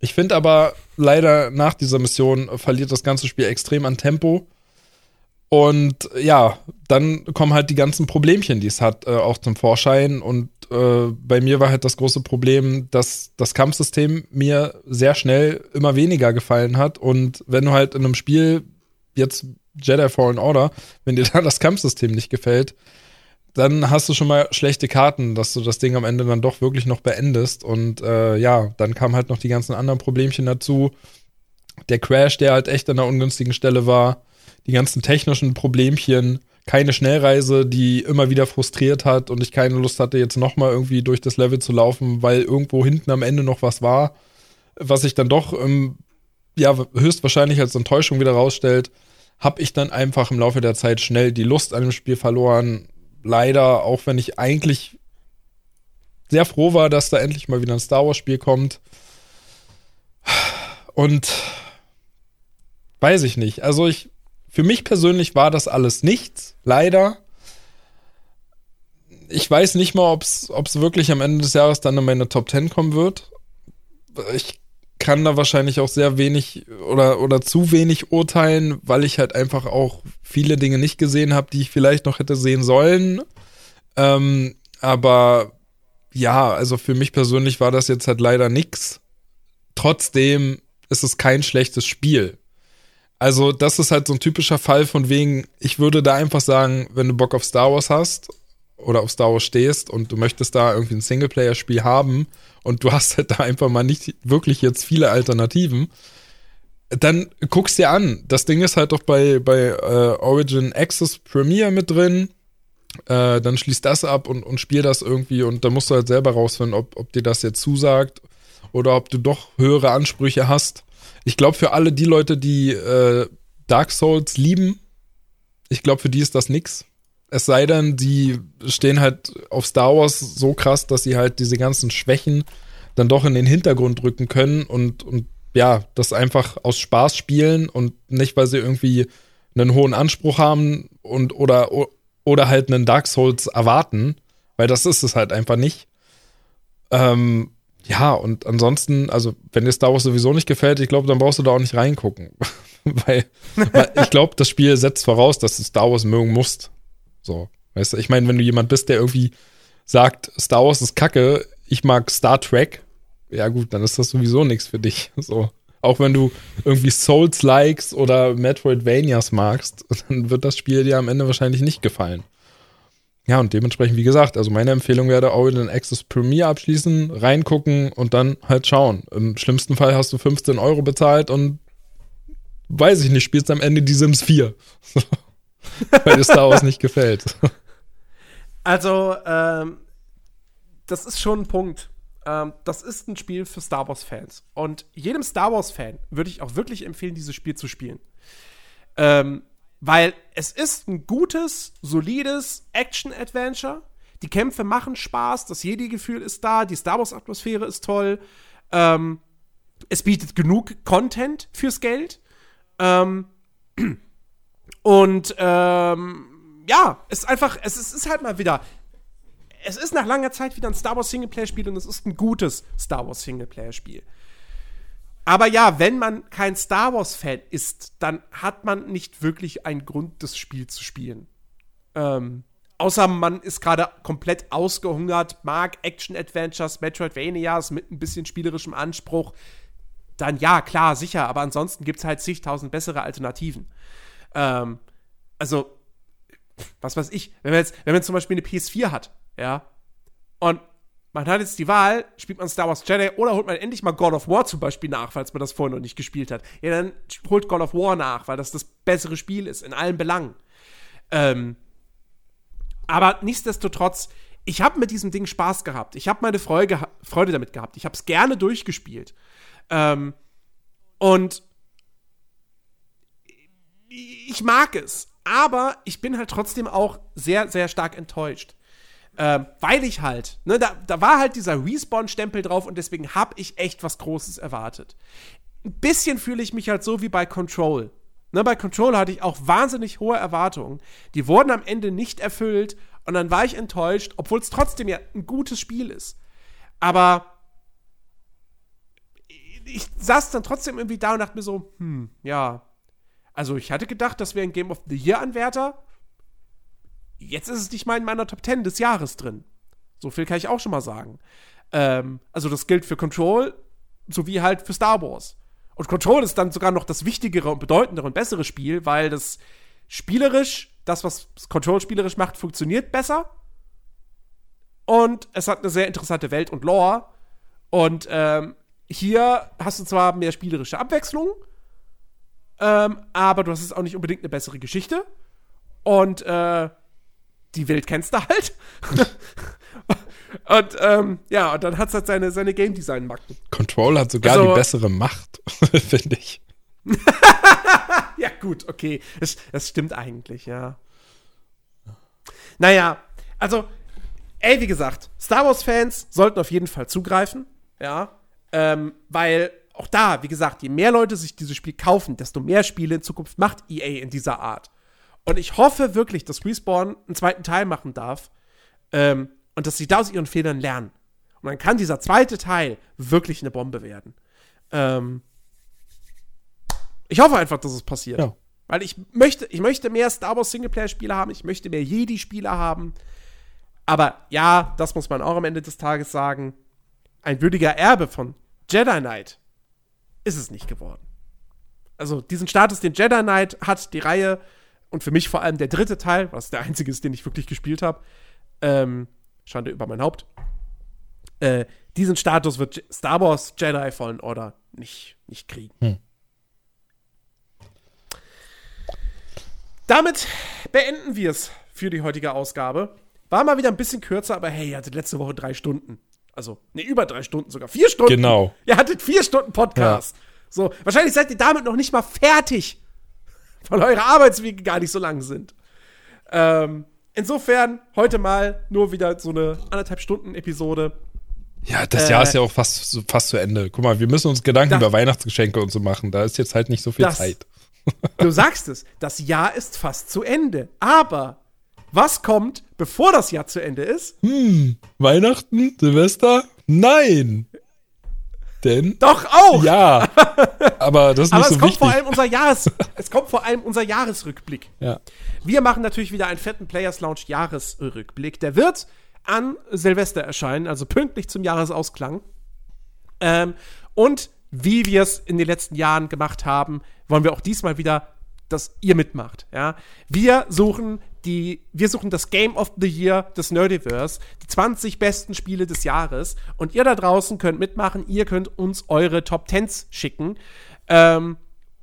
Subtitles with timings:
[0.00, 4.46] Ich finde aber leider nach dieser Mission verliert das ganze Spiel extrem an Tempo.
[5.48, 6.58] Und ja,
[6.88, 10.20] dann kommen halt die ganzen Problemchen, die es hat, äh, auch zum Vorschein.
[10.20, 15.64] Und äh, bei mir war halt das große Problem, dass das Kampfsystem mir sehr schnell
[15.72, 16.98] immer weniger gefallen hat.
[16.98, 18.62] Und wenn du halt in einem Spiel,
[19.14, 19.46] jetzt
[19.80, 20.70] Jedi Fallen Order,
[21.04, 22.74] wenn dir da das Kampfsystem nicht gefällt,
[23.54, 26.60] dann hast du schon mal schlechte Karten, dass du das Ding am Ende dann doch
[26.60, 27.64] wirklich noch beendest.
[27.64, 30.90] Und äh, ja, dann kamen halt noch die ganzen anderen Problemchen dazu.
[31.88, 34.22] Der Crash, der halt echt an einer ungünstigen Stelle war
[34.68, 39.98] die ganzen technischen Problemchen, keine Schnellreise, die immer wieder frustriert hat und ich keine Lust
[39.98, 43.62] hatte, jetzt nochmal irgendwie durch das Level zu laufen, weil irgendwo hinten am Ende noch
[43.62, 44.14] was war,
[44.76, 45.96] was sich dann doch ähm,
[46.56, 48.90] ja höchstwahrscheinlich als Enttäuschung wieder rausstellt,
[49.38, 52.88] habe ich dann einfach im Laufe der Zeit schnell die Lust an dem Spiel verloren.
[53.24, 54.98] Leider, auch wenn ich eigentlich
[56.28, 58.80] sehr froh war, dass da endlich mal wieder ein Star Wars Spiel kommt.
[60.92, 61.32] Und
[63.00, 63.62] weiß ich nicht.
[63.62, 64.10] Also ich
[64.48, 67.18] für mich persönlich war das alles nichts, leider.
[69.28, 72.50] Ich weiß nicht mal, ob es wirklich am Ende des Jahres dann in meine Top
[72.50, 73.30] 10 kommen wird.
[74.34, 74.60] Ich
[74.98, 79.66] kann da wahrscheinlich auch sehr wenig oder, oder zu wenig urteilen, weil ich halt einfach
[79.66, 83.20] auch viele Dinge nicht gesehen habe, die ich vielleicht noch hätte sehen sollen.
[83.96, 85.52] Ähm, aber
[86.12, 89.00] ja, also für mich persönlich war das jetzt halt leider nix.
[89.74, 90.58] Trotzdem
[90.88, 92.37] ist es kein schlechtes Spiel.
[93.18, 96.88] Also, das ist halt so ein typischer Fall von wegen, ich würde da einfach sagen,
[96.94, 98.28] wenn du Bock auf Star Wars hast
[98.76, 102.28] oder auf Star Wars stehst und du möchtest da irgendwie ein Singleplayer-Spiel haben
[102.62, 105.90] und du hast halt da einfach mal nicht wirklich jetzt viele Alternativen,
[106.90, 108.24] dann guck's dir an.
[108.26, 112.30] Das Ding ist halt doch bei, bei äh, Origin Access Premiere mit drin.
[113.06, 116.08] Äh, dann schließ das ab und, und spiel das irgendwie und dann musst du halt
[116.08, 118.22] selber rausfinden, ob, ob dir das jetzt zusagt
[118.72, 120.84] oder ob du doch höhere Ansprüche hast.
[121.28, 123.28] Ich glaube, für alle die Leute, die äh,
[123.66, 124.80] Dark Souls lieben,
[125.68, 126.86] ich glaube, für die ist das nix.
[127.30, 131.58] Es sei denn, die stehen halt auf Star Wars so krass, dass sie halt diese
[131.58, 132.44] ganzen Schwächen
[132.94, 137.68] dann doch in den Hintergrund rücken können und, und ja, das einfach aus Spaß spielen
[137.68, 139.06] und nicht, weil sie irgendwie
[139.54, 141.68] einen hohen Anspruch haben und oder,
[142.24, 144.16] oder halt einen Dark Souls erwarten,
[144.56, 145.88] weil das ist es halt einfach nicht.
[146.90, 147.50] Ähm,
[147.88, 151.38] ja, und ansonsten, also wenn dir Star Wars sowieso nicht gefällt, ich glaube, dann brauchst
[151.38, 152.30] du da auch nicht reingucken.
[152.84, 153.24] weil,
[153.56, 156.70] weil, ich glaube, das Spiel setzt voraus, dass du Star Wars mögen musst.
[157.22, 159.30] So, weißt du, ich meine, wenn du jemand bist, der irgendwie
[159.86, 162.82] sagt, Star Wars ist kacke, ich mag Star Trek,
[163.30, 165.10] ja gut, dann ist das sowieso nichts für dich.
[165.20, 165.50] So.
[165.80, 166.32] Auch wenn du
[166.64, 171.80] irgendwie Souls likes oder Metroidvanias magst, dann wird das Spiel dir am Ende wahrscheinlich nicht
[171.80, 172.22] gefallen.
[173.28, 178.14] Ja, und dementsprechend, wie gesagt, also meine Empfehlung wäre Origin Access Premier abschließen, reingucken und
[178.14, 179.04] dann halt schauen.
[179.10, 181.58] Im schlimmsten Fall hast du 15 Euro bezahlt und
[182.68, 184.54] weiß ich nicht, spielst am Ende die Sims 4.
[186.04, 187.36] Weil dir Star Wars nicht gefällt.
[188.64, 189.78] Also, ähm,
[190.84, 191.88] das ist schon ein Punkt
[192.28, 194.44] ähm, das ist ein Spiel für Star Wars-Fans.
[194.52, 198.00] Und jedem Star Wars-Fan würde ich auch wirklich empfehlen, dieses Spiel zu spielen.
[198.98, 199.42] Ähm,
[199.80, 203.82] weil es ist ein gutes, solides Action-Adventure.
[204.22, 208.20] Die Kämpfe machen Spaß, das Jedi-Gefühl ist da, die Star Wars-Atmosphäre ist toll.
[208.72, 209.20] Ähm,
[209.88, 212.20] es bietet genug Content fürs Geld.
[212.80, 213.26] Ähm,
[214.82, 218.60] und ähm, ja, es ist einfach, es ist, ist halt mal wieder
[219.64, 222.64] es ist nach langer Zeit wieder ein Star Wars Singleplayer-Spiel und es ist ein gutes
[222.78, 224.02] Star Wars Singleplayer-Spiel.
[225.28, 230.22] Aber ja, wenn man kein Star Wars-Fan ist, dann hat man nicht wirklich einen Grund,
[230.22, 231.26] das Spiel zu spielen.
[231.94, 232.44] Ähm,
[232.78, 239.34] außer man ist gerade komplett ausgehungert, mag Action-Adventures, Metroidvanias mit ein bisschen spielerischem Anspruch.
[240.16, 243.68] Dann ja, klar, sicher, aber ansonsten gibt es halt zigtausend bessere Alternativen.
[244.34, 244.78] Ähm,
[245.38, 245.78] also,
[246.80, 249.66] was weiß ich, wenn man jetzt, wenn man zum Beispiel eine PS4 hat, ja.
[250.38, 250.62] Und
[251.12, 253.92] man hat jetzt die Wahl, spielt man Star Wars Jedi oder holt man endlich mal
[253.92, 256.42] God of War zum Beispiel nach, falls man das vorher noch nicht gespielt hat.
[256.60, 256.92] Ja, dann
[257.30, 260.34] holt God of War nach, weil das das bessere Spiel ist, in allen Belangen.
[261.10, 261.56] Ähm,
[262.86, 264.08] aber nichtsdestotrotz,
[264.44, 265.96] ich habe mit diesem Ding Spaß gehabt.
[265.96, 267.76] Ich habe meine Freude, Freude damit gehabt.
[267.76, 269.14] Ich habe es gerne durchgespielt.
[269.70, 270.14] Ähm,
[270.98, 271.42] und
[273.88, 275.08] ich mag es.
[275.24, 278.54] Aber ich bin halt trotzdem auch sehr, sehr stark enttäuscht.
[279.20, 283.34] Ähm, weil ich halt, ne, da, da war halt dieser Respawn-Stempel drauf und deswegen habe
[283.34, 284.96] ich echt was Großes erwartet.
[285.64, 287.90] Ein bisschen fühle ich mich halt so wie bei Control.
[288.30, 290.80] Ne, bei Control hatte ich auch wahnsinnig hohe Erwartungen.
[291.14, 292.76] Die wurden am Ende nicht erfüllt
[293.06, 296.20] und dann war ich enttäuscht, obwohl es trotzdem ja ein gutes Spiel ist.
[296.78, 297.26] Aber
[299.64, 302.62] ich saß dann trotzdem irgendwie da und dachte mir so, hm, ja.
[303.32, 305.82] Also ich hatte gedacht, das wäre ein Game of the Year-Anwärter
[307.18, 309.44] jetzt ist es nicht mal in meiner Top 10 des Jahres drin.
[309.98, 311.18] So viel kann ich auch schon mal sagen.
[311.72, 313.54] Ähm, also das gilt für Control
[314.08, 315.36] sowie halt für Star Wars.
[315.74, 319.38] Und Control ist dann sogar noch das wichtigere und bedeutendere und bessere Spiel, weil das
[319.86, 323.30] spielerisch, das, was Control spielerisch macht, funktioniert besser.
[324.86, 327.04] Und es hat eine sehr interessante Welt und Lore.
[327.70, 328.56] Und ähm,
[328.88, 331.28] hier hast du zwar mehr spielerische Abwechslung,
[332.58, 335.04] ähm, aber du hast es auch nicht unbedingt eine bessere Geschichte.
[335.84, 336.70] Und äh,
[337.54, 338.54] die Welt kennst du halt.
[340.48, 343.36] und ähm, ja, und dann hat es halt seine, seine Game Design-Macken.
[343.50, 345.40] Control hat sogar also, die bessere Macht,
[345.72, 346.40] finde ich.
[348.16, 349.00] ja, gut, okay.
[349.20, 350.78] Das, das stimmt eigentlich, ja.
[352.58, 353.02] Naja,
[353.38, 353.64] also,
[354.40, 357.46] ey, wie gesagt, Star Wars-Fans sollten auf jeden Fall zugreifen,
[357.80, 358.12] ja.
[358.50, 362.64] Ähm, weil auch da, wie gesagt, je mehr Leute sich dieses Spiel kaufen, desto mehr
[362.64, 364.70] Spiele in Zukunft macht EA in dieser Art.
[365.28, 368.30] Und ich hoffe wirklich, dass Respawn einen zweiten Teil machen darf
[368.92, 370.90] ähm, und dass sie da aus ihren Fehlern lernen.
[371.42, 374.14] Und dann kann dieser zweite Teil wirklich eine Bombe werden.
[374.72, 375.20] Ähm,
[377.08, 378.20] ich hoffe einfach, dass es passiert.
[378.20, 378.34] Ja.
[378.68, 382.94] Weil ich möchte, ich möchte mehr Star Wars Singleplayer-Spiele haben, ich möchte mehr Jedi-Spiele haben.
[383.84, 386.54] Aber ja, das muss man auch am Ende des Tages sagen.
[387.20, 388.34] Ein würdiger Erbe von
[388.70, 389.38] Jedi Knight
[390.24, 391.06] ist es nicht geworden.
[391.98, 394.40] Also diesen Status, den Jedi Knight hat, die Reihe,
[394.90, 397.46] und für mich vor allem der dritte Teil, was der einzige ist, den ich wirklich
[397.46, 398.00] gespielt habe,
[398.60, 399.08] ähm,
[399.44, 400.26] Schande über mein Haupt,
[401.40, 401.64] äh,
[401.96, 405.74] diesen Status wird Star Wars Jedi Fallen Order nicht, nicht kriegen.
[405.80, 405.98] Hm.
[409.86, 410.26] Damit
[410.70, 412.96] beenden wir es für die heutige Ausgabe.
[413.30, 415.98] War mal wieder ein bisschen kürzer, aber hey, ihr hattet letzte Woche drei Stunden.
[416.32, 417.68] Also, ne, über drei Stunden sogar.
[417.68, 418.14] Vier Stunden.
[418.14, 418.54] Genau.
[418.64, 420.16] Ihr hattet vier Stunden Podcast.
[420.16, 420.22] Ja.
[420.50, 422.80] So, wahrscheinlich seid ihr damit noch nicht mal fertig,
[423.68, 425.54] weil eure Arbeitswege gar nicht so lang sind.
[426.30, 430.92] Ähm, insofern, heute mal nur wieder so eine anderthalb Stunden Episode.
[431.64, 433.70] Ja, das äh, Jahr ist ja auch fast, fast zu Ende.
[433.70, 436.10] Guck mal, wir müssen uns Gedanken das, über Weihnachtsgeschenke und so machen.
[436.10, 437.46] Da ist jetzt halt nicht so viel das, Zeit.
[438.18, 440.68] Du sagst es, das Jahr ist fast zu Ende.
[440.78, 441.38] Aber
[441.90, 444.18] was kommt, bevor das Jahr zu Ende ist?
[444.20, 446.44] Hm, Weihnachten, Silvester?
[446.66, 447.46] Nein.
[448.64, 448.98] Denn?
[448.98, 449.62] Doch auch!
[449.62, 450.08] Ja.
[450.78, 451.78] Aber das ist aber nicht so es kommt wichtig.
[451.78, 454.70] Vor allem unser Jahres, es kommt vor allem unser Jahresrückblick.
[454.80, 455.00] Ja.
[455.44, 458.40] Wir machen natürlich wieder einen fetten Players Lounge Jahresrückblick.
[458.40, 458.86] Der wird
[459.24, 462.22] an Silvester erscheinen, also pünktlich zum Jahresausklang.
[463.20, 463.54] Ähm,
[463.94, 468.08] und wie wir es in den letzten Jahren gemacht haben, wollen wir auch diesmal wieder,
[468.48, 469.46] dass ihr mitmacht.
[469.52, 469.76] Ja?
[470.08, 475.34] Wir suchen die, wir suchen das Game of the Year des Nerdiverse, die 20 besten
[475.34, 476.36] Spiele des Jahres.
[476.56, 480.38] Und ihr da draußen könnt mitmachen, ihr könnt uns eure Top 10s schicken.
[480.88, 481.36] Ähm,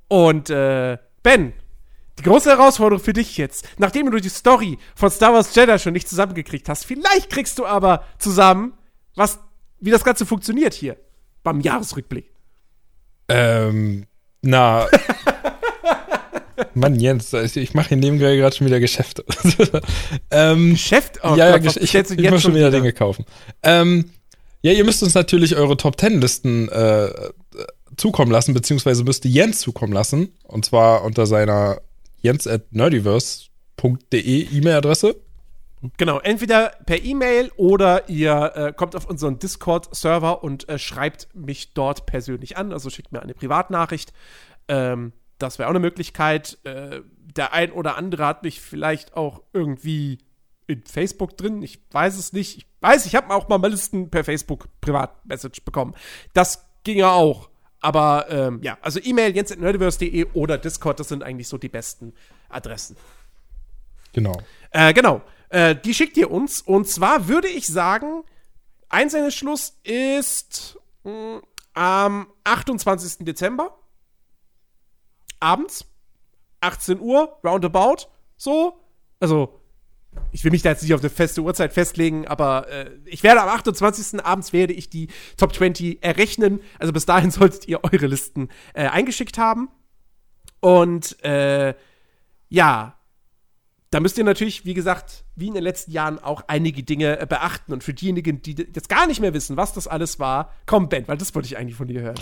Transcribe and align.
und 0.07 0.49
äh, 0.49 0.97
Ben, 1.23 1.53
die 2.19 2.23
große 2.23 2.49
Herausforderung 2.49 3.03
für 3.03 3.13
dich 3.13 3.37
jetzt, 3.37 3.67
nachdem 3.77 4.09
du 4.09 4.19
die 4.19 4.29
Story 4.29 4.77
von 4.95 5.09
Star 5.09 5.33
Wars 5.33 5.53
Jedi 5.53 5.77
schon 5.79 5.93
nicht 5.93 6.07
zusammengekriegt 6.07 6.69
hast, 6.69 6.85
vielleicht 6.85 7.29
kriegst 7.29 7.59
du 7.59 7.65
aber 7.65 8.05
zusammen, 8.19 8.73
was, 9.15 9.39
wie 9.79 9.91
das 9.91 10.03
Ganze 10.03 10.25
funktioniert 10.25 10.73
hier 10.73 10.97
beim 11.43 11.59
Jahresrückblick. 11.59 12.31
Ähm, 13.27 14.05
na. 14.41 14.87
Mann, 16.75 16.99
Jens, 16.99 17.33
ich 17.33 17.73
mache 17.73 17.89
hier 17.89 17.97
nebenbei 17.97 18.35
gerade 18.35 18.55
schon 18.55 18.67
wieder 18.67 18.79
Geschäfte. 18.79 19.23
ähm, 20.31 20.71
Geschäft? 20.71 21.19
Oh, 21.23 21.35
ja, 21.35 21.57
Gott, 21.57 21.75
ja, 21.75 21.81
ich, 21.81 21.95
ich, 21.95 22.11
ich 22.19 22.29
muss 22.29 22.41
schon 22.41 22.53
wieder, 22.53 22.67
wieder 22.67 22.71
Dinge 22.71 22.93
kaufen. 22.93 23.25
Ähm, 23.63 24.11
ja, 24.61 24.71
ihr 24.71 24.83
müsst 24.83 25.01
uns 25.03 25.13
natürlich 25.13 25.55
eure 25.55 25.77
Top 25.77 25.97
Ten 25.97 26.19
Listen 26.21 26.69
äh, 26.69 27.09
zukommen 27.97 28.31
lassen, 28.31 28.53
beziehungsweise 28.53 29.03
müsst 29.03 29.25
ihr 29.25 29.31
Jens 29.31 29.59
zukommen 29.59 29.93
lassen. 29.93 30.33
Und 30.43 30.65
zwar 30.65 31.03
unter 31.03 31.25
seiner 31.25 31.81
jens 32.21 32.47
at 32.47 32.73
nerdiverse.de 32.73 34.47
E-Mail-Adresse. 34.51 35.15
Genau, 35.97 36.19
entweder 36.19 36.71
per 36.85 37.03
E-Mail 37.03 37.51
oder 37.57 38.09
ihr 38.09 38.51
äh, 38.55 38.73
kommt 38.73 38.95
auf 38.95 39.07
unseren 39.07 39.37
Discord-Server 39.39 40.43
und 40.43 40.67
äh, 40.67 40.79
schreibt 40.79 41.27
mich 41.35 41.73
dort 41.73 42.05
persönlich 42.05 42.57
an, 42.57 42.73
also 42.73 42.89
schickt 42.89 43.11
mir 43.11 43.21
eine 43.21 43.33
Privatnachricht. 43.33 44.13
Ähm, 44.67 45.13
das 45.37 45.59
wäre 45.59 45.67
auch 45.67 45.71
eine 45.71 45.79
Möglichkeit. 45.79 46.57
Äh, 46.63 47.01
der 47.35 47.53
ein 47.53 47.71
oder 47.71 47.97
andere 47.97 48.25
hat 48.25 48.43
mich 48.43 48.61
vielleicht 48.61 49.15
auch 49.15 49.41
irgendwie 49.53 50.19
in 50.67 50.83
Facebook 50.85 51.37
drin. 51.37 51.61
Ich 51.61 51.79
weiß 51.91 52.17
es 52.17 52.33
nicht. 52.33 52.57
Ich 52.57 52.67
weiß, 52.81 53.05
ich 53.05 53.15
habe 53.15 53.33
auch 53.33 53.47
mal 53.47 53.63
Listen 53.69 54.09
per 54.09 54.23
Facebook 54.23 54.67
Privatmessage 54.81 55.61
bekommen. 55.63 55.95
Das 56.33 56.65
ging 56.83 56.97
ja 56.97 57.11
auch. 57.11 57.49
Aber 57.81 58.25
ähm, 58.29 58.61
ja, 58.63 58.77
also 58.81 58.99
E-Mail 59.03 59.35
jens.nerdiverse.de 59.35 60.27
oder 60.33 60.57
Discord, 60.57 60.99
das 60.99 61.09
sind 61.09 61.23
eigentlich 61.23 61.47
so 61.47 61.57
die 61.57 61.69
besten 61.69 62.13
Adressen. 62.49 62.95
Genau. 64.13 64.41
Äh, 64.71 64.93
genau. 64.93 65.21
Äh, 65.49 65.75
die 65.75 65.93
schickt 65.93 66.17
ihr 66.17 66.31
uns. 66.31 66.61
Und 66.61 66.87
zwar 66.87 67.27
würde 67.27 67.47
ich 67.47 67.67
sagen, 67.67 68.23
Einsendeschluss 68.89 69.77
ist 69.83 70.79
mh, 71.03 71.11
hm, 71.11 71.41
am 71.73 72.27
28. 72.43 73.25
Dezember. 73.25 73.77
Abends. 75.45 75.85
18 76.61 76.99
Uhr, 76.99 77.37
roundabout. 77.43 78.07
So. 78.35 78.79
Also, 79.19 79.61
ich 80.31 80.43
will 80.43 80.51
mich 80.51 80.61
da 80.61 80.71
jetzt 80.71 80.81
nicht 80.81 80.93
auf 80.93 81.01
eine 81.01 81.09
feste 81.09 81.41
Uhrzeit 81.41 81.71
festlegen, 81.73 82.27
aber 82.27 82.67
äh, 82.69 82.89
ich 83.05 83.23
werde 83.23 83.41
am 83.41 83.49
28. 83.49 84.25
abends 84.25 84.53
werde 84.53 84.73
ich 84.73 84.89
die 84.89 85.07
Top 85.37 85.53
20 85.53 86.03
errechnen. 86.03 86.61
Also 86.79 86.93
bis 86.93 87.05
dahin 87.05 87.31
solltet 87.31 87.67
ihr 87.67 87.83
eure 87.83 88.07
Listen 88.07 88.49
äh, 88.73 88.87
eingeschickt 88.87 89.37
haben. 89.37 89.69
Und 90.61 91.23
äh, 91.23 91.75
ja, 92.49 92.97
da 93.91 93.99
müsst 93.99 94.17
ihr 94.17 94.23
natürlich, 94.23 94.65
wie 94.65 94.73
gesagt, 94.73 95.25
wie 95.35 95.47
in 95.47 95.53
den 95.53 95.63
letzten 95.63 95.91
Jahren 95.91 96.19
auch 96.19 96.43
einige 96.47 96.83
Dinge 96.83 97.19
äh, 97.19 97.25
beachten. 97.25 97.71
Und 97.71 97.83
für 97.83 97.93
diejenigen, 97.93 98.41
die 98.41 98.55
jetzt 98.55 98.89
gar 98.89 99.05
nicht 99.05 99.21
mehr 99.21 99.33
wissen, 99.33 99.57
was 99.57 99.73
das 99.73 99.87
alles 99.87 100.19
war, 100.19 100.51
komm, 100.65 100.89
Ben, 100.89 101.07
weil 101.07 101.17
das 101.17 101.35
wollte 101.35 101.47
ich 101.47 101.57
eigentlich 101.57 101.75
von 101.75 101.87
dir 101.87 102.01
hören. 102.01 102.19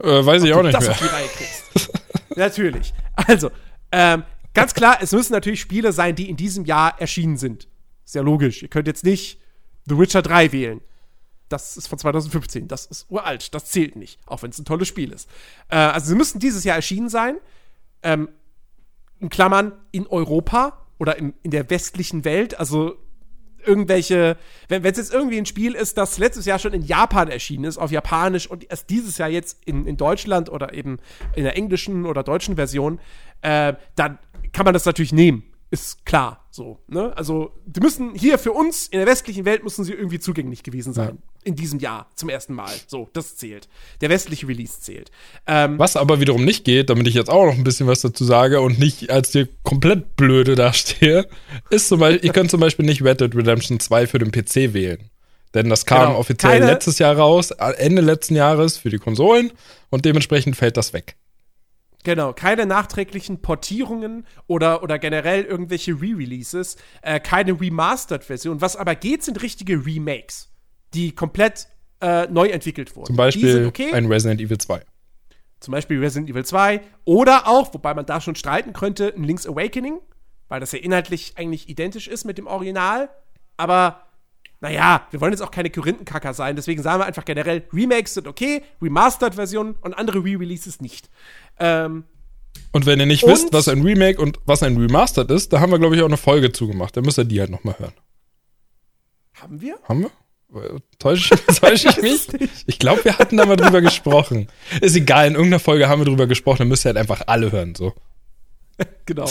Äh, 0.00 0.24
weiß 0.24 0.44
ich 0.44 0.52
Ob 0.52 0.60
auch 0.60 0.62
nicht 0.62 0.74
das 0.74 0.84
mehr. 0.84 0.92
Auf 0.92 0.98
die 0.98 1.06
Reihe 1.06 1.28
kriegst. 1.28 1.90
natürlich. 2.38 2.94
Also, 3.14 3.50
ähm, 3.92 4.24
ganz 4.54 4.74
klar, 4.74 4.98
es 5.00 5.12
müssen 5.12 5.32
natürlich 5.32 5.60
Spiele 5.60 5.92
sein, 5.92 6.14
die 6.14 6.28
in 6.28 6.36
diesem 6.36 6.64
Jahr 6.64 7.00
erschienen 7.00 7.36
sind. 7.36 7.68
Ist 8.04 8.14
ja 8.14 8.22
logisch. 8.22 8.62
Ihr 8.62 8.68
könnt 8.68 8.86
jetzt 8.86 9.04
nicht 9.04 9.40
The 9.86 9.98
Witcher 9.98 10.22
3 10.22 10.52
wählen. 10.52 10.80
Das 11.48 11.76
ist 11.76 11.88
von 11.88 11.98
2015. 11.98 12.68
Das 12.68 12.86
ist 12.86 13.06
uralt. 13.10 13.54
Das 13.54 13.66
zählt 13.66 13.96
nicht. 13.96 14.20
Auch 14.26 14.42
wenn 14.42 14.50
es 14.50 14.58
ein 14.58 14.64
tolles 14.64 14.88
Spiel 14.88 15.12
ist. 15.12 15.28
Äh, 15.68 15.76
also, 15.76 16.08
sie 16.08 16.14
müssen 16.14 16.38
dieses 16.38 16.64
Jahr 16.64 16.76
erschienen 16.76 17.08
sein. 17.08 17.36
Ähm, 18.02 18.28
in 19.20 19.28
Klammern 19.28 19.72
in 19.90 20.06
Europa 20.06 20.86
oder 20.98 21.16
in, 21.16 21.34
in 21.42 21.50
der 21.50 21.68
westlichen 21.70 22.24
Welt. 22.24 22.58
Also, 22.58 22.96
irgendwelche, 23.64 24.36
wenn 24.68 24.84
es 24.84 24.96
jetzt 24.96 25.12
irgendwie 25.12 25.38
ein 25.38 25.46
Spiel 25.46 25.74
ist, 25.74 25.98
das 25.98 26.18
letztes 26.18 26.46
Jahr 26.46 26.58
schon 26.58 26.72
in 26.72 26.82
Japan 26.82 27.28
erschienen 27.28 27.64
ist, 27.64 27.78
auf 27.78 27.90
Japanisch 27.90 28.48
und 28.48 28.70
erst 28.70 28.90
dieses 28.90 29.18
Jahr 29.18 29.28
jetzt 29.28 29.58
in, 29.64 29.86
in 29.86 29.96
Deutschland 29.96 30.50
oder 30.50 30.72
eben 30.74 30.98
in 31.34 31.44
der 31.44 31.56
englischen 31.56 32.06
oder 32.06 32.22
deutschen 32.22 32.56
Version, 32.56 33.00
äh, 33.42 33.74
dann 33.96 34.18
kann 34.52 34.64
man 34.64 34.74
das 34.74 34.84
natürlich 34.84 35.12
nehmen. 35.12 35.44
Ist 35.70 36.06
klar, 36.06 36.46
so, 36.50 36.78
ne? 36.88 37.14
Also, 37.14 37.52
die 37.66 37.80
müssen 37.80 38.14
hier 38.14 38.38
für 38.38 38.52
uns 38.52 38.86
in 38.86 38.98
der 38.98 39.06
westlichen 39.06 39.44
Welt 39.44 39.62
müssen 39.64 39.84
sie 39.84 39.92
irgendwie 39.92 40.18
zugänglich 40.18 40.62
gewesen 40.62 40.94
sein. 40.94 41.18
Ja. 41.20 41.30
In 41.44 41.56
diesem 41.56 41.78
Jahr 41.78 42.08
zum 42.14 42.30
ersten 42.30 42.54
Mal. 42.54 42.72
So, 42.86 43.10
das 43.12 43.36
zählt. 43.36 43.68
Der 44.00 44.08
westliche 44.08 44.48
Release 44.48 44.80
zählt. 44.80 45.10
Ähm, 45.46 45.78
was 45.78 45.96
aber 45.96 46.20
wiederum 46.20 46.44
nicht 46.44 46.64
geht, 46.64 46.88
damit 46.88 47.06
ich 47.06 47.14
jetzt 47.14 47.28
auch 47.28 47.44
noch 47.44 47.52
ein 47.52 47.64
bisschen 47.64 47.86
was 47.86 48.00
dazu 48.00 48.24
sage 48.24 48.62
und 48.62 48.78
nicht 48.78 49.10
als 49.10 49.30
dir 49.30 49.46
komplett 49.62 50.16
blöde 50.16 50.54
dastehe, 50.54 51.28
ist 51.68 51.88
zum 51.88 52.00
Beispiel, 52.00 52.24
ihr 52.24 52.32
könnt 52.32 52.50
zum 52.50 52.60
Beispiel 52.60 52.86
nicht 52.86 53.02
Red 53.04 53.20
Dead 53.20 53.34
Redemption 53.34 53.78
2 53.78 54.06
für 54.06 54.18
den 54.18 54.32
PC 54.32 54.72
wählen. 54.72 55.10
Denn 55.54 55.68
das 55.68 55.84
kam 55.84 56.08
genau. 56.08 56.18
offiziell 56.18 56.52
Keine 56.54 56.66
letztes 56.66 56.98
Jahr 56.98 57.16
raus, 57.16 57.50
Ende 57.50 58.00
letzten 58.00 58.36
Jahres 58.36 58.78
für 58.78 58.90
die 58.90 58.98
Konsolen 58.98 59.52
und 59.90 60.06
dementsprechend 60.06 60.56
fällt 60.56 60.76
das 60.78 60.92
weg. 60.92 61.16
Genau, 62.04 62.32
keine 62.32 62.64
nachträglichen 62.64 63.42
Portierungen 63.42 64.26
oder, 64.46 64.82
oder 64.82 64.98
generell 64.98 65.44
irgendwelche 65.44 65.92
Re-Releases, 65.92 66.76
äh, 67.02 67.18
keine 67.18 67.60
Remastered-Version. 67.60 68.60
Was 68.60 68.76
aber 68.76 68.94
geht, 68.94 69.24
sind 69.24 69.42
richtige 69.42 69.84
Remakes, 69.84 70.52
die 70.94 71.14
komplett 71.14 71.66
äh, 72.00 72.26
neu 72.28 72.48
entwickelt 72.48 72.94
wurden. 72.94 73.06
Zum 73.06 73.16
Beispiel 73.16 73.66
okay. 73.66 73.92
ein 73.92 74.06
Resident 74.06 74.40
Evil 74.40 74.58
2. 74.58 74.82
Zum 75.60 75.72
Beispiel 75.72 75.98
Resident 75.98 76.30
Evil 76.30 76.44
2 76.44 76.80
oder 77.04 77.48
auch, 77.48 77.74
wobei 77.74 77.92
man 77.94 78.06
da 78.06 78.20
schon 78.20 78.36
streiten 78.36 78.72
könnte, 78.72 79.12
ein 79.16 79.24
Link's 79.24 79.46
Awakening, 79.46 79.98
weil 80.46 80.60
das 80.60 80.70
ja 80.70 80.78
inhaltlich 80.78 81.32
eigentlich 81.36 81.68
identisch 81.68 82.06
ist 82.06 82.24
mit 82.24 82.38
dem 82.38 82.46
Original, 82.46 83.10
aber 83.56 84.07
naja, 84.60 85.06
wir 85.10 85.20
wollen 85.20 85.32
jetzt 85.32 85.42
auch 85.42 85.50
keine 85.50 85.70
Korinthenkacker 85.70 86.34
sein, 86.34 86.56
deswegen 86.56 86.82
sagen 86.82 87.00
wir 87.00 87.06
einfach 87.06 87.24
generell, 87.24 87.64
Remakes 87.72 88.14
sind 88.14 88.26
okay, 88.26 88.62
Remastered-Versionen 88.82 89.76
und 89.80 89.94
andere 89.94 90.18
Re-Releases 90.18 90.80
nicht. 90.80 91.08
Ähm, 91.58 92.04
und 92.72 92.86
wenn 92.86 93.00
ihr 93.00 93.06
nicht 93.06 93.26
wisst, 93.26 93.52
was 93.52 93.68
ein 93.68 93.82
Remake 93.82 94.20
und 94.20 94.38
was 94.44 94.62
ein 94.62 94.76
Remastered 94.76 95.30
ist, 95.30 95.52
da 95.52 95.60
haben 95.60 95.72
wir, 95.72 95.78
glaube 95.78 95.96
ich, 95.96 96.02
auch 96.02 96.06
eine 96.06 96.16
Folge 96.16 96.52
zugemacht. 96.52 96.96
Da 96.96 97.00
müsst 97.00 97.18
ihr 97.18 97.24
die 97.24 97.40
halt 97.40 97.50
nochmal 97.50 97.78
hören. 97.78 97.94
Haben 99.34 99.60
wir? 99.60 99.78
Haben 99.84 100.02
wir? 100.02 100.10
Täusche, 100.98 101.36
täusche 101.60 101.88
ich 101.90 102.02
mich? 102.02 102.28
Ich 102.66 102.78
glaube, 102.78 103.04
wir 103.04 103.18
hatten 103.18 103.36
da 103.36 103.46
mal 103.46 103.56
drüber 103.56 103.80
gesprochen. 103.80 104.48
Ist 104.80 104.96
egal, 104.96 105.28
in 105.28 105.34
irgendeiner 105.34 105.60
Folge 105.60 105.88
haben 105.88 106.00
wir 106.00 106.06
drüber 106.06 106.26
gesprochen, 106.26 106.58
dann 106.60 106.68
müsst 106.68 106.84
ihr 106.84 106.90
halt 106.90 106.96
einfach 106.96 107.22
alle 107.26 107.52
hören, 107.52 107.74
so. 107.74 107.92
genau. 109.06 109.28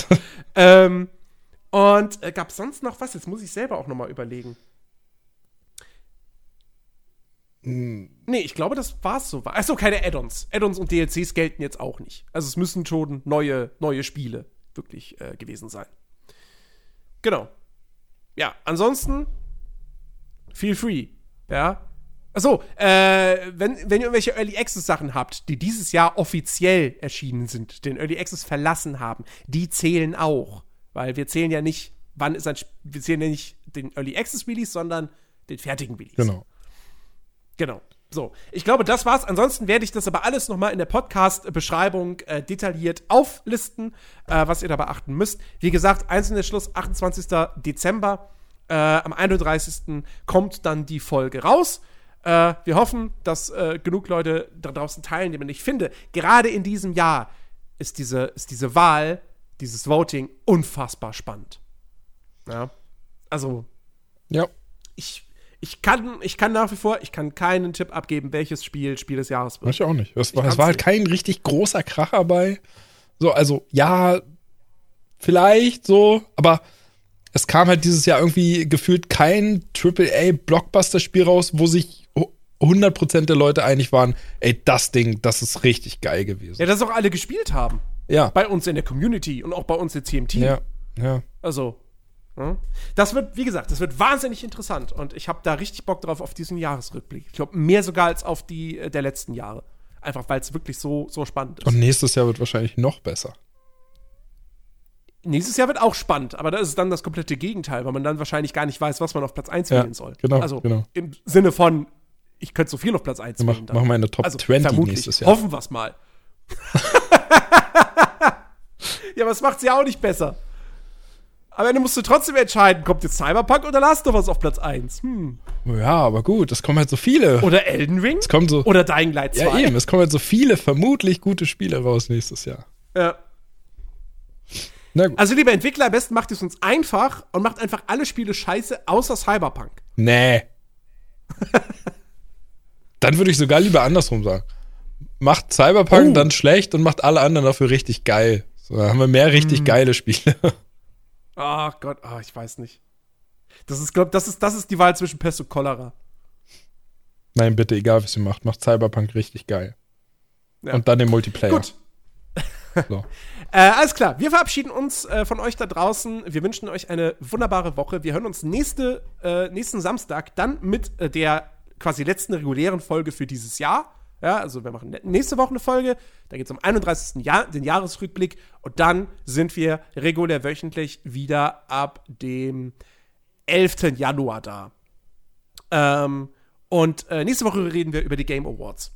ähm, 0.56 1.10
Und 1.72 2.24
äh, 2.24 2.32
gab 2.32 2.50
es 2.50 2.56
sonst 2.56 2.84
noch 2.84 3.02
was? 3.02 3.14
Jetzt 3.14 3.28
muss 3.28 3.42
ich 3.42 3.52
selber 3.52 3.78
auch 3.78 3.88
noch 3.88 3.96
mal 3.96 4.10
überlegen. 7.72 8.24
Nee, 8.28 8.40
ich 8.40 8.54
glaube, 8.54 8.76
das 8.76 8.98
war's 9.04 9.30
so. 9.30 9.44
Achso, 9.46 9.76
keine 9.76 10.04
Add-ons. 10.06 10.48
Add-ons 10.52 10.80
und 10.80 10.92
DLCs 10.92 11.34
gelten 11.34 11.62
jetzt 11.62 11.80
auch 11.80 12.00
nicht. 12.00 12.26
Also 12.34 12.48
es 12.48 12.58
müssen 12.58 12.86
schon 12.86 13.22
neue, 13.26 13.72
neue 13.80 14.04
Spiele 14.04 14.46
wirklich 14.76 15.20
äh, 15.22 15.36
gewesen 15.38 15.70
sein. 15.70 15.86
Genau. 17.22 17.48
Ja, 18.36 18.56
ansonsten 18.66 19.26
feel 20.54 20.76
free. 20.76 21.08
Ja. 21.50 21.84
Achso, 22.34 22.62
äh, 22.76 23.52
wenn, 23.54 23.78
wenn 23.90 24.02
ihr 24.02 24.08
irgendwelche 24.08 24.36
Early 24.36 24.58
Access 24.58 24.86
Sachen 24.86 25.16
habt, 25.16 25.50
die 25.50 25.58
dieses 25.58 25.92
Jahr 25.92 26.18
offiziell 26.20 26.96
erschienen 27.02 27.48
sind, 27.48 27.84
den 27.86 27.98
Early 27.98 28.20
Access 28.20 28.44
verlassen 28.44 29.00
haben, 29.00 29.24
die 29.48 29.70
zählen 29.70 30.14
auch. 30.16 30.64
Weil 30.94 31.16
wir 31.16 31.26
zählen 31.28 31.50
ja 31.50 31.62
nicht, 31.64 31.94
wann 32.16 32.36
ist 32.36 32.48
ein, 32.48 32.56
Sp- 32.58 32.70
wir 32.84 33.02
zählen 33.02 33.22
ja 33.22 33.30
nicht 33.30 33.58
den 33.76 33.92
Early 33.96 34.16
Access 34.18 34.48
Release, 34.48 34.72
sondern 34.72 35.10
den 35.50 35.58
fertigen 35.58 35.96
Release. 35.96 36.16
Genau. 36.16 36.46
Genau. 37.58 37.82
So, 38.10 38.32
ich 38.54 38.64
glaube, 38.64 38.86
das 38.86 39.06
war's. 39.06 39.26
Ansonsten 39.26 39.68
werde 39.68 39.84
ich 39.84 39.92
das 39.92 40.08
aber 40.08 40.24
alles 40.24 40.48
nochmal 40.48 40.72
in 40.72 40.78
der 40.78 40.86
Podcast-Beschreibung 40.86 42.22
äh, 42.22 42.42
detailliert 42.42 43.04
auflisten, 43.10 43.94
äh, 44.28 44.48
was 44.48 44.64
ihr 44.64 44.70
da 44.70 44.78
beachten 44.78 45.14
müsst. 45.14 45.42
Wie 45.60 45.72
gesagt, 45.72 46.10
einzelner 46.10 46.44
Schluss, 46.44 46.74
28. 46.74 47.26
Dezember. 47.58 48.30
Äh, 48.70 48.74
am 48.76 49.12
31. 49.14 50.04
kommt 50.26 50.66
dann 50.66 50.86
die 50.86 51.00
Folge 51.02 51.44
raus. 51.44 51.82
Äh, 52.24 52.54
wir 52.64 52.76
hoffen, 52.76 53.14
dass 53.24 53.50
äh, 53.50 53.80
genug 53.84 54.08
Leute 54.08 54.50
da 54.56 54.72
draußen 54.72 55.04
teilnehmen. 55.04 55.50
Ich 55.50 55.62
finde, 55.64 55.92
gerade 56.14 56.50
in 56.50 56.64
diesem 56.64 56.94
Jahr 56.94 57.30
ist 57.78 57.98
diese, 57.98 58.24
ist 58.36 58.52
diese 58.52 58.74
Wahl, 58.74 59.22
dieses 59.60 59.88
Voting 59.88 60.30
unfassbar 60.46 61.14
spannend. 61.14 61.60
Ja. 62.48 62.70
Also, 63.30 63.66
Ja. 64.30 64.48
ich, 64.96 65.27
ich, 65.60 65.82
kann, 65.82 66.18
ich 66.22 66.38
kann 66.38 66.52
nach 66.52 66.72
wie 66.72 66.76
vor, 66.76 67.00
ich 67.02 67.12
kann 67.12 67.34
keinen 67.36 67.74
Tipp 67.74 67.96
abgeben, 67.96 68.32
welches 68.34 68.64
Spiel 68.64 68.98
Spiel 68.98 69.18
des 69.18 69.30
Jahres 69.30 69.62
wird. 69.62 69.74
Ich 69.74 69.82
auch 69.84 69.94
nicht. 69.94 70.16
Es 70.16 70.36
war, 70.36 70.46
es 70.46 70.58
war 70.58 70.68
halt 70.68 70.78
kein 70.78 71.08
richtig 71.08 71.44
großer 71.44 71.84
Kracher 71.84 72.24
bei. 72.26 72.60
So, 73.20 73.32
also, 73.32 73.66
ja, 73.72 74.22
vielleicht 75.18 75.86
so, 75.88 76.22
aber 76.36 76.62
es 77.34 77.48
kam 77.48 77.68
halt 77.68 77.84
dieses 77.84 78.06
Jahr 78.06 78.20
irgendwie 78.20 78.68
gefühlt 78.70 79.10
kein 79.10 79.64
AAA-Blockbuster-Spiel 79.76 81.24
raus, 81.24 81.52
wo 81.54 81.66
sich 81.68 82.08
hu- 82.18 82.32
100% 82.62 83.26
der 83.26 83.36
Leute 83.36 83.64
einig 83.64 83.92
waren, 83.92 84.16
ey, 84.40 84.60
das 84.64 84.92
Ding, 84.92 85.22
das 85.22 85.42
ist 85.42 85.64
richtig 85.64 86.02
geil 86.02 86.26
gewesen. 86.26 86.60
Ja, 86.60 86.66
das 86.68 86.82
auch 86.82 86.90
alle 86.90 87.10
gespielt 87.10 87.54
haben. 87.54 87.82
Ja. 88.08 88.30
Bei 88.30 88.48
uns 88.48 88.68
in 88.68 88.76
der 88.76 88.84
Community 88.84 89.44
und 89.44 89.54
auch 89.54 89.64
bei 89.66 89.76
uns 89.76 89.94
jetzt 89.94 90.10
hier 90.10 90.20
im 90.20 90.28
Team. 90.28 90.44
Ja, 90.44 90.60
ja. 91.00 91.22
Also. 91.42 91.78
Das 92.96 93.14
wird, 93.16 93.36
wie 93.36 93.46
gesagt, 93.46 93.72
das 93.72 93.80
wird 93.80 93.98
wahnsinnig 94.00 94.44
interessant 94.44 94.92
und 94.92 95.14
ich 95.14 95.28
habe 95.28 95.40
da 95.44 95.54
richtig 95.56 95.86
Bock 95.86 96.02
drauf 96.02 96.22
auf 96.22 96.34
diesen 96.34 96.58
Jahresrückblick. 96.58 97.26
Ich 97.28 97.34
glaube, 97.34 97.58
mehr 97.58 97.82
sogar 97.84 98.08
als 98.08 98.24
auf 98.24 98.46
die 98.46 98.78
äh, 98.78 98.90
der 98.92 99.02
letzten 99.02 99.34
Jahre. 99.34 99.64
Einfach 100.02 100.24
weil 100.30 100.40
es 100.40 100.54
wirklich 100.54 100.78
so, 100.78 101.08
so 101.10 101.26
spannend 101.26 101.60
ist. 101.60 101.66
Und 101.68 101.80
nächstes 101.80 102.14
Jahr 102.16 102.28
wird 102.28 102.40
wahrscheinlich 102.40 102.78
noch 102.78 103.00
besser. 103.00 103.34
Nächstes 105.24 105.58
Jahr 105.58 105.68
wird 105.68 105.82
auch 105.82 105.96
spannend, 105.96 106.36
aber 106.40 106.52
da 106.52 106.60
ist 106.60 106.70
es 106.70 106.76
dann 106.76 106.90
das 106.90 107.02
komplette 107.04 107.36
Gegenteil, 107.36 107.84
weil 107.86 107.92
man 107.92 108.04
dann 108.04 108.20
wahrscheinlich 108.20 108.54
gar 108.54 108.66
nicht 108.66 108.80
weiß, 108.80 109.02
was 109.02 109.14
man 109.16 109.24
auf 109.24 109.34
Platz 109.34 109.50
1 109.50 109.70
Ja, 109.70 109.82
wählen 109.82 109.94
soll. 109.94 110.14
genau, 110.22 110.40
Also 110.40 110.62
genau. 110.62 110.84
im 110.94 111.12
Sinne 111.26 111.52
von, 111.52 111.88
ich 112.40 112.54
könnte 112.54 112.70
so 112.70 112.78
viel 112.78 112.96
auf 112.96 113.04
Platz 113.04 113.20
1 113.20 113.44
Mach, 113.44 113.56
wählen. 113.56 113.66
dann. 113.66 113.76
machen 113.76 113.88
wir 113.88 113.96
eine 113.96 114.10
Top 114.12 114.24
Also 114.24 114.38
20 114.38 114.68
vermutlich. 114.68 114.96
nächstes 114.98 115.20
Jahr. 115.20 115.32
Hoffen 115.32 115.52
wir 115.52 115.58
es 115.58 115.70
mal. 115.72 115.96
ja, 119.16 119.24
aber 119.24 119.32
es 119.32 119.42
macht 119.42 119.58
es 119.58 119.64
ja 119.64 119.78
auch 119.78 119.84
nicht 119.84 120.00
besser. 120.00 120.36
Am 121.58 121.66
Ende 121.66 121.82
musst 121.82 121.98
du 121.98 122.04
trotzdem 122.04 122.36
entscheiden, 122.36 122.84
kommt 122.84 123.02
jetzt 123.02 123.18
Cyberpunk 123.18 123.66
oder 123.66 123.80
Last 123.80 124.06
of 124.06 124.14
Us 124.14 124.30
auf 124.30 124.38
Platz 124.40 124.60
1? 124.60 125.02
Hm. 125.02 125.40
Ja, 125.66 125.96
aber 125.98 126.22
gut, 126.22 126.52
es 126.52 126.62
kommen 126.62 126.78
halt 126.78 126.90
so 126.90 126.98
viele. 126.98 127.42
Oder 127.42 127.66
Elden 127.66 127.98
Ring? 128.00 128.18
Es 128.20 128.30
kommen 128.30 128.48
so. 128.48 128.64
Oder 128.66 128.84
Dying 128.84 129.12
Light 129.12 129.34
2? 129.36 129.44
Ja, 129.44 129.58
eben, 129.58 129.76
es 129.76 129.88
kommen 129.88 130.02
halt 130.02 130.12
so 130.12 130.20
viele 130.20 130.56
vermutlich 130.56 131.20
gute 131.20 131.48
Spiele 131.48 131.82
raus 131.82 132.10
nächstes 132.10 132.46
Jahr. 132.46 132.68
Ja. 132.96 133.16
Na 134.94 135.08
gut. 135.08 135.18
Also, 135.18 135.34
liebe 135.34 135.52
Entwickler, 135.52 135.86
am 135.88 135.92
besten 135.92 136.14
macht 136.14 136.32
es 136.32 136.44
uns 136.44 136.62
einfach 136.62 137.26
und 137.32 137.42
macht 137.42 137.60
einfach 137.60 137.82
alle 137.88 138.06
Spiele 138.06 138.36
scheiße, 138.36 138.82
außer 138.88 139.16
Cyberpunk. 139.16 139.72
Nee. 139.96 140.44
dann 143.00 143.18
würde 143.18 143.32
ich 143.32 143.38
sogar 143.38 143.60
lieber 143.60 143.82
andersrum 143.82 144.24
sagen. 144.24 144.44
Macht 145.20 145.52
Cyberpunk 145.54 146.10
Oh. 146.10 146.14
dann 146.14 146.30
schlecht 146.30 146.76
und 146.76 146.84
macht 146.84 147.04
alle 147.04 147.22
anderen 147.22 147.46
dafür 147.46 147.72
richtig 147.72 148.04
geil. 148.04 148.44
So, 148.62 148.78
dann 148.78 148.90
haben 148.90 149.00
wir 149.00 149.08
mehr 149.08 149.26
Hm. 149.26 149.32
richtig 149.32 149.64
geile 149.64 149.96
Spiele. 149.96 150.36
Ach 151.38 151.80
Gott, 151.80 152.04
ah, 152.04 152.20
ich 152.20 152.36
weiß 152.36 152.58
nicht. 152.58 152.82
Das 153.68 153.80
ist, 153.80 153.94
glaub, 153.94 154.12
das 154.12 154.28
ist, 154.28 154.42
das 154.42 154.56
ist 154.56 154.70
die 154.72 154.80
Wahl 154.80 154.96
zwischen 154.96 155.20
Pest 155.20 155.40
und 155.40 155.50
Cholera. 155.50 155.94
Nein, 157.36 157.56
bitte, 157.56 157.76
egal 157.76 158.04
was 158.04 158.18
ihr 158.18 158.24
macht, 158.24 158.44
macht 158.44 158.62
Cyberpunk 158.62 159.14
richtig 159.14 159.46
geil. 159.46 159.76
Ja. 160.64 160.74
Und 160.74 160.88
dann 160.88 160.98
den 161.00 161.10
Multiplayer. 161.10 161.54
Gut. 161.54 161.76
So. 162.90 163.04
Äh, 163.52 163.72
alles 163.72 163.96
klar, 163.96 164.20
wir 164.20 164.30
verabschieden 164.30 164.70
uns 164.70 165.04
äh, 165.06 165.26
von 165.26 165.40
euch 165.40 165.56
da 165.56 165.66
draußen. 165.66 166.22
Wir 166.28 166.44
wünschen 166.44 166.70
euch 166.70 166.92
eine 166.92 167.16
wunderbare 167.20 167.76
Woche. 167.76 168.04
Wir 168.04 168.14
hören 168.14 168.28
uns 168.28 168.44
nächste, 168.44 169.02
äh, 169.24 169.50
nächsten 169.50 169.82
Samstag 169.82 170.36
dann 170.36 170.60
mit 170.62 170.92
äh, 171.00 171.10
der 171.10 171.50
quasi 171.80 172.04
letzten 172.04 172.36
regulären 172.36 172.80
Folge 172.80 173.12
für 173.12 173.26
dieses 173.26 173.58
Jahr. 173.58 173.97
Ja, 174.22 174.38
also 174.38 174.64
wir 174.64 174.72
machen 174.72 174.96
nächste 175.04 175.38
Woche 175.38 175.50
eine 175.52 175.60
Folge. 175.60 175.96
Da 176.30 176.38
geht 176.38 176.48
es 176.48 176.52
um 176.52 176.60
31. 176.62 177.24
Jahr, 177.24 177.46
den 177.50 177.64
Jahresrückblick. 177.64 178.38
Und 178.62 178.80
dann 178.80 179.08
sind 179.26 179.56
wir 179.56 179.80
regulär 179.96 180.44
wöchentlich 180.44 181.00
wieder 181.04 181.70
ab 181.70 182.04
dem 182.08 182.74
11. 183.46 183.98
Januar 183.98 184.42
da. 184.42 184.72
Ähm, 185.72 186.30
und 186.70 187.06
äh, 187.10 187.24
nächste 187.24 187.46
Woche 187.46 187.72
reden 187.72 187.94
wir 187.94 188.02
über 188.02 188.16
die 188.16 188.26
Game 188.26 188.46
Awards. 188.48 188.92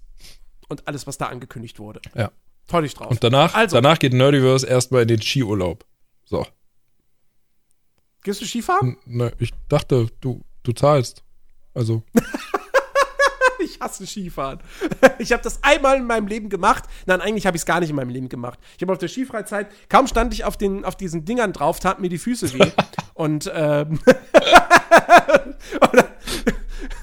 Und 0.69 0.88
alles, 0.88 1.06
was 1.06 1.18
da 1.18 1.27
angekündigt 1.27 1.77
wurde. 1.80 2.02
Ja. 2.15 2.31
Freu 2.65 2.81
dich 2.81 2.93
drauf. 2.93 3.11
Und 3.11 3.23
danach, 3.23 3.53
Also. 3.53 3.76
danach 3.76 3.99
geht 3.99 4.14
Nerdiverse 4.14 4.65
erstmal 4.65 5.03
in 5.03 5.07
den 5.10 5.22
Skiurlaub. 5.22 5.85
So. 6.26 6.45
Gehst 8.23 8.41
du 8.41 8.45
Skifahren? 8.45 8.98
N- 9.06 9.18
Ne, 9.18 9.34
ich 9.39 9.52
dachte, 9.68 10.07
du, 10.22 10.41
du 10.64 10.72
zahlst. 10.73 11.23
Also, 11.73 12.03
hasse 13.82 14.08
Skifahren. 14.08 14.60
Ich 15.18 15.32
habe 15.32 15.44
das 15.44 15.60
einmal 15.64 15.98
in 15.98 16.06
meinem 16.06 16.28
Leben 16.28 16.49
gemacht. 16.49 16.86
Nein, 17.06 17.22
eigentlich 17.22 17.45
habe 17.45 17.56
ich 17.56 17.62
es 17.62 17.66
gar 17.66 17.80
nicht 17.80 17.90
in 17.90 17.95
meinem 17.95 18.10
Leben 18.10 18.30
gemacht. 18.30 18.60
Ich 18.76 18.82
habe 18.82 18.91
auf 18.91 18.98
der 18.98 19.08
Skifreizeit, 19.08 19.68
kaum 19.90 20.08
stand 20.08 20.34
ich 20.34 20.45
auf, 20.45 20.58
den, 20.58 20.84
auf 20.86 20.95
diesen 20.95 21.26
Dingern 21.26 21.53
drauf, 21.53 21.80
taten 21.80 22.02
mir 22.02 22.10
die 22.10 22.18
Füße 22.18 22.53
weh. 22.53 22.72
Und 23.14 23.52
ähm, 23.53 23.99
oder, 25.91 26.08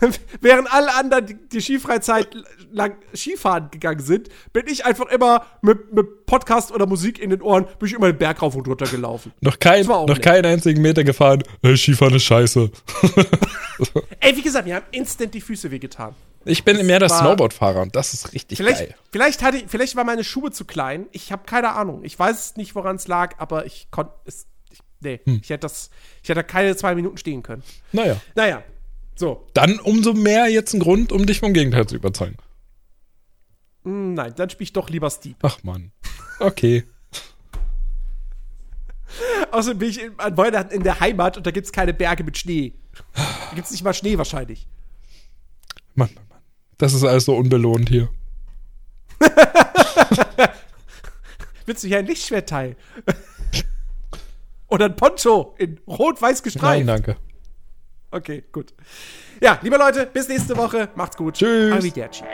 während 0.41 0.73
alle 0.73 0.95
anderen 0.95 1.27
die, 1.27 1.35
die 1.49 1.61
Skifreizeit 1.61 2.29
lang 2.71 2.97
Skifahren 3.15 3.71
gegangen 3.71 4.01
sind, 4.01 4.29
bin 4.53 4.67
ich 4.67 4.85
einfach 4.85 5.07
immer 5.07 5.47
mit, 5.63 5.93
mit 5.93 6.27
Podcast 6.27 6.73
oder 6.73 6.87
Musik 6.87 7.19
in 7.19 7.31
den 7.31 7.43
Ohren, 7.43 7.67
bin 7.79 7.89
ich 7.89 7.95
immer 7.95 8.07
den 8.13 8.19
Berg 8.19 8.43
rauf 8.43 8.55
und 8.55 8.67
runter 8.69 8.87
gelaufen. 8.87 9.33
noch, 9.41 9.59
kein, 9.59 9.81
Das 9.81 9.89
noch 9.89 10.07
nett. 10.07 10.23
keinen 10.23 10.47
einzigen 10.47 10.83
Meter 10.83 11.05
gefahren. 11.05 11.43
Äh, 11.63 11.77
Skifahren 11.77 12.15
ist 12.15 12.25
scheiße. 12.25 12.71
Ey, 14.21 14.37
wie 14.37 14.43
gesagt, 14.43 14.67
mir 14.67 14.77
haben 14.77 14.87
instant 14.91 15.35
die 15.35 15.41
Füße 15.41 15.71
wehgetan. 15.71 16.15
Ich 16.45 16.65
bin 16.65 16.85
mehr 16.87 16.99
der 16.99 17.09
Snowboardfahrer 17.09 17.83
und 17.83 17.95
das 17.95 18.15
ist 18.15 18.33
richtig 18.33 18.57
Vielleicht, 18.59 18.79
geil. 18.81 18.95
vielleicht, 19.13 19.43
hatte 19.43 19.59
ich, 19.59 19.65
vielleicht 19.69 19.97
waren 19.97 20.07
meine 20.07 20.25
Schuhe 20.25 20.51
zu 20.51 20.65
klein. 20.65 21.07
Ich 21.13 21.31
habe 21.33 21.43
keine 21.45 21.73
Ahnung. 21.73 22.05
Ich 22.05 22.19
weiß 22.19 22.57
nicht, 22.57 22.75
woran 22.75 22.97
es 22.97 23.07
lag, 23.07 23.35
aber 23.39 23.67
ich 23.67 23.89
konnte 23.91 24.13
es. 24.25 24.47
Ich, 24.71 24.79
nee, 25.01 25.21
Hm. 25.25 25.41
ich 25.43 25.51
hätte 25.51 25.61
das. 25.63 25.91
Ich 26.23 26.29
hätte 26.29 26.37
da 26.41 26.43
keine 26.45 26.75
zwei 26.77 26.95
Minuten 26.95 27.19
stehen 27.19 27.43
können. 27.43 27.63
Naja. 27.93 28.17
Naja, 28.35 28.63
so. 29.19 29.47
Dann 29.55 29.79
umso 29.81 30.15
mehr 30.15 30.49
jetzt 30.49 30.75
ein 30.75 30.81
Grund, 30.81 31.13
um 31.13 31.27
dich 31.27 31.41
vom 31.41 31.53
Gegenteil 31.53 31.87
zu 31.87 31.97
überzeugen. 31.97 32.37
Hm, 33.85 34.15
Nein, 34.15 34.35
dann 34.37 34.51
spiele 34.51 34.65
ich 34.65 34.73
doch 34.73 34.91
lieber 34.91 35.11
Steep. 35.11 35.37
Ach 35.43 35.63
Mann. 35.63 35.93
Okay. 36.41 36.85
Außerdem 39.51 39.79
bin 39.79 39.89
ich 39.91 40.03
in, 40.03 40.19
an 40.19 40.37
Weihnachten 40.37 40.73
in 40.75 40.83
der 40.83 41.01
Heimat 41.01 41.37
und 41.37 41.47
da 41.47 41.51
gibt 41.51 41.67
es 41.67 41.73
keine 41.73 41.95
Berge 41.95 42.25
mit 42.25 42.37
Schnee. 42.39 42.75
Da 43.15 43.55
gibt 43.55 43.67
es 43.67 43.71
nicht 43.73 43.83
mal 43.85 43.95
Schnee 43.95 44.19
wahrscheinlich. 44.19 44.67
Mann, 45.95 46.11
Mann, 46.15 46.25
Mann. 46.29 46.41
Das 46.77 46.93
ist 46.95 47.05
alles 47.05 47.25
so 47.25 47.35
unbelohnt 47.37 47.89
hier. 47.89 48.11
Willst 51.67 51.83
du 51.85 51.89
hier 51.89 51.99
ein 51.99 52.07
Lichtschwertteil? 52.07 52.77
Oder 54.69 54.87
ein 54.87 54.97
Poncho 54.97 55.55
in 55.59 55.79
rot-weiß 55.87 56.39
Nein, 56.39 56.43
gestreift? 56.45 56.89
danke. 56.89 57.17
Okay, 58.11 58.45
gut. 58.53 58.73
Ja, 59.41 59.59
liebe 59.63 59.77
Leute, 59.77 60.07
bis 60.07 60.29
nächste 60.29 60.57
Woche. 60.57 60.89
Macht's 60.95 61.17
gut. 61.17 61.35
Tschüss. 61.35 61.73
Arrivederci. 61.73 62.25